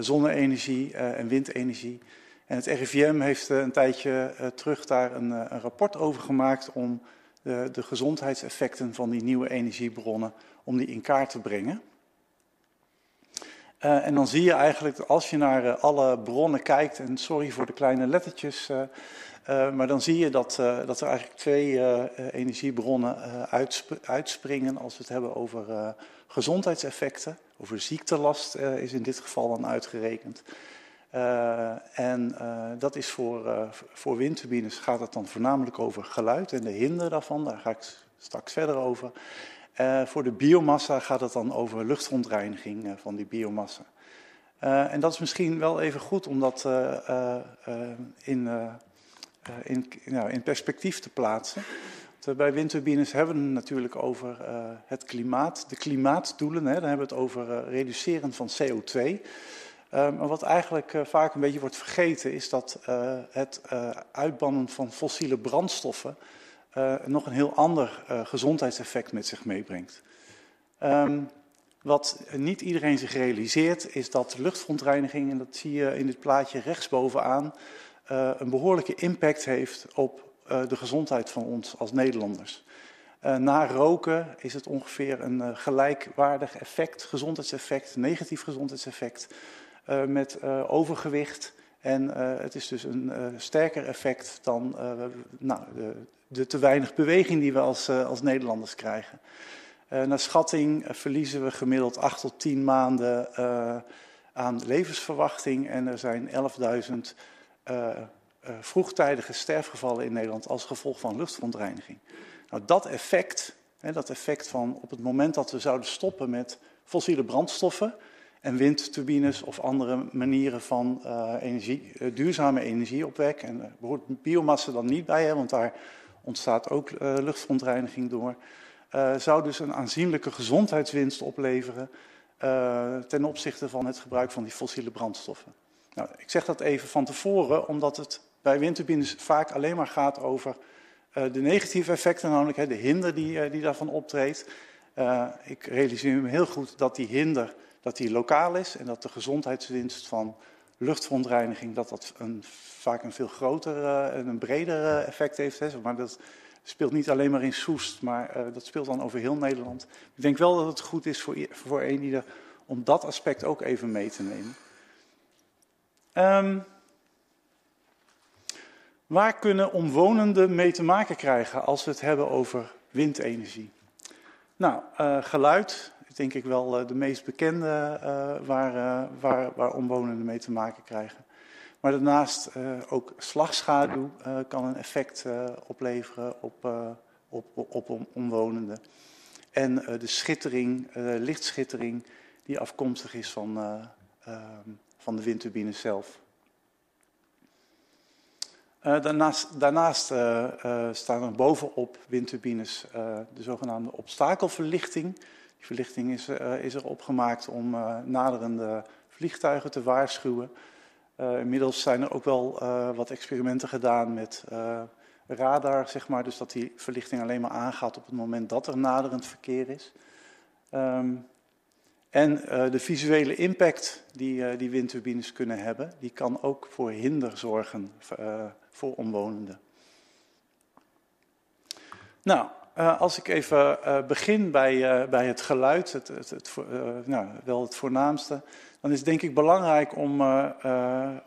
zonne-energie 0.00 0.94
en 0.94 1.28
windenergie. 1.28 1.98
En 2.46 2.56
het 2.56 2.66
RIVM 2.66 3.20
heeft 3.20 3.48
een 3.48 3.72
tijdje 3.72 4.34
terug 4.54 4.84
daar 4.84 5.14
een, 5.14 5.30
een, 5.30 5.60
rapport 5.60 5.96
over 5.96 6.22
gemaakt 6.22 6.70
om 6.72 7.02
de, 7.42 7.68
de 7.72 7.82
gezondheidseffecten 7.82 8.94
van 8.94 9.10
die 9.10 9.22
nieuwe 9.22 9.50
energiebronnen, 9.50 10.32
om 10.64 10.76
die 10.76 10.86
in 10.86 11.00
kaart 11.00 11.30
te 11.30 11.40
brengen. 11.40 11.82
Uh, 13.84 14.06
en 14.06 14.14
dan 14.14 14.26
zie 14.26 14.42
je 14.42 14.52
eigenlijk, 14.52 14.98
als 14.98 15.30
je 15.30 15.36
naar 15.36 15.64
uh, 15.64 15.76
alle 15.82 16.18
bronnen 16.18 16.62
kijkt, 16.62 16.98
en 16.98 17.16
sorry 17.16 17.50
voor 17.50 17.66
de 17.66 17.72
kleine 17.72 18.06
lettertjes, 18.06 18.70
uh, 18.70 19.72
maar 19.72 19.86
dan 19.86 20.00
zie 20.02 20.18
je 20.18 20.30
dat, 20.30 20.54
dat 20.86 21.00
er 21.00 21.08
eigenlijk 21.08 21.38
twee 21.38 21.80
energiebronnen 22.32 23.16
uitsp 23.50 23.92
uitspringen 24.04 24.78
als 24.78 24.92
we 24.92 24.98
het 24.98 25.12
hebben 25.12 25.36
over 25.36 25.94
gezondheidseffecten. 26.26 27.38
Over 27.56 27.80
ziektelast 27.80 28.56
is 28.56 28.92
in 28.92 29.02
dit 29.02 29.18
geval 29.18 29.48
dan 29.48 29.66
uitgerekend. 29.66 30.42
en 31.92 32.36
dat 32.78 32.96
is 32.96 33.08
voor, 33.08 33.68
voor 33.92 34.16
windturbines 34.16 34.76
gaat 34.76 35.00
het 35.00 35.12
dan 35.12 35.26
voornamelijk 35.26 35.78
over 35.78 36.04
geluid 36.04 36.52
en 36.52 36.62
de 36.64 36.70
hinder 36.70 37.10
daarvan, 37.10 37.44
daar 37.44 37.58
ga 37.58 37.70
ik 37.70 37.96
straks 38.18 38.52
verder 38.52 38.76
over. 38.76 39.10
Uh, 39.80 40.02
voor 40.06 40.22
de 40.22 40.30
biomassa 40.30 40.98
gaat 40.98 41.20
het 41.20 41.32
dan 41.32 41.52
over 41.52 41.84
luchtverontreiniging 41.84 42.84
uh, 42.84 42.92
van 42.96 43.16
die 43.16 43.26
biomassa. 43.26 43.84
en 44.58 45.00
dat 45.00 45.12
is 45.12 45.18
misschien 45.18 45.58
wel 45.58 45.80
even 45.80 46.00
goed 46.00 46.26
om 46.26 46.40
dat 46.40 46.64
in, 48.22 48.48
in, 49.62 49.92
nou, 50.04 50.30
in 50.30 50.42
perspectief 50.42 51.00
te 51.00 51.08
plaatsen. 51.08 51.62
bij 52.36 52.52
windturbines 52.52 53.12
hebben 53.12 53.36
we 53.36 53.42
het 53.42 53.52
natuurlijk 53.52 53.96
over 53.96 54.36
het 54.86 55.04
klimaat, 55.04 55.64
de 55.68 55.76
klimaatdoelen. 55.76 56.66
Hè, 56.66 56.74
dan 56.74 56.88
hebben 56.88 57.08
we 57.08 57.14
het 57.14 57.22
over 57.22 57.68
reduceren 57.68 58.32
van 58.32 58.48
CO2. 58.62 59.20
maar 59.90 60.28
wat 60.28 60.42
eigenlijk 60.42 60.94
vaak 61.04 61.34
een 61.34 61.40
beetje 61.40 61.60
wordt 61.60 61.76
vergeten 61.76 62.32
is 62.32 62.48
dat 62.48 62.78
het 63.30 63.60
uitbannen 64.12 64.68
van 64.68 64.92
fossiele 64.92 65.38
brandstoffen 65.38 66.16
nog 67.04 67.26
een 67.26 67.32
heel 67.32 67.54
ander 67.54 68.04
gezondheidseffect 68.08 69.12
met 69.12 69.26
zich 69.26 69.44
meebrengt. 69.44 70.02
Um, 70.82 71.30
wat 71.82 72.24
niet 72.36 72.60
iedereen 72.60 72.98
zich 72.98 73.12
realiseert, 73.12 73.94
is 73.94 74.10
dat 74.10 74.38
luchtverontreiniging, 74.38 75.30
en 75.30 75.38
dat 75.38 75.56
zie 75.56 75.72
je 75.72 75.98
in 75.98 76.06
dit 76.06 76.20
plaatje 76.20 76.60
rechtsbovenaan, 76.60 77.54
uh, 78.12 78.30
een 78.38 78.50
behoorlijke 78.50 78.94
impact 78.94 79.44
heeft 79.44 79.86
op 79.94 80.32
de 80.68 80.76
gezondheid 80.76 81.30
van 81.30 81.42
ons 81.42 81.78
als 81.78 81.92
Nederlanders. 81.92 82.64
Na 83.20 83.66
roken 83.66 84.34
is 84.38 84.54
het 84.54 84.66
ongeveer 84.66 85.20
een 85.20 85.56
gelijkwaardig 85.56 86.56
effect, 86.56 87.02
gezondheidseffect, 87.02 87.96
negatief 87.96 88.42
gezondheidseffect, 88.42 89.28
met 90.06 90.42
overgewicht. 90.68 91.54
En 91.80 92.08
het 92.40 92.54
is 92.54 92.68
dus 92.68 92.84
een 92.84 93.12
sterker 93.36 93.86
effect 93.86 94.40
dan 94.42 94.76
nou, 95.38 95.60
de, 95.74 95.92
de, 96.34 96.46
te 96.46 96.58
weinig 96.58 96.94
beweging 96.94 97.40
die 97.40 97.52
we 97.52 97.58
als, 97.58 97.88
als 97.88 98.22
Nederlanders 98.22 98.74
krijgen. 98.74 99.20
Uh, 99.94 100.02
naar 100.02 100.18
schatting 100.18 100.84
eh, 100.84 100.94
verliezen 100.94 101.44
we 101.44 101.50
gemiddeld 101.50 101.98
8 101.98 102.20
tot 102.20 102.40
10 102.40 102.64
maanden 102.64 103.28
uh, 103.38 103.76
aan 104.32 104.60
levensverwachting 104.66 105.68
en 105.68 105.86
er 105.86 105.98
zijn 105.98 106.30
11.000 106.30 106.34
uh, 107.70 107.88
vroegtijdige 108.60 109.32
sterfgevallen 109.32 110.04
in 110.04 110.12
Nederland 110.12 110.48
als 110.48 110.64
gevolg 110.64 111.00
van 111.00 111.16
luchtverontreiniging. 111.16 111.98
Nou, 112.50 112.62
dat 112.66 112.86
effect, 112.86 113.56
hè, 113.80 113.92
dat 113.92 114.10
effect 114.10 114.48
van 114.48 114.78
op 114.82 114.90
het 114.90 115.00
moment 115.00 115.34
dat 115.34 115.50
we 115.50 115.58
zouden 115.58 115.86
stoppen 115.86 116.30
met 116.30 116.58
fossiele 116.84 117.24
brandstoffen 117.24 117.94
en 118.40 118.56
windturbines 118.56 119.42
of 119.42 119.60
andere 119.60 120.04
manieren 120.12 120.60
van 120.60 121.02
energie, 121.40 122.12
duurzame 122.14 122.60
energieopwek, 122.60 123.42
en 123.42 123.62
er 123.62 123.72
behoort 123.80 124.22
biomassa 124.22 124.72
dan 124.72 124.86
niet 124.86 125.06
bij, 125.06 125.34
want 125.34 125.50
daar 125.50 125.72
ontstaat 126.24 126.70
ook 126.70 126.90
luchtverontreiniging 127.00 128.10
door. 128.10 128.34
Uh, 128.94 129.16
zou 129.16 129.42
dus 129.42 129.58
een 129.58 129.74
aanzienlijke 129.74 130.30
gezondheidswinst 130.30 131.22
opleveren 131.22 131.90
uh, 132.44 132.98
ten 132.98 133.24
opzichte 133.24 133.68
van 133.68 133.86
het 133.86 133.98
gebruik 133.98 134.30
van 134.30 134.42
die 134.42 134.52
fossiele 134.52 134.90
brandstoffen. 134.90 135.52
Nou, 135.94 136.08
ik 136.16 136.30
zeg 136.30 136.44
dat 136.44 136.60
even 136.60 136.88
van 136.88 137.04
tevoren, 137.04 137.68
omdat 137.68 137.96
het 137.96 138.20
bij 138.42 138.58
windturbines 138.58 139.14
vaak 139.18 139.50
alleen 139.50 139.76
maar 139.76 139.86
gaat 139.86 140.20
over 140.20 140.56
de 141.12 141.40
negatieve 141.40 141.92
effecten, 141.92 142.30
namelijk 142.30 142.68
de 142.68 142.74
hinder 142.74 143.14
die, 143.14 143.50
die 143.50 143.62
daarvan 143.62 143.88
optreedt. 143.88 144.46
ik 145.44 145.66
realiseer 145.66 146.16
me 146.16 146.28
heel 146.28 146.46
goed 146.46 146.78
dat 146.78 146.96
die 146.96 147.06
hinder 147.06 147.54
dat 147.84 147.96
die 147.96 148.10
lokaal 148.10 148.54
is 148.54 148.76
en 148.76 148.86
dat 148.86 149.02
de 149.02 149.08
gezondheidswinst 149.08 150.06
van 150.06 150.36
luchtverontreiniging 150.76 151.74
dat 151.74 151.88
dat 151.88 152.12
een, 152.18 152.44
vaak 152.78 153.02
een 153.02 153.12
veel 153.12 153.28
groter 153.28 153.84
en 154.10 154.26
een 154.26 154.38
breder 154.38 154.98
effect 154.98 155.36
heeft. 155.36 155.58
Hè, 155.58 155.80
maar 155.82 155.96
dat 155.96 156.18
speelt 156.62 156.92
niet 156.92 157.10
alleen 157.10 157.30
maar 157.30 157.42
in 157.42 157.52
Soest, 157.52 158.02
maar 158.02 158.36
uh, 158.36 158.54
dat 158.54 158.66
speelt 158.66 158.86
dan 158.86 159.02
over 159.02 159.18
heel 159.18 159.34
Nederland. 159.34 159.86
Ik 160.14 160.22
denk 160.22 160.38
wel 160.38 160.56
dat 160.56 160.66
het 160.66 160.80
goed 160.80 161.06
is 161.06 161.22
voor, 161.22 161.36
voor 161.50 161.82
een 161.82 162.22
om 162.66 162.84
dat 162.84 163.04
aspect 163.04 163.44
ook 163.44 163.62
even 163.62 163.92
mee 163.92 164.10
te 164.10 164.22
nemen. 164.22 164.54
Um, 166.14 166.64
waar 169.06 169.34
kunnen 169.34 169.72
omwonenden 169.72 170.54
mee 170.54 170.72
te 170.72 170.82
maken 170.82 171.16
krijgen 171.16 171.64
als 171.64 171.84
we 171.84 171.90
het 171.90 172.00
hebben 172.00 172.30
over 172.30 172.72
windenergie? 172.90 173.70
Nou, 174.56 174.82
geluid 175.22 175.92
denk 176.16 176.34
ik 176.34 176.44
wel 176.44 176.80
uh, 176.80 176.86
de 176.86 176.94
meest 176.94 177.24
bekende 177.24 177.98
waar, 178.44 179.08
waar, 179.20 179.52
waar 179.54 179.72
omwonenden 179.72 180.24
mee 180.24 180.38
te 180.38 180.52
maken 180.52 180.84
krijgen. 180.84 181.24
Maar 181.80 181.92
daarnaast 181.92 182.50
ook 182.88 183.14
slagschaduw 183.18 184.10
kan 184.48 184.64
een 184.64 184.76
effect 184.76 185.24
opleveren 185.66 186.42
op, 186.42 186.68
op, 187.28 187.46
op 187.54 188.06
omwonenden. 188.12 188.78
En 189.50 189.74
de 189.74 190.06
schittering, 190.06 190.88
lichtschittering, 191.18 192.04
die 192.44 192.58
afkomstig 192.58 193.14
is 193.14 193.30
van, 193.30 193.58
ehm, 194.24 194.70
van 194.98 195.16
de 195.16 195.22
windturbine 195.22 195.72
zelf. 195.72 196.18
daarnaast 198.80 199.60
daarnaast 199.60 200.04
staan 200.96 201.22
er 201.22 201.32
bovenop 201.32 201.98
windturbines 202.08 202.84
de 203.34 203.42
zogenaamde 203.42 203.92
obstakelverlichting. 203.92 205.18
Verlichting 205.64 206.12
is, 206.12 206.28
is 206.60 206.74
er 206.74 206.84
opgemaakt 206.84 207.48
om 207.48 207.70
naderende 208.04 208.84
vliegtuigen 209.08 209.70
te 209.70 209.82
waarschuwen. 209.82 210.50
Uh, 211.16 211.38
inmiddels 211.38 211.82
zijn 211.82 212.02
er 212.02 212.12
ook 212.12 212.24
wel 212.24 212.58
wat 212.94 213.10
experimenten 213.10 213.68
gedaan 213.68 214.14
met 214.14 214.44
radar, 215.26 215.88
zeg 215.88 216.08
maar. 216.08 216.24
Dus 216.24 216.36
dat 216.36 216.50
die 216.50 216.72
verlichting 216.76 217.22
alleen 217.22 217.40
maar 217.40 217.50
aangaat 217.50 217.96
op 217.96 218.04
het 218.06 218.14
moment 218.14 218.48
dat 218.48 218.66
er 218.66 218.78
naderend 218.78 219.26
verkeer 219.26 219.68
is. 219.68 219.92
Um, 220.70 221.26
en 222.10 222.34
de 222.70 222.78
visuele 222.78 223.34
impact 223.34 224.04
die, 224.12 224.56
die 224.56 224.70
windturbines 224.70 225.32
kunnen 225.32 225.58
hebben, 225.58 225.92
die 225.98 226.10
kan 226.10 226.42
ook 226.42 226.66
voor 226.70 226.90
hinder 226.90 227.38
zorgen 227.38 227.92
voor 228.70 228.94
omwonenden. 228.94 229.60
Nou, 232.22 232.48
als 232.74 233.18
ik 233.18 233.28
even 233.28 233.78
begin 234.06 234.50
bij, 234.50 235.08
bij 235.08 235.26
het 235.26 235.40
geluid, 235.40 235.92
het, 235.92 236.08
het, 236.08 236.56
nou, 237.04 237.26
wel 237.44 237.62
het 237.62 237.76
voornaamste 237.76 238.42
dan 238.84 238.92
is 238.92 238.98
het 238.98 239.08
denk 239.08 239.22
ik 239.22 239.34
belangrijk 239.34 239.96
om, 239.96 240.20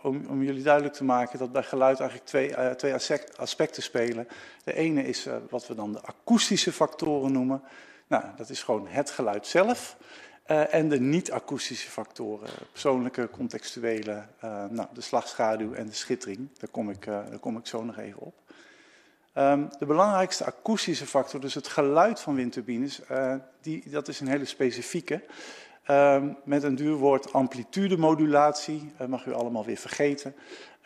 om, 0.02 0.26
om, 0.28 0.44
jullie 0.44 0.64
duidelijk 0.64 0.96
te 0.96 1.04
maken 1.04 1.40
dat 1.40 1.52
bij 1.52 1.64
geluid 1.64 2.00
eigenlijk 2.00 2.30
twee, 2.30 2.76
twee 2.76 2.94
aspecten 3.36 3.84
spelen. 3.84 4.28
De 4.64 4.74
ene 4.74 5.04
is 5.04 5.28
wat 5.50 5.68
we 5.68 5.76
dan 5.76 5.92
de 5.92 6.02
akoestische 6.02 6.72
factoren 6.72 7.32
noemen. 7.32 7.62
Nou, 8.08 8.24
dat 8.36 8.50
is 8.50 8.64
gewoon 8.64 8.88
het 8.88 9.12
geluid 9.12 9.48
zelf. 9.48 9.98
en 10.46 10.90
de 10.90 11.00
niet-akoestische 11.00 11.90
factoren, 11.90 12.50
persoonlijke, 12.72 13.30
contextuele, 13.30 14.24
nou, 14.70 14.88
de 14.94 15.02
slagschaduw 15.02 15.74
en 15.74 15.86
de 15.86 15.94
schittering. 15.94 16.50
Daar 16.60 16.70
kom 16.70 16.90
ik, 16.90 17.06
daar 17.06 17.40
kom 17.40 17.58
ik 17.58 17.68
zo 17.68 17.84
nog 17.84 17.98
even 17.98 18.22
op. 18.22 18.34
Um, 19.38 19.70
de 19.80 19.86
belangrijkste 19.86 20.46
akoestische 20.46 21.06
factor, 21.06 21.40
dus 21.40 21.54
het 21.54 21.68
geluid 21.68 22.20
van 22.20 22.36
windturbines, 22.36 23.02
die, 23.62 23.90
dat 23.90 24.08
is 24.08 24.20
een 24.20 24.28
hele 24.28 24.46
specifieke. 24.46 25.24
Uh, 25.90 26.24
met 26.44 26.64
een 26.64 26.76
duur 26.76 26.96
woord 26.96 27.34
amplitudemodulatie, 27.34 28.92
dat 28.98 29.08
mag 29.08 29.26
u 29.26 29.34
allemaal 29.34 29.66
weer 29.66 29.78
vergeten. 29.78 30.36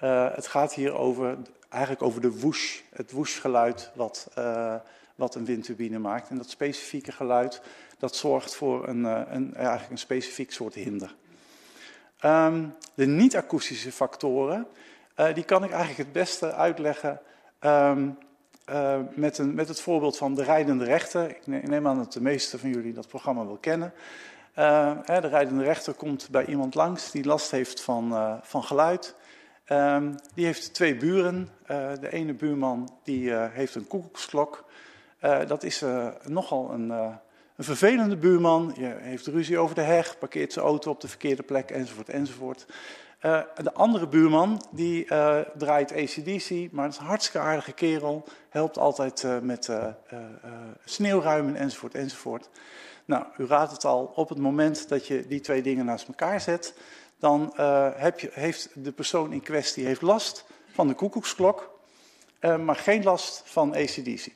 Uh, 0.04 0.36
het 0.36 0.48
gaat 0.48 0.74
hier 0.74 0.94
over, 0.94 1.38
eigenlijk 1.70 2.04
over 2.04 2.22
de 2.22 2.40
whoosh, 2.40 2.80
het 2.94 3.12
whooshgeluid 3.12 3.92
wat, 3.96 4.32
uh, 4.38 4.76
wat 5.16 5.36
een 5.36 5.46
windturbine 5.46 6.00
maakt. 6.00 6.30
En 6.30 6.38
dat 6.38 6.50
specifieke 6.50 7.12
geluid, 7.12 7.62
dat 7.98 8.16
zorgt 8.16 8.56
voor 8.56 8.88
een, 8.88 9.04
uh, 9.04 9.22
een 9.30 9.56
eigenlijk 9.56 9.92
een 9.92 9.98
specifiek 9.98 10.52
soort 10.52 10.74
hinder. 10.74 11.16
Um, 12.26 12.76
de 12.94 13.06
niet-akoestische 13.06 13.92
factoren, 13.92 14.68
die 15.34 15.44
kan 15.44 15.64
ik 15.64 15.72
eigenlijk 15.72 16.00
het 16.00 16.12
beste 16.12 16.54
uitleggen 16.54 17.22
met, 19.16 19.38
een, 19.38 19.54
met 19.54 19.68
het 19.68 19.82
voorbeeld 19.82 20.18
van 20.18 20.36
de 20.36 20.44
rijdende 20.44 20.84
rechter. 20.84 21.30
Ik 21.30 21.48
neem 21.48 21.88
aan 21.88 21.98
dat 21.98 22.14
de 22.14 22.22
meesten 22.22 22.60
van 22.60 22.70
jullie 22.70 22.94
dat 22.94 23.08
programma 23.08 23.46
wel 23.46 23.58
kennen. 23.58 23.94
Uh, 24.58 24.98
de 25.06 25.28
rijdende 25.28 25.64
rechter 25.64 25.94
komt 25.94 26.30
bij 26.32 26.46
iemand 26.46 26.76
langs 26.76 27.12
die 27.12 27.26
last 27.26 27.52
heeft 27.52 27.82
van, 27.82 28.12
uh, 28.12 28.34
van 28.42 28.64
geluid. 28.64 29.16
Uh, 29.68 29.98
die 30.34 30.46
heeft 30.46 30.74
twee 30.74 30.96
buren. 30.96 31.50
De 32.00 32.12
ene 32.12 32.34
buurman 32.34 32.90
die, 33.04 33.34
heeft 33.34 33.76
een 33.76 33.88
koekoeksklok. 33.88 34.66
dat 35.48 35.64
is 35.64 35.84
nogal 36.26 36.72
een, 36.72 36.90
een, 36.90 37.20
vervelende 37.58 38.18
buurman. 38.18 38.74
Je 38.76 38.96
heeft 39.00 39.28
ruzie 39.28 39.58
over 39.58 39.76
de 39.76 39.82
heg, 39.82 40.18
parkeert 40.18 40.54
zijn 40.54 40.66
auto 40.66 40.92
op 40.92 41.02
de 41.02 41.08
verkeerde 41.08 41.44
plek, 41.44 41.72
enzovoort, 41.72 42.10
enzovoort. 42.10 42.66
De 43.56 43.74
andere 43.74 44.08
buurman 44.08 44.66
die 44.72 45.06
draait 45.58 45.92
ACDC, 45.92 46.72
maar 46.72 46.84
dat 46.86 46.94
is 46.94 47.00
een 47.00 47.06
hartstikke 47.06 47.40
aardige 47.40 47.72
kerel. 47.72 48.24
Helpt 48.50 48.78
altijd 48.78 49.26
met 49.42 49.70
sneeuwruimen, 50.86 51.56
enzovoort, 51.56 51.96
enzovoort. 51.96 52.50
Nou, 53.06 53.26
u 53.38 53.46
raadt 53.46 53.72
het 53.72 53.86
al, 53.86 54.12
op 54.16 54.30
het 54.30 54.38
moment 54.38 54.90
dat 54.90 55.08
je 55.08 55.28
die 55.28 55.40
twee 55.40 55.62
dingen 55.62 55.86
naast 55.86 56.08
elkaar 56.08 56.42
zet, 56.42 56.74
dan 57.20 57.54
heb 57.96 58.20
je, 58.20 58.30
heeft 58.34 58.70
de 58.74 58.92
persoon 58.92 59.34
in 59.34 59.42
kwestie 59.42 59.86
heeft 59.86 60.02
last 60.02 60.46
van 60.72 60.88
de 60.88 60.94
koekoeksklok, 60.94 61.80
maar 62.40 62.76
geen 62.76 63.04
last 63.04 63.42
van 63.46 63.76
ACDC. 63.76 64.28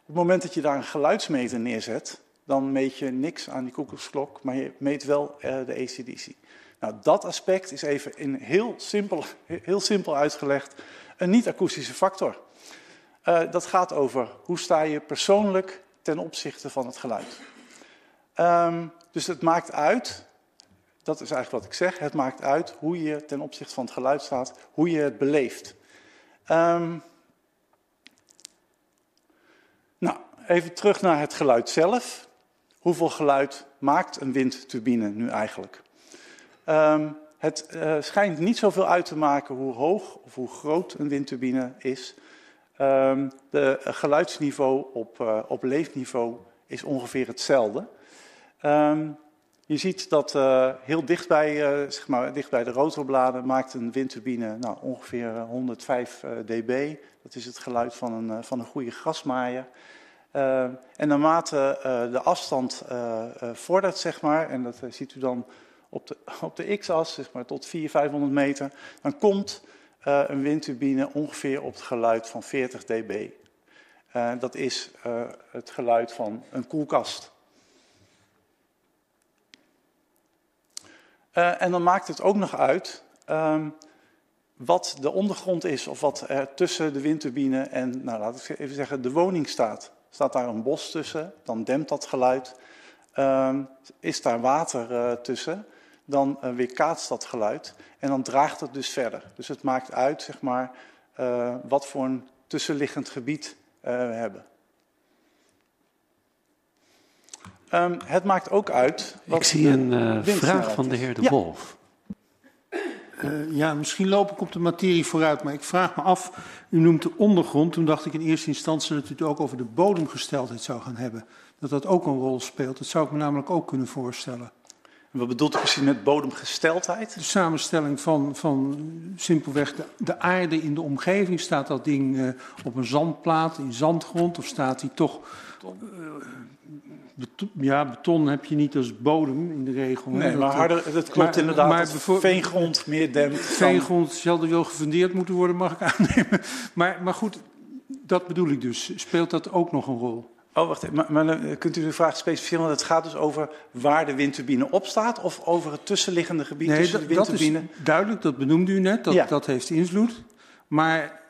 Op 0.00 0.06
het 0.06 0.16
moment 0.16 0.42
dat 0.42 0.54
je 0.54 0.60
daar 0.60 0.76
een 0.76 0.84
geluidsmeter 0.84 1.60
neerzet, 1.60 2.20
dan 2.44 2.72
meet 2.72 2.98
je 2.98 3.10
niks 3.10 3.50
aan 3.50 3.64
die 3.64 3.72
koekoeksklok, 3.72 4.42
maar 4.42 4.56
je 4.56 4.72
meet 4.78 5.04
wel 5.04 5.36
de 5.40 5.74
ACDC. 5.80 6.26
Nou, 6.80 6.94
dat 7.02 7.24
aspect 7.24 7.72
is 7.72 7.82
even 7.82 8.16
in 8.16 8.34
heel 8.34 8.74
simpel, 8.76 9.24
heel 9.46 9.80
simpel 9.80 10.16
uitgelegd 10.16 10.74
een 11.16 11.30
niet-akoestische 11.30 11.94
factor. 11.94 12.38
Uh, 13.24 13.50
dat 13.50 13.66
gaat 13.66 13.92
over 13.92 14.28
hoe 14.42 14.58
sta 14.58 14.80
je 14.80 15.00
persoonlijk 15.00 15.82
ten 16.02 16.18
opzichte 16.18 16.70
van 16.70 16.86
het 16.86 16.96
geluid. 16.96 17.40
Um, 18.36 18.92
dus 19.10 19.26
het 19.26 19.42
maakt 19.42 19.72
uit, 19.72 20.26
dat 21.02 21.20
is 21.20 21.30
eigenlijk 21.30 21.62
wat 21.62 21.72
ik 21.72 21.76
zeg, 21.76 21.98
het 21.98 22.14
maakt 22.14 22.42
uit 22.42 22.74
hoe 22.78 23.02
je 23.02 23.24
ten 23.24 23.40
opzichte 23.40 23.74
van 23.74 23.84
het 23.84 23.92
geluid 23.92 24.22
staat, 24.22 24.58
hoe 24.72 24.90
je 24.90 25.00
het 25.00 25.18
beleeft. 25.18 25.74
Um, 26.50 27.02
nou, 29.98 30.16
even 30.46 30.74
terug 30.74 31.00
naar 31.00 31.20
het 31.20 31.34
geluid 31.34 31.68
zelf. 31.68 32.28
Hoeveel 32.78 33.10
geluid 33.10 33.66
maakt 33.78 34.20
een 34.20 34.32
windturbine 34.32 35.08
nu 35.08 35.28
eigenlijk? 35.28 35.82
Um, 36.68 37.16
het 37.38 37.68
uh, 37.74 37.96
schijnt 38.00 38.38
niet 38.38 38.58
zoveel 38.58 38.88
uit 38.88 39.04
te 39.04 39.16
maken 39.16 39.54
hoe 39.54 39.74
hoog 39.74 40.16
of 40.16 40.34
hoe 40.34 40.48
groot 40.48 40.94
een 40.98 41.08
windturbine 41.08 41.72
is. 41.78 42.14
Um, 42.80 43.30
de 43.50 43.78
geluidsniveau 43.82 44.86
op, 44.92 45.18
uh, 45.20 45.38
op 45.48 45.62
leefniveau 45.62 46.36
is 46.66 46.82
ongeveer 46.82 47.26
hetzelfde. 47.26 47.86
Um, 48.62 49.16
je 49.66 49.76
ziet 49.76 50.10
dat 50.10 50.34
uh, 50.34 50.70
heel 50.80 51.04
dichtbij, 51.04 51.54
uh, 51.54 51.90
zeg 51.90 52.08
maar, 52.08 52.32
dichtbij 52.32 52.64
de 52.64 52.70
rotorbladen 52.70 53.46
maakt 53.46 53.74
een 53.74 53.92
windturbine 53.92 54.56
nou, 54.56 54.76
ongeveer 54.80 55.40
105 55.40 56.24
dB. 56.44 56.94
Dat 57.22 57.34
is 57.34 57.44
het 57.44 57.58
geluid 57.58 57.94
van 57.94 58.12
een, 58.12 58.44
van 58.44 58.58
een 58.58 58.66
goede 58.66 58.90
grasmaaier. 58.90 59.66
En 60.96 61.08
naarmate 61.08 61.78
de 62.12 62.20
afstand 62.22 62.84
vordert, 63.52 63.96
zeg 63.96 64.20
maar, 64.20 64.50
en 64.50 64.62
dat 64.62 64.80
ziet 64.88 65.14
u 65.14 65.20
dan 65.20 65.46
op 65.96 66.06
de, 66.06 66.16
op 66.40 66.56
de 66.56 66.76
x-as, 66.76 67.14
zeg 67.14 67.32
maar 67.32 67.44
tot 67.44 67.66
400, 67.66 68.04
500 68.04 68.32
meter, 68.32 68.72
dan 69.02 69.18
komt 69.18 69.64
uh, 70.04 70.22
een 70.26 70.42
windturbine 70.42 71.12
ongeveer 71.12 71.62
op 71.62 71.72
het 71.72 71.82
geluid 71.82 72.28
van 72.28 72.42
40 72.42 72.84
dB. 72.84 73.30
Uh, 74.16 74.32
dat 74.38 74.54
is 74.54 74.90
uh, 75.06 75.22
het 75.50 75.70
geluid 75.70 76.12
van 76.12 76.44
een 76.50 76.66
koelkast. 76.66 77.34
en 81.32 81.70
dan 81.70 81.82
maakt 81.82 82.08
het 82.08 82.22
ook 82.22 82.36
nog 82.36 82.56
uit 82.56 83.02
um, 83.30 83.74
wat 84.54 84.96
de 85.00 85.10
ondergrond 85.10 85.64
is 85.64 85.86
of 85.86 86.00
wat 86.00 86.24
er 86.28 86.54
tussen 86.54 86.92
de 86.92 87.00
windturbine 87.00 87.62
en, 87.62 88.04
nou 88.04 88.18
laat 88.18 88.48
ik 88.48 88.58
even 88.58 88.74
zeggen, 88.74 89.02
de 89.02 89.10
woning 89.10 89.48
staat. 89.48 89.92
Staat 90.10 90.32
daar 90.32 90.48
een 90.48 90.62
bos 90.62 90.90
tussen, 90.90 91.34
dan 91.44 91.64
dempt 91.64 91.88
dat 91.88 92.06
geluid. 92.06 92.54
Um, 93.16 93.68
is 94.00 94.22
daar 94.22 94.40
water 94.40 95.20
tussen, 95.20 95.66
dan 96.06 96.38
uh, 96.44 96.54
weerkaatst 96.54 97.08
dat 97.08 97.24
geluid 97.24 97.74
en 97.98 98.08
dan 98.08 98.22
draagt 98.22 98.60
het 98.60 98.74
dus 98.74 98.88
verder. 98.88 99.22
Dus 99.34 99.48
het 99.48 99.62
maakt 99.62 99.92
uit, 99.92 100.22
zeg 100.22 100.40
maar, 100.40 100.70
uh, 101.20 101.54
wat 101.68 101.86
voor 101.86 102.04
een 102.04 102.28
tussenliggend 102.46 103.08
gebied 103.08 103.56
uh, 103.84 103.90
we 103.90 104.14
hebben. 104.14 104.44
Um, 107.72 107.98
het 108.04 108.24
maakt 108.24 108.50
ook 108.50 108.70
uit. 108.70 109.16
Ik 109.24 109.42
zie 109.42 109.68
een 109.68 110.24
vraag 110.24 110.74
van 110.74 110.88
de 110.88 110.96
heer 110.96 111.14
De 111.14 111.22
ja. 111.22 111.30
Wolf. 111.30 111.76
ja, 113.50 113.74
misschien 113.74 114.08
loop 114.08 114.30
ik 114.30 114.40
op 114.40 114.52
de 114.52 114.58
materie 114.58 115.06
vooruit, 115.06 115.42
maar 115.42 115.52
ik 115.52 115.62
vraag 115.62 115.96
me 115.96 116.02
af. 116.02 116.32
U 116.68 116.78
noemt 116.78 117.02
de 117.02 117.12
ondergrond. 117.16 117.72
Toen 117.72 117.84
dacht 117.84 118.06
ik 118.06 118.12
in 118.12 118.20
eerste 118.20 118.48
instantie 118.48 118.94
dat 118.94 119.04
u 119.04 119.08
het 119.08 119.22
ook 119.22 119.40
over 119.40 119.56
de 119.56 119.64
bodemgesteldheid 119.64 120.60
zou 120.62 120.80
gaan 120.80 120.96
hebben. 120.96 121.24
Dat 121.58 121.70
dat 121.70 121.86
ook 121.86 122.06
een 122.06 122.18
rol 122.18 122.40
speelt. 122.40 122.78
Dat 122.78 122.86
zou 122.86 123.06
ik 123.06 123.12
me 123.12 123.18
namelijk 123.18 123.50
ook 123.50 123.68
kunnen 123.68 123.86
voorstellen. 123.86 124.52
Wat 125.16 125.28
bedoelt 125.28 125.54
u 125.54 125.58
precies 125.58 125.82
met 125.82 126.04
bodemgesteldheid? 126.04 127.14
De 127.14 127.22
samenstelling 127.22 128.00
van, 128.00 128.36
van 128.36 128.78
simpelweg 129.16 129.74
de, 129.74 129.84
de, 129.98 130.20
aarde 130.20 130.62
in 130.62 130.74
de 130.74 130.80
omgeving. 130.80 131.40
Staat 131.40 131.66
dat 131.66 131.84
ding 131.84 132.16
uh, 132.16 132.28
op 132.64 132.76
een 132.76 132.84
zandplaat, 132.84 133.58
in 133.58 133.72
zandgrond? 133.72 134.38
Of 134.38 134.46
staat 134.46 134.80
die 134.80 134.90
toch... 134.94 135.20
Uh, 135.64 135.70
beton, 137.14 137.50
ja, 137.60 137.84
beton 137.84 138.26
heb 138.26 138.44
je 138.44 138.54
niet 138.54 138.76
als 138.76 138.98
bodem 138.98 139.50
in 139.50 139.64
de 139.64 139.72
regel. 139.72 140.10
Nee, 140.10 140.30
dat, 140.30 140.40
maar 140.40 140.54
harder, 140.54 140.82
dat 140.92 141.10
klopt 141.10 141.16
maar, 141.16 141.38
inderdaad. 141.38 141.68
Maar 141.68 141.86
veengrond 142.20 142.86
meer 142.86 143.12
dempt. 143.12 143.40
Veengrond 143.40 144.12
zal 144.12 144.48
wel 144.48 144.64
gefundeerd 144.64 145.12
moeten 145.12 145.34
worden, 145.34 145.56
mag 145.56 145.72
ik 145.72 145.82
aannemen. 145.82 146.40
Maar, 146.72 147.00
maar 147.02 147.14
goed, 147.14 147.38
dat 147.86 148.26
bedoel 148.26 148.48
ik 148.48 148.60
dus. 148.60 148.92
Speelt 148.96 149.30
dat 149.30 149.52
ook 149.52 149.72
nog 149.72 149.86
een 149.86 149.98
rol? 149.98 150.35
Oh, 150.56 150.66
wacht 150.66 150.82
even. 150.82 150.96
Maar, 150.96 151.12
maar, 151.12 151.26
dan 151.26 151.58
kunt 151.58 151.76
u 151.76 151.84
de 151.84 151.92
vraag 151.92 152.16
specificeren? 152.16 152.64
Want 152.64 152.80
het 152.80 152.88
gaat 152.88 153.04
dus 153.04 153.14
over 153.14 153.48
waar 153.70 154.06
de 154.06 154.14
windturbine 154.14 154.70
op 154.70 154.86
staat 154.86 155.20
of 155.20 155.40
over 155.44 155.72
het 155.72 155.86
tussenliggende 155.86 156.44
gebied 156.44 156.68
nee, 156.68 156.78
tussen 156.78 157.00
de 157.00 157.06
windturbine? 157.06 157.60
Dat 157.60 157.76
is 157.78 157.84
duidelijk, 157.84 158.22
dat 158.22 158.36
benoemde 158.36 158.72
u 158.72 158.80
net, 158.80 159.04
dat, 159.04 159.14
ja. 159.14 159.26
dat 159.26 159.46
heeft 159.46 159.70
invloed. 159.70 160.22
Maar 160.66 161.20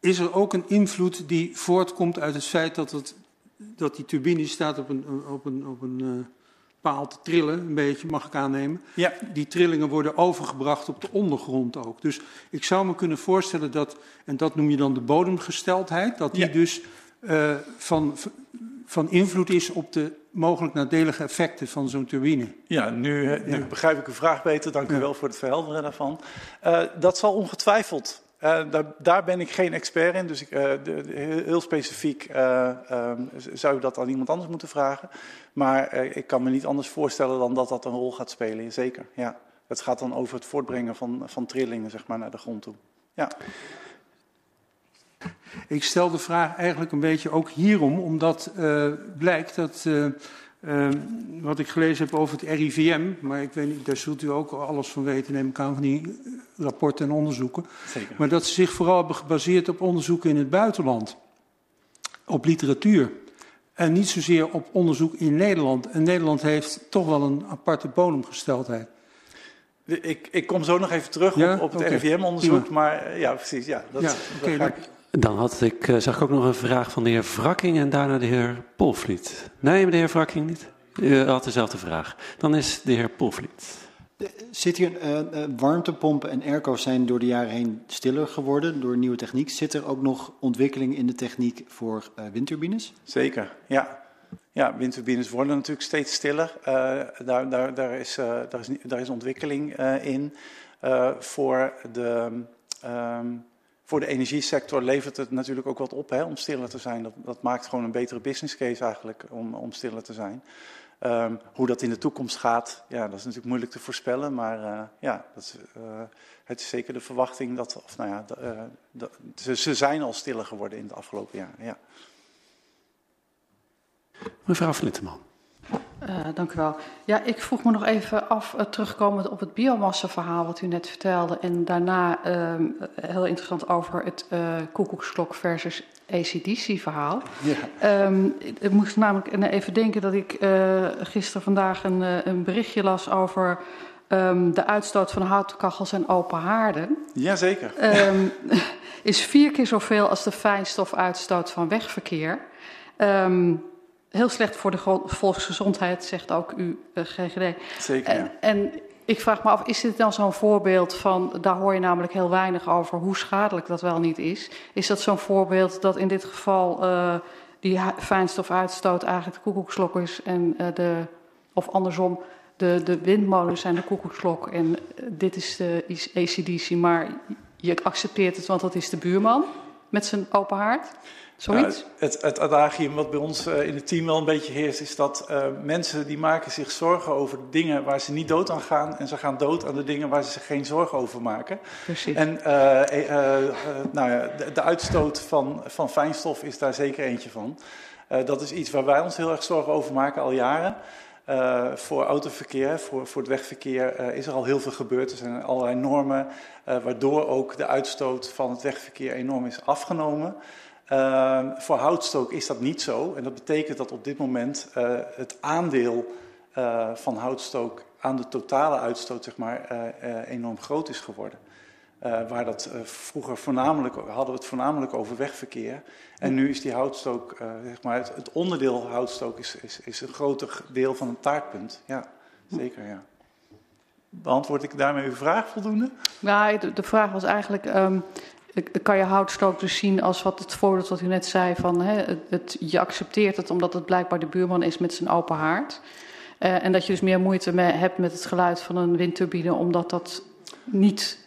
is 0.00 0.18
er 0.18 0.34
ook 0.34 0.52
een 0.52 0.64
invloed 0.66 1.28
die 1.28 1.56
voortkomt 1.56 2.18
uit 2.18 2.34
het 2.34 2.44
feit 2.44 2.74
dat, 2.74 2.90
het, 2.90 3.14
dat 3.56 3.96
die 3.96 4.04
turbine 4.04 4.46
staat 4.46 4.78
op 4.78 4.88
een, 4.88 5.04
op 5.28 5.44
een, 5.44 5.66
op 5.66 5.82
een 5.82 6.00
uh, 6.02 6.10
paal 6.80 7.08
te 7.08 7.16
trillen, 7.22 7.58
een 7.58 7.74
beetje, 7.74 8.06
mag 8.06 8.26
ik 8.26 8.34
aannemen. 8.34 8.80
Ja. 8.94 9.12
Die 9.32 9.46
trillingen 9.46 9.88
worden 9.88 10.16
overgebracht 10.16 10.88
op 10.88 11.00
de 11.00 11.08
ondergrond 11.12 11.76
ook. 11.86 12.02
Dus 12.02 12.20
ik 12.50 12.64
zou 12.64 12.86
me 12.86 12.94
kunnen 12.94 13.18
voorstellen 13.18 13.70
dat, 13.70 13.96
en 14.24 14.36
dat 14.36 14.54
noem 14.54 14.70
je 14.70 14.76
dan 14.76 14.94
de 14.94 15.00
bodemgesteldheid, 15.00 16.18
dat 16.18 16.34
die 16.34 16.46
ja. 16.46 16.52
dus 16.52 16.80
uh, 17.22 17.54
van, 17.76 18.16
van 18.86 19.10
invloed 19.10 19.50
is 19.50 19.70
op 19.70 19.92
de 19.92 20.12
mogelijk 20.30 20.74
nadelige 20.74 21.22
effecten 21.22 21.68
van 21.68 21.88
zo'n 21.88 22.04
turbine. 22.04 22.46
Ja, 22.66 22.90
nu, 22.90 23.42
nu 23.44 23.58
ja. 23.58 23.66
begrijp 23.66 23.98
ik 23.98 24.06
uw 24.06 24.12
vraag 24.12 24.42
beter. 24.42 24.72
Dank 24.72 24.90
u 24.90 24.94
ja. 24.94 25.00
wel 25.00 25.14
voor 25.14 25.28
het 25.28 25.38
verhelderen 25.38 25.82
daarvan. 25.82 26.20
Uh, 26.64 26.82
dat 26.98 27.18
zal 27.18 27.34
ongetwijfeld. 27.34 28.22
Uh, 28.42 28.70
daar, 28.70 28.84
daar, 28.98 29.24
ben 29.24 29.40
ik 29.40 29.50
geen 29.50 29.72
expert 29.72 30.14
in, 30.14 30.26
dus 30.26 30.40
ik, 30.40 30.50
de, 30.50 30.80
de, 30.84 31.42
heel 31.44 31.60
specifiek 31.60 32.28
um, 32.90 33.30
zou 33.52 33.76
ik 33.76 33.82
dat 33.82 33.98
aan 33.98 34.08
iemand 34.08 34.30
anders 34.30 34.48
moeten 34.48 34.68
vragen. 34.68 35.08
Maar 35.52 35.94
ik 35.94 36.26
kan 36.26 36.42
me 36.42 36.50
niet 36.50 36.66
anders 36.66 36.88
voorstellen 36.88 37.38
dan 37.38 37.54
dat 37.54 37.68
dat 37.68 37.84
een 37.84 37.92
rol 37.92 38.12
gaat 38.12 38.30
spelen, 38.30 38.72
zeker. 38.72 39.06
Ja. 39.14 39.38
Het 39.66 39.80
gaat 39.80 39.98
dan 39.98 40.14
over 40.14 40.34
het 40.34 40.44
voortbrengen 40.44 40.96
van, 40.96 41.22
van 41.26 41.46
trillingen 41.46 41.90
zeg 41.90 42.06
maar, 42.06 42.18
naar 42.18 42.30
de 42.30 42.38
grond 42.38 42.62
toe. 42.62 42.74
Ja. 43.14 43.30
Ik 45.68 45.84
stel 45.84 46.10
de 46.10 46.18
vraag 46.18 46.56
eigenlijk 46.56 46.92
een 46.92 47.00
beetje 47.00 47.30
ook 47.30 47.50
hierom, 47.50 47.98
omdat 47.98 48.50
uh, 48.58 48.86
blijkt 49.18 49.54
dat 49.54 49.84
uh, 49.86 50.06
uh, 50.60 50.88
wat 51.40 51.58
ik 51.58 51.68
gelezen 51.68 52.04
heb 52.04 52.14
over 52.14 52.38
het 52.40 52.48
RIVM, 52.48 53.10
maar 53.20 53.42
ik 53.42 53.52
weet 53.52 53.68
niet, 53.68 53.86
daar 53.86 53.96
zult 53.96 54.22
u 54.22 54.30
ook 54.30 54.50
alles 54.50 54.88
van 54.88 55.04
weten, 55.04 55.32
neem 55.32 55.48
ik 55.48 55.58
aan, 55.58 55.72
van 55.72 55.82
die 55.82 56.20
rapporten 56.56 57.06
en 57.06 57.12
onderzoeken. 57.12 57.66
Zeker. 57.86 58.14
Maar 58.18 58.28
dat 58.28 58.46
ze 58.46 58.52
zich 58.52 58.70
vooral 58.70 58.96
hebben 58.96 59.16
gebaseerd 59.16 59.68
op 59.68 59.80
onderzoeken 59.80 60.30
in 60.30 60.36
het 60.36 60.50
buitenland, 60.50 61.16
op 62.26 62.44
literatuur. 62.44 63.10
En 63.72 63.92
niet 63.92 64.08
zozeer 64.08 64.50
op 64.50 64.68
onderzoek 64.72 65.14
in 65.14 65.36
Nederland. 65.36 65.86
En 65.86 66.02
Nederland 66.02 66.42
heeft 66.42 66.80
toch 66.90 67.06
wel 67.06 67.22
een 67.22 67.44
aparte 67.48 67.88
bodemgesteldheid. 67.88 68.88
Ik, 69.84 70.28
ik 70.30 70.46
kom 70.46 70.64
zo 70.64 70.78
nog 70.78 70.90
even 70.90 71.10
terug 71.10 71.34
ja? 71.34 71.54
op, 71.54 71.60
op, 71.60 71.72
het 71.72 71.80
okay. 71.80 71.96
RIVM-onderzoek, 71.96 72.70
maar 72.70 73.18
ja, 73.18 73.34
precies. 73.34 73.66
Ja, 73.66 73.84
dat, 73.90 74.02
ja, 74.02 74.14
okay, 74.40 74.56
dat 74.56 74.72
dan 75.18 75.38
had 75.38 75.60
ik, 75.60 75.88
uh, 75.88 75.96
zag 75.96 76.16
ik 76.16 76.22
ook 76.22 76.30
nog 76.30 76.44
een 76.44 76.54
vraag 76.54 76.90
van 76.90 77.04
de 77.04 77.10
heer 77.10 77.24
Wrakking 77.36 77.78
en 77.78 77.90
daarna 77.90 78.18
de 78.18 78.26
heer 78.26 78.64
Polvliet. 78.76 79.50
Nee, 79.60 79.86
de 79.86 79.96
heer 79.96 80.08
Wrakking 80.08 80.46
niet. 80.46 80.66
U 81.00 81.18
had 81.18 81.44
dezelfde 81.44 81.78
vraag. 81.78 82.16
Dan 82.38 82.54
is 82.54 82.82
de 82.82 82.92
heer 82.92 83.08
Polvliet. 83.08 83.78
Zit 84.50 84.76
hier, 84.76 85.02
uh, 85.02 85.10
uh, 85.10 85.44
warmtepompen 85.56 86.30
en 86.30 86.42
airco's 86.42 86.82
zijn 86.82 87.06
door 87.06 87.18
de 87.18 87.26
jaren 87.26 87.50
heen 87.50 87.82
stiller 87.86 88.26
geworden 88.26 88.80
door 88.80 88.96
nieuwe 88.96 89.16
techniek. 89.16 89.50
Zit 89.50 89.72
er 89.72 89.86
ook 89.86 90.02
nog 90.02 90.32
ontwikkeling 90.40 90.96
in 90.96 91.06
de 91.06 91.14
techniek 91.14 91.64
voor 91.66 92.10
windturbines? 92.32 92.92
Zeker, 93.02 93.56
ja. 93.66 94.00
Ja, 94.52 94.76
windturbines 94.76 95.30
worden 95.30 95.54
natuurlijk 95.56 95.82
steeds 95.82 96.12
stiller. 96.12 96.52
daar, 97.24 97.48
daar, 97.50 97.74
daar, 97.74 97.92
is, 97.92 98.14
daar, 98.14 98.60
is, 98.60 98.68
daar 98.82 99.00
is 99.00 99.08
ontwikkeling 99.08 99.76
in. 100.02 100.34
voor 101.18 101.72
de... 101.92 102.42
Um, 102.84 103.44
voor 103.84 104.00
de 104.00 104.06
energiesector 104.06 104.82
levert 104.82 105.16
het 105.16 105.30
natuurlijk 105.30 105.66
ook 105.66 105.78
wat 105.78 105.92
op 105.92 106.10
hè, 106.10 106.22
om 106.22 106.36
stiller 106.36 106.68
te 106.68 106.78
zijn. 106.78 107.02
Dat, 107.02 107.12
dat, 107.16 107.42
maakt 107.42 107.66
gewoon 107.66 107.84
een 107.84 107.90
betere 107.90 108.20
business 108.20 108.56
case 108.56 108.84
eigenlijk 108.84 109.24
om, 109.30 109.72
stiller 109.72 110.02
te 110.02 110.12
zijn. 110.12 110.42
Um, 111.00 111.40
hoe 111.54 111.66
dat 111.66 111.82
in 111.82 111.90
de 111.90 111.98
toekomst 111.98 112.36
gaat, 112.36 112.84
ja, 112.88 113.02
dat 113.08 113.18
is 113.18 113.24
natuurlijk 113.24 113.46
moeilijk 113.46 113.72
te 113.72 113.78
voorspellen. 113.78 114.34
Maar 114.34 114.58
uh, 114.58 114.82
ja, 114.98 115.24
dat 115.34 115.42
is, 115.42 115.56
uh, 115.76 116.02
het 116.44 116.60
is 116.60 116.68
zeker 116.68 116.92
de 116.92 117.00
verwachting 117.00 117.56
dat, 117.56 117.82
of 117.84 117.96
nou 117.96 118.10
ja, 118.10 118.24
de, 118.90 119.10
ze, 119.54 119.74
zijn 119.74 120.02
al 120.02 120.12
stiller 120.12 120.44
geworden 120.44 120.78
in 120.78 120.84
het 120.84 120.94
afgelopen 120.94 121.38
jaar. 121.38 121.54
Ja. 121.58 121.78
Mevrouw 124.44 124.72
Flitteman. 124.72 125.20
Uh, 126.08 126.16
dank 126.34 126.52
u 126.52 126.56
wel. 126.56 126.76
Ja, 127.04 127.22
ik 127.22 127.42
vroeg 127.42 127.64
me 127.64 127.70
nog 127.70 127.84
even 127.84 128.28
af, 128.28 128.54
uh, 128.58 128.60
terugkomend 128.60 129.28
op 129.28 129.40
het 129.40 129.54
biomassa-verhaal 129.54 130.46
wat 130.46 130.60
u 130.60 130.66
net 130.66 130.88
vertelde. 130.88 131.38
En 131.40 131.64
daarna 131.64 132.18
uh, 132.26 132.54
heel 133.00 133.26
interessant 133.26 133.68
over 133.68 134.04
het 134.04 134.26
uh, 134.32 134.38
koekoeksklok 134.72 135.34
versus 135.34 135.82
ACDC-verhaal. 136.10 137.22
Ja. 137.78 138.04
Um, 138.04 138.34
ik 138.60 138.70
moest 138.70 138.96
namelijk 138.96 139.52
even 139.52 139.74
denken 139.74 140.00
dat 140.00 140.12
ik 140.12 140.36
gisteren 141.02 141.42
vandaag 141.42 141.84
een, 141.84 142.28
een 142.28 142.42
berichtje 142.44 142.82
las 142.82 143.10
over 143.10 143.58
um, 144.08 144.54
de 144.54 144.66
uitstoot 144.66 145.12
van 145.12 145.22
houtkachels 145.22 145.92
en 145.92 146.08
open 146.08 146.38
haarden. 146.38 146.96
Jazeker. 147.14 147.72
Um, 148.08 148.32
is 149.02 149.20
vier 149.20 149.50
keer 149.50 149.66
zoveel 149.66 150.08
als 150.08 150.24
de 150.24 150.32
fijnstofuitstoot 150.32 151.50
van 151.50 151.68
wegverkeer. 151.68 152.38
Um, 152.96 153.62
heel 154.12 154.28
slecht 154.28 154.56
voor 154.56 154.70
de 154.70 155.00
volksgezondheid, 155.04 156.04
zegt 156.04 156.32
ook 156.32 156.52
uw 156.56 156.76
uh, 156.94 157.04
GGD. 157.04 157.56
Zeker. 157.78 158.12
En, 158.12 158.30
en, 158.40 158.72
ik 159.04 159.20
vraag 159.20 159.44
me 159.44 159.50
af, 159.50 159.66
is 159.66 159.80
dit 159.80 159.96
dan 159.96 160.12
zo'n 160.12 160.32
voorbeeld 160.32 160.94
van, 160.94 161.38
daar 161.40 161.56
hoor 161.56 161.74
je 161.74 161.80
namelijk 161.80 162.12
heel 162.12 162.30
weinig 162.30 162.68
over, 162.68 162.98
hoe 162.98 163.16
schadelijk 163.16 163.66
dat 163.66 163.80
wel 163.80 163.98
niet 163.98 164.18
is. 164.18 164.50
Is 164.72 164.86
dat 164.86 165.00
zo'n 165.00 165.18
voorbeeld 165.18 165.82
dat 165.82 165.96
in 165.96 166.08
dit 166.08 166.24
geval 166.24 166.84
uh, 166.84 167.14
die 167.60 167.80
fijnstofuitstoot 167.98 169.02
eigenlijk 169.02 169.36
de 169.36 169.42
koekoeksklok 169.42 169.96
is 169.96 170.22
en 170.22 170.54
uh, 170.60 170.66
de, 170.74 171.04
of 171.52 171.68
andersom, 171.68 172.20
de, 172.56 172.80
de 172.84 172.98
windmolens 172.98 173.60
zijn 173.60 173.74
de 173.74 173.82
koekoeksklok 173.82 174.48
en 174.48 174.76
dit 175.08 175.36
is 175.36 175.56
de 175.56 175.84
ACDC, 176.14 176.70
maar 176.70 177.06
je 177.56 177.76
accepteert 177.82 178.36
het, 178.36 178.46
want 178.46 178.60
dat 178.60 178.74
is 178.74 178.88
de 178.88 178.96
buurman 178.96 179.44
met 179.88 180.06
zijn 180.06 180.26
open 180.30 180.56
haard? 180.56 180.90
Zoiets? 181.42 181.78
Nou, 181.78 181.90
het, 181.98 182.22
het 182.22 182.40
adagium 182.40 182.94
wat 182.94 183.10
bij 183.10 183.18
ons 183.18 183.46
uh, 183.46 183.66
in 183.66 183.74
het 183.74 183.86
team 183.86 184.06
wel 184.06 184.18
een 184.18 184.24
beetje 184.24 184.52
heerst, 184.52 184.80
is 184.80 184.96
dat 184.96 185.26
uh, 185.30 185.44
mensen 185.62 186.06
die 186.06 186.18
maken 186.18 186.50
zich 186.50 186.70
zorgen 186.70 187.12
over 187.12 187.38
dingen 187.50 187.84
waar 187.84 188.00
ze 188.00 188.12
niet 188.12 188.28
dood 188.28 188.50
aan 188.50 188.60
gaan. 188.60 188.98
En 188.98 189.08
ze 189.08 189.16
gaan 189.16 189.36
dood 189.38 189.66
aan 189.66 189.74
de 189.74 189.84
dingen 189.84 190.08
waar 190.08 190.24
ze 190.24 190.30
zich 190.30 190.46
geen 190.46 190.64
zorgen 190.64 190.98
over 190.98 191.22
maken. 191.22 191.58
Precies. 191.84 192.16
En 192.16 192.38
uh, 192.38 192.44
nou 193.92 194.10
ja, 194.10 194.30
de, 194.36 194.52
de, 194.52 194.62
uitstoot 194.62 195.20
van, 195.20 195.62
van 195.66 195.90
fijnstof 195.90 196.42
is 196.42 196.58
daar 196.58 196.74
zeker 196.74 197.04
eentje 197.04 197.30
van. 197.30 197.58
dat 198.24 198.40
is 198.40 198.52
iets 198.52 198.70
waar 198.70 198.84
wij 198.84 199.00
ons 199.00 199.16
heel 199.16 199.30
erg 199.30 199.42
zorgen 199.42 199.72
over 199.72 199.92
maken 199.92 200.22
al 200.22 200.32
jaren. 200.32 200.76
Uh, 201.28 201.74
voor 201.74 202.04
autoverkeer, 202.04 202.78
voor, 202.78 203.06
voor 203.06 203.22
het 203.22 203.30
wegverkeer 203.30 204.00
uh, 204.00 204.16
is 204.16 204.26
er 204.26 204.32
al 204.32 204.44
heel 204.44 204.60
veel 204.60 204.72
gebeurd. 204.72 205.10
Er 205.10 205.16
zijn 205.16 205.42
allerlei 205.42 205.74
normen 205.74 206.26
uh, 206.68 206.76
waardoor 206.84 207.28
ook 207.28 207.56
de 207.56 207.66
uitstoot 207.66 208.32
van 208.32 208.50
het 208.50 208.62
wegverkeer 208.62 209.12
enorm 209.12 209.46
is 209.46 209.64
afgenomen. 209.64 210.36
Voor 211.56 211.76
houtstook 211.76 212.32
is 212.32 212.46
dat 212.46 212.60
niet 212.60 212.82
zo. 212.82 213.14
En 213.14 213.22
dat 213.22 213.34
betekent 213.34 213.78
dat 213.78 213.92
op 213.92 214.04
dit 214.04 214.18
moment 214.18 214.68
het 215.16 215.36
aandeel 215.40 216.14
van 216.94 217.16
houtstook 217.16 217.84
aan 218.00 218.16
de 218.16 218.28
totale 218.28 218.78
uitstoot 218.78 219.24
zeg 219.24 219.36
maar, 219.36 219.66
enorm 220.26 220.60
groot 220.60 220.88
is 220.88 221.00
geworden. 221.00 221.38
Waar 222.28 222.44
dat 222.44 222.70
vroeger 222.82 223.36
voornamelijk, 223.36 223.94
hadden 223.94 224.26
we 224.26 224.40
het 224.40 224.44
voornamelijk 224.44 224.94
over 224.94 225.16
wegverkeer. 225.16 225.82
En 226.18 226.34
nu 226.34 226.48
is 226.48 226.60
die 226.60 226.72
houtstook, 226.72 227.36
zeg 227.64 227.82
maar, 227.82 227.96
het, 227.96 228.32
onderdeel 228.32 228.88
houtstook 228.88 229.38
is, 229.38 229.56
is, 229.56 229.80
is 229.84 230.00
een 230.00 230.12
groter 230.14 230.60
deel 230.72 230.94
van 230.94 231.08
het 231.08 231.22
taartpunt. 231.22 231.82
Ja, 231.84 232.04
zeker, 232.50 232.86
ja. 232.86 233.02
Beantwoord 234.14 234.62
ik 234.62 234.78
daarmee 234.78 235.04
uw 235.04 235.14
vraag 235.14 235.48
voldoende? 235.48 235.90
Nou, 236.18 236.72
de, 236.74 236.82
vraag 236.82 237.12
was 237.12 237.22
eigenlijk, 237.22 237.74
um, 237.74 238.04
kan 238.82 238.96
je 238.96 239.02
houtstook 239.02 239.60
dus 239.60 239.76
zien 239.76 240.02
als 240.02 240.22
wat 240.22 240.38
het 240.38 240.54
voorbeeld 240.54 240.88
wat 240.88 241.00
u 241.00 241.06
net 241.06 241.26
zei, 241.26 241.54
van 241.54 241.80
hè, 241.80 241.94
het, 241.94 242.18
het, 242.28 242.56
je 242.60 242.80
accepteert 242.80 243.36
het 243.36 243.50
omdat 243.50 243.72
het 243.72 243.84
blijkbaar 243.84 244.18
de 244.18 244.26
buurman 244.26 244.62
is 244.62 244.78
met 244.78 244.94
zijn 244.94 245.08
open 245.08 245.36
haard. 245.36 245.80
en 246.38 246.72
dat 246.72 246.86
je 246.86 246.92
dus 246.92 247.00
meer 247.00 247.20
moeite 247.20 247.54
mee 247.54 247.72
hebt 247.72 247.98
met 247.98 248.12
het 248.12 248.26
geluid 248.26 248.60
van 248.60 248.76
een 248.76 248.96
windturbine, 248.96 249.54
omdat 249.54 249.90
dat 249.90 250.22
niet 250.64 251.22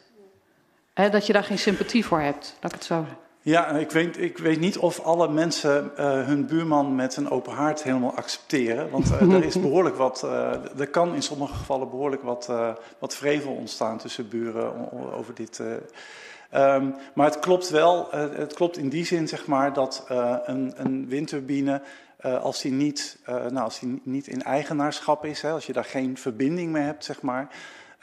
He, 0.95 1.09
dat 1.09 1.27
je 1.27 1.33
daar 1.33 1.43
geen 1.43 1.59
sympathie 1.59 2.05
voor 2.05 2.19
hebt, 2.19 2.55
dat 2.59 2.71
ik 2.71 2.77
het 2.77 2.87
zo. 2.87 3.05
Ja, 3.41 3.67
ik 3.67 3.91
weet, 3.91 4.17
ik 4.17 4.37
weet 4.37 4.59
niet 4.59 4.77
of 4.77 4.99
alle 4.99 5.29
mensen 5.29 5.91
uh, 5.99 6.25
hun 6.25 6.45
buurman 6.45 6.95
met 6.95 7.17
een 7.17 7.29
open 7.29 7.53
haard 7.53 7.83
helemaal 7.83 8.15
accepteren. 8.15 8.89
Want 8.89 9.11
uh, 9.11 9.33
er 9.33 9.43
is 9.43 9.61
behoorlijk 9.67 9.95
wat, 9.95 10.21
uh, 10.25 10.79
er 10.79 10.87
kan 10.87 11.15
in 11.15 11.21
sommige 11.21 11.53
gevallen 11.53 11.89
behoorlijk 11.89 12.23
wat, 12.23 12.51
wat 12.99 13.15
vrevel 13.15 13.51
ontstaan 13.51 13.97
tussen 13.97 14.29
buren 14.29 14.91
over 15.13 15.33
dit. 15.33 15.61
Um, 16.55 16.95
maar 17.13 17.25
het 17.25 17.39
klopt 17.39 17.69
wel, 17.69 18.07
het 18.11 18.53
klopt 18.53 18.77
in 18.77 18.89
die 18.89 19.05
zin 19.05 19.27
zeg 19.27 19.45
maar 19.47 19.73
dat 19.73 20.05
een, 20.45 20.73
een 20.75 21.07
windturbine 21.07 21.81
als 22.21 22.61
die, 22.61 22.71
niet, 22.71 23.17
nou, 23.25 23.57
als 23.57 23.79
die 23.79 24.01
niet 24.03 24.27
in 24.27 24.43
eigenaarschap 24.43 25.25
is, 25.25 25.41
hè, 25.41 25.51
als 25.51 25.65
je 25.65 25.73
daar 25.73 25.85
geen 25.85 26.17
verbinding 26.17 26.71
mee 26.71 26.83
hebt, 26.83 27.05
zeg 27.05 27.21
maar, 27.21 27.47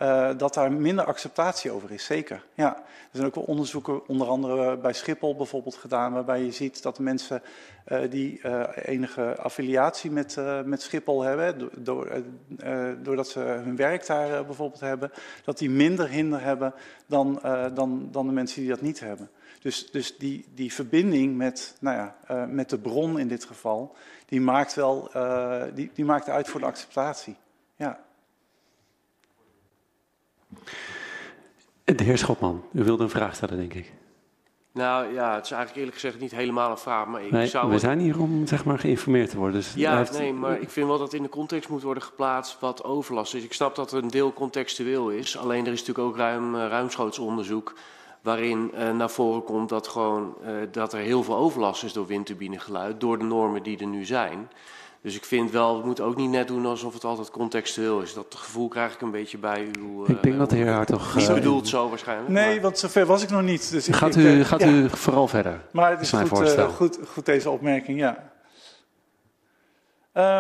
uh, 0.03 0.31
dat 0.37 0.55
daar 0.55 0.73
minder 0.73 1.05
acceptatie 1.05 1.71
over 1.71 1.91
is, 1.91 2.05
zeker. 2.05 2.45
Ja. 2.55 2.77
Er 2.77 3.19
zijn 3.19 3.27
ook 3.27 3.35
wel 3.35 3.45
onderzoeken, 3.45 4.09
onder 4.09 4.27
andere 4.27 4.77
bij 4.77 4.93
Schiphol 4.93 5.37
bijvoorbeeld, 5.37 5.75
gedaan, 5.75 6.13
waarbij 6.13 6.45
je 6.45 6.53
ziet 6.53 6.83
dat 6.83 6.99
mensen 6.99 7.43
uh, 7.89 8.11
die 8.11 8.41
enige 8.75 9.37
affiliatie 9.37 10.11
met, 10.11 10.37
met 10.65 10.83
Schiphol 10.83 11.23
hebben, 11.23 11.71
door, 11.77 12.23
doordat 13.03 13.29
ze 13.29 13.41
hun 13.41 13.77
werk 13.77 14.07
daar 14.07 14.45
bijvoorbeeld 14.45 14.81
hebben, 14.81 15.11
dat 15.45 15.59
die 15.59 15.71
minder 15.71 16.09
hinder 16.09 16.41
hebben 16.41 16.75
dan, 17.07 17.41
dan, 17.75 18.09
dan 18.11 18.27
de 18.27 18.33
mensen 18.33 18.61
die 18.61 18.71
dat 18.71 18.81
niet 18.81 19.01
hebben. 19.01 19.31
Dus, 19.61 19.91
dus 19.91 20.17
die, 20.17 20.45
die 20.55 20.73
verbinding 20.73 21.37
met, 21.37 21.77
nou 21.81 21.97
ja, 21.97 22.47
met 22.47 22.71
de 22.71 22.79
bron 22.79 23.19
in 23.19 23.29
dit 23.29 23.45
geval, 23.45 23.97
die 24.27 24.41
maakt 24.41 24.75
wel 24.75 25.11
die, 25.75 25.91
die 25.95 26.05
maakt 26.05 26.29
uit 26.29 26.49
voor 26.49 26.61
de 26.61 26.67
acceptatie. 26.67 27.37
Ja. 27.77 27.99
De 31.85 32.05
heer 32.05 32.19
Schopman, 32.19 32.65
u 32.73 32.85
wilde 32.85 33.03
een 33.03 33.11
vraag 33.11 33.35
stellen, 33.35 33.57
denk 33.57 33.75
ik. 33.75 33.93
Nou 34.73 35.13
ja, 35.13 35.35
het 35.35 35.45
is 35.45 35.51
eigenlijk 35.51 35.77
eerlijk 35.77 35.95
gezegd 35.95 36.21
niet 36.21 36.31
helemaal 36.31 36.71
een 36.71 36.79
vraag. 36.79 37.07
Maar 37.07 37.25
ik 37.25 37.31
nee, 37.31 37.47
zou 37.47 37.71
we 37.71 37.79
zijn 37.79 37.99
hier 37.99 38.21
om 38.21 38.47
zeg 38.47 38.65
maar, 38.65 38.79
geïnformeerd 38.79 39.31
te 39.31 39.37
worden. 39.37 39.55
Dus 39.55 39.73
ja, 39.75 39.97
heeft... 39.97 40.19
nee, 40.19 40.33
maar 40.33 40.61
ik 40.61 40.71
vind 40.71 40.87
wel 40.87 40.99
dat 40.99 41.13
in 41.13 41.23
de 41.23 41.29
context 41.29 41.69
moet 41.69 41.83
worden 41.83 42.03
geplaatst 42.03 42.61
wat 42.61 42.85
overlast 42.85 43.35
is. 43.35 43.45
Ik 43.45 43.53
snap 43.53 43.75
dat 43.75 43.93
er 43.93 44.03
een 44.03 44.11
deel 44.11 44.33
contextueel 44.33 45.11
is. 45.11 45.37
Alleen 45.37 45.67
er 45.67 45.73
is 45.73 45.79
natuurlijk 45.79 46.09
ook 46.09 46.17
ruim, 46.17 46.55
uh, 46.55 46.67
ruimschoots 46.67 47.19
onderzoek 47.19 47.75
waarin 48.23 48.71
uh, 48.75 48.91
naar 48.91 49.11
voren 49.11 49.45
komt 49.45 49.69
dat, 49.69 49.89
gewoon, 49.89 50.35
uh, 50.45 50.51
dat 50.71 50.93
er 50.93 51.01
heel 51.01 51.23
veel 51.23 51.37
overlast 51.37 51.83
is 51.83 51.93
door 51.93 52.07
windturbinegeluid, 52.07 53.01
door 53.01 53.19
de 53.19 53.25
normen 53.25 53.63
die 53.63 53.79
er 53.79 53.87
nu 53.87 54.05
zijn. 54.05 54.49
Dus 55.03 55.17
ik 55.17 55.25
vind 55.25 55.51
wel, 55.51 55.81
we 55.81 55.87
moeten 55.87 56.05
ook 56.05 56.17
niet 56.17 56.31
net 56.31 56.49
doen 56.49 56.67
alsof 56.67 56.95
het 56.95 57.05
altijd 57.05 57.31
contextueel 57.31 58.01
is. 58.01 58.15
Dat 58.15 58.35
gevoel 58.35 58.69
krijg 58.69 58.95
ik 58.95 59.01
een 59.01 59.11
beetje 59.11 59.39
bij 59.39 59.69
uw... 59.79 60.03
ik 60.03 60.23
denk 60.23 60.35
uh, 60.35 60.39
dat 60.39 60.51
de 60.51 60.57
heer 60.57 60.73
Hartog... 60.73 61.15
Niet 61.15 61.29
uh, 61.29 61.35
bedoeld 61.35 61.69
zo 61.69 61.89
waarschijnlijk. 61.89 62.29
Nee, 62.29 62.53
maar... 62.53 62.61
want 62.61 62.79
zover 62.79 63.07
was 63.07 63.23
ik 63.23 63.31
nog 63.31 63.43
niet. 63.43 63.71
Dus 63.71 63.89
ik, 63.89 63.95
gaat 63.95 64.17
ik, 64.17 64.25
u, 64.25 64.45
gaat 64.45 64.61
ja. 64.61 64.69
u 64.69 64.89
vooral 64.91 65.29
verder? 65.29 65.61
Maar 65.73 65.91
het 65.91 66.01
is, 66.01 66.13
is 66.13 66.29
goed, 66.29 66.57
uh, 66.57 66.69
goed, 66.69 66.99
goed, 67.07 67.27
deze 67.27 67.51
opmerking, 67.51 67.99
ja. 67.99 68.31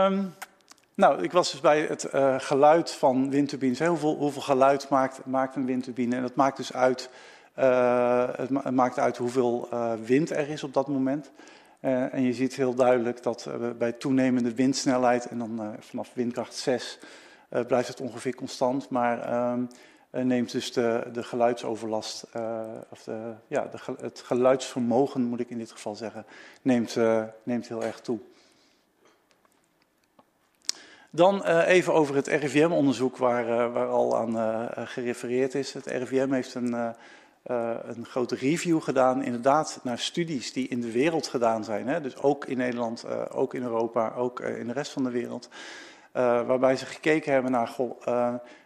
Um, 0.07 0.35
nou, 0.95 1.23
ik 1.23 1.33
was 1.33 1.51
dus 1.51 1.61
bij 1.61 1.81
het 1.81 2.09
uh, 2.15 2.35
geluid 2.39 2.91
van 2.93 3.31
windturbines. 3.31 3.79
Hè, 3.79 3.87
hoeveel, 3.87 4.17
hoeveel 4.17 4.43
geluid 4.43 4.89
maakt, 4.89 5.21
maakt 5.25 5.57
een 5.57 5.67
windturbine? 5.67 6.17
En 6.17 6.23
dat 6.23 6.35
maakt 6.35 6.57
dus 6.57 6.73
uit, 6.73 7.11
uh, 7.59 8.29
het, 8.37 8.51
ma 8.51 8.61
het, 8.63 8.75
maakt 8.75 8.99
uit 8.99 9.17
hoeveel 9.17 9.69
uh, 9.73 9.93
wind 10.05 10.31
er 10.31 10.49
is 10.49 10.65
op 10.65 10.75
dat 10.75 10.89
moment. 10.89 11.31
Uh, 11.83 12.15
en 12.15 12.23
je 12.23 12.33
ziet 12.33 12.55
heel 12.55 12.75
duidelijk 12.75 13.23
dat 13.23 13.47
uh, 13.49 13.71
bij 13.79 13.93
toenemende 13.93 14.55
windsnelheid, 14.55 15.27
en 15.27 15.39
dan 15.39 15.63
uh, 15.63 15.69
vanaf 15.79 16.11
windkracht 16.15 16.55
6, 16.55 16.99
blijft 17.67 17.89
het 17.89 18.01
ongeveer 18.01 18.35
constant, 18.35 18.89
maar 18.89 19.59
neemt 20.11 20.53
dus 20.53 20.73
de, 20.73 21.09
de 21.13 21.23
geluidsoverlast, 21.23 22.27
of 22.89 23.03
de, 23.05 23.35
ja, 23.47 23.67
de, 23.71 23.95
het 24.01 24.23
geluidsvermogen 24.25 25.23
moet 25.23 25.41
ik 25.41 25.51
in 25.51 25.59
dit 25.59 25.71
geval 25.73 25.95
zeggen, 25.95 26.27
neemt, 26.63 26.97
neemt 27.43 27.69
heel 27.69 27.85
erg 27.85 28.01
toe. 28.01 28.19
Dan 31.11 31.45
even 31.45 31.93
over 31.93 32.15
het 32.15 32.27
RIVM-onderzoek 32.27 33.17
waar, 33.17 33.73
waar 33.73 33.89
al 33.89 34.17
aan 34.17 34.69
gerefereerd 34.89 35.55
is. 35.55 35.73
Het 35.73 35.87
RIVM 35.87 36.33
heeft 36.33 36.55
een 36.55 36.95
uh, 37.47 37.77
een 37.82 38.06
grote 38.06 38.35
review 38.35 38.82
gedaan, 38.82 39.23
inderdaad, 39.23 39.81
naar 39.82 39.98
studies 39.98 40.52
die 40.52 40.69
in 40.69 40.81
de 40.81 40.90
wereld 40.90 41.27
gedaan 41.27 41.64
zijn. 41.64 41.89
Hè? 41.89 42.01
Dus 42.01 42.16
ook 42.16 42.44
in 42.44 42.56
Nederland, 42.56 43.05
uh, 43.06 43.23
ook 43.28 43.55
in 43.55 43.62
Europa, 43.62 44.12
ook 44.14 44.40
uh, 44.40 44.59
in 44.59 44.66
de 44.66 44.73
rest 44.73 44.93
van 44.93 45.05
de 45.05 45.10
wereld. 45.10 45.48
waarbij 46.12 46.77
ze 46.77 46.86
gekeken 46.86 47.32
hebben 47.32 47.51
naar 47.51 47.77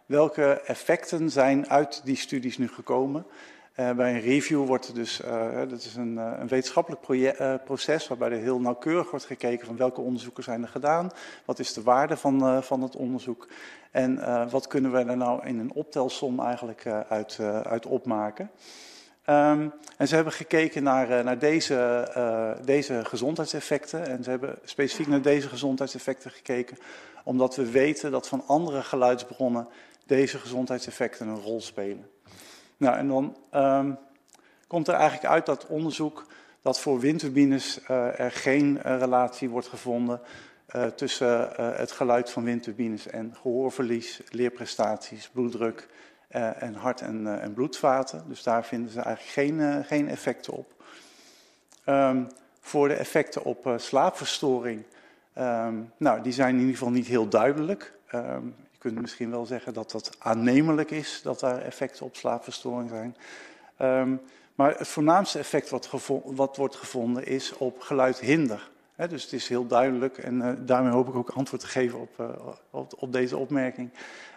welke 0.06 0.60
effecten 0.60 1.30
zijn 1.30 1.68
uit 1.68 2.00
die 2.04 2.16
studies 2.16 2.58
nu 2.58 2.68
gekomen. 2.68 3.26
Bij 3.76 4.14
een 4.14 4.20
review 4.20 4.66
wordt 4.66 4.94
dus, 4.94 5.20
dat 5.68 5.82
is 5.82 5.94
een, 5.94 6.16
een 6.16 6.48
wetenschappelijk 6.48 7.02
proces 7.64 8.08
waarbij 8.08 8.30
er 8.30 8.38
heel 8.38 8.60
nauwkeurig 8.60 9.10
wordt 9.10 9.26
gekeken 9.26 9.66
van 9.66 9.76
welke 9.76 10.00
onderzoeken 10.00 10.42
zijn 10.42 10.62
er 10.62 10.68
gedaan, 10.68 11.10
wat 11.44 11.58
is 11.58 11.72
de 11.72 11.82
waarde 11.82 12.16
van, 12.16 12.62
van 12.62 12.82
het 12.82 12.96
onderzoek 12.96 13.48
en 13.90 14.20
wat 14.50 14.66
kunnen 14.66 14.92
we 14.92 14.98
er 14.98 15.16
nou 15.16 15.46
in 15.46 15.58
een 15.58 15.72
optelsom 15.72 16.40
eigenlijk 16.40 16.86
uit, 17.08 17.38
uit 17.62 17.86
opmaken. 17.86 18.50
Um, 19.30 19.72
en 19.96 20.08
ze 20.08 20.14
hebben 20.14 20.32
gekeken 20.32 20.82
naar, 20.82 21.24
naar 21.24 21.38
deze, 21.38 22.58
deze 22.64 23.04
gezondheidseffecten. 23.04 24.06
En 24.06 24.24
ze 24.24 24.30
hebben 24.30 24.58
specifiek 24.64 25.06
naar 25.06 25.22
deze 25.22 25.48
gezondheidseffecten 25.48 26.30
gekeken, 26.30 26.76
omdat 27.24 27.56
we 27.56 27.70
weten 27.70 28.10
dat 28.10 28.28
van 28.28 28.42
andere 28.46 28.82
geluidsbronnen 28.82 29.68
deze 30.06 30.38
gezondheidseffecten 30.38 31.28
een 31.28 31.40
rol 31.40 31.60
spelen. 31.60 32.15
Nou, 32.76 32.96
en 32.96 33.08
dan 33.08 33.36
um, 33.54 33.98
komt 34.66 34.88
er 34.88 34.94
eigenlijk 34.94 35.24
uit 35.24 35.46
dat 35.46 35.66
onderzoek 35.66 36.26
dat 36.62 36.80
voor 36.80 37.00
windturbines 37.00 37.80
er 38.16 38.30
geen 38.32 38.80
relatie 38.82 39.48
wordt 39.48 39.68
gevonden 39.68 40.20
uh, 40.76 40.86
tussen 40.86 41.48
het 41.76 41.92
geluid 41.92 42.30
van 42.30 42.44
windturbines 42.44 43.06
en 43.06 43.34
gehoorverlies, 43.40 44.20
leerprestaties, 44.30 45.28
bloeddruk 45.28 45.88
en 46.28 46.74
hart- 46.74 47.00
en, 47.00 47.40
en, 47.40 47.54
bloedvaten. 47.54 48.24
Dus 48.28 48.42
daar 48.42 48.64
vinden 48.64 48.90
ze 48.90 49.00
eigenlijk 49.00 49.32
geen, 49.32 49.84
geen 49.84 50.08
effecten 50.08 50.52
op. 50.52 50.74
Um, 51.86 52.26
voor 52.60 52.88
de 52.88 52.94
effecten 52.94 53.44
op 53.44 53.74
slaapverstoring, 53.76 54.82
um, 55.38 55.92
nou, 55.96 56.22
die 56.22 56.32
zijn 56.32 56.54
in 56.54 56.60
ieder 56.60 56.74
geval 56.76 56.90
niet 56.90 57.06
heel 57.06 57.28
duidelijk. 57.28 57.98
Kunt 58.86 59.00
misschien 59.00 59.30
wel 59.30 59.46
zeggen 59.46 59.72
dat 59.74 59.90
dat 59.90 60.10
aannemelijk 60.18 60.90
is, 60.90 61.20
dat 61.22 61.40
daar 61.40 61.62
effecten 61.62 62.06
op 62.06 62.16
slaapverstoring 62.16 62.90
zijn. 62.90 63.16
maar 64.54 64.78
het 64.78 64.88
voornaamste 64.88 65.38
effect 65.38 65.70
wat, 65.70 65.90
wat 66.24 66.56
wordt 66.56 66.76
gevonden 66.76 67.26
is 67.26 67.56
op 67.56 67.80
geluidhinder 67.80 68.68
dus 68.96 69.22
het 69.22 69.32
is 69.32 69.48
heel 69.48 69.66
duidelijk, 69.66 70.18
en 70.18 70.34
uh, 70.34 70.52
daarmee 70.58 70.92
hoop 70.92 71.08
ik 71.08 71.14
ook 71.14 71.30
antwoord 71.30 71.62
te 71.62 71.68
geven 71.68 72.00
op, 72.00 72.10
uh, 72.20 72.88
op, 72.96 73.12
deze 73.12 73.36
opmerking, 73.36 73.90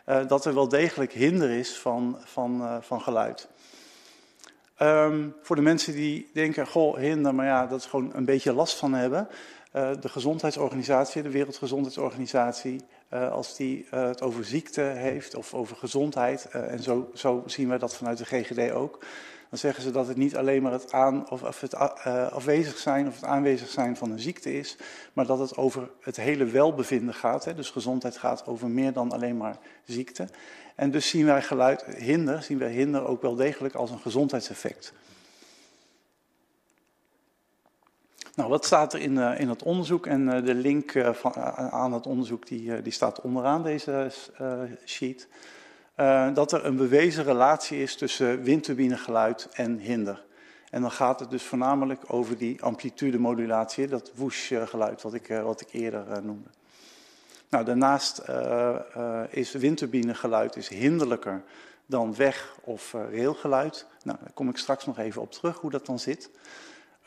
uh, 0.10 0.28
dat 0.28 0.46
er 0.46 0.54
wel 0.54 0.68
degelijk 0.68 1.12
hinder 1.12 1.50
is 1.50 1.78
van, 1.78 2.18
van, 2.24 2.80
van 2.82 3.02
geluid. 3.02 3.48
Um, 4.82 5.36
voor 5.42 5.56
de 5.56 5.62
mensen 5.62 5.94
die 5.94 6.30
denken, 6.34 6.68
goh, 6.68 6.98
hinder, 6.98 7.36
maar 7.36 7.46
ja, 7.46 7.68
dat 7.68 7.80
is 7.80 7.86
gewoon 7.86 8.12
een 8.14 8.26
beetje 8.26 8.54
last 8.54 8.78
van 8.78 8.94
hebben. 8.94 9.28
de 9.72 10.10
gezondheidsorganisatie, 10.10 11.22
de 11.22 11.30
Wereldgezondheidsorganisatie, 11.30 12.82
als 13.10 13.56
die 13.56 13.88
het 13.90 14.22
over 14.22 14.46
ziekte 14.46 14.82
heeft 14.82 15.36
of 15.36 15.54
over 15.54 15.76
gezondheid, 15.76 16.46
en 16.46 16.84
zo, 16.84 17.10
zo 17.14 17.44
zien 17.46 17.68
wij 17.68 17.78
dat 17.78 17.96
vanuit 17.96 18.18
de 18.18 18.26
GGD 18.26 18.72
ook, 18.72 19.00
dan 19.50 19.60
zeggen 19.60 19.84
ze 19.84 19.92
dat 19.92 20.08
het 20.08 20.18
niet 20.18 20.36
alleen 20.36 20.62
maar 20.62 20.72
het, 20.72 20.92
aan, 20.92 21.30
of, 21.30 21.44
of 21.44 21.62
het 21.62 21.76
afwezig 22.32 22.78
zijn 22.78 23.08
of 23.08 23.16
het 23.16 23.24
aanwezig 23.24 23.70
zijn 23.70 23.98
van 23.98 24.12
een 24.12 24.20
ziekte 24.20 24.58
is, 24.58 24.78
maar 25.14 25.26
dat 25.26 25.40
het 25.40 25.58
over 25.58 25.90
het 26.02 26.16
hele 26.16 26.46
welbevinden 26.46 27.14
gaat. 27.14 27.46
Hè. 27.46 27.56
Dus 27.56 27.70
gezondheid 27.70 28.18
gaat 28.18 28.48
over 28.48 28.70
meer 28.70 28.94
dan 28.94 29.12
alleen 29.12 29.38
maar 29.38 29.58
ziekte. 29.86 30.28
En 30.76 30.92
dus 30.92 31.10
zien 31.10 31.26
wij 31.26 31.42
geluid 31.42 31.84
hinder, 31.84 32.44
zien 32.44 32.58
wij 32.58 32.72
hinder 32.72 33.06
ook 33.06 33.22
wel 33.22 33.36
degelijk 33.36 33.76
als 33.76 33.92
een 33.92 34.00
gezondheidseffect. 34.00 34.94
Nou, 38.40 38.52
wat 38.52 38.66
staat 38.66 38.94
er 38.94 39.00
in, 39.00 39.16
uh, 39.16 39.40
in 39.40 39.50
het 39.50 39.64
onderzoek? 39.64 40.06
En 40.08 40.22
uh, 40.22 40.46
de 40.46 40.54
link 40.54 40.94
uh, 40.94 41.14
van, 41.14 41.36
aan 41.72 41.94
het 41.94 42.08
onderzoek 42.08 42.48
die, 42.48 42.82
die 42.82 42.92
staat 42.92 43.22
onderaan 43.22 43.64
deze 43.64 44.12
sheet. 44.86 45.28
Dat 46.34 46.52
er 46.52 46.66
een 46.66 46.76
bewezen 46.76 47.24
relatie 47.24 47.82
is 47.82 47.96
tussen 47.96 48.44
windturbinegeluid 48.44 49.48
en 49.54 49.78
hinder. 49.78 50.24
En 50.70 50.82
dan 50.82 50.92
gaat 50.92 51.20
het 51.20 51.30
dus 51.30 51.44
voornamelijk 51.44 52.02
over 52.08 52.38
die 52.38 52.64
amplitudemodulatie, 52.64 53.88
dat 53.88 54.12
whoosh-geluid 54.16 55.02
wat 55.02 55.14
ik, 55.14 55.28
wat 55.44 55.62
ik 55.62 55.68
eerder 55.72 56.06
noemde. 56.24 56.50
Nou, 57.50 57.66
daarnaast 57.66 58.22
is 59.30 59.52
windturbinegeluid 59.52 60.56
is 60.56 60.68
hinderlijker 60.68 61.44
dan 61.86 62.16
weg- 62.16 62.56
of 62.62 62.94
railgeluid. 63.12 63.86
Nou, 64.04 64.18
daar 64.22 64.34
kom 64.34 64.50
ik 64.50 64.58
straks 64.58 64.86
nog 64.86 64.98
even 64.98 65.22
op 65.22 65.32
terug 65.32 65.58
hoe 65.58 65.72
dat 65.72 65.86
dan 65.86 66.00
zit. 66.00 66.30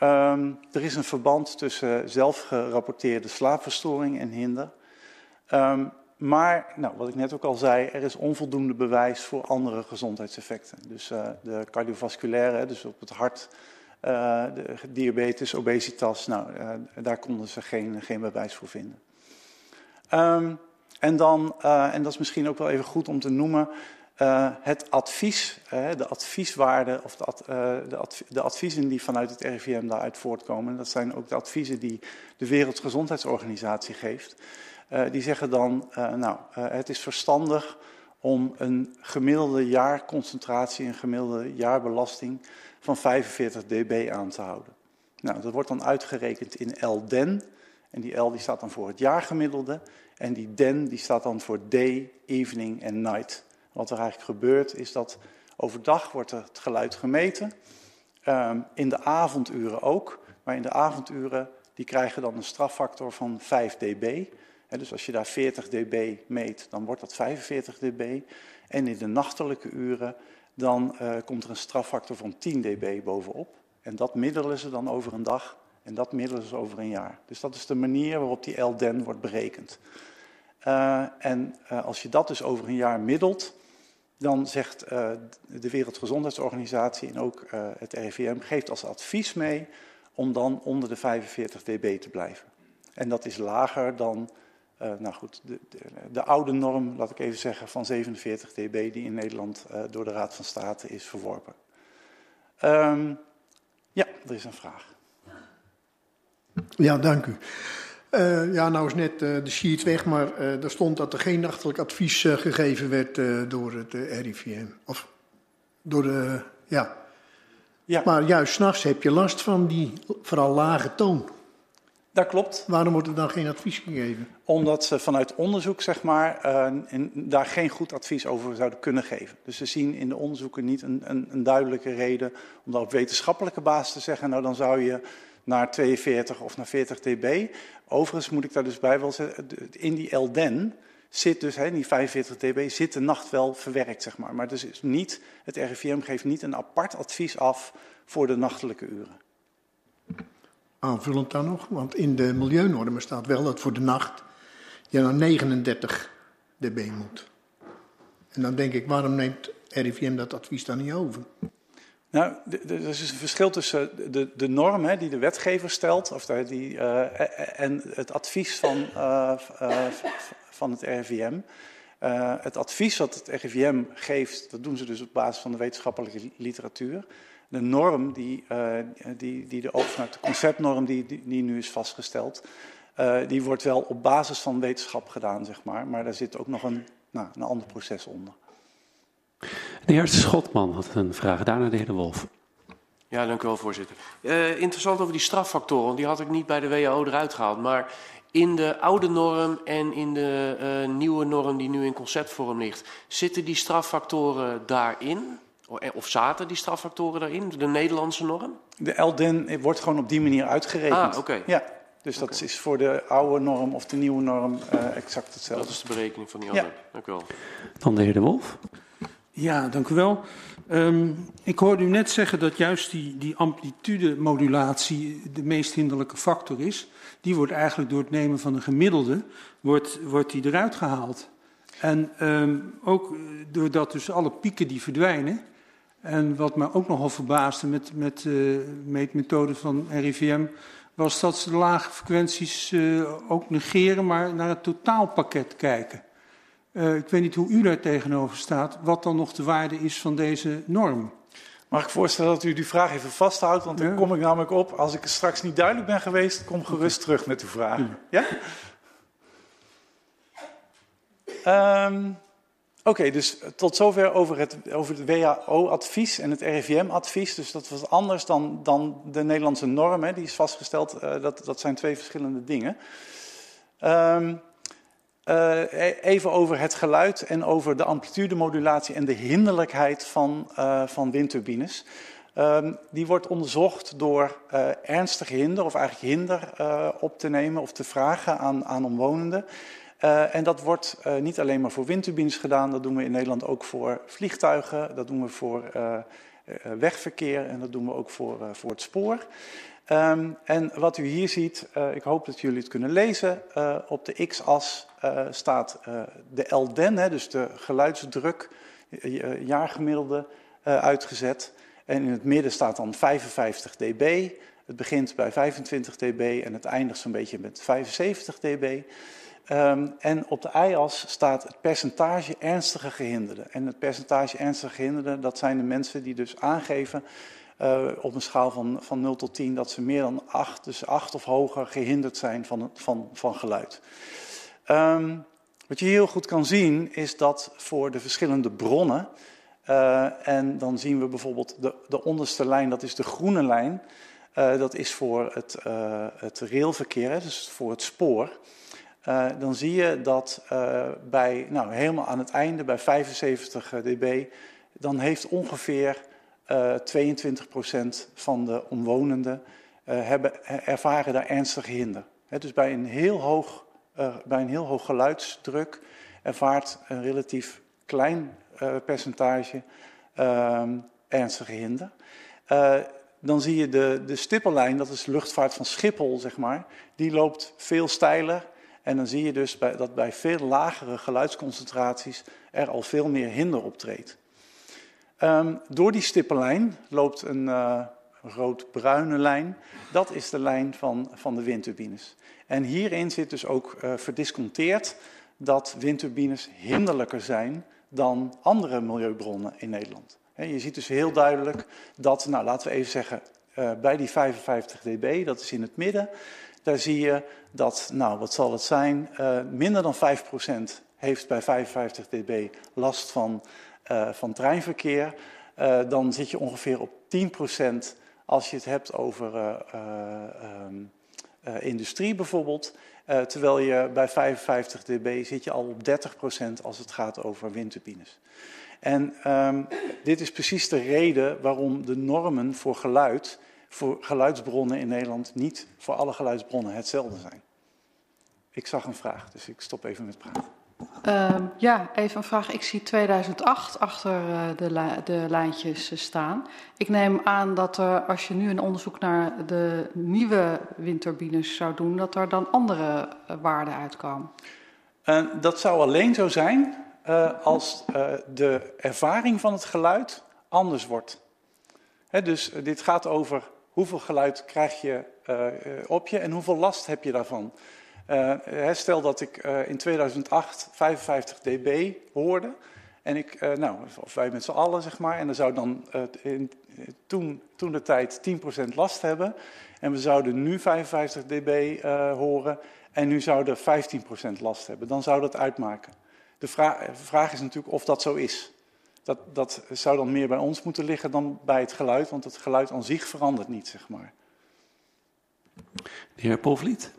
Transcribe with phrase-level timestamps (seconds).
[0.02, 4.70] Um, er is een verband tussen zelfgerapporteerde slaapverstoring en hinder.
[5.50, 9.82] Um, maar, nou, wat ik net ook al zei, er is onvoldoende bewijs voor andere
[9.82, 10.78] gezondheidseffecten.
[10.88, 13.48] Dus uh, de cardiovasculaire, dus op het hart,
[14.00, 18.98] de diabetes, obesitas, nou, uh, daar konden ze geen, geen bewijs voor vinden.
[20.14, 20.58] Um,
[20.98, 23.68] en dan, en dat is misschien ook wel even goed om te noemen,
[24.60, 27.42] het advies, de advieswaarden of de, ad,
[27.88, 31.78] de, adv de, adviezen die vanuit het RIVM daaruit voortkomen, dat zijn ook de adviezen
[31.78, 32.00] die
[32.36, 34.34] de Wereldgezondheidsorganisatie geeft.
[34.92, 37.78] Uh, die zeggen dan, uh, nou, uh, het is verstandig
[38.20, 42.46] om een gemiddelde jaarconcentratie, een gemiddelde jaarbelasting
[42.80, 44.72] van 45 dB aan te houden.
[45.20, 47.42] Nou, dat wordt dan uitgerekend in L-den.
[47.90, 49.80] En die L die staat dan voor het jaargemiddelde.
[50.16, 53.44] En die den die staat dan voor day, evening en night.
[53.72, 55.18] Wat er eigenlijk gebeurt is dat
[55.56, 57.52] overdag wordt het geluid gemeten.
[58.28, 60.20] Um, in de avonduren ook.
[60.42, 64.26] Maar in de avonduren die krijgen dan een straffactor van 5 dB
[64.78, 68.20] dus als je daar 40 dB meet, dan wordt dat 45 dB.
[68.68, 70.14] En in de nachtelijke uren,
[70.54, 73.56] dan uh, komt er een straffactor van 10 dB bovenop.
[73.80, 77.18] En dat middelen ze dan over een dag en dat middelen ze over een jaar.
[77.26, 79.78] Dus dat is de manier waarop die LDEN wordt berekend.
[80.66, 83.54] Uh, en uh, als je dat dus over een jaar middelt,
[84.22, 87.46] dan zegt de Wereldgezondheidsorganisatie en ook
[87.78, 89.66] het RIVM geeft als advies mee
[90.14, 92.48] om dan onder de 45 dB te blijven.
[92.94, 94.30] En dat is lager dan
[94.82, 95.78] uh, nou goed, de, de,
[96.10, 100.12] de, oude norm, laat ik even zeggen, van 47 dB die in Nederland door de
[100.12, 101.54] Raad van State is verworpen.
[102.64, 103.18] Um,
[103.92, 104.94] ja, er is een vraag.
[106.68, 107.36] Ja, dank u.
[108.14, 111.78] Uh, ja, nou is net de sheet weg, maar er stond dat er geen nachtelijk
[111.78, 113.20] advies gegeven werd
[113.50, 114.66] door het RIVM.
[114.84, 115.08] Of
[115.82, 116.96] door de, ja.
[117.84, 118.02] ja.
[118.04, 121.28] Maar juist s'nachts heb je last van die vooral lage toon.
[122.12, 122.64] Dat klopt.
[122.66, 124.28] Waarom wordt er dan geen advies gegeven?
[124.44, 129.02] Omdat ze vanuit onderzoek zeg maar, uh, in, daar geen goed advies over zouden kunnen
[129.02, 129.36] geven.
[129.44, 132.32] Dus ze zien in de onderzoeken niet een, een, een duidelijke reden
[132.64, 134.30] om dat op wetenschappelijke basis te zeggen.
[134.30, 135.00] Nou, dan zou je
[135.44, 137.46] naar 42 of naar 40 dB.
[137.88, 140.74] Overigens moet ik daar dus bij wel zeggen, in die LDEN
[141.08, 144.34] zit dus, hè, die 45 dB, zit de nacht wel verwerkt, zeg maar.
[144.34, 147.74] Maar dus is niet, het RIVM geeft niet een apart advies af
[148.04, 149.20] voor de nachtelijke uren
[150.82, 154.22] aanvullend dan nog, want in de milieunormen staat wel dat voor de nacht
[154.88, 156.10] je naar 39
[156.56, 157.30] dB moet.
[158.28, 161.22] En dan denk ik, waarom neemt RIVM dat advies dan niet over?
[162.12, 162.34] Nou,
[162.68, 166.72] er is een verschil tussen de, de norm hè, die de wetgever stelt of die,
[166.72, 169.86] uh, en het advies van, uh, uh,
[170.50, 171.40] van het RIVM.
[172.40, 176.30] het advies wat het RIVM geeft, dat doen ze dus op basis van de wetenschappelijke
[176.36, 177.04] literatuur
[177.48, 178.44] de norm die,
[179.16, 182.44] die, die de, de conceptnorm die, die, die, nu is vastgesteld,
[183.28, 185.86] die wordt wel op basis van wetenschap gedaan, zeg maar.
[185.86, 188.34] Maar daar zit ook nog een, nou, een ander proces onder.
[189.86, 192.26] De heer Schotman had een vraag, daarna de heer De Wolf.
[193.08, 193.96] Ja, dank u wel, voorzitter.
[194.20, 197.60] Uh, interessant over die straffactoren, die had ik niet bij de WHO eruit gehaald.
[197.60, 197.92] Maar
[198.30, 200.56] in de oude norm en in de
[200.86, 205.38] uh, nieuwe norm die nu in conceptvorm ligt, zitten die straffactoren daarin?
[205.94, 208.56] Of zaten die straffactoren daarin, de Nederlandse norm?
[208.76, 211.14] De LDEN wordt gewoon op die manier uitgerekend.
[211.14, 211.42] Ah, oké.
[211.46, 211.62] Ja,
[212.02, 215.64] dus dat is voor de oude norm of de nieuwe norm uh, exact hetzelfde.
[215.64, 216.52] Dat is de berekening van die.
[216.52, 216.66] Ja.
[216.92, 217.22] Dank u wel.
[217.78, 218.58] Dan de heer De Wolf.
[219.34, 220.24] Ja, dank u wel.
[220.70, 226.60] Um, ik hoorde u net zeggen dat juist die, die amplitude-modulatie de meest hinderlijke factor
[226.60, 226.88] is.
[227.20, 229.22] Die wordt eigenlijk door het nemen van een gemiddelde,
[229.60, 231.28] wordt, wordt die eruit gehaald.
[231.80, 233.16] En um, ook
[233.50, 235.40] doordat dus alle pieken die verdwijnen.
[236.00, 240.46] En wat me ook nogal verbaasde met, met uh, van RIVM,
[240.94, 246.02] was dat ze de lage frequenties uh, ook negeren, maar naar het totaalpakket kijken.
[246.72, 250.00] Uh, ik weet niet hoe u daar tegenover staat, wat dan nog de waarde is
[250.00, 251.12] van deze norm.
[251.68, 253.86] Mag ik voorstellen dat u die vraag even vasthoudt, want ja.
[253.86, 254.72] dan kom ik namelijk op.
[254.72, 257.80] Als ik straks niet duidelijk ben geweest, kom gerust terug met uw vraag.
[258.10, 258.24] Ja?
[261.86, 262.18] Um,
[262.84, 267.34] Oké, okay, dus tot zover over het, over het WHO-advies en het RIVM-advies.
[267.34, 270.94] Dus dat was anders dan, dan de Nederlandse norm, hè, die is vastgesteld.
[270.94, 272.76] Uh, dat, dat zijn twee verschillende dingen.
[273.80, 274.40] Um,
[275.24, 275.62] uh,
[276.02, 281.84] even over het geluid en over de amplitudemodulatie en de hinderlijkheid van, uh, van windturbines.
[282.38, 286.52] Um, die wordt onderzocht door uh, ernstig hinder, of eigenlijk hinder
[287.00, 289.44] op te nemen of te vragen aan, aan omwonenden.
[290.32, 293.64] en dat wordt niet alleen maar voor windturbines gedaan, dat doen we in Nederland ook
[293.64, 295.62] voor vliegtuigen, dat doen we voor
[296.78, 299.26] wegverkeer en dat doen we ook voor, voor het spoor.
[299.92, 303.76] Um, en wat u hier ziet, uh, ik hoop dat jullie het kunnen lezen, uh,
[303.88, 305.80] op de x-as uh, staat
[306.30, 308.48] de LDEN, hè, dus de geluidsdruk,
[309.44, 310.26] jaargemiddelde,
[310.62, 311.52] uitgezet.
[311.84, 314.30] En in het midden staat dan 55 dB.
[314.66, 318.80] Het begint bij 25 dB en het eindigt zo'n beetje met 75 dB.
[319.48, 323.52] Um, en op de y-as staat het percentage ernstige gehinderden.
[323.52, 327.04] En het percentage ernstige gehinderden, dat zijn de mensen die dus aangeven
[327.62, 330.86] uh, op een schaal van, van 0 tot 10 dat ze meer dan 8, dus
[330.86, 333.80] 8 of hoger gehinderd zijn van, van, van geluid.
[334.70, 335.24] Um,
[335.66, 339.08] wat je heel goed kan zien is dat voor de verschillende bronnen,
[339.70, 343.82] uh, en dan zien we bijvoorbeeld de, de onderste lijn, dat is de groene lijn,
[344.34, 345.56] uh, dat is voor het,
[346.16, 348.38] het railverkeer, dus voor het spoor.
[349.38, 350.44] dan zie je dat
[351.10, 354.24] bij, nou, helemaal aan het einde, bij 75 dB,
[354.72, 356.10] dan heeft ongeveer
[356.52, 359.42] 22% van de omwonenden
[359.88, 362.04] uh, hebben, ervaren daar ernstige hinder.
[362.28, 363.64] Dus bij een, heel hoog,
[364.24, 365.80] bij een heel hoog geluidsdruk
[366.22, 368.36] ervaart een relatief klein
[368.84, 369.62] percentage
[371.08, 371.90] ernstige hinder.
[373.20, 377.54] dan zie je de, de stippellijn, dat is luchtvaart van Schiphol, zeg maar, die loopt
[377.56, 378.46] veel steiler.
[378.82, 383.28] En dan zie je dus bij, dat bij veel lagere geluidsconcentraties er al veel meer
[383.28, 384.18] hinder optreedt.
[385.24, 387.80] Um, door die stippellijn loopt een uh,
[388.22, 389.56] rood-bruine lijn.
[389.92, 392.16] Dat is de lijn van, van de windturbines.
[392.46, 394.96] En hierin zit dus ook uh, verdisconteerd
[395.36, 400.18] dat windturbines hinderlijker zijn dan andere milieubronnen in Nederland.
[400.36, 401.66] Je ziet dus heel duidelijk
[401.96, 403.22] dat, nou laten we even zeggen,
[403.58, 406.08] uh, bij die 55 dB, dat is in het midden,
[406.62, 409.08] daar zie je dat, nou wat zal het zijn,
[409.50, 409.98] minder dan 5%
[410.96, 413.42] heeft bij 55 dB last van
[414.12, 415.14] van treinverkeer,
[415.58, 417.18] uh, dan zit je ongeveer op 10%
[418.24, 419.32] als je het hebt over
[419.74, 422.76] uh, industrie bijvoorbeeld.
[423.26, 425.88] terwijl je bij 55 dB zit je al op
[426.60, 428.18] 30% als het gaat over windturbines.
[428.82, 429.68] En um,
[430.04, 433.38] dit is precies de reden waarom de normen voor geluid,
[433.68, 437.42] voor geluidsbronnen in Nederland, niet voor alle geluidsbronnen hetzelfde zijn.
[438.50, 440.61] Ik zag een vraag, dus ik stop even met praten.
[441.08, 442.50] Uh, ja, even een vraag.
[442.52, 446.46] Ik zie 2008 achter uh, de, de, lijntjes uh, staan.
[446.76, 451.96] Ik neem aan dat als je nu een onderzoek naar de nieuwe windturbines zou doen,
[451.96, 454.30] dat er dan andere uh, waarden uitkomen.
[455.40, 456.84] dat zou alleen zo zijn
[457.42, 457.84] als
[458.26, 461.20] de ervaring van het geluid anders wordt.
[462.08, 465.04] Hè, dus dit gaat over hoeveel geluid krijg je
[465.86, 467.52] op je en hoeveel last heb je daarvan.
[468.10, 472.54] Uh, stel dat ik uh, in 2008 55 dB hoorde.
[473.02, 475.18] En ik, uh, nou, of wij met z'n allen, zeg maar.
[475.18, 475.86] En dan zou dan
[476.22, 476.52] in,
[477.06, 478.20] toen, toen de tijd
[478.70, 479.34] 10% last hebben.
[479.80, 481.82] En we zouden nu 55 dB
[482.16, 482.58] horen.
[482.92, 483.60] En nu zouden 15%
[484.40, 484.88] last hebben.
[484.88, 485.92] Dan zou dat uitmaken.
[486.38, 488.52] De vraag, vraag is natuurlijk of dat zo is.
[489.02, 492.36] dat, dat zou dan meer bij ons moeten liggen dan bij het geluid, want het
[492.36, 494.12] geluid aan zich verandert niet, zeg maar.
[495.84, 496.92] De heer Polvliet.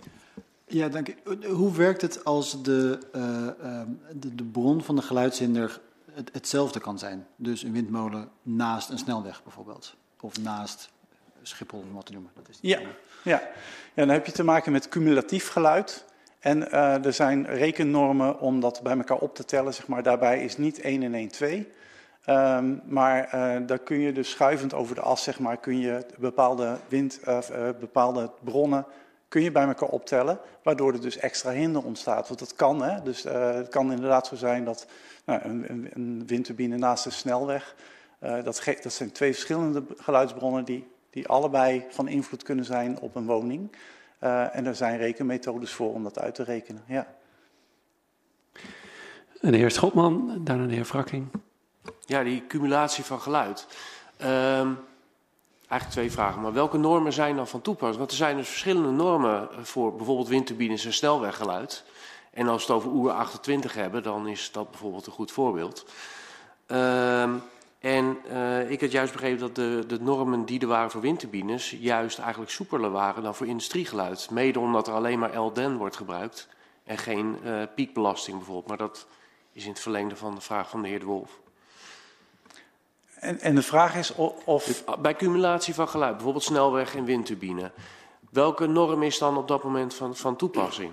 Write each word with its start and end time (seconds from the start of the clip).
Ja, 0.67 0.87
dank 0.87 1.07
u. 1.07 1.47
Hoe 1.47 1.75
werkt 1.75 2.01
het 2.01 2.25
als 2.25 2.63
de, 2.63 2.99
uh, 3.15 3.81
de, 4.19 4.35
de, 4.35 4.43
bron 4.43 4.83
van 4.83 4.95
de 4.95 5.01
geluidshinder 5.01 5.81
het, 6.11 6.29
hetzelfde 6.33 6.79
kan 6.79 6.99
zijn? 6.99 7.27
Dus 7.35 7.63
een 7.63 7.71
windmolen 7.71 8.29
naast 8.41 8.89
een 8.89 8.97
snelweg 8.97 9.43
bijvoorbeeld? 9.43 9.95
Of 10.19 10.39
naast 10.39 10.91
Schiphol, 11.41 11.79
om 11.79 11.93
wat 11.93 12.05
te 12.05 12.11
noemen. 12.11 12.31
Dat 12.35 12.49
is 12.49 12.57
ja, 12.61 12.79
ja. 13.23 13.41
ja, 13.93 14.05
dan 14.05 14.09
heb 14.09 14.25
je 14.25 14.31
te 14.31 14.43
maken 14.43 14.71
met 14.71 14.89
cumulatief 14.89 15.47
geluid. 15.47 16.05
En 16.39 16.61
uh, 16.61 17.05
er 17.05 17.13
zijn 17.13 17.45
rekennormen 17.45 18.39
om 18.39 18.59
dat 18.59 18.81
bij 18.83 18.97
elkaar 18.97 19.17
op 19.17 19.35
te 19.35 19.45
tellen. 19.45 19.73
Zeg 19.73 19.87
maar. 19.87 20.03
Daarbij 20.03 20.43
is 20.43 20.57
niet 20.57 20.79
1 20.79 21.03
en 21.03 21.13
1 21.13 21.27
2. 21.27 21.71
Um, 22.29 22.81
maar 22.85 23.25
uh, 23.25 23.67
daar 23.67 23.79
kun 23.79 23.99
je 23.99 24.11
dus 24.11 24.29
schuivend 24.29 24.73
over 24.73 24.95
de 24.95 25.01
as, 25.01 25.23
zeg 25.23 25.39
maar, 25.39 25.57
kun 25.57 25.79
je 25.79 26.05
bepaalde, 26.17 26.77
wind, 26.87 27.19
uh, 27.27 27.39
bepaalde 27.79 28.31
bronnen 28.43 28.85
kun 29.33 29.41
je 29.41 29.51
bij 29.51 29.67
elkaar 29.67 29.89
optellen, 29.89 30.39
waardoor 30.63 30.93
er 30.93 31.01
dus 31.01 31.17
extra 31.17 31.51
hinder 31.51 31.83
ontstaat. 31.83 32.27
Want 32.27 32.39
dat 32.39 32.55
kan, 32.55 32.83
hè? 32.83 33.01
Dus 33.03 33.23
het 33.23 33.69
kan 33.69 33.91
inderdaad 33.91 34.27
zo 34.27 34.35
zijn 34.35 34.65
dat 34.65 34.87
nou, 35.25 35.41
een, 35.43 35.71
een, 35.71 35.89
een, 35.93 36.27
windturbine 36.27 36.77
naast 36.77 37.05
een 37.05 37.11
snelweg, 37.11 37.75
dat, 38.19 38.63
dat 38.83 38.93
zijn 38.93 39.11
twee 39.11 39.33
verschillende 39.33 39.83
geluidsbronnen 39.97 40.65
die, 40.65 40.87
die 41.09 41.27
allebei 41.27 41.85
van 41.89 42.07
invloed 42.07 42.43
kunnen 42.43 42.65
zijn 42.65 42.99
op 42.99 43.15
een 43.15 43.25
woning. 43.25 43.75
Uh, 44.23 44.55
en 44.55 44.65
er 44.65 44.75
zijn 44.75 44.97
rekenmethodes 44.97 45.71
voor 45.71 45.93
om 45.93 46.03
dat 46.03 46.19
uit 46.19 46.35
te 46.35 46.43
rekenen. 46.43 46.83
Ja. 46.87 47.07
En 49.41 49.51
de 49.51 49.57
heer 49.57 49.71
Schotman, 49.71 50.41
daarna 50.43 50.65
de 50.65 50.73
heer 50.73 50.85
Frakking. 50.85 51.27
Ja, 51.99 52.23
die 52.23 52.47
cumulatie 52.47 53.03
van 53.03 53.19
geluid. 53.19 53.67
Um, 54.23 54.77
eigenlijk 55.73 55.99
twee 55.99 56.11
vragen. 56.11 56.41
Maar 56.41 56.53
welke 56.53 56.77
normen 56.77 57.13
zijn 57.13 57.35
dan 57.35 57.47
van 57.47 57.61
toepassing? 57.61 57.97
Want 57.97 58.11
er 58.11 58.17
zijn 58.17 58.37
dus 58.37 58.47
verschillende 58.47 58.91
normen 58.91 59.49
voor 59.61 59.95
bijvoorbeeld 59.95 60.27
windturbines 60.27 60.85
en 60.85 60.93
snelweggeluid. 60.93 61.83
En 62.31 62.47
als 62.47 62.65
we 62.65 62.73
het 62.73 62.81
over 62.81 62.97
oer 62.97 63.11
28 63.11 63.73
hebben, 63.73 64.03
dan 64.03 64.27
is 64.27 64.51
dat 64.51 64.69
bijvoorbeeld 64.71 65.05
een 65.05 65.13
goed 65.13 65.31
voorbeeld. 65.31 65.85
Um, 66.67 67.41
en 67.79 68.17
uh, 68.31 68.71
ik 68.71 68.81
had 68.81 68.91
juist 68.91 69.11
begrepen 69.11 69.39
dat 69.39 69.55
de, 69.55 69.83
de, 69.87 69.99
normen 70.01 70.45
die 70.45 70.59
er 70.59 70.67
waren 70.67 70.91
voor 70.91 71.01
windturbines 71.01 71.69
juist 71.79 72.19
eigenlijk 72.19 72.51
soepeler 72.51 72.91
waren 72.91 73.23
dan 73.23 73.35
voor 73.35 73.47
industriegeluid. 73.47 74.29
Mede 74.29 74.59
omdat 74.59 74.87
er 74.87 74.93
alleen 74.93 75.19
maar 75.19 75.37
LDEN 75.37 75.77
wordt 75.77 75.95
gebruikt 75.95 76.47
en 76.83 76.97
geen 76.97 77.37
uh, 77.43 77.61
piekbelasting 77.75 78.37
bijvoorbeeld. 78.37 78.67
Maar 78.67 78.77
dat 78.77 79.07
is 79.51 79.63
in 79.63 79.69
het 79.69 79.79
verlengde 79.79 80.15
van 80.15 80.35
de 80.35 80.41
vraag 80.41 80.69
van 80.69 80.81
de 80.81 80.87
heer 80.87 80.99
De 80.99 81.05
Wolf. 81.05 81.39
En, 83.23 83.39
en 83.39 83.55
de 83.55 83.61
vraag 83.61 83.95
is 83.95 84.15
of... 84.45 84.63
Dus 84.63 84.83
bij 84.99 85.15
cumulatie 85.15 85.73
van 85.73 85.87
geluid, 85.87 86.13
bijvoorbeeld 86.13 86.43
snelweg 86.43 86.95
en 86.95 87.05
windturbine. 87.05 87.71
Welke 88.29 88.67
norm 88.67 89.03
is 89.03 89.17
dan 89.17 89.37
op 89.37 89.47
dat 89.47 89.63
moment 89.63 89.93
van, 89.93 90.15
van 90.15 90.35
toepassing? 90.35 90.91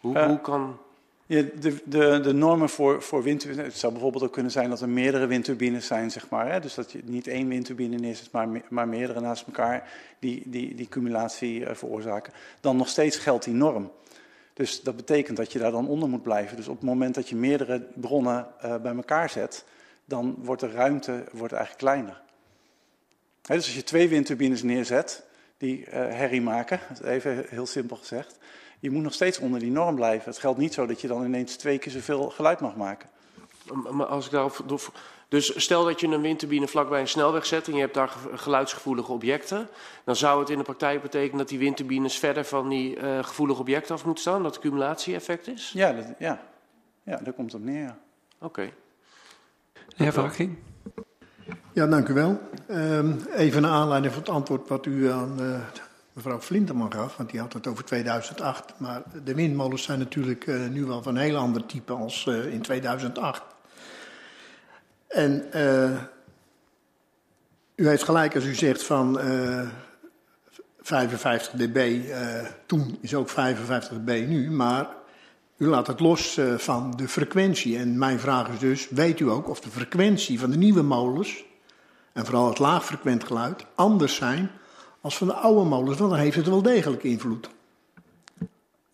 Hoe, 0.00 0.16
uh, 0.16 0.26
hoe 0.26 0.40
kan... 0.40 0.78
Ja, 1.26 1.42
de, 1.60 1.82
de, 1.84 2.20
de, 2.20 2.32
normen 2.32 2.68
voor, 2.68 3.02
voor 3.02 3.22
windturbines, 3.22 3.66
het 3.66 3.78
zou 3.78 3.92
bijvoorbeeld 3.92 4.24
ook 4.24 4.32
kunnen 4.32 4.52
zijn 4.52 4.70
dat 4.70 4.80
er 4.80 4.88
meerdere 4.88 5.26
windturbines 5.26 5.86
zijn, 5.86 6.10
zeg 6.10 6.28
maar. 6.28 6.52
Hè? 6.52 6.60
Dus 6.60 6.74
dat 6.74 6.92
je 6.92 7.00
niet 7.04 7.26
één 7.26 7.48
windturbine 7.48 7.96
neerzet, 7.96 8.32
maar, 8.32 8.48
maar 8.68 8.88
meerdere 8.88 9.20
naast 9.20 9.46
elkaar 9.46 9.88
die, 10.18 10.42
die, 10.46 10.74
die 10.74 10.88
cumulatie 10.88 11.60
uh, 11.60 11.74
veroorzaken. 11.74 12.32
Dan 12.60 12.76
nog 12.76 12.88
steeds 12.88 13.16
geldt 13.16 13.44
die 13.44 13.54
norm. 13.54 13.90
Dus 14.52 14.82
dat 14.82 14.96
betekent 14.96 15.36
dat 15.36 15.52
je 15.52 15.58
daar 15.58 15.70
dan 15.70 15.88
onder 15.88 16.08
moet 16.08 16.22
blijven. 16.22 16.56
Dus 16.56 16.68
op 16.68 16.76
het 16.76 16.84
moment 16.84 17.14
dat 17.14 17.28
je 17.28 17.36
meerdere 17.36 17.86
bronnen 17.94 18.46
uh, 18.64 18.76
bij 18.76 18.94
elkaar 18.94 19.30
zet, 19.30 19.64
dan 20.04 20.36
wordt 20.38 20.60
de 20.60 20.70
ruimte 20.70 21.24
wordt 21.32 21.52
eigenlijk 21.52 21.84
kleiner. 21.84 22.20
Dus 23.42 23.56
als 23.56 23.74
je 23.74 23.82
twee 23.82 24.08
windturbines 24.08 24.62
neerzet, 24.62 25.24
die 25.56 25.78
uh, 25.78 25.92
herrie 25.92 26.42
maken, 26.42 26.80
even 27.04 27.44
heel 27.48 27.66
simpel 27.66 27.96
gezegd, 27.96 28.38
je 28.80 28.90
moet 28.90 29.02
nog 29.02 29.14
steeds 29.14 29.38
onder 29.38 29.60
die 29.60 29.70
norm 29.70 29.94
blijven. 29.94 30.30
Het 30.30 30.38
geldt 30.38 30.58
niet 30.58 30.74
zo 30.74 30.86
dat 30.86 31.00
je 31.00 31.08
dan 31.08 31.24
ineens 31.24 31.56
twee 31.56 31.78
keer 31.78 31.92
zoveel 31.92 32.30
geluid 32.30 32.60
mag 32.60 32.76
maken. 32.76 33.08
Maar 33.90 34.06
als 34.06 34.26
ik 34.26 34.32
daarop. 34.32 34.92
Dus 35.28 35.62
stel 35.62 35.84
dat 35.84 36.00
je 36.00 36.06
een 36.06 36.20
windturbine 36.20 36.68
vlakbij 36.68 37.00
een 37.00 37.08
snelweg 37.08 37.46
zet 37.46 37.68
en 37.68 37.74
je 37.74 37.80
hebt 37.80 37.94
daar 37.94 38.12
geluidsgevoelige 38.32 39.12
objecten. 39.12 39.68
Dan 40.04 40.16
zou 40.16 40.40
het 40.40 40.50
in 40.50 40.58
de 40.58 40.64
praktijk 40.64 41.02
betekenen 41.02 41.38
dat 41.38 41.48
die 41.48 41.58
windturbines 41.58 42.18
verder 42.18 42.44
van 42.44 42.68
die 42.68 42.96
uh, 42.96 43.24
gevoelige 43.24 43.60
objecten 43.60 43.94
af 43.94 44.04
moeten 44.04 44.22
staan. 44.22 44.42
Dat 44.42 44.54
het 44.54 44.62
cumulatie-effect 44.62 45.48
is? 45.48 45.70
Ja, 45.74 45.92
dat, 45.92 46.06
ja. 46.18 46.42
ja, 47.02 47.16
daar 47.16 47.32
komt 47.32 47.52
het 47.52 47.60
op 47.60 47.66
neer. 47.66 47.96
Oké. 48.34 48.46
Okay. 48.46 48.72
De. 49.96 50.04
Ja, 51.72 51.86
dank 51.86 52.08
u 52.08 52.14
wel. 52.14 52.40
Um, 52.70 53.18
even 53.36 53.64
een 53.64 53.70
aanleiding 53.70 54.12
voor 54.12 54.22
het 54.22 54.30
antwoord 54.30 54.68
wat 54.68 54.86
u 54.86 55.10
aan 55.10 55.42
uh, 55.42 55.60
mevrouw 56.12 56.40
Flinterman 56.40 56.92
gaf, 56.92 57.16
want 57.16 57.30
die 57.30 57.40
had 57.40 57.52
het 57.52 57.66
over 57.66 57.84
2008. 57.84 58.72
Maar 58.76 59.02
de 59.24 59.34
windmolens 59.34 59.82
zijn 59.82 59.98
natuurlijk 59.98 60.46
uh, 60.46 60.68
nu 60.68 60.84
wel 60.84 61.02
van 61.02 61.16
een 61.16 61.22
heel 61.22 61.36
ander 61.36 61.66
type 61.66 61.92
als 61.92 62.26
uh, 62.28 62.52
in 62.52 62.62
2008. 62.62 63.42
En 65.08 65.44
uh, 65.54 66.00
u 67.74 67.88
heeft 67.88 68.02
gelijk 68.02 68.34
als 68.34 68.44
u 68.44 68.54
zegt 68.54 68.82
van 68.82 69.18
55 70.80 71.52
dB, 71.52 72.00
toen 72.66 72.98
is 73.00 73.14
ook 73.14 73.28
55 73.28 73.98
dB 73.98 74.24
nu, 74.28 74.50
maar 74.50 74.86
u 75.62 75.66
laat 75.66 75.86
het 75.86 76.00
los 76.00 76.38
van 76.56 76.92
de 76.96 77.08
frequentie. 77.08 77.78
En 77.78 77.98
mijn 77.98 78.20
vraag 78.20 78.48
is 78.48 78.58
dus, 78.58 78.88
weet 78.88 79.20
u 79.20 79.30
ook 79.30 79.48
of 79.48 79.60
de 79.60 79.70
frequentie 79.70 80.38
van 80.38 80.50
de 80.50 80.56
nieuwe 80.56 80.82
molens, 80.82 81.44
en 82.12 82.24
vooral 82.24 82.48
het 82.48 82.58
laagfrequent 82.58 83.24
geluid, 83.24 83.66
anders 83.74 84.14
zijn 84.14 84.50
als 85.00 85.16
van 85.16 85.26
de 85.26 85.34
oude 85.34 85.68
molens, 85.68 85.98
want 85.98 86.10
dan 86.10 86.20
heeft 86.20 86.36
het 86.36 86.46
wel 86.46 86.62
degelijk 86.62 87.02
invloed. 87.02 87.48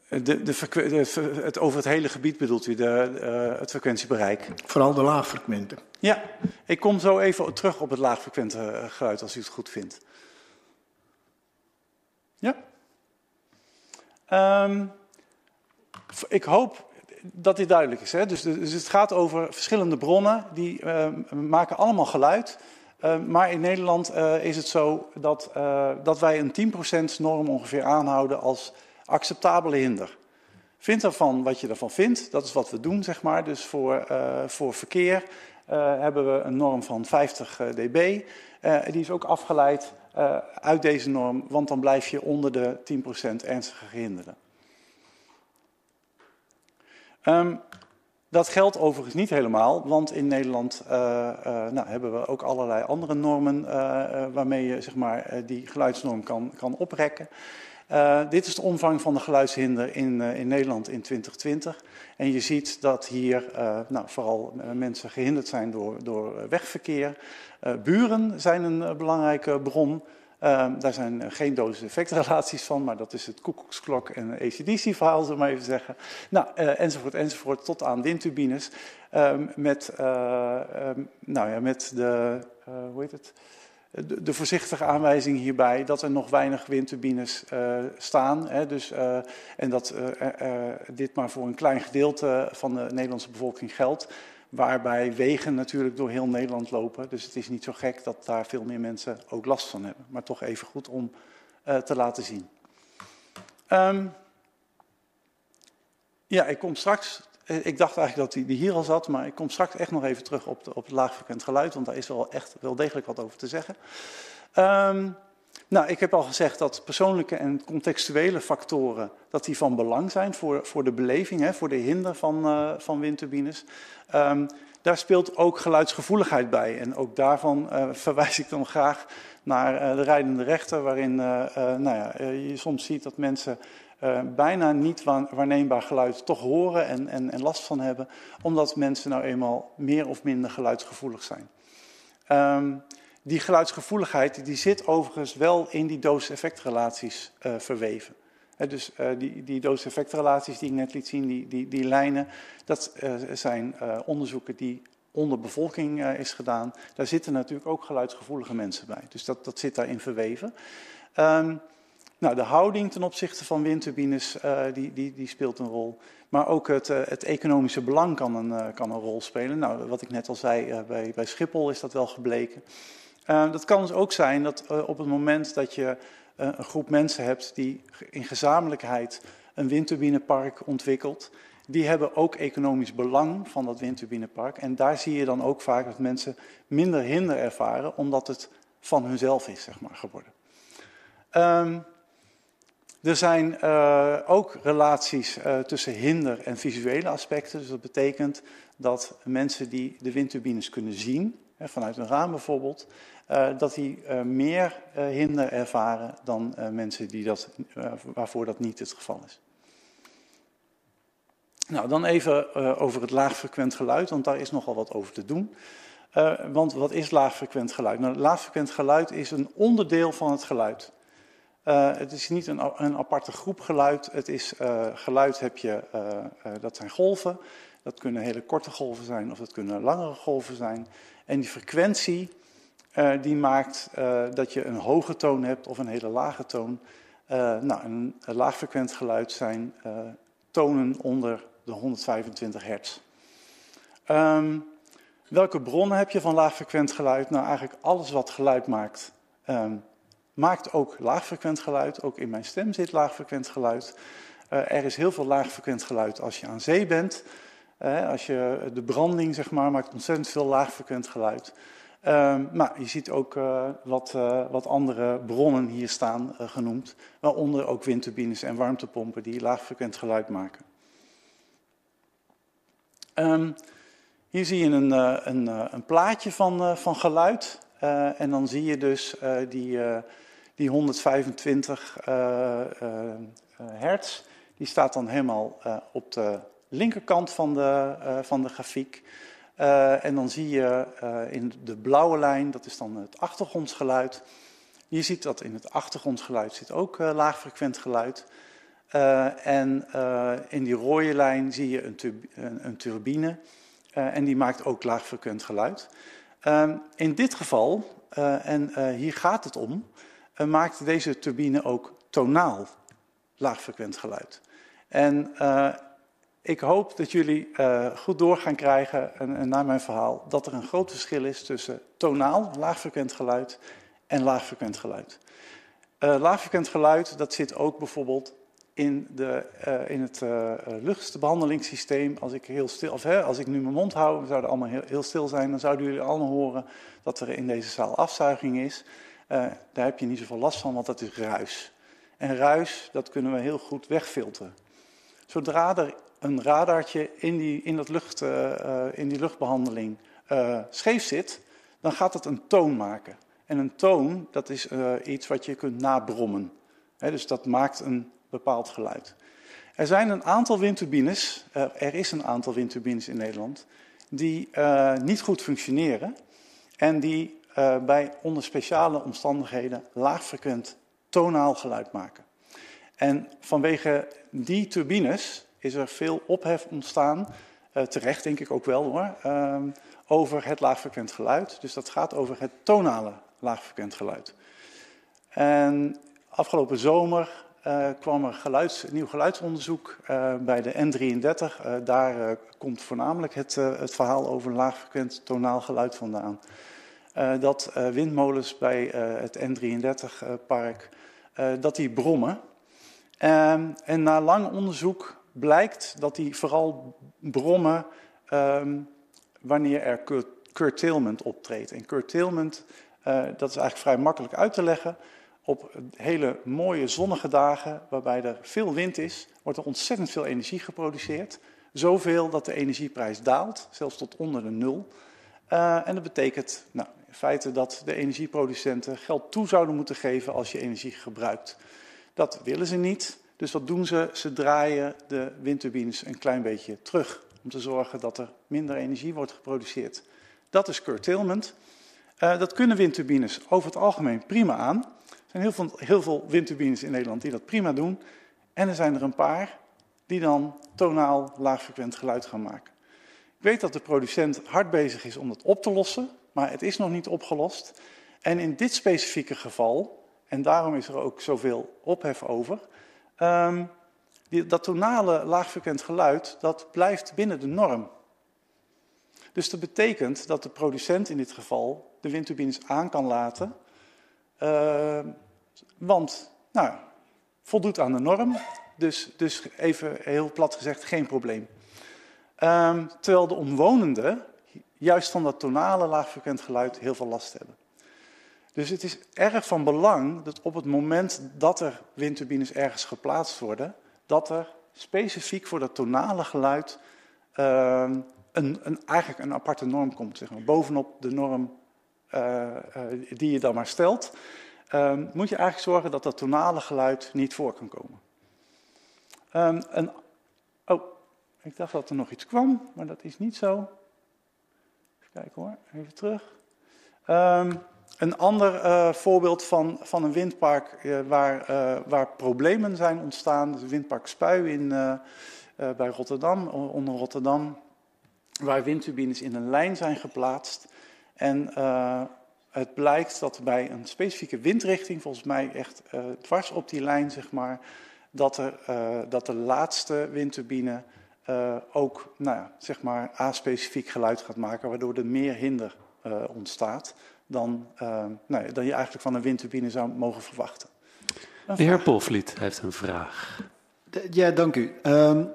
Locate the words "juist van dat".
484.75-485.41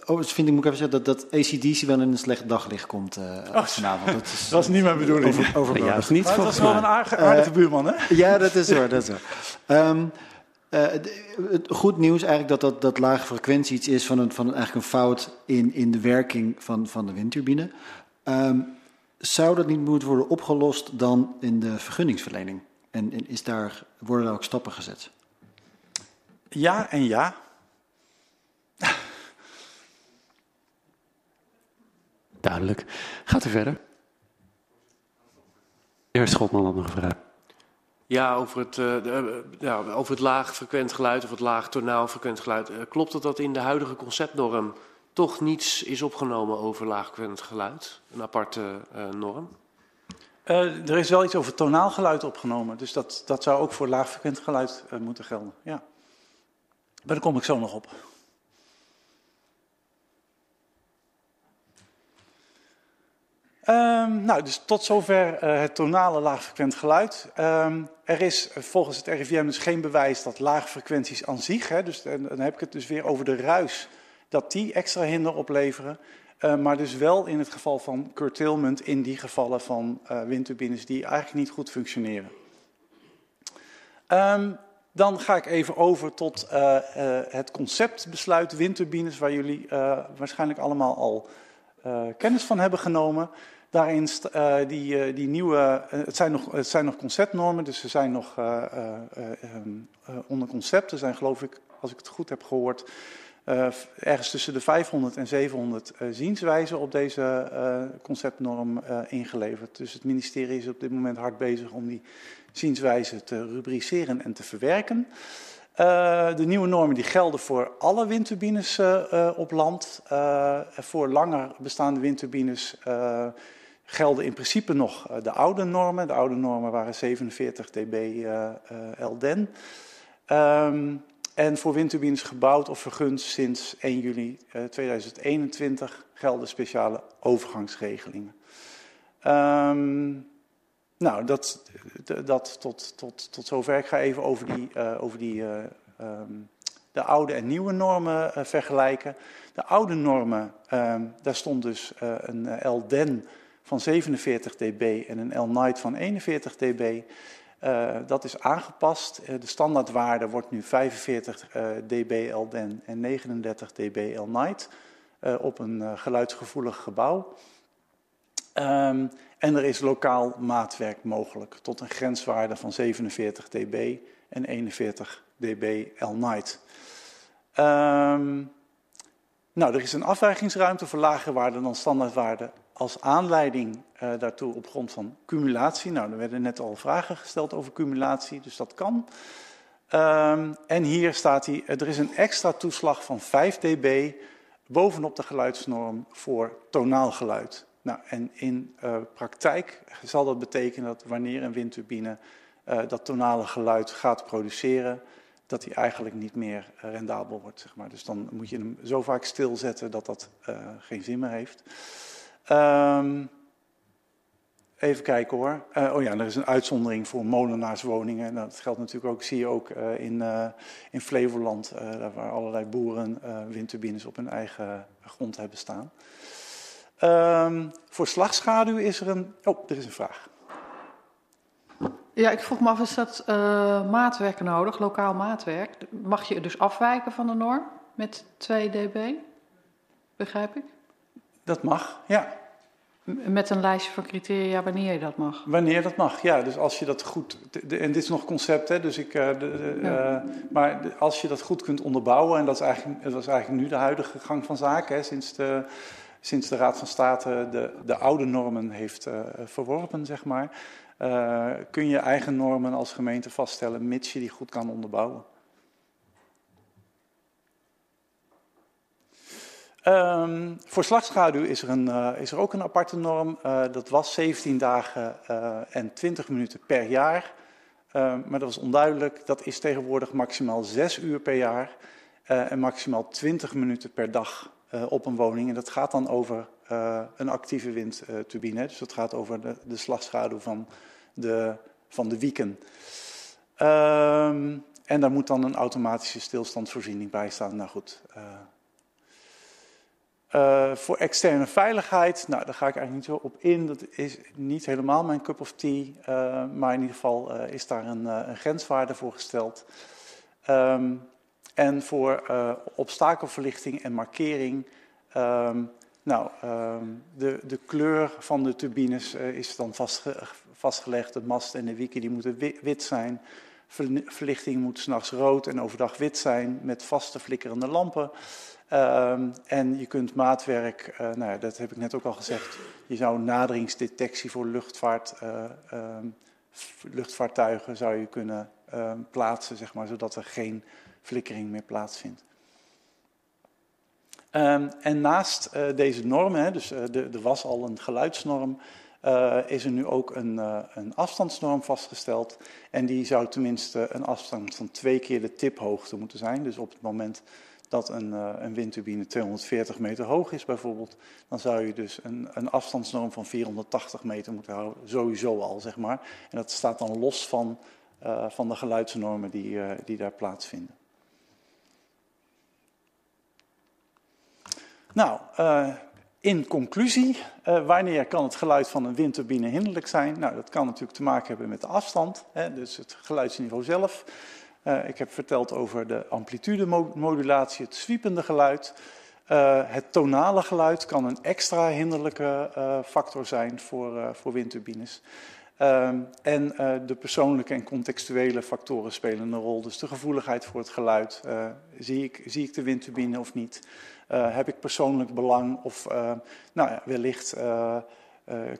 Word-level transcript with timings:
overigens 0.00 0.32
vind 0.32 0.48
ik, 0.48 0.54
moet 0.54 0.64
ik 0.64 0.72
even 0.72 0.88
zeggen, 0.88 1.04
dat, 1.04 1.30
dat 1.30 1.40
ACDC 1.40 1.86
wel 1.86 2.00
in 2.00 2.10
een 2.10 2.18
slecht 2.18 2.48
daglicht 2.48 2.86
komt 2.86 3.16
uh, 3.16 3.24
oh, 3.54 3.64
vanavond. 3.64 4.12
Dat 4.12 4.22
is, 4.22 4.48
dat 4.50 4.62
is 4.62 4.68
niet 4.68 4.82
mijn 4.82 4.98
bedoeling. 4.98 5.38
Over, 5.38 5.56
over 5.56 5.78
ja, 5.78 5.94
dat 5.94 6.02
is 6.02 6.08
niet 6.08 6.24
maar 6.24 6.36
dat 6.36 6.52
is 6.52 6.58
wel 6.58 6.74
een 6.74 6.86
aardige, 6.86 7.16
aardige 7.16 7.48
uh, 7.48 7.54
buurman, 7.54 7.86
hè? 7.86 8.14
Ja, 8.14 8.38
dat 8.38 8.54
is 8.54 8.70
waar, 8.70 8.88
dat 8.88 9.02
is 9.02 9.08
waar. 9.08 9.88
Um, 9.88 10.12
uh, 10.70 10.86
het 11.50 11.66
goed 11.68 11.98
nieuws 11.98 12.22
eigenlijk 12.22 12.48
dat, 12.48 12.60
dat, 12.60 12.80
dat 12.80 12.98
lage 12.98 13.26
frequentie 13.26 13.76
iets 13.76 13.88
is 13.88 14.06
van, 14.06 14.18
een, 14.18 14.32
van 14.32 14.46
eigenlijk 14.46 14.74
een 14.74 14.90
fout 14.90 15.30
in, 15.46 15.74
in 15.74 15.90
de 15.90 16.00
werking 16.00 16.54
van, 16.58 16.86
van 16.86 17.06
de 17.06 17.12
windturbine. 17.12 17.70
Um, 18.24 18.80
zou 19.22 19.54
dat 19.54 19.66
niet 19.66 19.80
moeten 19.80 20.08
worden 20.08 20.28
opgelost 20.28 20.98
dan 20.98 21.36
in 21.40 21.60
de 21.60 21.78
vergunningsverlening? 21.78 22.62
En, 22.90 23.12
en 23.12 23.28
is 23.28 23.42
daar, 23.42 23.84
worden 23.98 24.26
daar 24.26 24.34
ook 24.34 24.44
stappen 24.44 24.72
gezet? 24.72 25.10
Ja 26.48 26.90
en 26.90 27.04
ja. 27.04 27.34
Duidelijk. 32.40 32.84
Gaat 33.24 33.44
u 33.44 33.50
verder. 33.50 33.80
Eerst 36.10 36.32
Schotman 36.32 36.64
had 36.64 36.74
nog 36.74 36.84
een 36.84 36.90
vraag. 36.90 37.14
Ja, 38.06 38.34
over 38.34 38.58
het, 38.58 38.76
uh, 38.76 39.02
de, 39.02 39.44
uh, 39.52 39.60
ja, 39.60 39.76
over 39.76 40.12
het 40.12 40.20
laag 40.20 40.54
frequent 40.54 40.92
geluid 40.92 41.24
of 41.24 41.30
het 41.30 41.40
laag 41.40 41.68
tonaal 41.68 42.08
frequent 42.08 42.40
geluid. 42.40 42.70
Uh, 42.70 42.76
klopt 42.88 43.12
het 43.12 43.22
dat 43.22 43.38
in 43.38 43.52
de 43.52 43.60
huidige 43.60 43.96
conceptnorm 43.96 44.74
toch 45.12 45.40
niets 45.40 45.82
is 45.82 46.02
opgenomen 46.02 46.58
over 46.58 46.86
laagfrequent 46.86 47.40
geluid, 47.40 48.00
een 48.12 48.22
aparte 48.22 48.80
uh, 48.94 49.08
norm? 49.08 49.48
Uh, 50.44 50.88
er 50.88 50.98
is 50.98 51.10
wel 51.10 51.24
iets 51.24 51.34
over 51.34 51.54
tonaal 51.54 51.90
geluid 51.90 52.24
opgenomen, 52.24 52.76
dus 52.76 52.92
dat, 52.92 53.22
dat 53.26 53.42
zou 53.42 53.60
ook 53.60 53.72
voor 53.72 53.88
laagfrequent 53.88 54.38
geluid 54.38 54.84
uh, 54.92 54.98
moeten 54.98 55.24
gelden. 55.24 55.54
Ja. 55.62 55.72
Maar 55.72 57.14
daar 57.14 57.20
kom 57.20 57.36
ik 57.36 57.44
zo 57.44 57.58
nog 57.58 57.74
op. 57.74 57.86
Um, 63.68 64.24
nou, 64.24 64.42
dus 64.42 64.62
tot 64.66 64.84
zover 64.84 65.44
het 65.44 65.74
tonale 65.74 66.20
laagfrequent 66.20 66.74
geluid. 66.74 67.28
Um, 67.38 67.88
er 68.04 68.20
is 68.20 68.48
volgens 68.54 68.96
het 68.96 69.06
RIVM 69.06 69.46
dus 69.46 69.58
geen 69.58 69.80
bewijs 69.80 70.22
dat 70.22 70.38
laagfrequenties 70.38 71.26
aan 71.26 71.38
zich, 71.38 71.68
hè, 71.68 71.82
dus 71.82 72.02
dan 72.02 72.40
heb 72.40 72.54
ik 72.54 72.60
het 72.60 72.72
dus 72.72 72.86
weer 72.86 73.04
over 73.04 73.24
de 73.24 73.36
ruis 73.36 73.88
dat 74.32 74.52
die 74.52 74.72
extra 74.72 75.02
hinder 75.02 75.34
opleveren. 75.34 75.98
Uh, 76.40 76.56
maar 76.56 76.76
dus 76.76 76.96
wel 76.96 77.26
in 77.26 77.38
het 77.38 77.52
geval 77.52 77.78
van 77.78 78.10
curtailment 78.14 78.80
in 78.80 79.02
die 79.02 79.16
gevallen 79.16 79.60
van 79.60 80.00
uh, 80.10 80.22
windturbines 80.22 80.86
die 80.86 81.04
eigenlijk 81.04 81.34
niet 81.34 81.50
goed 81.50 81.70
functioneren. 81.70 82.30
Um, 84.08 84.58
dan 84.92 85.20
ga 85.20 85.36
ik 85.36 85.46
even 85.46 85.76
over 85.76 86.14
tot 86.14 86.48
uh, 86.52 86.78
het 87.28 87.50
conceptbesluit 87.50 88.56
windturbines, 88.56 89.18
waar 89.18 89.32
jullie 89.32 89.66
waarschijnlijk 90.16 90.58
allemaal 90.58 90.96
al 90.96 91.28
kennis 92.18 92.42
van 92.42 92.58
hebben 92.58 92.78
genomen. 92.78 93.30
Daarin 93.70 94.08
die, 94.66 95.12
die 95.12 95.28
nieuwe, 95.28 95.84
het 95.88 96.16
zijn, 96.16 96.32
nog, 96.32 96.52
het 96.52 96.66
zijn 96.66 96.84
nog 96.84 96.96
conceptnormen, 96.96 97.64
dus 97.64 97.80
ze 97.80 97.88
zijn 97.88 98.12
nog 98.12 98.36
um, 98.36 99.88
onder 100.26 100.48
concept. 100.48 100.92
Er 100.92 100.98
zijn 100.98 101.16
geloof 101.16 101.42
ik, 101.42 101.60
als 101.80 101.90
ik 101.90 101.96
het 101.96 102.08
goed 102.08 102.28
heb 102.28 102.42
gehoord, 102.42 102.84
uh, 103.44 103.66
ergens 103.98 104.30
tussen 104.30 104.52
de 104.52 104.60
500 104.60 105.16
en 105.16 105.26
700 105.26 105.92
uh, 106.02 106.08
zienswijzen 106.10 106.78
op 106.78 106.92
deze 106.92 107.50
uh, 107.52 107.82
conceptnorm 108.02 108.82
ingeleverd. 109.08 109.76
Dus 109.76 109.92
het 109.92 110.04
ministerie 110.04 110.58
is 110.58 110.68
op 110.68 110.80
dit 110.80 110.90
moment 110.90 111.16
hard 111.16 111.38
bezig 111.38 111.70
om 111.70 111.86
die 111.86 112.02
zienswijzen 112.52 113.24
te 113.24 113.46
rubriceren 113.46 114.24
en 114.24 114.32
te 114.32 114.42
verwerken. 114.42 115.06
de 116.36 116.44
nieuwe 116.46 116.66
normen 116.66 116.94
die 116.94 117.04
gelden 117.04 117.40
voor 117.40 117.72
alle 117.78 118.06
windturbines 118.06 118.80
op 119.36 119.50
land. 119.50 120.00
voor 120.70 121.08
langer 121.08 121.54
bestaande 121.58 122.00
windturbines 122.00 122.76
gelden 123.84 124.24
in 124.24 124.32
principe 124.32 124.72
nog 124.72 125.20
de 125.22 125.30
oude 125.30 125.64
normen. 125.64 126.06
De 126.06 126.12
oude 126.12 126.34
normen 126.34 126.70
waren 126.70 126.94
47 126.94 127.70
dB 127.70 128.26
LDEN. 128.98 129.48
Um, 130.28 131.02
en 131.34 131.56
voor 131.56 131.72
windturbines 131.72 132.22
gebouwd 132.22 132.68
of 132.68 132.78
vergund 132.78 133.20
sinds 133.20 133.76
1 133.78 134.00
juli 134.00 134.38
2021 134.70 135.90
eh, 135.90 136.20
gelden 136.20 136.48
speciale 136.48 137.02
overgangsregelingen. 137.20 138.34
Um, 139.26 140.30
nou, 140.98 141.24
dat, 141.24 141.62
dat 142.24 142.60
tot, 142.60 142.96
tot, 142.96 143.32
tot 143.32 143.46
zover. 143.46 143.78
Ik 143.78 143.86
ga 143.86 144.00
even 144.00 144.22
over 144.22 144.46
die, 144.54 144.68
uh, 144.76 145.02
over 145.02 145.18
die 145.18 145.34
uh, 145.34 145.58
um, 146.00 146.48
de 146.92 147.02
oude 147.02 147.32
en 147.32 147.46
nieuwe 147.46 147.72
normen 147.72 148.32
vergelijken. 148.46 149.16
De 149.54 149.64
oude 149.64 149.94
normen, 149.94 150.54
ehm, 150.66 151.02
daar 151.22 151.34
stond 151.34 151.62
dus 151.62 151.92
een 151.98 152.68
LDEN 152.68 153.26
van 153.62 153.80
47 153.80 154.56
dB 154.56 155.04
en 155.08 155.18
een 155.18 155.40
L-Night 155.40 155.80
van 155.80 155.94
41 155.94 156.56
dB. 156.56 157.02
Uh, 157.64 157.96
dat 158.06 158.24
is 158.24 158.40
aangepast. 158.40 159.20
Uh, 159.22 159.40
de 159.40 159.46
standaardwaarde 159.46 160.28
wordt 160.28 160.50
nu 160.50 160.62
45 160.62 161.54
uh, 161.56 161.62
dB 161.86 162.30
LDEN 162.34 162.82
en 162.86 163.00
39 163.00 163.72
dB 163.72 164.16
L-Night 164.18 164.68
op 165.40 165.58
een 165.58 165.98
geluidsgevoelig 165.98 166.76
gebouw. 166.76 167.36
Um, 168.54 169.10
en 169.38 169.56
er 169.56 169.64
is 169.64 169.80
lokaal 169.80 170.34
maatwerk 170.38 171.04
mogelijk 171.04 171.58
tot 171.62 171.80
een 171.80 171.90
grenswaarde 171.90 172.56
van 172.56 172.72
47 172.72 173.48
dB 173.48 173.96
en 174.28 174.44
41 174.44 175.24
dB 175.36 175.86
L-Night. 175.98 176.60
Um, 177.56 178.52
nou, 179.52 179.74
er 179.74 179.82
is 179.82 179.92
een 179.92 180.02
afwijkingsruimte 180.02 180.86
voor 180.86 180.98
lagere 180.98 181.32
waarden 181.32 181.62
dan 181.62 181.74
standaardwaarden 181.74 182.52
als 182.82 183.00
aanleiding 183.00 183.76
uh, 184.02 184.12
daartoe 184.18 184.54
op 184.54 184.66
grond 184.66 184.92
van 184.92 185.16
cumulatie. 185.26 185.92
Nou, 185.92 186.10
er 186.12 186.18
werden 186.18 186.42
net 186.42 186.60
al 186.60 186.76
vragen 186.76 187.16
gesteld 187.16 187.52
over 187.52 187.72
cumulatie, 187.72 188.40
dus 188.40 188.56
dat 188.56 188.74
kan. 188.74 189.08
Um, 189.94 190.56
en 190.66 190.82
hier 190.82 191.14
staat 191.14 191.46
hij, 191.46 191.62
er 191.66 191.88
is 191.88 191.98
een 191.98 192.14
extra 192.16 192.52
toeslag 192.52 193.04
van 193.04 193.20
5 193.20 193.58
dB 193.58 194.12
bovenop 194.66 195.16
de 195.16 195.22
geluidsnorm 195.22 196.06
voor 196.10 196.58
tonaal 196.70 197.10
geluid. 197.10 197.66
Nou, 197.82 197.98
en 198.08 198.30
in 198.32 198.76
uh, 198.84 198.96
praktijk 199.14 199.82
zal 200.02 200.24
dat 200.24 200.38
betekenen 200.38 200.88
dat 200.88 201.04
wanneer 201.06 201.42
een 201.42 201.52
windturbine 201.52 202.16
uh, 202.68 202.80
dat 202.88 203.04
tonale 203.04 203.46
geluid 203.46 203.90
gaat 203.90 204.26
produceren, 204.26 205.02
dat 205.46 205.64
hij 205.64 205.74
eigenlijk 205.74 206.14
niet 206.14 206.34
meer 206.34 206.70
rendabel 206.76 207.40
wordt. 207.40 207.60
Zeg 207.60 207.76
maar. 207.76 207.88
Dus 207.88 208.04
dan 208.04 208.28
moet 208.30 208.48
je 208.48 208.58
hem 208.58 208.78
zo 208.84 209.02
vaak 209.02 209.24
stilzetten 209.24 209.90
dat 209.90 210.06
dat 210.06 210.28
geen 210.78 211.02
zin 211.02 211.18
meer 211.18 211.30
heeft. 211.30 211.62
Um, 212.50 213.30
even 214.82 215.02
kijken 215.02 215.36
hoor. 215.36 215.64
Uh, 215.74 215.94
oh 215.94 216.02
ja, 216.02 216.12
er 216.12 216.26
is 216.26 216.36
een 216.36 216.46
uitzondering 216.46 217.08
voor 217.08 217.26
molenaarswoningen. 217.26 218.34
Dat 218.34 218.60
geldt 218.60 218.78
natuurlijk 218.78 219.12
ook, 219.12 219.22
zie 219.22 219.38
je 219.38 219.46
ook 219.46 219.70
uh, 219.70 219.98
in, 219.98 220.14
uh, 220.14 220.46
in 220.90 221.00
Flevoland, 221.00 221.72
waar 222.14 222.30
allerlei 222.30 222.64
boeren 222.64 223.20
windturbines 223.48 224.04
op 224.04 224.16
hun 224.16 224.28
eigen 224.28 224.86
grond 225.00 225.36
hebben 225.36 225.58
staan. 225.58 225.92
Um, 227.00 227.70
voor 227.88 228.06
slagschaduw 228.06 228.76
is 228.76 229.00
er 229.00 229.08
een. 229.08 229.34
Oh, 229.44 229.70
er 229.70 229.76
is 229.76 229.84
een 229.84 229.92
vraag. 229.92 230.28
Ja, 232.14 232.30
ik 232.30 232.40
vroeg 232.40 232.60
me 232.60 232.68
af, 232.68 232.80
is 232.80 232.94
dat 232.94 233.24
maatwerk 233.90 234.40
nodig, 234.40 234.78
lokaal 234.78 235.14
maatwerk? 235.14 235.76
Mag 235.90 236.24
je 236.24 236.40
dus 236.40 236.58
afwijken 236.58 237.12
van 237.12 237.26
de 237.26 237.34
norm 237.34 237.62
met 237.94 238.24
2 238.36 238.70
dB? 238.70 239.12
Begrijp 240.16 240.56
ik? 240.56 240.64
Dat 241.44 241.62
mag, 241.62 242.00
ja. 242.06 242.40
Met 243.04 243.50
een 243.50 243.60
lijstje 243.60 243.92
van 243.92 244.02
criteria 244.02 244.62
wanneer 244.62 244.92
je 244.92 244.98
dat 244.98 245.16
mag? 245.16 245.44
Wanneer 245.46 245.82
dat 245.82 245.96
mag, 245.96 246.22
ja. 246.22 246.42
Dus 246.42 246.58
als 246.58 246.78
je 246.78 246.84
dat 246.84 247.02
goed. 247.02 247.38
en 247.52 247.92
dit 247.92 247.96
is 247.96 248.08
nog 248.08 248.24
concept, 248.24 248.68
hè? 248.68 248.80
Dus 248.80 248.98
ik, 248.98 249.14
uh, 249.14 249.38
de, 249.38 249.78
ja. 249.82 250.22
uh, 250.24 250.30
maar 250.50 250.94
als 250.98 251.20
je 251.20 251.28
dat 251.28 251.40
goed 251.40 251.62
kunt 251.62 251.80
onderbouwen, 251.80 252.38
en 252.38 252.44
dat 252.44 252.54
is 252.54 252.60
eigenlijk, 252.60 253.02
dat 253.02 253.22
is 253.22 253.26
eigenlijk 253.26 253.62
nu 253.62 253.68
de 253.68 253.74
huidige 253.74 254.18
gang 254.18 254.44
van 254.44 254.56
zaken, 254.56 254.96
hè, 254.96 255.02
sinds, 255.02 255.32
de, 255.32 255.64
sinds 256.20 256.48
de 256.48 256.56
Raad 256.56 256.78
van 256.78 256.86
State 256.86 257.48
de, 257.50 257.70
de 257.84 257.96
oude 257.96 258.24
normen 258.24 258.70
heeft 258.70 259.06
uh, 259.06 259.20
verworpen, 259.44 260.06
zeg 260.06 260.24
maar, 260.24 260.50
kun 261.70 261.88
je 261.88 261.98
eigen 261.98 262.36
normen 262.36 262.72
als 262.72 262.92
gemeente 262.92 263.30
vaststellen, 263.30 263.88
mits 263.88 264.12
je 264.12 264.18
die 264.18 264.28
goed 264.28 264.50
kan 264.50 264.70
onderbouwen. 264.70 265.22
Um, 269.88 270.58
voor 270.66 270.84
slagschaduw 270.84 271.42
is 271.42 271.62
er, 271.62 271.68
een, 271.68 271.86
uh, 271.86 272.10
is 272.18 272.32
er 272.32 272.38
ook 272.38 272.52
een 272.52 272.62
aparte 272.62 272.96
norm. 272.96 273.38
Uh, 273.46 273.64
dat 273.72 273.88
was 273.88 274.12
17 274.12 274.58
dagen 274.58 275.16
uh, 275.30 275.58
en 275.70 275.92
20 275.92 276.28
minuten 276.28 276.60
per 276.66 276.82
jaar. 276.82 277.34
Ehm, 277.92 278.20
maar 278.26 278.38
dat 278.38 278.54
was 278.54 278.58
onduidelijk. 278.58 279.26
Dat 279.26 279.46
is 279.46 279.58
tegenwoordig 279.58 280.12
maximaal 280.12 280.64
6 280.64 280.98
uur 280.98 281.20
per 281.20 281.34
jaar 281.34 281.76
en 282.24 282.58
maximaal 282.58 283.08
20 283.08 283.54
minuten 283.54 283.92
per 283.92 284.10
dag 284.10 284.50
op 284.88 285.06
een 285.06 285.16
woning. 285.16 285.48
En 285.48 285.54
dat 285.54 285.68
gaat 285.68 285.90
dan 285.90 286.08
over 286.08 286.48
een 287.16 287.28
actieve 287.28 287.70
windturbine. 287.70 288.66
Dus 288.66 288.78
dat 288.78 288.92
gaat 288.92 289.14
over 289.14 289.40
de, 289.40 289.56
de 289.64 289.76
slagschaduw 289.76 290.38
van 290.38 290.68
de, 291.14 291.54
van 291.88 292.08
de 292.08 292.18
wieken. 292.18 292.58
Um, 293.62 294.64
en 294.84 295.00
daar 295.00 295.10
moet 295.10 295.26
dan 295.26 295.44
een 295.44 295.54
automatische 295.54 296.20
stilstandsvoorziening 296.20 297.10
bij 297.10 297.30
staan. 297.30 297.56
Nou 297.56 297.68
goed. 297.68 298.02
Uh, 300.34 300.74
voor 300.74 300.96
externe 300.96 301.46
veiligheid, 301.46 302.24
nou, 302.28 302.44
daar 302.44 302.54
ga 302.54 302.68
ik 302.68 302.76
eigenlijk 302.76 303.08
niet 303.08 303.18
zo 303.18 303.26
op 303.26 303.36
in. 303.38 303.66
Dat 303.66 303.84
is 303.90 304.18
niet 304.34 304.66
helemaal 304.66 305.04
mijn 305.04 305.22
cup 305.22 305.40
of 305.40 305.52
tea. 305.52 305.84
Uh, 306.08 306.44
maar 306.54 306.74
in 306.74 306.80
ieder 306.80 306.94
geval 306.94 307.36
uh, 307.36 307.52
is 307.52 307.66
daar 307.66 307.86
een, 307.86 308.04
een, 308.04 308.36
grenswaarde 308.36 308.94
voor 308.94 309.12
gesteld. 309.12 309.64
Um, 310.50 311.08
en 311.54 311.82
voor 311.82 312.22
obstakelverlichting 312.74 313.82
en 313.82 313.92
markering. 313.92 314.66
Um, 315.16 315.70
nou, 316.02 316.30
um, 316.44 317.04
de, 317.16 317.38
de, 317.42 317.58
kleur 317.66 318.12
van 318.18 318.42
de 318.42 318.54
turbines 318.54 319.14
is 319.14 319.56
dan 319.56 319.74
vastge 319.74 320.16
vastgelegd. 320.52 321.12
De 321.12 321.22
mast 321.22 321.54
en 321.54 321.64
de 321.64 321.74
wieken 321.74 322.00
die 322.00 322.10
moeten 322.10 322.38
wit 322.62 322.82
zijn. 322.82 323.20
Verlichting 324.06 324.60
moet 324.60 324.78
s'nachts 324.78 325.10
rood 325.10 325.46
en 325.46 325.60
overdag 325.60 325.96
wit 325.96 326.18
zijn 326.18 326.60
met 326.62 326.82
vaste 326.82 327.20
flikkerende 327.20 327.66
lampen. 327.66 328.10
Um, 328.72 329.32
en 329.46 329.78
je 329.78 329.86
kunt 329.86 330.14
maatwerk, 330.14 330.88
uh, 330.92 330.98
nou 330.98 331.32
ja, 331.32 331.36
dat 331.36 331.56
heb 331.56 331.70
ik 331.70 331.76
net 331.76 331.94
ook 331.94 332.04
al 332.04 332.12
gezegd, 332.12 332.58
je 332.86 332.96
zou 332.96 333.18
naderingsdetectie 333.18 334.30
voor 334.30 334.46
luchtvaart, 334.46 335.14
uh, 335.22 335.44
um, 335.72 336.16
luchtvaartuigen 336.82 337.76
zou 337.76 337.94
je 337.94 338.06
kunnen 338.06 338.50
uh, 338.74 338.92
plaatsen, 339.10 339.56
zeg 339.56 339.74
maar, 339.74 339.86
zodat 339.86 340.14
er 340.14 340.24
geen 340.24 340.64
flikkering 341.02 341.50
meer 341.50 341.62
plaatsvindt. 341.62 342.24
En 344.30 345.00
naast 345.00 345.50
deze 345.74 346.06
normen, 346.06 346.42
hè, 346.42 346.50
dus 346.50 346.70
er 346.70 347.20
was 347.20 347.44
al 347.44 347.64
een 347.64 347.78
geluidsnorm, 347.78 348.58
is 349.46 349.64
er 349.64 349.70
nu 349.70 349.86
ook 349.86 350.16
een, 350.16 350.36
een 350.74 350.94
afstandsnorm 350.94 351.62
vastgesteld. 351.62 352.38
En 352.70 352.86
die 352.86 353.04
zou 353.04 353.28
tenminste 353.28 353.86
een 353.90 354.04
afstand 354.04 354.54
van 354.54 354.70
twee 354.70 354.98
keer 354.98 355.20
de 355.20 355.34
tiphoogte 355.34 355.96
moeten 355.96 356.18
zijn. 356.18 356.42
Dus 356.42 356.58
op 356.58 356.70
het 356.72 356.80
moment 356.80 357.22
dat 357.72 357.88
een, 357.88 358.12
uh, 358.12 358.32
een 358.38 358.54
windturbine 358.54 359.06
240 359.06 359.78
meter 359.78 360.04
hoog 360.04 360.32
is 360.32 360.44
bijvoorbeeld, 360.44 360.96
dan 361.28 361.38
zou 361.38 361.66
je 361.66 361.72
dus 361.72 361.98
een, 362.02 362.28
een 362.32 362.50
afstandsnorm 362.50 363.12
van 363.12 363.26
480 363.26 364.04
meter 364.04 364.32
moeten 364.32 364.54
houden, 364.54 364.88
sowieso 364.88 365.40
al 365.40 365.60
zeg 365.60 365.76
maar. 365.76 366.00
En 366.30 366.36
dat 366.36 366.50
staat 366.50 366.78
dan 366.78 366.98
los 366.98 367.28
van, 367.28 367.58
uh, 368.02 368.30
van 368.30 368.48
de 368.48 368.56
geluidsnormen 368.56 369.30
die, 369.30 369.50
uh, 369.50 369.70
die 369.84 369.96
daar 369.96 370.10
plaatsvinden. 370.10 370.74
Nou, 374.94 375.20
in 376.20 376.46
conclusie, 376.46 377.18
wanneer 377.44 378.06
kan 378.06 378.24
het 378.24 378.34
geluid 378.34 378.68
van 378.68 378.84
een 378.84 378.94
windturbine 378.94 379.48
hinderlijk 379.48 379.86
zijn? 379.86 380.18
Nou, 380.18 380.34
dat 380.34 380.48
kan 380.48 380.66
natuurlijk 380.66 380.92
te 380.92 381.02
maken 381.02 381.26
hebben 381.26 381.48
met 381.48 381.60
de 381.60 381.66
afstand, 381.66 382.24
hè, 382.32 382.54
dus 382.54 382.76
het 382.76 382.96
geluidsniveau 383.00 383.62
zelf. 383.62 384.04
Uh, 384.62 384.88
ik 384.88 384.98
heb 384.98 385.12
verteld 385.12 385.52
over 385.52 385.86
de 385.86 386.06
amplitudemodulatie, 386.08 387.64
het 387.64 387.74
zwiepende 387.74 388.22
geluid. 388.22 388.74
Uh, 389.28 389.60
het 389.64 389.92
tonale 389.92 390.42
geluid 390.42 390.86
kan 390.86 391.04
een 391.04 391.18
extra 391.22 391.68
hinderlijke 391.68 392.50
uh, 392.58 392.78
factor 392.84 393.26
zijn 393.26 393.60
voor, 393.60 394.14
voor 394.16 394.32
windturbines. 394.32 395.02
en 396.22 396.48
de 396.86 396.96
persoonlijke 396.98 397.54
en 397.54 397.62
contextuele 397.62 398.42
factoren 398.42 398.92
spelen 398.92 399.32
een 399.32 399.40
rol. 399.40 399.62
Dus 399.62 399.78
de 399.78 399.86
gevoeligheid 399.86 400.44
voor 400.44 400.60
het 400.60 400.68
geluid. 400.68 401.20
zie, 401.78 402.04
ik, 402.04 402.22
zie 402.26 402.44
ik 402.44 402.54
de 402.54 402.62
windturbine 402.62 403.20
of 403.20 403.34
niet? 403.34 403.60
heb 404.08 404.48
ik 404.48 404.60
persoonlijk 404.60 405.14
belang 405.14 405.62
of 405.62 405.86
nou 406.52 406.70
ja, 406.70 406.82
wellicht 406.84 407.34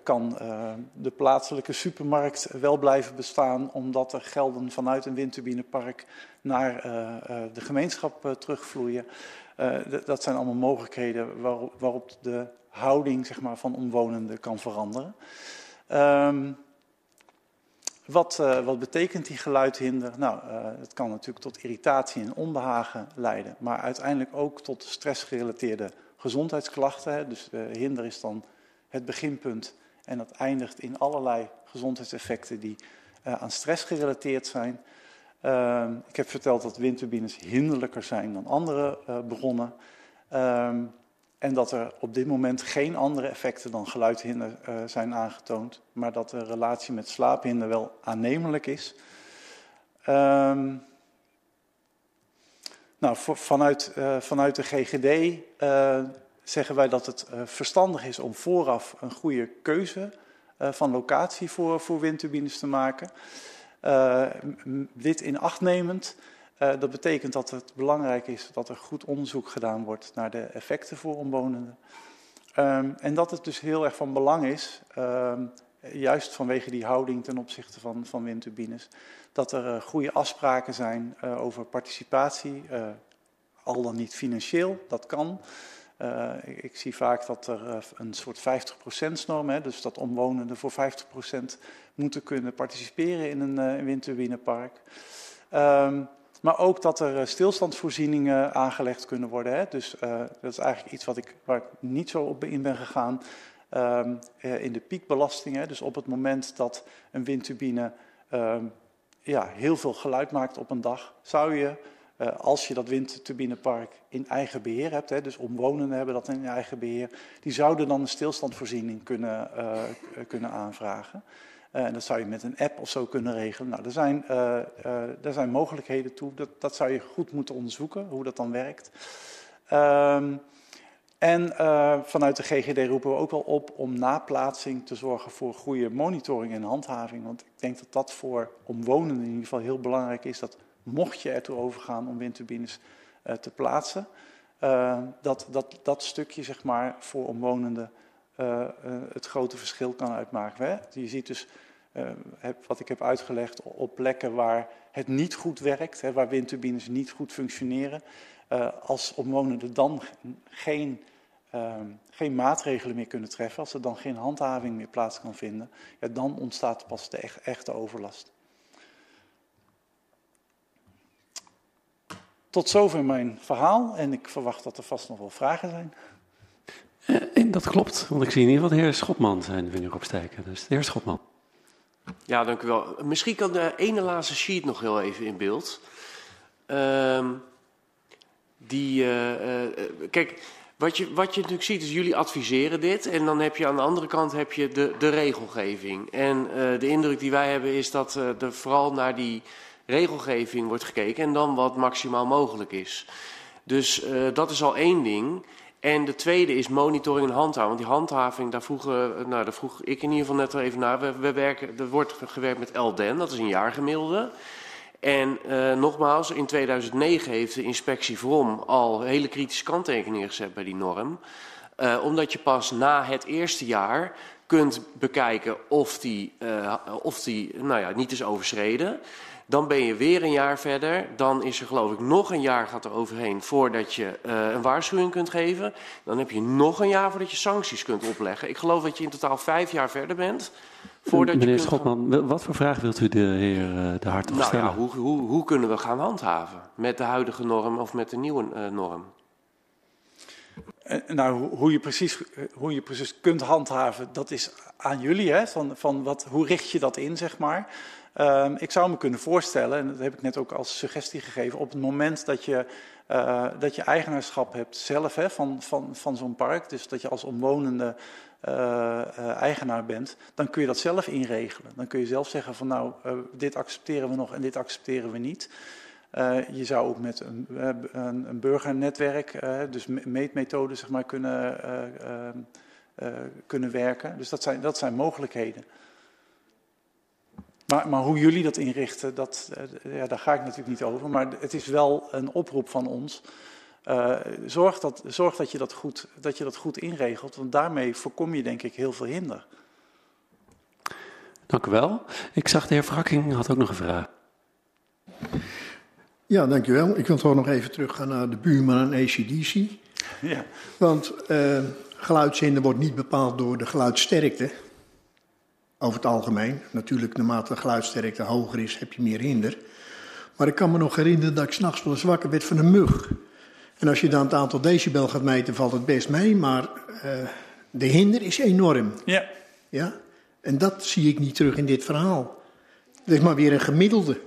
kan 0.02 0.38
uh, 0.42 0.72
de 0.92 1.10
plaatselijke 1.10 1.72
supermarkt 1.72 2.46
wel 2.60 2.76
blijven 2.76 3.16
bestaan 3.16 3.72
omdat 3.72 4.12
er 4.12 4.20
gelden 4.20 4.70
vanuit 4.70 5.06
een 5.06 5.14
windturbinepark 5.14 6.06
naar 6.40 6.86
uh, 6.86 7.42
de 7.52 7.60
gemeenschap 7.60 8.36
terugvloeien. 8.38 9.06
dat 10.04 10.22
zijn 10.22 10.36
allemaal 10.36 10.54
mogelijkheden 10.54 11.40
waarop, 11.78 12.16
de 12.20 12.46
houding 12.68 13.26
zeg 13.26 13.40
maar, 13.40 13.56
van 13.56 13.74
omwonenden 13.74 14.40
kan 14.40 14.58
veranderen. 14.58 15.14
Um, 15.92 16.56
wat, 18.06 18.36
wat, 18.64 18.78
betekent 18.78 19.26
die 19.26 19.36
geluidhinder? 19.36 20.12
Nou, 20.18 20.40
het 20.78 20.92
kan 20.92 21.10
natuurlijk 21.10 21.44
tot 21.44 21.62
irritatie 21.62 22.22
en 22.22 22.34
onbehagen 22.34 23.08
leiden, 23.14 23.56
maar 23.58 23.78
uiteindelijk 23.78 24.34
ook 24.34 24.60
tot 24.60 24.82
stressgerelateerde 24.82 25.90
gezondheidsklachten. 26.16 27.28
Dus 27.28 27.50
hinder 27.72 28.04
is 28.04 28.20
dan 28.20 28.44
het 28.92 29.04
beginpunt. 29.04 29.74
En 30.04 30.18
dat 30.18 30.30
eindigt 30.30 30.80
in 30.80 30.98
allerlei 30.98 31.48
gezondheidseffecten 31.64 32.60
die 32.60 32.76
uh, 33.26 33.42
aan 33.42 33.50
stress 33.50 33.84
gerelateerd 33.84 34.46
zijn. 34.46 34.80
Ehm, 35.40 35.94
ik 36.08 36.16
heb 36.16 36.28
verteld 36.28 36.62
dat 36.62 36.76
windturbines 36.76 37.36
hinderlijker 37.36 38.02
zijn 38.02 38.32
dan 38.32 38.46
andere 38.46 38.98
uh, 39.08 39.18
bronnen. 39.28 39.74
Ehm, 40.28 40.84
en 41.38 41.54
dat 41.54 41.72
er 41.72 41.92
op 42.00 42.14
dit 42.14 42.26
moment 42.26 42.62
geen 42.62 42.96
andere 42.96 43.26
effecten 43.26 43.70
dan 43.70 43.86
geluidhinder 43.86 44.58
uh, 44.68 44.74
zijn 44.86 45.14
aangetoond, 45.14 45.80
maar 45.92 46.12
dat 46.12 46.30
de 46.30 46.44
relatie 46.44 46.94
met 46.94 47.08
slaaphinder 47.08 47.68
wel 47.68 47.98
aannemelijk 48.00 48.66
is. 48.66 48.94
Um, 50.08 50.82
nou, 52.98 53.16
vanuit, 53.16 53.94
de 53.94 54.62
GGD 54.62 55.38
zeggen 56.42 56.74
wij 56.74 56.88
dat 56.88 57.06
het 57.06 57.26
verstandig 57.44 58.04
is 58.04 58.18
om 58.18 58.34
vooraf 58.34 58.96
een 59.00 59.12
goede 59.12 59.48
keuze 59.62 60.12
van 60.58 60.90
locatie 60.90 61.50
voor, 61.50 61.80
voor 61.80 62.00
windturbines 62.00 62.58
te 62.58 62.66
maken. 62.66 63.10
dit 64.92 65.20
in 65.20 65.38
acht 65.38 65.60
nemend 65.60 66.16
dat 66.58 66.90
betekent 66.90 67.32
dat 67.32 67.50
het 67.50 67.72
belangrijk 67.74 68.26
is 68.26 68.50
dat 68.52 68.68
er 68.68 68.76
goed 68.76 69.04
onderzoek 69.04 69.48
gedaan 69.48 69.84
wordt 69.84 70.12
naar 70.14 70.30
de 70.30 70.42
effecten 70.42 70.96
voor 70.96 71.16
omwonenden. 71.16 71.78
Um, 72.56 72.94
en 72.98 73.14
dat 73.14 73.30
het 73.30 73.44
dus 73.44 73.60
heel 73.60 73.84
erg 73.84 73.96
van 73.96 74.12
belang 74.12 74.44
is, 74.44 74.82
um, 74.98 75.52
juist 75.80 76.34
vanwege 76.34 76.70
die 76.70 76.84
houding 76.84 77.24
ten 77.24 77.38
opzichte 77.38 77.80
van, 77.80 78.06
van 78.06 78.24
windturbines, 78.24 78.88
dat 79.32 79.52
er 79.52 79.82
goede 79.82 80.12
afspraken 80.12 80.74
zijn 80.74 81.16
over 81.22 81.64
participatie, 81.64 82.64
al 83.62 83.82
dan 83.82 83.96
niet 83.96 84.14
financieel, 84.14 84.84
dat 84.88 85.06
kan. 85.06 85.40
Ik, 86.44 86.62
ik, 86.62 86.76
zie 86.76 86.96
vaak 86.96 87.26
dat 87.26 87.46
er 87.46 87.86
een 87.96 88.14
soort 88.14 88.38
50%-norm, 88.38 89.50
is, 89.50 89.62
dus 89.62 89.82
dat 89.82 89.98
omwonenden 89.98 90.56
voor 90.56 90.72
50% 90.72 90.74
moeten 91.94 92.22
kunnen 92.22 92.54
participeren 92.54 93.30
in 93.30 93.40
een 93.40 93.84
windturbinepark. 93.84 94.80
Um, 95.54 96.08
maar 96.42 96.58
ook 96.58 96.82
dat 96.82 97.00
er 97.00 97.18
eh, 97.18 97.26
stilstandsvoorzieningen 97.26 98.54
aangelegd 98.54 99.04
kunnen 99.04 99.28
worden. 99.28 99.56
Hè. 99.56 99.64
Dus 99.70 99.94
uh, 100.04 100.18
dat 100.40 100.52
is 100.52 100.58
eigenlijk 100.58 100.94
iets 100.94 101.04
wat 101.04 101.16
ik, 101.16 101.34
waar 101.44 101.56
ik 101.56 101.64
niet 101.80 102.10
zo 102.10 102.22
op 102.22 102.44
in 102.44 102.62
ben 102.62 102.76
gegaan. 102.76 103.22
Uh, 103.76 104.00
in 104.40 104.72
de 104.72 104.80
piekbelasting, 104.80 105.56
hè. 105.56 105.66
dus 105.66 105.80
op 105.80 105.94
het 105.94 106.06
moment 106.06 106.56
dat 106.56 106.84
een 107.10 107.24
windturbine 107.24 107.92
um, 108.30 108.72
ja, 109.20 109.46
heel 109.46 109.76
veel 109.76 109.92
geluid 109.92 110.30
maakt 110.30 110.58
op 110.58 110.70
een 110.70 110.80
dag, 110.80 111.14
zou 111.22 111.54
je, 111.54 111.66
uh, 111.66 111.74
als 112.30 112.68
je 112.68 112.74
dat 112.74 112.88
windturbinepark 112.88 114.00
in 114.08 114.28
eigen 114.28 114.62
beheer 114.62 114.90
hebt, 114.90 115.10
hè, 115.10 115.20
dus 115.20 115.36
omwonenden 115.36 115.96
hebben 115.96 116.14
dat 116.14 116.28
in 116.28 116.46
eigen 116.46 116.78
beheer, 116.78 117.10
die 117.40 117.52
zouden 117.52 117.88
dan 117.88 118.00
een 118.00 118.08
stilstandvoorziening 118.08 119.02
kunnen, 119.02 119.50
kunnen 120.28 120.50
aanvragen. 120.50 121.22
Uh, 121.72 121.84
en 121.84 121.92
dat 121.92 122.02
zou 122.02 122.18
je 122.18 122.26
met 122.26 122.42
een 122.42 122.56
app 122.56 122.78
of 122.78 122.88
zo 122.88 123.06
kunnen 123.06 123.34
regelen. 123.34 123.70
Nou, 123.70 123.84
er 123.84 123.92
zijn, 123.92 124.28
er 125.22 125.32
zijn 125.32 125.50
mogelijkheden 125.50 126.14
toe. 126.14 126.34
Dat, 126.34 126.48
dat 126.58 126.74
zou 126.74 126.90
je 126.90 127.00
goed 127.00 127.32
moeten 127.32 127.54
onderzoeken, 127.54 128.06
hoe 128.08 128.24
dat 128.24 128.36
dan 128.36 128.50
werkt. 128.50 128.90
Um, 129.72 130.40
en 131.18 131.52
vanuit 132.04 132.36
de 132.36 132.42
GGD 132.42 132.88
roepen 132.88 133.10
we 133.10 133.16
ook 133.16 133.30
wel 133.30 133.40
op 133.40 133.72
om 133.76 133.98
naplaatsing 133.98 134.86
te 134.86 134.94
zorgen 134.94 135.30
voor 135.30 135.54
goede 135.54 135.90
monitoring 135.90 136.52
en 136.52 136.62
handhaving. 136.62 137.24
Want 137.24 137.40
ik 137.40 137.52
denk 137.56 137.78
dat 137.78 137.92
dat 137.92 138.12
voor 138.12 138.50
omwonenden 138.64 139.16
in 139.16 139.26
ieder 139.28 139.42
geval 139.42 139.58
heel 139.58 139.80
belangrijk 139.80 140.24
is. 140.24 140.38
Dat 140.38 140.56
mocht 140.82 141.20
je 141.20 141.30
ertoe 141.30 141.56
overgaan 141.56 142.08
om 142.08 142.18
windturbines 142.18 142.78
te 143.40 143.50
plaatsen, 143.50 144.06
dat, 145.20 145.46
dat 145.50 145.80
dat 145.82 146.02
stukje 146.02 146.42
zeg 146.42 146.64
maar, 146.64 146.96
voor 146.98 147.26
omwonenden 147.26 147.90
uh, 148.36 148.68
het 149.12 149.26
grote 149.26 149.56
verschil 149.56 149.92
kan 149.92 150.12
uitmaken. 150.12 150.66
Hè? 150.66 151.00
Je 151.00 151.08
ziet 151.08 151.26
dus, 151.26 151.48
heb, 152.38 152.66
wat 152.66 152.80
ik 152.80 152.88
heb 152.88 153.02
uitgelegd, 153.02 153.62
op 153.62 153.94
plekken 153.94 154.34
waar 154.34 154.68
het 154.90 155.08
niet 155.08 155.34
goed 155.34 155.58
werkt, 155.58 156.00
hè, 156.00 156.12
waar 156.12 156.28
windturbines 156.28 156.88
niet 156.88 157.10
goed 157.10 157.32
functioneren, 157.32 158.02
als 158.82 159.14
omwonenden 159.14 159.74
dan 159.74 160.02
geen, 160.50 161.02
geen 162.10 162.34
maatregelen 162.34 162.96
meer 162.96 163.06
kunnen 163.06 163.28
treffen, 163.28 163.58
als 163.58 163.74
er 163.74 163.82
dan 163.82 163.96
geen 163.96 164.16
handhaving 164.16 164.76
meer 164.76 164.86
plaats 164.86 165.20
kan 165.20 165.34
vinden, 165.34 165.70
ja, 166.00 166.08
dan 166.08 166.38
ontstaat 166.38 166.86
pas 166.86 167.10
de 167.10 167.16
echt, 167.16 167.40
echte 167.40 167.72
overlast. 167.72 168.32
Tot 172.52 172.68
zover 172.68 173.04
mijn 173.04 173.38
verhaal 173.40 173.94
en 173.96 174.12
ik 174.12 174.28
verwacht 174.28 174.64
dat 174.64 174.76
er 174.76 174.82
vast 174.82 175.08
nog 175.08 175.18
wel 175.18 175.30
vragen 175.30 175.70
zijn. 175.70 175.94
Uh, 177.34 177.52
dat 177.52 177.66
klopt, 177.66 178.06
want 178.08 178.22
ik 178.22 178.30
zie 178.30 178.42
in 178.42 178.48
ieder 178.48 178.62
geval 178.62 178.78
de 178.78 178.82
heer 178.84 178.94
Schotman 178.94 179.42
zijn 179.42 179.70
vinger 179.70 179.94
opsteken. 179.94 180.44
Dus 180.44 180.66
de 180.66 180.74
heer 180.74 180.84
Schotman. 180.84 181.20
Ja, 182.24 182.44
dank 182.44 182.62
u 182.62 182.66
wel. 182.66 182.96
Misschien 183.02 183.34
kan 183.34 183.52
de 183.52 183.72
ene 183.76 184.00
laatste 184.00 184.34
sheet 184.34 184.64
nog 184.64 184.80
heel 184.80 185.00
even 185.00 185.26
in 185.26 185.36
beeld. 185.36 185.80
Uh, 186.66 187.28
die, 188.58 189.04
uh, 189.04 189.10
kijk, 190.10 190.42
wat 190.76 190.96
je, 190.96 191.12
wat 191.12 191.34
je 191.34 191.40
natuurlijk 191.40 191.66
ziet 191.66 191.82
is, 191.82 191.92
jullie 191.92 192.16
adviseren 192.16 192.80
dit. 192.80 193.06
En 193.06 193.24
dan 193.24 193.40
heb 193.40 193.56
je 193.56 193.66
aan 193.66 193.76
de 193.76 193.82
andere 193.82 194.06
kant 194.06 194.32
heb 194.32 194.52
je 194.52 194.68
de, 194.68 194.94
de 194.98 195.08
regelgeving. 195.08 196.10
En 196.10 196.48
de 196.78 196.88
indruk 196.88 197.18
die 197.18 197.30
wij 197.30 197.50
hebben 197.50 197.72
is 197.72 197.90
dat 197.90 198.14
er 198.14 198.52
vooral 198.52 198.92
naar 198.92 199.16
die 199.16 199.42
regelgeving 199.92 200.68
wordt 200.68 200.84
gekeken. 200.84 201.24
En 201.24 201.32
dan 201.32 201.54
wat 201.54 201.76
maximaal 201.76 202.26
mogelijk 202.26 202.72
is. 202.72 203.06
Dus 203.64 204.04
dat 204.32 204.50
is 204.50 204.62
al 204.62 204.76
één 204.76 205.02
ding. 205.02 205.44
En 205.80 206.04
de 206.04 206.14
tweede 206.14 206.54
is 206.54 206.68
monitoring 206.68 207.28
en 207.28 207.34
handhaving. 207.34 207.66
Want 207.66 207.78
die 207.78 207.96
handhaving, 207.96 208.50
daar, 208.50 208.62
vroegen, 208.62 209.28
nou, 209.28 209.44
daar 209.44 209.52
vroeg 209.52 209.82
ik 209.82 210.02
in 210.02 210.10
ieder 210.10 210.26
geval 210.26 210.40
net 210.40 210.54
al 210.54 210.60
even 210.60 210.78
naar. 210.78 211.00
We, 211.00 211.12
we 211.18 211.32
werken, 211.32 211.78
er 211.78 211.88
wordt 211.88 212.14
gewerkt 212.26 212.58
met 212.58 212.76
LDEN, 212.76 213.16
dat 213.16 213.32
is 213.32 213.38
een 213.38 213.48
jaargemiddelde. 213.48 214.30
En 215.02 215.38
uh, 215.46 215.74
nogmaals, 215.74 216.30
in 216.30 216.46
2009 216.46 217.32
heeft 217.32 217.54
de 217.54 217.62
inspectie 217.62 218.18
VROM 218.18 218.62
al 218.66 219.00
hele 219.00 219.28
kritische 219.28 219.64
kanttekeningen 219.64 220.28
gezet 220.28 220.54
bij 220.54 220.64
die 220.64 220.74
norm. 220.74 221.18
Uh, 221.76 222.00
omdat 222.04 222.32
je 222.32 222.38
pas 222.38 222.70
na 222.70 223.04
het 223.04 223.24
eerste 223.24 223.66
jaar 223.66 224.16
kunt 224.46 224.80
bekijken 224.92 225.56
of 225.68 225.98
die, 225.98 226.32
uh, 226.38 226.74
of 227.02 227.22
die 227.22 227.56
nou 227.56 227.80
ja, 227.80 227.90
niet 227.90 228.12
is 228.12 228.22
overschreden. 228.22 229.00
Dan 229.52 229.68
ben 229.68 229.84
je 229.84 229.94
weer 229.94 230.22
een 230.22 230.32
jaar 230.32 230.58
verder. 230.58 231.06
Dan 231.16 231.42
is 231.42 231.60
er 231.60 231.66
geloof 231.66 231.92
ik 231.92 232.00
nog 232.00 232.30
een 232.30 232.40
jaar 232.40 232.66
gaat 232.66 232.84
er 232.84 232.92
overheen 232.92 233.42
voordat 233.42 233.94
je 233.94 234.18
uh, 234.26 234.50
een 234.50 234.62
waarschuwing 234.62 235.10
kunt 235.10 235.30
geven. 235.30 235.72
Dan 236.02 236.18
heb 236.18 236.30
je 236.30 236.40
nog 236.40 236.80
een 236.80 236.88
jaar 236.88 237.10
voordat 237.10 237.30
je 237.30 237.36
sancties 237.36 237.82
kunt 237.82 238.08
opleggen. 238.08 238.48
Ik 238.48 238.58
geloof 238.58 238.82
dat 238.82 238.98
je 238.98 239.04
in 239.04 239.10
totaal 239.10 239.36
vijf 239.36 239.72
jaar 239.72 239.90
verder 239.90 240.16
bent. 240.16 240.52
Voordat 241.02 241.36
Meneer 241.36 241.54
je 241.54 241.60
Schotman, 241.60 242.26
wat 242.26 242.42
voor 242.42 242.54
vraag 242.54 242.80
wilt 242.80 243.00
u 243.00 243.08
de 243.08 243.18
heer 243.18 243.68
uh, 243.68 244.00
De 244.00 244.08
Hart 244.08 244.30
nou, 244.30 244.42
stellen? 244.42 244.64
Ja, 244.64 244.74
hoe, 244.74 244.90
hoe, 244.90 245.28
hoe, 245.28 245.44
kunnen 245.44 245.68
we 245.68 245.76
gaan 245.76 246.00
handhaven 246.00 246.60
met 246.74 246.96
de 246.96 247.04
huidige 247.04 247.44
norm 247.44 247.78
of 247.78 247.92
met 247.92 248.10
de 248.10 248.16
nieuwe 248.16 248.44
uh, 248.54 248.66
norm? 248.66 249.04
Nou, 251.06 251.56
hoe 251.56 251.72
je, 251.72 251.78
precies, 251.78 252.22
hoe 252.54 252.74
je 252.74 252.80
precies 252.80 253.20
kunt 253.20 253.40
handhaven, 253.40 254.08
dat 254.12 254.30
is 254.30 254.52
aan 254.76 255.00
jullie. 255.00 255.32
Hè? 255.32 255.46
Van, 255.46 255.72
van 255.74 256.02
wat, 256.02 256.26
hoe 256.30 256.46
richt 256.46 256.70
je 256.70 256.78
dat 256.78 256.96
in, 256.96 257.16
zeg 257.16 257.38
maar. 257.38 257.68
Um, 258.20 258.56
ik 258.58 258.70
zou 258.70 258.90
me 258.90 258.96
kunnen 258.96 259.20
voorstellen, 259.20 259.78
en 259.78 259.88
dat 259.88 259.98
heb 259.98 260.12
ik 260.12 260.22
net 260.22 260.36
ook 260.36 260.52
als 260.52 260.78
suggestie 260.78 261.20
gegeven, 261.20 261.58
op 261.58 261.70
het 261.70 261.80
moment 261.80 262.26
dat 262.26 262.44
je, 262.44 262.66
uh, 263.10 263.46
dat 263.58 263.74
je 263.74 263.82
eigenaarschap 263.82 264.52
hebt 264.52 264.76
zelf 264.76 265.14
hè, 265.14 265.30
van, 265.30 265.62
van, 265.62 265.96
van 265.96 266.16
zo'n 266.16 266.34
park, 266.34 266.68
dus 266.68 266.88
dat 266.88 267.00
je 267.00 267.08
als 267.08 267.24
omwonende 267.24 267.94
uh, 268.48 268.54
uh, 269.18 269.28
eigenaar 269.28 269.84
bent, 269.84 270.16
dan 270.34 270.50
kun 270.50 270.60
je 270.60 270.66
dat 270.66 270.78
zelf 270.78 271.06
inregelen. 271.06 271.72
Dan 271.74 271.86
kun 271.86 272.00
je 272.00 272.06
zelf 272.06 272.28
zeggen 272.28 272.54
van 272.54 272.66
nou, 272.66 272.92
dit 273.32 273.56
accepteren 273.56 274.08
we 274.08 274.14
nog 274.14 274.34
en 274.34 274.40
dit 274.40 274.56
accepteren 274.56 275.10
we 275.10 275.18
niet. 275.18 275.50
je 276.52 276.64
zou 276.64 276.88
ook 276.88 276.98
met 276.98 277.20
een, 277.20 277.46
een, 277.92 278.28
een 278.28 278.40
burgernetwerk, 278.40 279.40
dus 279.70 279.86
meetmethoden 279.86 280.76
zeg 280.76 280.88
maar, 280.88 281.04
kunnen, 281.04 281.60
kunnen 283.46 283.70
werken. 283.70 284.16
Dus 284.18 284.28
dat 284.28 284.42
zijn, 284.42 284.60
dat 284.60 284.78
zijn 284.78 284.94
mogelijkheden. 284.94 285.64
Maar, 287.72 287.88
maar, 287.88 288.02
hoe 288.02 288.18
jullie 288.18 288.42
dat 288.42 288.56
inrichten, 288.56 289.14
dat, 289.14 289.50
ja, 289.82 290.06
daar 290.06 290.18
ga 290.18 290.34
ik 290.34 290.40
natuurlijk 290.40 290.68
niet 290.68 290.82
over. 290.82 291.08
Maar 291.08 291.28
het 291.40 291.54
is 291.54 291.66
wel 291.66 292.08
een 292.10 292.32
oproep 292.32 292.68
van 292.68 292.86
ons. 292.86 293.22
Uh, 293.84 294.16
zorg 294.46 294.78
dat, 294.78 295.02
zorg 295.06 295.36
dat, 295.36 295.50
je 295.50 295.58
dat, 295.58 295.72
goed, 295.72 296.06
dat 296.20 296.38
je 296.38 296.44
dat 296.44 296.56
goed 296.56 296.78
inregelt, 296.78 297.36
want 297.36 297.52
daarmee 297.52 297.94
voorkom 297.94 298.34
je 298.34 298.42
denk 298.42 298.62
ik 298.62 298.74
heel 298.74 298.92
veel 298.92 299.06
hinder. 299.06 299.46
Dank 301.46 301.66
u 301.66 301.70
wel. 301.70 302.02
Ik 302.32 302.48
zag 302.48 302.66
de 302.66 302.74
heer 302.74 302.84
Vrakking 302.84 303.32
had 303.32 303.50
ook 303.50 303.56
nog 303.56 303.68
een 303.68 303.74
vraag. 303.74 304.06
Ja, 306.26 306.46
dank 306.46 306.66
u 306.66 306.72
wel. 306.72 306.98
Ik 306.98 307.06
wil 307.06 307.16
toch 307.16 307.34
nog 307.34 307.48
even 307.48 307.70
teruggaan 307.70 308.08
naar 308.08 308.30
de 308.30 308.36
buurman 308.36 308.92
en 308.92 309.02
ACDC. 309.02 309.54
Ja. 310.20 310.44
Want 310.76 311.12
uh, 311.28 311.58
geluidshinder 311.96 312.62
wordt 312.62 312.78
niet 312.78 312.94
bepaald 312.94 313.38
door 313.38 313.58
de 313.58 313.66
geluidsterkte, 313.66 314.50
over 315.82 315.94
het 315.94 316.06
algemeen. 316.06 316.60
Natuurlijk, 316.70 317.16
naarmate 317.16 317.54
de 317.54 317.60
geluidsterkte 317.60 318.22
hoger 318.22 318.58
is, 318.58 318.78
heb 318.78 318.92
je 318.92 319.02
meer 319.02 319.20
hinder. 319.20 319.56
Maar 320.36 320.46
ik 320.46 320.54
kan 320.54 320.70
me 320.70 320.78
nog 320.78 320.96
herinneren 320.96 321.34
dat 321.34 321.44
ik 321.44 321.52
s'nachts 321.52 321.82
wel 321.82 321.92
eens 321.92 322.02
wakker 322.02 322.30
werd 322.30 322.44
van 322.44 322.58
een 322.58 322.70
mug. 322.70 323.10
En 323.78 323.88
als 323.88 324.00
je 324.00 324.08
dan 324.08 324.24
het 324.24 324.34
aantal 324.34 324.60
decibel 324.60 325.08
gaat 325.08 325.22
meten, 325.22 325.54
valt 325.54 325.72
het 325.72 325.86
best 325.86 326.08
mee. 326.08 326.36
Maar 326.36 326.68
uh, 327.04 327.10
de 327.70 327.86
hinder 327.86 328.22
is 328.22 328.38
enorm. 328.38 328.92
Ja. 329.04 329.24
ja. 329.68 329.94
En 330.40 330.58
dat 330.58 330.84
zie 330.84 331.08
ik 331.08 331.18
niet 331.18 331.34
terug 331.34 331.56
in 331.56 331.66
dit 331.66 331.84
verhaal. 331.84 332.42
Het 333.04 333.14
is 333.14 333.20
maar 333.20 333.34
weer 333.34 333.52
een 333.52 333.60
gemiddelde. 333.60 334.20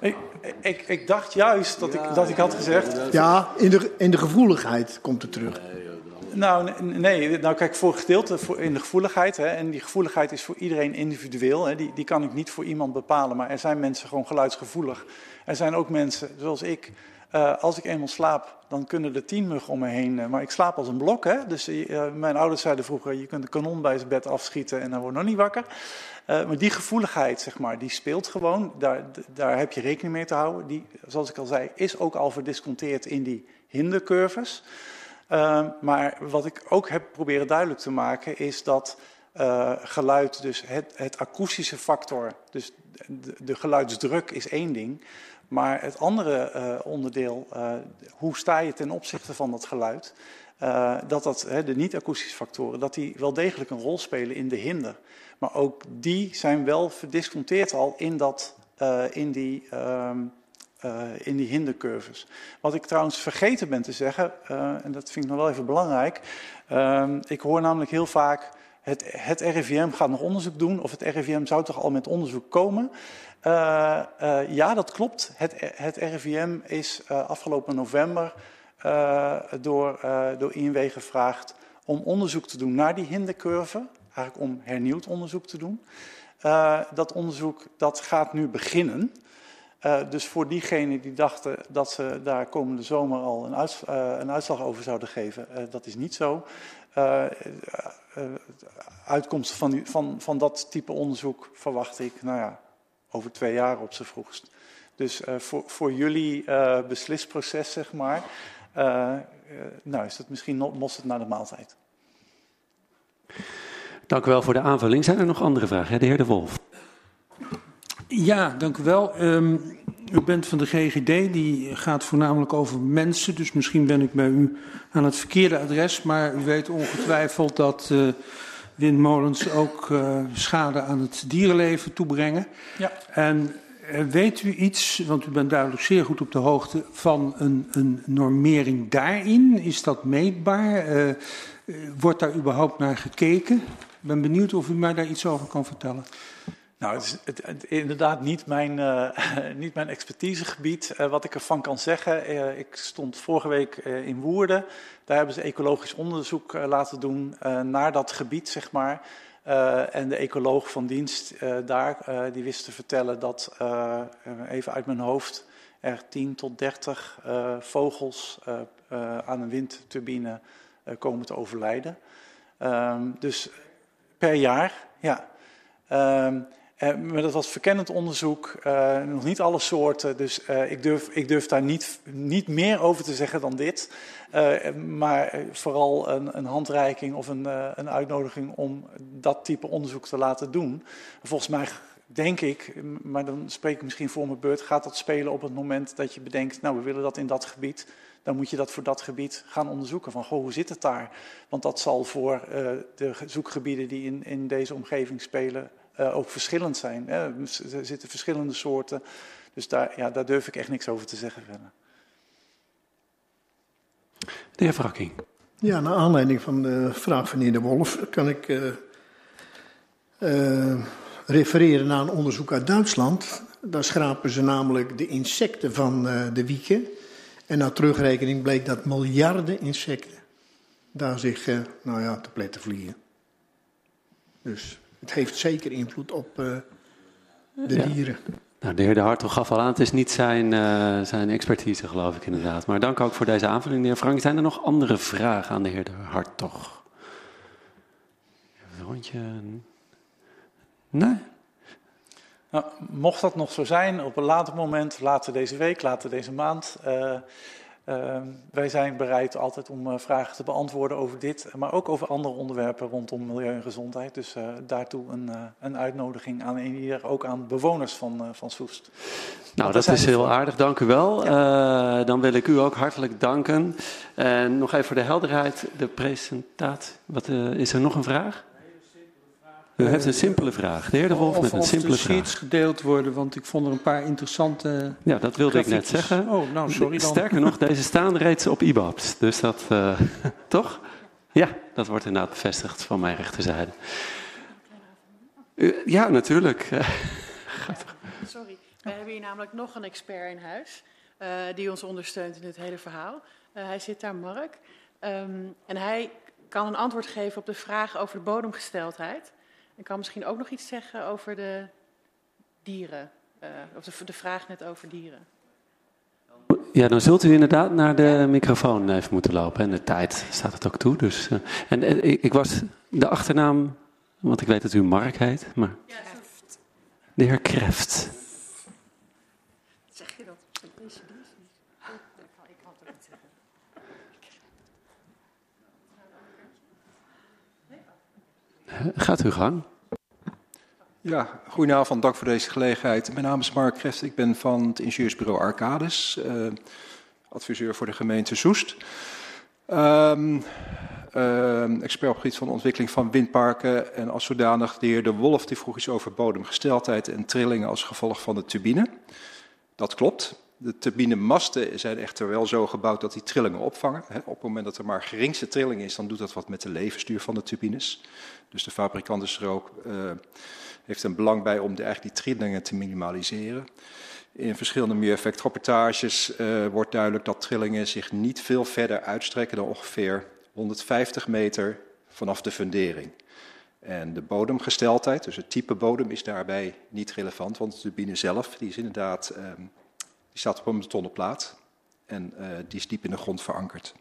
Ik, 0.00 0.16
ik, 0.60 0.84
ik 0.88 1.06
dacht 1.06 1.32
juist 1.32 1.80
dat, 1.80 1.94
ik, 1.94 2.00
dat 2.14 2.28
ik 2.28 2.36
had 2.36 2.54
gezegd. 2.54 3.12
Ja, 3.12 3.48
in 3.56 3.70
de, 3.70 3.90
in 3.98 4.10
de 4.10 4.18
gevoeligheid 4.18 4.98
komt 5.00 5.22
het 5.22 5.32
terug. 5.32 5.60
Nou, 6.32 6.82
nee. 6.82 7.38
Nou, 7.38 7.54
kijk, 7.54 7.74
voor 7.74 7.94
gedeelte 7.94 8.38
in 8.56 8.74
de 8.74 8.80
gevoeligheid. 8.80 9.36
Hè, 9.36 9.46
en 9.46 9.70
die 9.70 9.80
gevoeligheid 9.80 10.32
is 10.32 10.42
voor 10.42 10.56
iedereen 10.56 10.94
individueel. 10.94 11.66
Hè, 11.66 11.74
die, 11.74 11.92
die 11.94 12.04
kan 12.04 12.22
ik 12.22 12.32
niet 12.32 12.50
voor 12.50 12.64
iemand 12.64 12.92
bepalen. 12.92 13.36
Maar 13.36 13.50
er 13.50 13.58
zijn 13.58 13.80
mensen 13.80 14.08
gewoon 14.08 14.26
geluidsgevoelig. 14.26 15.04
Er 15.44 15.56
zijn 15.56 15.74
ook 15.74 15.88
mensen, 15.88 16.28
zoals 16.38 16.62
ik. 16.62 16.92
Uh, 17.34 17.56
als 17.56 17.78
ik 17.78 17.84
eenmaal 17.84 18.08
slaap, 18.08 18.56
dan 18.68 18.86
kunnen 18.86 19.14
er 19.14 19.24
tien 19.24 19.48
muggen 19.48 19.72
om 19.72 19.78
me 19.78 19.88
heen. 19.88 20.18
Uh, 20.18 20.26
maar 20.26 20.42
ik 20.42 20.50
slaap 20.50 20.76
als 20.76 20.88
een 20.88 20.96
blok. 20.96 21.24
Hè? 21.24 21.46
Dus 21.46 21.68
uh, 21.68 22.02
mijn 22.14 22.36
ouders 22.36 22.60
zeiden 22.60 22.84
vroeger: 22.84 23.14
je 23.14 23.26
kunt 23.26 23.42
een 23.42 23.50
kanon 23.50 23.82
bij 23.82 23.96
zijn 23.96 24.08
bed 24.08 24.26
afschieten 24.26 24.80
en 24.80 24.90
dan 24.90 25.00
wordt 25.00 25.16
nog 25.16 25.26
niet 25.26 25.36
wakker. 25.36 25.64
maar 26.26 26.58
die 26.58 26.70
gevoeligheid, 26.70 27.40
zeg 27.40 27.58
maar, 27.58 27.78
die 27.78 27.90
speelt 27.90 28.26
gewoon. 28.26 28.72
Daar, 28.78 29.04
daar 29.34 29.58
heb 29.58 29.72
je 29.72 29.80
rekening 29.80 30.14
mee 30.14 30.24
te 30.24 30.34
houden. 30.34 30.66
Die, 30.66 30.86
zoals 31.06 31.30
ik 31.30 31.38
al 31.38 31.46
zei, 31.46 31.70
is 31.74 31.98
ook 31.98 32.14
al 32.14 32.30
verdisconteerd 32.30 33.06
in 33.06 33.22
die 33.22 33.46
hindercurves. 33.66 34.62
Uh, 35.32 35.66
maar 35.80 36.18
wat 36.20 36.46
ik 36.46 36.62
ook 36.68 36.88
heb 36.88 37.12
proberen 37.12 37.46
duidelijk 37.46 37.80
te 37.80 37.90
maken 37.90 38.38
is 38.38 38.62
dat 38.62 38.98
uh, 39.36 39.72
geluid, 39.78 40.42
dus 40.42 40.62
het, 40.66 40.92
het, 40.96 41.18
akoestische 41.18 41.76
factor, 41.76 42.32
dus 42.50 42.72
de, 43.06 43.34
de, 43.38 43.54
geluidsdruk 43.54 44.30
is 44.30 44.48
één 44.48 44.72
ding. 44.72 45.04
Maar 45.48 45.82
het 45.82 45.98
andere 45.98 46.52
uh, 46.54 46.86
onderdeel, 46.92 47.46
hoe 48.10 48.36
sta 48.36 48.58
je 48.58 48.72
ten 48.72 48.90
opzichte 48.90 49.34
van 49.34 49.50
dat 49.50 49.64
geluid, 49.64 50.14
dat, 51.06 51.22
dat 51.22 51.46
de 51.64 51.76
niet-akoestische 51.76 52.36
factoren, 52.36 52.80
dat 52.80 52.94
die 52.94 53.14
wel 53.18 53.32
degelijk 53.32 53.70
een 53.70 53.80
rol 53.80 53.98
spelen 53.98 54.36
in 54.36 54.48
de 54.48 54.56
hinder. 54.56 54.98
Maar 55.38 55.54
ook 55.54 55.82
die 55.88 56.34
zijn 56.34 56.64
wel 56.64 56.90
verdisconteerd 56.90 57.72
al 57.72 57.94
in, 57.96 58.16
dat, 58.16 58.54
in 59.10 59.32
die 59.32 59.66
ehm, 59.70 60.18
uh, 60.84 61.02
in 61.18 61.36
die 61.36 61.46
hindercurves. 61.46 62.26
Wat 62.60 62.74
ik 62.74 62.86
trouwens 62.86 63.18
vergeten 63.18 63.68
ben 63.68 63.82
te 63.82 63.92
zeggen, 63.92 64.32
uh, 64.50 64.84
en 64.84 64.92
dat 64.92 65.10
vind 65.10 65.24
ik 65.24 65.30
nog 65.30 65.40
wel 65.40 65.50
even 65.50 65.66
belangrijk. 65.66 66.20
Uh, 66.72 67.08
ik 67.26 67.40
hoor 67.40 67.60
namelijk 67.60 67.90
heel 67.90 68.06
vaak, 68.06 68.48
het, 68.80 69.04
het, 69.06 69.40
RIVM 69.40 69.90
gaat 69.90 70.08
nog 70.08 70.20
onderzoek 70.20 70.58
doen, 70.58 70.82
of 70.82 70.90
het 70.90 71.02
RIVM 71.02 71.44
zou 71.44 71.64
toch 71.64 71.82
al 71.82 71.90
met 71.90 72.06
onderzoek 72.06 72.50
komen. 72.50 72.90
Ja, 74.48 74.74
dat 74.74 74.92
klopt. 74.92 75.32
Het, 75.36 75.54
het 75.74 75.96
RIVM 75.96 76.58
is 76.66 77.02
afgelopen 77.08 77.74
november 77.74 78.34
door, 79.60 79.98
door 80.38 80.54
INW 80.54 80.90
gevraagd 80.90 81.54
om 81.84 82.00
onderzoek 82.04 82.46
te 82.46 82.58
doen 82.58 82.74
naar 82.74 82.94
die 82.94 83.04
hindercurve. 83.04 83.86
Eigenlijk 84.14 84.50
om 84.50 84.60
hernieuwd 84.64 85.06
onderzoek 85.06 85.46
te 85.46 85.58
doen. 85.58 85.84
dat 86.94 87.12
onderzoek 87.12 87.66
dat 87.76 88.00
gaat 88.00 88.32
nu 88.32 88.48
beginnen. 88.48 89.12
Uh, 89.86 90.10
dus 90.10 90.26
voor 90.26 90.48
diegenen 90.48 91.00
die 91.00 91.12
dachten 91.12 91.56
dat 91.68 91.90
ze 91.90 92.20
daar 92.24 92.46
komende 92.46 92.82
zomer 92.82 93.18
al 93.18 93.44
een, 93.44 93.52
uh, 93.52 94.16
een 94.18 94.30
uitslag 94.30 94.62
over 94.62 94.82
zouden 94.82 95.08
geven, 95.08 95.46
uh, 95.56 95.62
dat 95.70 95.86
is 95.86 95.94
niet 95.94 96.14
zo. 96.14 96.46
uitkomsten 99.06 99.56
van, 99.56 99.80
van, 99.84 100.16
van 100.18 100.38
dat 100.38 100.70
type 100.70 100.92
onderzoek 100.92 101.50
verwacht 101.52 101.98
ik, 101.98 102.22
nou 102.22 102.38
ja, 102.38 102.60
over 103.10 103.32
twee 103.32 103.52
jaar 103.52 103.78
op 103.78 103.92
z'n 103.92 104.02
vroegst. 104.02 104.50
Dus 104.94 105.22
voor, 105.38 105.62
voor 105.66 105.92
jullie 105.92 106.44
beslisproces, 106.88 107.72
zeg 107.72 107.92
maar, 107.92 108.22
nou 109.82 110.04
is 110.04 110.18
het 110.18 110.28
misschien 110.28 110.56
mosterd 110.56 111.06
naar 111.06 111.18
de 111.18 111.24
maaltijd. 111.26 111.76
Dank 114.06 114.26
u 114.26 114.30
wel 114.30 114.42
voor 114.42 114.54
de 114.54 114.60
aanvulling. 114.60 115.04
Zijn 115.04 115.18
er 115.18 115.26
nog 115.26 115.42
andere 115.42 115.66
vragen? 115.66 115.98
De 115.98 116.06
heer 116.06 116.16
De 116.16 116.24
Wolf. 116.24 116.58
Ja, 118.12 118.54
dank 118.58 118.76
u 118.76 118.82
wel. 118.82 119.22
Um, 119.22 119.78
u 120.12 120.20
bent 120.20 120.46
van 120.46 120.58
de 120.58 120.66
GGD, 120.66 121.32
die 121.32 121.76
gaat 121.76 122.04
voornamelijk 122.04 122.52
over 122.52 122.80
mensen. 122.80 123.34
Dus 123.34 123.52
misschien 123.52 123.86
ben 123.86 124.00
ik 124.00 124.12
bij 124.12 124.28
u 124.28 124.56
aan 124.90 125.04
het 125.04 125.16
verkeerde 125.16 125.58
adres. 125.58 126.02
Maar 126.02 126.34
u 126.34 126.44
weet 126.44 126.68
ongetwijfeld 126.68 127.56
dat 127.56 127.88
uh, 127.92 128.08
windmolens 128.74 129.50
ook 129.50 129.88
uh, 129.90 130.24
schade 130.32 130.80
aan 130.80 131.00
het 131.00 131.24
dierenleven 131.26 131.92
toebrengen. 131.92 132.46
Ja. 132.78 132.92
En 133.10 133.54
uh, 133.92 134.04
weet 134.04 134.42
u 134.42 134.54
iets, 134.54 135.02
want 135.06 135.26
u 135.26 135.30
bent 135.30 135.50
duidelijk 135.50 135.82
zeer 135.82 136.04
goed 136.04 136.20
op 136.20 136.32
de 136.32 136.38
hoogte 136.38 136.84
van 136.90 137.34
een, 137.36 137.68
een 137.70 138.02
normering 138.06 138.90
daarin? 138.90 139.58
Is 139.62 139.82
dat 139.82 140.04
meetbaar? 140.04 140.84
wordt 141.98 142.20
daar 142.20 142.34
überhaupt 142.34 142.78
naar 142.78 142.96
gekeken? 142.96 143.56
Ik 143.76 144.08
ben 144.08 144.20
benieuwd 144.20 144.54
of 144.54 144.68
u 144.68 144.72
mij 144.72 144.94
daar 144.94 145.06
iets 145.06 145.26
over 145.26 145.46
kan 145.46 145.64
vertellen. 145.64 146.04
Nou, 146.80 146.94
het 146.94 147.04
is 147.04 147.18
het, 147.44 147.64
inderdaad 147.64 148.20
niet 148.20 148.46
mijn, 148.46 148.78
uh, 148.78 149.10
niet 149.54 149.74
mijn 149.74 149.88
expertisegebied. 149.88 150.94
Uh, 150.98 151.06
wat 151.06 151.24
ik 151.24 151.34
ervan 151.34 151.62
kan 151.62 151.78
zeggen, 151.78 152.30
uh, 152.30 152.58
ik 152.58 152.76
stond 152.76 153.16
vorige 153.16 153.48
week 153.48 153.76
in 153.76 154.20
Woerden. 154.20 154.64
Daar 155.04 155.16
hebben 155.16 155.34
ze 155.34 155.42
ecologisch 155.42 155.94
onderzoek 155.94 156.52
laten 156.52 157.00
doen 157.00 157.36
naar 157.62 157.92
dat 157.92 158.12
gebied, 158.12 158.48
zeg 158.48 158.72
maar. 158.72 159.00
en 159.92 160.08
de 160.08 160.16
ecoloog 160.16 160.70
van 160.70 160.86
dienst 160.86 161.34
daar, 161.66 161.98
die 162.32 162.42
wist 162.42 162.64
te 162.64 162.72
vertellen 162.72 163.18
dat, 163.18 163.56
even 164.48 164.72
uit 164.72 164.86
mijn 164.86 164.98
hoofd, 164.98 165.46
er 165.80 166.02
10 166.08 166.34
tot 166.34 166.58
30 166.58 167.18
vogels 167.60 168.38
aan 169.24 169.40
een 169.40 169.48
windturbine 169.48 170.40
komen 170.98 171.26
te 171.26 171.36
overlijden. 171.36 171.98
Um, 172.58 173.16
dus 173.18 173.50
per 174.18 174.34
jaar, 174.34 174.72
ja. 175.00 175.28
Um, 176.26 176.46
uh, 176.80 176.94
maar 176.96 177.22
dat 177.22 177.32
was 177.32 177.48
verkennend 177.48 177.90
onderzoek, 177.90 178.54
uh, 178.66 179.02
nog 179.02 179.24
niet 179.24 179.40
alle 179.40 179.58
soorten, 179.58 180.16
dus 180.16 180.48
uh, 180.48 180.70
ik, 180.70 180.82
durf, 180.82 181.08
ik 181.08 181.28
durf 181.28 181.46
daar 181.46 181.62
niet, 181.62 182.00
niet 182.04 182.48
meer 182.48 182.80
over 182.80 183.04
te 183.04 183.14
zeggen 183.14 183.40
dan 183.40 183.56
dit. 183.56 183.90
maar 184.86 185.40
vooral 185.52 186.08
een, 186.08 186.36
een, 186.36 186.44
handreiking 186.44 187.14
of 187.14 187.28
een, 187.28 187.44
een, 187.78 187.90
uitnodiging 187.90 188.52
om 188.54 188.88
dat 189.00 189.44
type 189.44 189.66
onderzoek 189.66 190.06
te 190.06 190.18
laten 190.18 190.50
doen. 190.50 190.82
Volgens 191.22 191.48
mij 191.48 191.68
denk 192.06 192.40
ik, 192.40 192.82
maar 193.02 193.24
dan 193.24 193.44
spreek 193.46 193.76
ik 193.76 193.82
misschien 193.82 194.08
voor 194.08 194.26
mijn 194.26 194.40
beurt, 194.40 194.60
gaat 194.60 194.84
dat 194.84 194.96
spelen 194.96 195.32
op 195.32 195.42
het 195.42 195.54
moment 195.54 195.96
dat 195.96 196.14
je 196.14 196.20
bedenkt, 196.20 196.62
nou 196.62 196.76
we 196.76 196.82
willen 196.82 197.02
dat 197.02 197.16
in 197.16 197.26
dat 197.26 197.44
gebied. 197.44 197.86
Dan 198.22 198.36
moet 198.36 198.50
je 198.50 198.56
dat 198.56 198.70
voor 198.70 198.82
dat 198.82 199.00
gebied 199.00 199.44
gaan 199.46 199.68
onderzoeken. 199.68 200.12
Van, 200.12 200.24
goh, 200.24 200.40
hoe 200.40 200.52
zit 200.52 200.68
het 200.68 200.80
daar? 200.80 201.10
Want 201.48 201.62
dat 201.62 201.80
zal 201.80 202.04
voor 202.04 202.40
de 202.94 203.12
zoekgebieden 203.26 203.88
die 203.88 204.04
in, 204.04 204.24
in 204.24 204.48
deze 204.48 204.74
omgeving 204.74 205.22
spelen 205.22 205.70
uh, 206.00 206.16
ook 206.16 206.28
verschillend 206.28 206.76
zijn. 206.76 207.04
Hè. 207.08 207.16
Er 207.16 207.84
zitten 207.84 208.08
verschillende 208.08 208.52
soorten. 208.52 209.02
Dus 209.54 209.68
daar, 209.68 209.92
ja, 209.96 210.10
daar 210.10 210.26
durf 210.26 210.46
ik 210.46 210.56
echt 210.56 210.68
niks 210.68 210.88
over 210.88 211.06
te 211.06 211.16
zeggen 211.16 211.42
verder. 211.42 211.70
De 214.54 214.64
heer 214.64 214.74
Vrakking. 214.74 215.12
Ja, 215.58 215.80
naar 215.80 215.94
aanleiding 215.94 216.42
van 216.42 216.62
de 216.62 216.92
vraag 216.92 217.28
van 217.28 217.38
meneer 217.38 217.52
De 217.52 217.60
Wolf 217.60 218.08
kan 218.10 218.28
ik 218.28 218.48
uh, 218.48 218.72
uh, 220.18 220.84
refereren 221.26 221.86
naar 221.86 222.00
een 222.00 222.10
onderzoek 222.10 222.52
uit 222.52 222.66
Duitsland. 222.66 223.42
Daar 223.60 223.84
schrapen 223.84 224.30
ze 224.30 224.42
namelijk 224.42 224.98
de 224.98 225.06
insecten 225.06 225.72
van 225.74 226.02
de 226.32 226.46
wieken. 226.46 226.86
En 227.46 227.58
na 227.58 227.70
terugrekening 227.70 228.42
bleek 228.42 228.66
dat 228.66 228.84
miljarden 228.84 229.60
insecten 229.60 230.18
daar 230.92 231.18
zich, 231.18 231.46
nou 231.82 232.00
ja, 232.00 232.20
te 232.20 232.30
pletten 232.30 232.60
vliegen. 232.60 232.96
Dus 234.42 234.79
het 235.00 235.12
heeft 235.12 235.36
zeker 235.36 235.72
invloed 235.72 236.12
op 236.12 236.38
uh, 236.38 236.56
de 237.54 237.74
ja. 237.74 237.86
dieren. 237.86 238.16
Nou, 238.60 238.74
de 238.74 238.82
heer 238.82 238.94
De 238.94 239.00
Hartog 239.00 239.32
gaf 239.32 239.50
al 239.50 239.60
aan, 239.60 239.66
het 239.66 239.78
is 239.78 239.92
niet 239.92 240.10
zijn, 240.10 240.52
uh, 240.52 241.02
zijn 241.02 241.30
expertise, 241.30 241.88
geloof 241.88 242.16
ik 242.16 242.26
inderdaad. 242.26 242.66
Maar 242.66 242.80
dank 242.80 243.00
ook 243.00 243.12
voor 243.12 243.26
deze 243.26 243.46
aanvulling, 243.46 243.80
de 243.82 243.88
heer 243.88 243.96
Frank. 243.96 244.20
Zijn 244.20 244.36
er 244.36 244.42
nog 244.42 244.64
andere 244.64 244.96
vragen 244.96 245.54
aan 245.54 245.62
de 245.62 245.68
heer 245.68 245.84
De 245.84 245.90
Hartog? 245.90 246.82
Een 248.78 248.84
rondje. 248.84 249.20
Nee? 250.90 251.16
Nou, 252.50 252.64
mocht 252.90 253.20
dat 253.20 253.36
nog 253.36 253.52
zo 253.52 253.64
zijn, 253.64 254.04
op 254.04 254.16
een 254.16 254.22
later 254.22 254.54
moment, 254.54 255.00
later 255.00 255.32
deze 255.32 255.56
week, 255.56 255.82
later 255.82 256.10
deze 256.10 256.32
maand, 256.32 256.76
uh, 256.86 257.14
wij 258.50 258.68
zijn 258.68 258.96
bereid 258.96 259.36
altijd 259.36 259.70
om 259.70 259.86
uh, 259.86 259.98
vragen 259.98 260.36
te 260.36 260.42
beantwoorden 260.42 260.96
over 260.96 261.18
dit, 261.18 261.46
maar 261.56 261.72
ook 261.72 261.88
over 261.88 262.06
andere 262.06 262.34
onderwerpen 262.34 262.88
rondom 262.88 263.26
milieu 263.26 263.54
en 263.54 263.62
gezondheid. 263.62 264.14
Dus 264.14 264.36
uh, 264.36 264.44
daartoe 264.66 265.12
een, 265.12 265.30
een, 265.60 265.76
uitnodiging 265.76 266.42
aan 266.42 266.58
ieder, 266.58 267.06
ook 267.06 267.24
aan 267.24 267.46
bewoners 267.46 267.92
van, 267.92 268.28
van 268.32 268.50
Soest. 268.50 268.90
Nou, 269.54 269.72
dat 269.72 269.88
is 269.88 270.04
heel 270.04 270.30
aardig, 270.30 270.56
dank 270.56 270.80
u 270.80 270.86
wel. 270.86 271.24
Ja. 271.24 272.04
dan 272.04 272.20
wil 272.20 272.32
ik 272.32 272.46
u 272.46 272.58
ook 272.58 272.74
hartelijk 272.74 273.20
danken. 273.20 273.76
En 274.14 274.58
nog 274.58 274.72
even 274.72 274.84
voor 274.84 274.96
de 274.96 275.02
helderheid, 275.02 275.66
de 275.76 275.86
presentatie. 275.86 276.94
Wat, 277.04 277.28
is 277.28 277.72
er 277.72 277.80
nog 277.80 277.94
een 277.94 278.04
vraag? 278.04 278.44
U 279.80 279.88
heeft 279.88 280.04
een 280.04 280.14
simpele 280.14 280.52
vraag. 280.52 280.90
De 280.90 280.96
heer 280.96 281.08
De 281.08 281.14
Wolf 281.14 281.36
of, 281.36 281.42
met 281.42 281.52
een 281.52 281.62
simpele 281.62 281.96
vraag. 281.96 282.00
Of 282.00 282.06
de 282.06 282.12
sheets 282.12 282.34
gedeeld 282.34 282.82
worden, 282.82 283.12
want 283.12 283.36
ik 283.36 283.44
vond 283.44 283.66
er 283.66 283.72
een 283.72 283.82
paar 283.82 284.02
interessante 284.02 284.94
Ja, 285.02 285.18
dat 285.18 285.36
wilde 285.36 285.62
grafiekjes. 285.62 285.88
ik 285.88 285.92
net 285.92 286.00
zeggen. 286.00 286.28
Oh, 286.28 286.52
nou, 286.52 286.72
sorry 286.72 286.98
dan. 286.98 287.08
Sterker 287.08 287.40
nog, 287.40 287.58
deze 287.58 287.82
staan 287.82 288.16
reeds 288.16 288.46
op 288.46 288.62
IBABS. 288.62 289.18
Dus 289.18 289.40
dat, 289.40 289.64
uh, 289.72 290.00
toch? 290.48 290.80
Ja, 291.32 291.48
dat 291.74 291.86
wordt 291.86 292.04
inderdaad 292.04 292.30
bevestigd 292.30 292.82
van 292.82 293.00
mijn 293.00 293.16
rechterzijde. 293.16 293.70
U, 295.54 295.82
ja, 295.84 296.08
natuurlijk. 296.08 296.68
Sorry. 298.26 298.56
We 298.82 298.90
hebben 298.90 299.12
hier 299.12 299.20
namelijk 299.20 299.52
nog 299.52 299.74
een 299.74 299.84
expert 299.84 300.30
in 300.30 300.38
huis 300.38 300.82
uh, 301.22 301.28
die 301.54 301.70
ons 301.70 301.82
ondersteunt 301.82 302.36
in 302.36 302.42
dit 302.42 302.56
hele 302.56 302.78
verhaal. 302.78 303.22
Uh, 303.54 303.64
hij 303.64 303.78
zit 303.78 304.00
daar, 304.00 304.14
Mark. 304.14 304.58
Um, 305.00 305.54
en 305.66 305.76
hij 305.76 306.10
kan 306.48 306.66
een 306.66 306.76
antwoord 306.76 307.06
geven 307.06 307.38
op 307.38 307.46
de 307.46 307.54
vraag 307.54 307.98
over 307.98 308.16
de 308.16 308.22
bodemgesteldheid. 308.22 309.32
En 309.80 309.86
kan 309.86 309.98
misschien 309.98 310.24
ook 310.24 310.38
nog 310.38 310.48
iets 310.48 310.66
zeggen 310.66 311.06
over 311.06 311.36
de 311.36 311.66
dieren. 312.62 313.10
Uh, 313.42 313.48
of 313.76 313.84
de, 313.84 314.04
de 314.04 314.12
vraag 314.12 314.48
net 314.48 314.64
over 314.64 314.88
dieren. 314.88 315.26
Ja, 316.72 316.88
dan 316.88 317.00
zult 317.00 317.22
u 317.22 317.32
inderdaad 317.32 317.72
naar 317.72 317.94
de 317.94 318.26
microfoon 318.28 318.90
even 318.90 319.12
moeten 319.12 319.32
lopen. 319.32 319.62
En 319.62 319.70
de 319.70 319.82
tijd 319.82 320.26
staat 320.30 320.52
het 320.52 320.66
ook 320.66 320.76
toe. 320.76 320.96
Dus, 320.96 321.28
uh, 321.28 321.38
en, 321.68 321.82
en 321.82 322.04
ik, 322.04 322.22
ik, 322.22 322.32
was 322.32 322.62
de 322.88 323.08
achternaam, 323.08 323.76
want 324.18 324.40
ik 324.40 324.46
weet 324.46 324.62
dat 324.62 324.72
u 324.72 324.82
Mark 324.82 325.16
heet. 325.16 325.46
Maar... 325.54 325.74
De 327.14 327.24
heer 327.24 327.40
Kreft. 327.40 328.10
Zeg 329.92 330.16
je 330.16 330.24
dat? 330.24 330.36
Deze 330.60 331.00
Ik 332.48 332.56
kan 332.62 332.72
het 332.78 332.94
niet 332.94 333.06
zeggen. 338.68 338.92
Gaat 338.96 339.22
uw 339.22 339.30
gang. 339.30 339.62
Ja, 341.02 341.40
goedenavond, 341.48 342.02
dank 342.02 342.14
voor 342.14 342.26
deze 342.26 342.50
gelegenheid. 342.50 343.12
Mijn 343.12 343.24
naam 343.24 343.40
is 343.40 343.52
Mark 343.52 343.74
Kreft, 343.74 344.02
ik 344.02 344.14
ben 344.14 344.34
van 344.34 344.66
het 344.66 344.80
ingenieursbureau 344.80 345.40
Arcades, 345.40 346.18
uh, 346.26 346.46
adviseur 347.28 347.74
voor 347.74 347.86
de 347.86 347.92
gemeente 347.92 348.34
Soest. 348.34 348.76
Um, 349.72 350.42
uh, 351.14 351.82
expert 351.82 352.10
op 352.10 352.16
gebied 352.16 352.36
van 352.36 352.48
ontwikkeling 352.48 352.90
van 352.90 353.10
windparken 353.10 353.94
en 353.94 354.10
als 354.10 354.24
zodanig 354.24 354.78
de 354.78 354.86
heer 354.86 355.02
De 355.02 355.12
Wolf 355.12 355.46
die 355.46 355.58
vroeg 355.58 355.76
iets 355.76 355.88
over 355.88 356.12
bodemgesteldheid 356.12 357.08
en 357.08 357.24
trillingen 357.24 357.68
als 357.68 357.84
gevolg 357.84 358.22
van 358.22 358.34
de 358.34 358.44
turbine. 358.44 358.86
Dat 359.74 359.94
klopt. 359.94 360.42
De 360.56 360.78
turbinemasten 360.78 361.78
zijn 361.78 361.98
echter 361.98 362.28
wel 362.28 362.46
zo 362.46 362.66
gebouwd 362.66 363.00
dat 363.00 363.12
die 363.12 363.22
trillingen 363.22 363.60
opvangen. 363.60 364.04
Op 364.24 364.34
het 364.34 364.42
moment 364.42 364.64
dat 364.64 364.78
er 364.78 364.84
maar 364.84 365.02
geringste 365.02 365.48
trilling 365.48 365.80
is, 365.80 365.96
dan 365.96 366.08
doet 366.08 366.18
dat 366.18 366.32
wat 366.32 366.48
met 366.48 366.62
de 366.62 366.68
levensduur 366.68 367.20
van 367.20 367.34
de 367.34 367.42
turbines. 367.42 368.02
Dus 368.48 368.64
de 368.64 368.70
fabrikant 368.70 369.22
is 369.22 369.38
er 369.40 369.48
ook... 369.48 369.70
Uh, 369.86 370.10
heeft 370.84 371.02
een 371.02 371.14
belang 371.14 371.42
bij 371.42 371.58
om 371.58 371.74
de, 371.74 371.82
eigenlijk 371.82 372.14
die 372.14 372.22
trillingen 372.22 372.62
te 372.62 372.74
minimaliseren. 372.74 373.66
In 374.32 374.56
verschillende 374.56 374.94
milieueffectrapportages 374.94 376.38
uh, 376.38 376.66
wordt 376.66 376.92
duidelijk 376.92 377.24
dat 377.24 377.40
trillingen 377.40 377.86
zich 377.86 378.12
niet 378.12 378.40
veel 378.40 378.64
verder 378.64 379.00
uitstrekken 379.00 379.56
dan 379.56 379.66
ongeveer 379.66 380.26
150 380.52 381.28
meter 381.28 381.80
vanaf 382.08 382.40
de 382.40 382.50
fundering. 382.50 383.10
En 383.78 384.12
de 384.14 384.22
bodemgesteldheid, 384.22 385.24
dus 385.24 385.36
het 385.36 385.50
type 385.50 385.74
bodem, 385.74 386.10
is 386.10 386.22
daarbij 386.22 386.74
niet 386.88 387.12
relevant, 387.12 387.58
want 387.58 387.72
de 387.72 387.78
turbine 387.80 388.14
zelf 388.14 388.56
die 388.56 388.68
is 388.68 388.76
inderdaad, 388.76 389.32
um, 389.36 389.70
die 389.96 390.38
staat 390.38 390.60
op 390.60 390.66
een 390.66 390.78
betonnen 390.78 391.12
plaat 391.12 391.56
en 392.06 392.34
uh, 392.38 392.46
die 392.68 392.78
is 392.78 392.88
diep 392.88 393.04
in 393.04 393.10
de 393.10 393.16
grond 393.16 393.42
verankerd. 393.42 393.94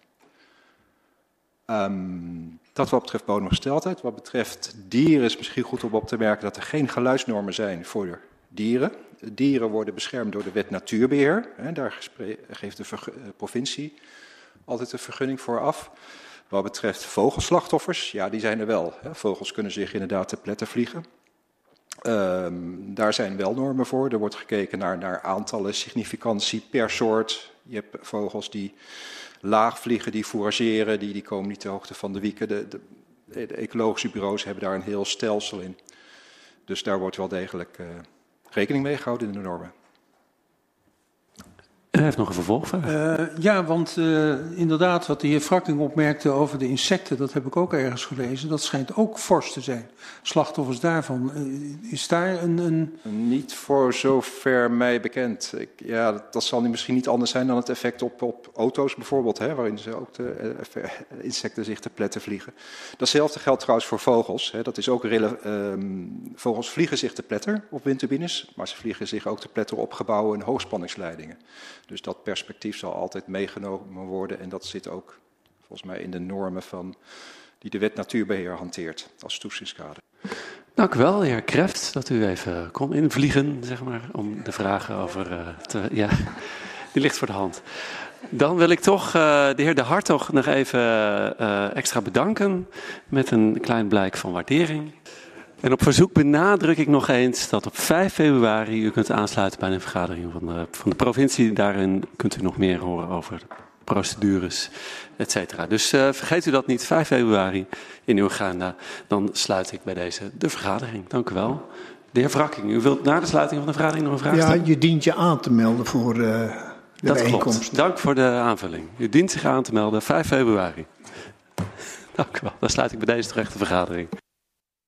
Um, 1.70 2.60
dat 2.74 2.90
wat 2.90 3.02
betreft 3.02 3.26
bodemgesteldheid. 3.26 4.02
Wat 4.02 4.16
betreft 4.16 4.76
dieren 4.88 5.26
is 5.26 5.38
misschien 5.38 5.64
goed 5.64 5.84
om 5.84 5.94
op 5.94 6.08
te 6.08 6.18
merken 6.18 6.44
dat 6.44 6.56
er 6.56 6.64
geen 6.64 6.88
geluidsnormen 6.88 7.54
zijn 7.54 7.86
voor 7.86 8.20
dieren. 8.48 8.92
Dieren 9.32 9.70
worden 9.70 9.94
beschermd 9.94 10.32
door 10.32 10.44
de 10.44 10.52
wet 10.52 10.70
natuurbeheer. 10.70 11.50
Daar 11.74 12.10
geeft 12.50 12.78
de 12.78 12.86
provincie 13.38 13.94
altijd 14.66 14.92
een 14.92 15.00
vergunning 15.00 15.42
voor 15.42 15.60
af. 15.60 15.92
Wat 16.48 16.64
betreft 16.64 17.04
vogelslachtoffers, 17.04 18.12
ja, 18.12 18.30
die 18.30 18.40
zijn 18.40 18.60
er 18.60 18.66
wel. 18.66 18.94
Vogels 19.12 19.52
kunnen 19.52 19.72
zich 19.72 19.94
inderdaad 19.94 20.28
te 20.28 20.38
pletten 20.38 20.68
vliegen. 20.68 21.06
Um, 22.04 22.94
daar 22.94 23.14
zijn 23.14 23.38
wel 23.38 23.54
normen 23.54 23.86
voor. 23.86 24.10
Er 24.10 24.18
wordt 24.18 24.36
gekeken 24.36 24.80
naar, 24.80 24.98
naar 24.98 25.22
aantallen, 25.22 25.74
significantie 25.74 26.64
per 26.70 26.90
soort. 26.90 27.52
Je 27.64 27.76
hebt 27.76 28.08
vogels 28.08 28.50
die 28.50 28.74
laag 29.40 29.80
vliegen, 29.80 30.12
die 30.12 30.24
fourageren, 30.24 31.00
die, 31.00 31.14
die 31.14 31.22
komen 31.22 31.50
niet 31.50 31.60
ter 31.60 31.72
hoogte 31.72 31.94
van 31.94 32.14
de 32.14 32.20
wieken. 32.20 32.48
De, 32.48 32.68
de, 32.68 32.80
de, 33.26 33.56
ecologische 33.56 34.10
bureaus 34.10 34.44
hebben 34.44 34.64
daar 34.64 34.76
een 34.76 34.82
heel 34.82 35.06
stelsel 35.06 35.60
in. 35.60 35.78
Dus 36.66 36.84
daar 36.84 37.00
wordt 37.00 37.18
wel 37.18 37.28
degelijk 37.28 37.78
uh, 37.78 37.88
rekening 38.50 38.84
mee 38.84 38.98
gehouden 38.98 39.28
in 39.28 39.34
de 39.34 39.40
normen. 39.40 39.74
U 41.92 42.02
heeft 42.02 42.18
nog 42.18 42.28
een 42.28 42.34
vervolgvraag. 42.34 42.86
Uh, 42.86 43.28
ja, 43.40 43.64
want 43.64 43.96
uh, 43.98 44.58
inderdaad, 44.58 45.08
wat 45.08 45.22
de 45.22 45.28
heer 45.28 45.40
Frakking 45.40 45.80
opmerkte 45.80 46.30
over 46.30 46.58
de 46.58 46.68
insecten, 46.68 47.18
dat 47.18 47.34
heb 47.34 47.46
ik 47.46 47.56
ook 47.56 47.74
ergens 47.74 48.06
gelezen. 48.06 48.50
Dat 48.50 48.62
schijnt 48.62 48.96
ook 48.96 49.20
fors 49.20 49.54
te 49.54 49.62
zijn. 49.62 49.90
Slachtoffers 50.22 50.80
daarvan. 50.80 51.32
Uh, 51.36 51.92
is 51.92 52.08
daar 52.08 52.44
een, 52.44 52.58
een. 52.58 53.00
Niet 53.28 53.54
voor 53.54 53.94
zover 53.94 54.72
mij 54.72 55.02
bekend. 55.02 55.54
Ik, 55.58 55.70
ja, 55.76 56.12
dat, 56.12 56.34
dat, 56.34 56.44
zal 56.44 56.62
misschien 56.62 56.96
niet 56.96 57.08
anders 57.08 57.32
zijn 57.32 57.48
dan 57.48 57.56
het 57.56 57.70
effect 57.70 58.02
op, 58.02 58.22
op 58.22 58.50
auto's 58.56 58.96
bijvoorbeeld, 58.96 59.38
hè, 59.38 59.56
waarin 59.56 59.80
ze 59.80 59.96
ook 59.96 60.14
de 60.14 60.54
insecten 61.22 61.66
zich 61.66 61.80
te 61.80 61.90
pletten 61.90 62.22
vliegen. 62.22 62.54
Datzelfde 62.98 63.40
geldt 63.40 63.62
trouwens 63.62 63.88
voor 63.88 64.00
vogels. 64.00 64.52
Hè. 64.52 64.62
Dat 64.62 64.78
is 64.78 64.90
ook 64.90 65.04
um, 65.04 66.32
vogels 66.36 66.70
vliegen 66.70 66.98
zich 66.98 67.14
te 67.14 67.24
pletter 67.24 67.64
op 67.70 67.84
windturbines, 67.84 68.52
maar 68.56 68.68
ze 68.68 68.76
vliegen 68.76 69.08
zich 69.08 69.28
ook 69.28 69.40
te 69.40 69.48
pletter 69.48 69.78
op 69.78 69.94
gebouwen 69.94 70.40
en 70.40 70.46
hoogspanningsleidingen. 70.46 71.38
Dus 71.90 72.02
dat 72.02 72.24
perspectief 72.24 72.78
zal 72.78 72.94
altijd 72.94 73.28
meegenomen 73.28 74.06
worden 74.06 74.40
en 74.40 74.50
dat 74.50 74.66
zit 74.66 74.88
ook 74.88 75.20
volgens 75.58 75.84
mij 75.84 76.00
in 76.00 76.12
de 76.12 76.20
normen 76.20 76.62
van, 76.62 76.96
die 77.60 77.70
de 77.70 77.80
wet 77.80 77.96
natuurbeheer 77.96 78.56
hanteert 78.56 79.10
als 79.20 79.40
toetsingskader. 79.40 79.98
Dank 80.74 80.96
u 80.96 80.98
wel, 80.98 81.22
heer 81.22 81.42
Kreft, 81.42 81.94
dat 81.94 82.10
u 82.10 82.26
even 82.26 82.72
kon 82.72 82.94
invliegen, 82.94 83.64
zeg 83.64 83.84
maar, 83.84 84.10
om 84.12 84.44
de 84.44 84.52
vragen 84.52 84.96
over 84.96 85.32
uh, 85.32 85.58
te... 85.58 85.88
Ja, 85.92 86.10
die 86.94 87.02
ligt 87.02 87.18
voor 87.18 87.28
de 87.28 87.34
hand. 87.34 87.62
Dan 88.30 88.56
wil 88.56 88.70
ik 88.70 88.80
toch 88.80 89.08
uh, 89.08 89.14
de 89.56 89.62
heer 89.62 89.76
De 89.76 89.82
Hartog 89.82 90.32
nog 90.32 90.46
even 90.46 90.80
uh, 90.80 91.76
extra 91.76 92.02
bedanken 92.02 92.68
met 93.08 93.32
een 93.32 93.58
klein 93.62 93.88
blijk 93.88 94.18
van 94.18 94.32
waardering. 94.32 94.92
En 95.62 95.72
op 95.72 95.84
verzoek 95.84 96.14
benadruk 96.14 96.78
ik 96.78 96.88
nog 96.88 97.08
eens 97.08 97.50
dat 97.50 97.66
op 97.66 97.78
5 97.78 98.14
februari 98.14 98.84
u 98.84 98.92
kunt 98.92 99.12
aansluiten 99.12 99.60
bij 99.60 99.72
een 99.72 99.82
vergadering 99.82 100.32
van 100.32 100.46
de, 100.46 100.68
van 100.72 100.90
de 100.90 100.96
provincie. 100.96 101.54
Daarin 101.54 102.04
kunt 102.16 102.38
u 102.38 102.42
nog 102.42 102.58
meer 102.58 102.80
horen 102.80 103.08
over 103.08 103.42
procedures, 103.84 104.70
et 105.16 105.32
cetera. 105.32 105.68
Dus 105.68 105.94
uh, 105.94 106.02
vergeet 106.12 106.46
u 106.46 106.52
dat 106.52 106.68
niet, 106.68 106.86
5 106.86 107.08
februari 107.08 107.66
in 108.04 108.18
uw 108.18 108.26
agenda. 108.26 108.76
Dan 109.08 109.30
sluit 109.32 109.72
ik 109.72 109.84
bij 109.84 109.94
deze 109.94 110.32
de 110.38 110.50
vergadering. 110.50 111.08
Dank 111.08 111.30
u 111.30 111.34
wel. 111.34 111.70
De 112.12 112.20
heer 112.20 112.30
Wrakking, 112.30 112.72
u 112.72 112.82
wilt 112.82 113.04
na 113.04 113.20
de 113.20 113.26
sluiting 113.26 113.60
van 113.60 113.68
de 113.68 113.74
vergadering 113.74 114.06
nog 114.06 114.14
een 114.14 114.20
vraag 114.20 114.36
stellen? 114.36 114.58
Ja, 114.58 114.66
je 114.66 114.78
dient 114.78 115.04
je 115.04 115.16
aan 115.16 115.40
te 115.40 115.52
melden 115.52 115.86
voor 115.86 116.16
uh, 116.16 116.22
de 116.22 116.52
dat 117.02 117.16
bijeenkomst. 117.16 117.60
Klopt. 117.60 117.76
Dank 117.76 117.98
voor 117.98 118.16
de 118.16 118.22
aanvulling. 118.22 118.88
U 118.98 119.10
dient 119.10 119.32
zich 119.32 119.46
aan 119.46 119.64
te 119.64 119.74
melden 119.74 120.02
5 120.02 120.28
februari. 120.28 120.86
Dank 122.16 122.38
u 122.38 122.40
wel. 122.42 122.54
Dan 122.60 122.70
sluit 122.70 122.92
ik 122.92 123.00
bij 123.00 123.16
deze 123.16 123.30
terechte 123.30 123.58
vergadering. 123.58 124.08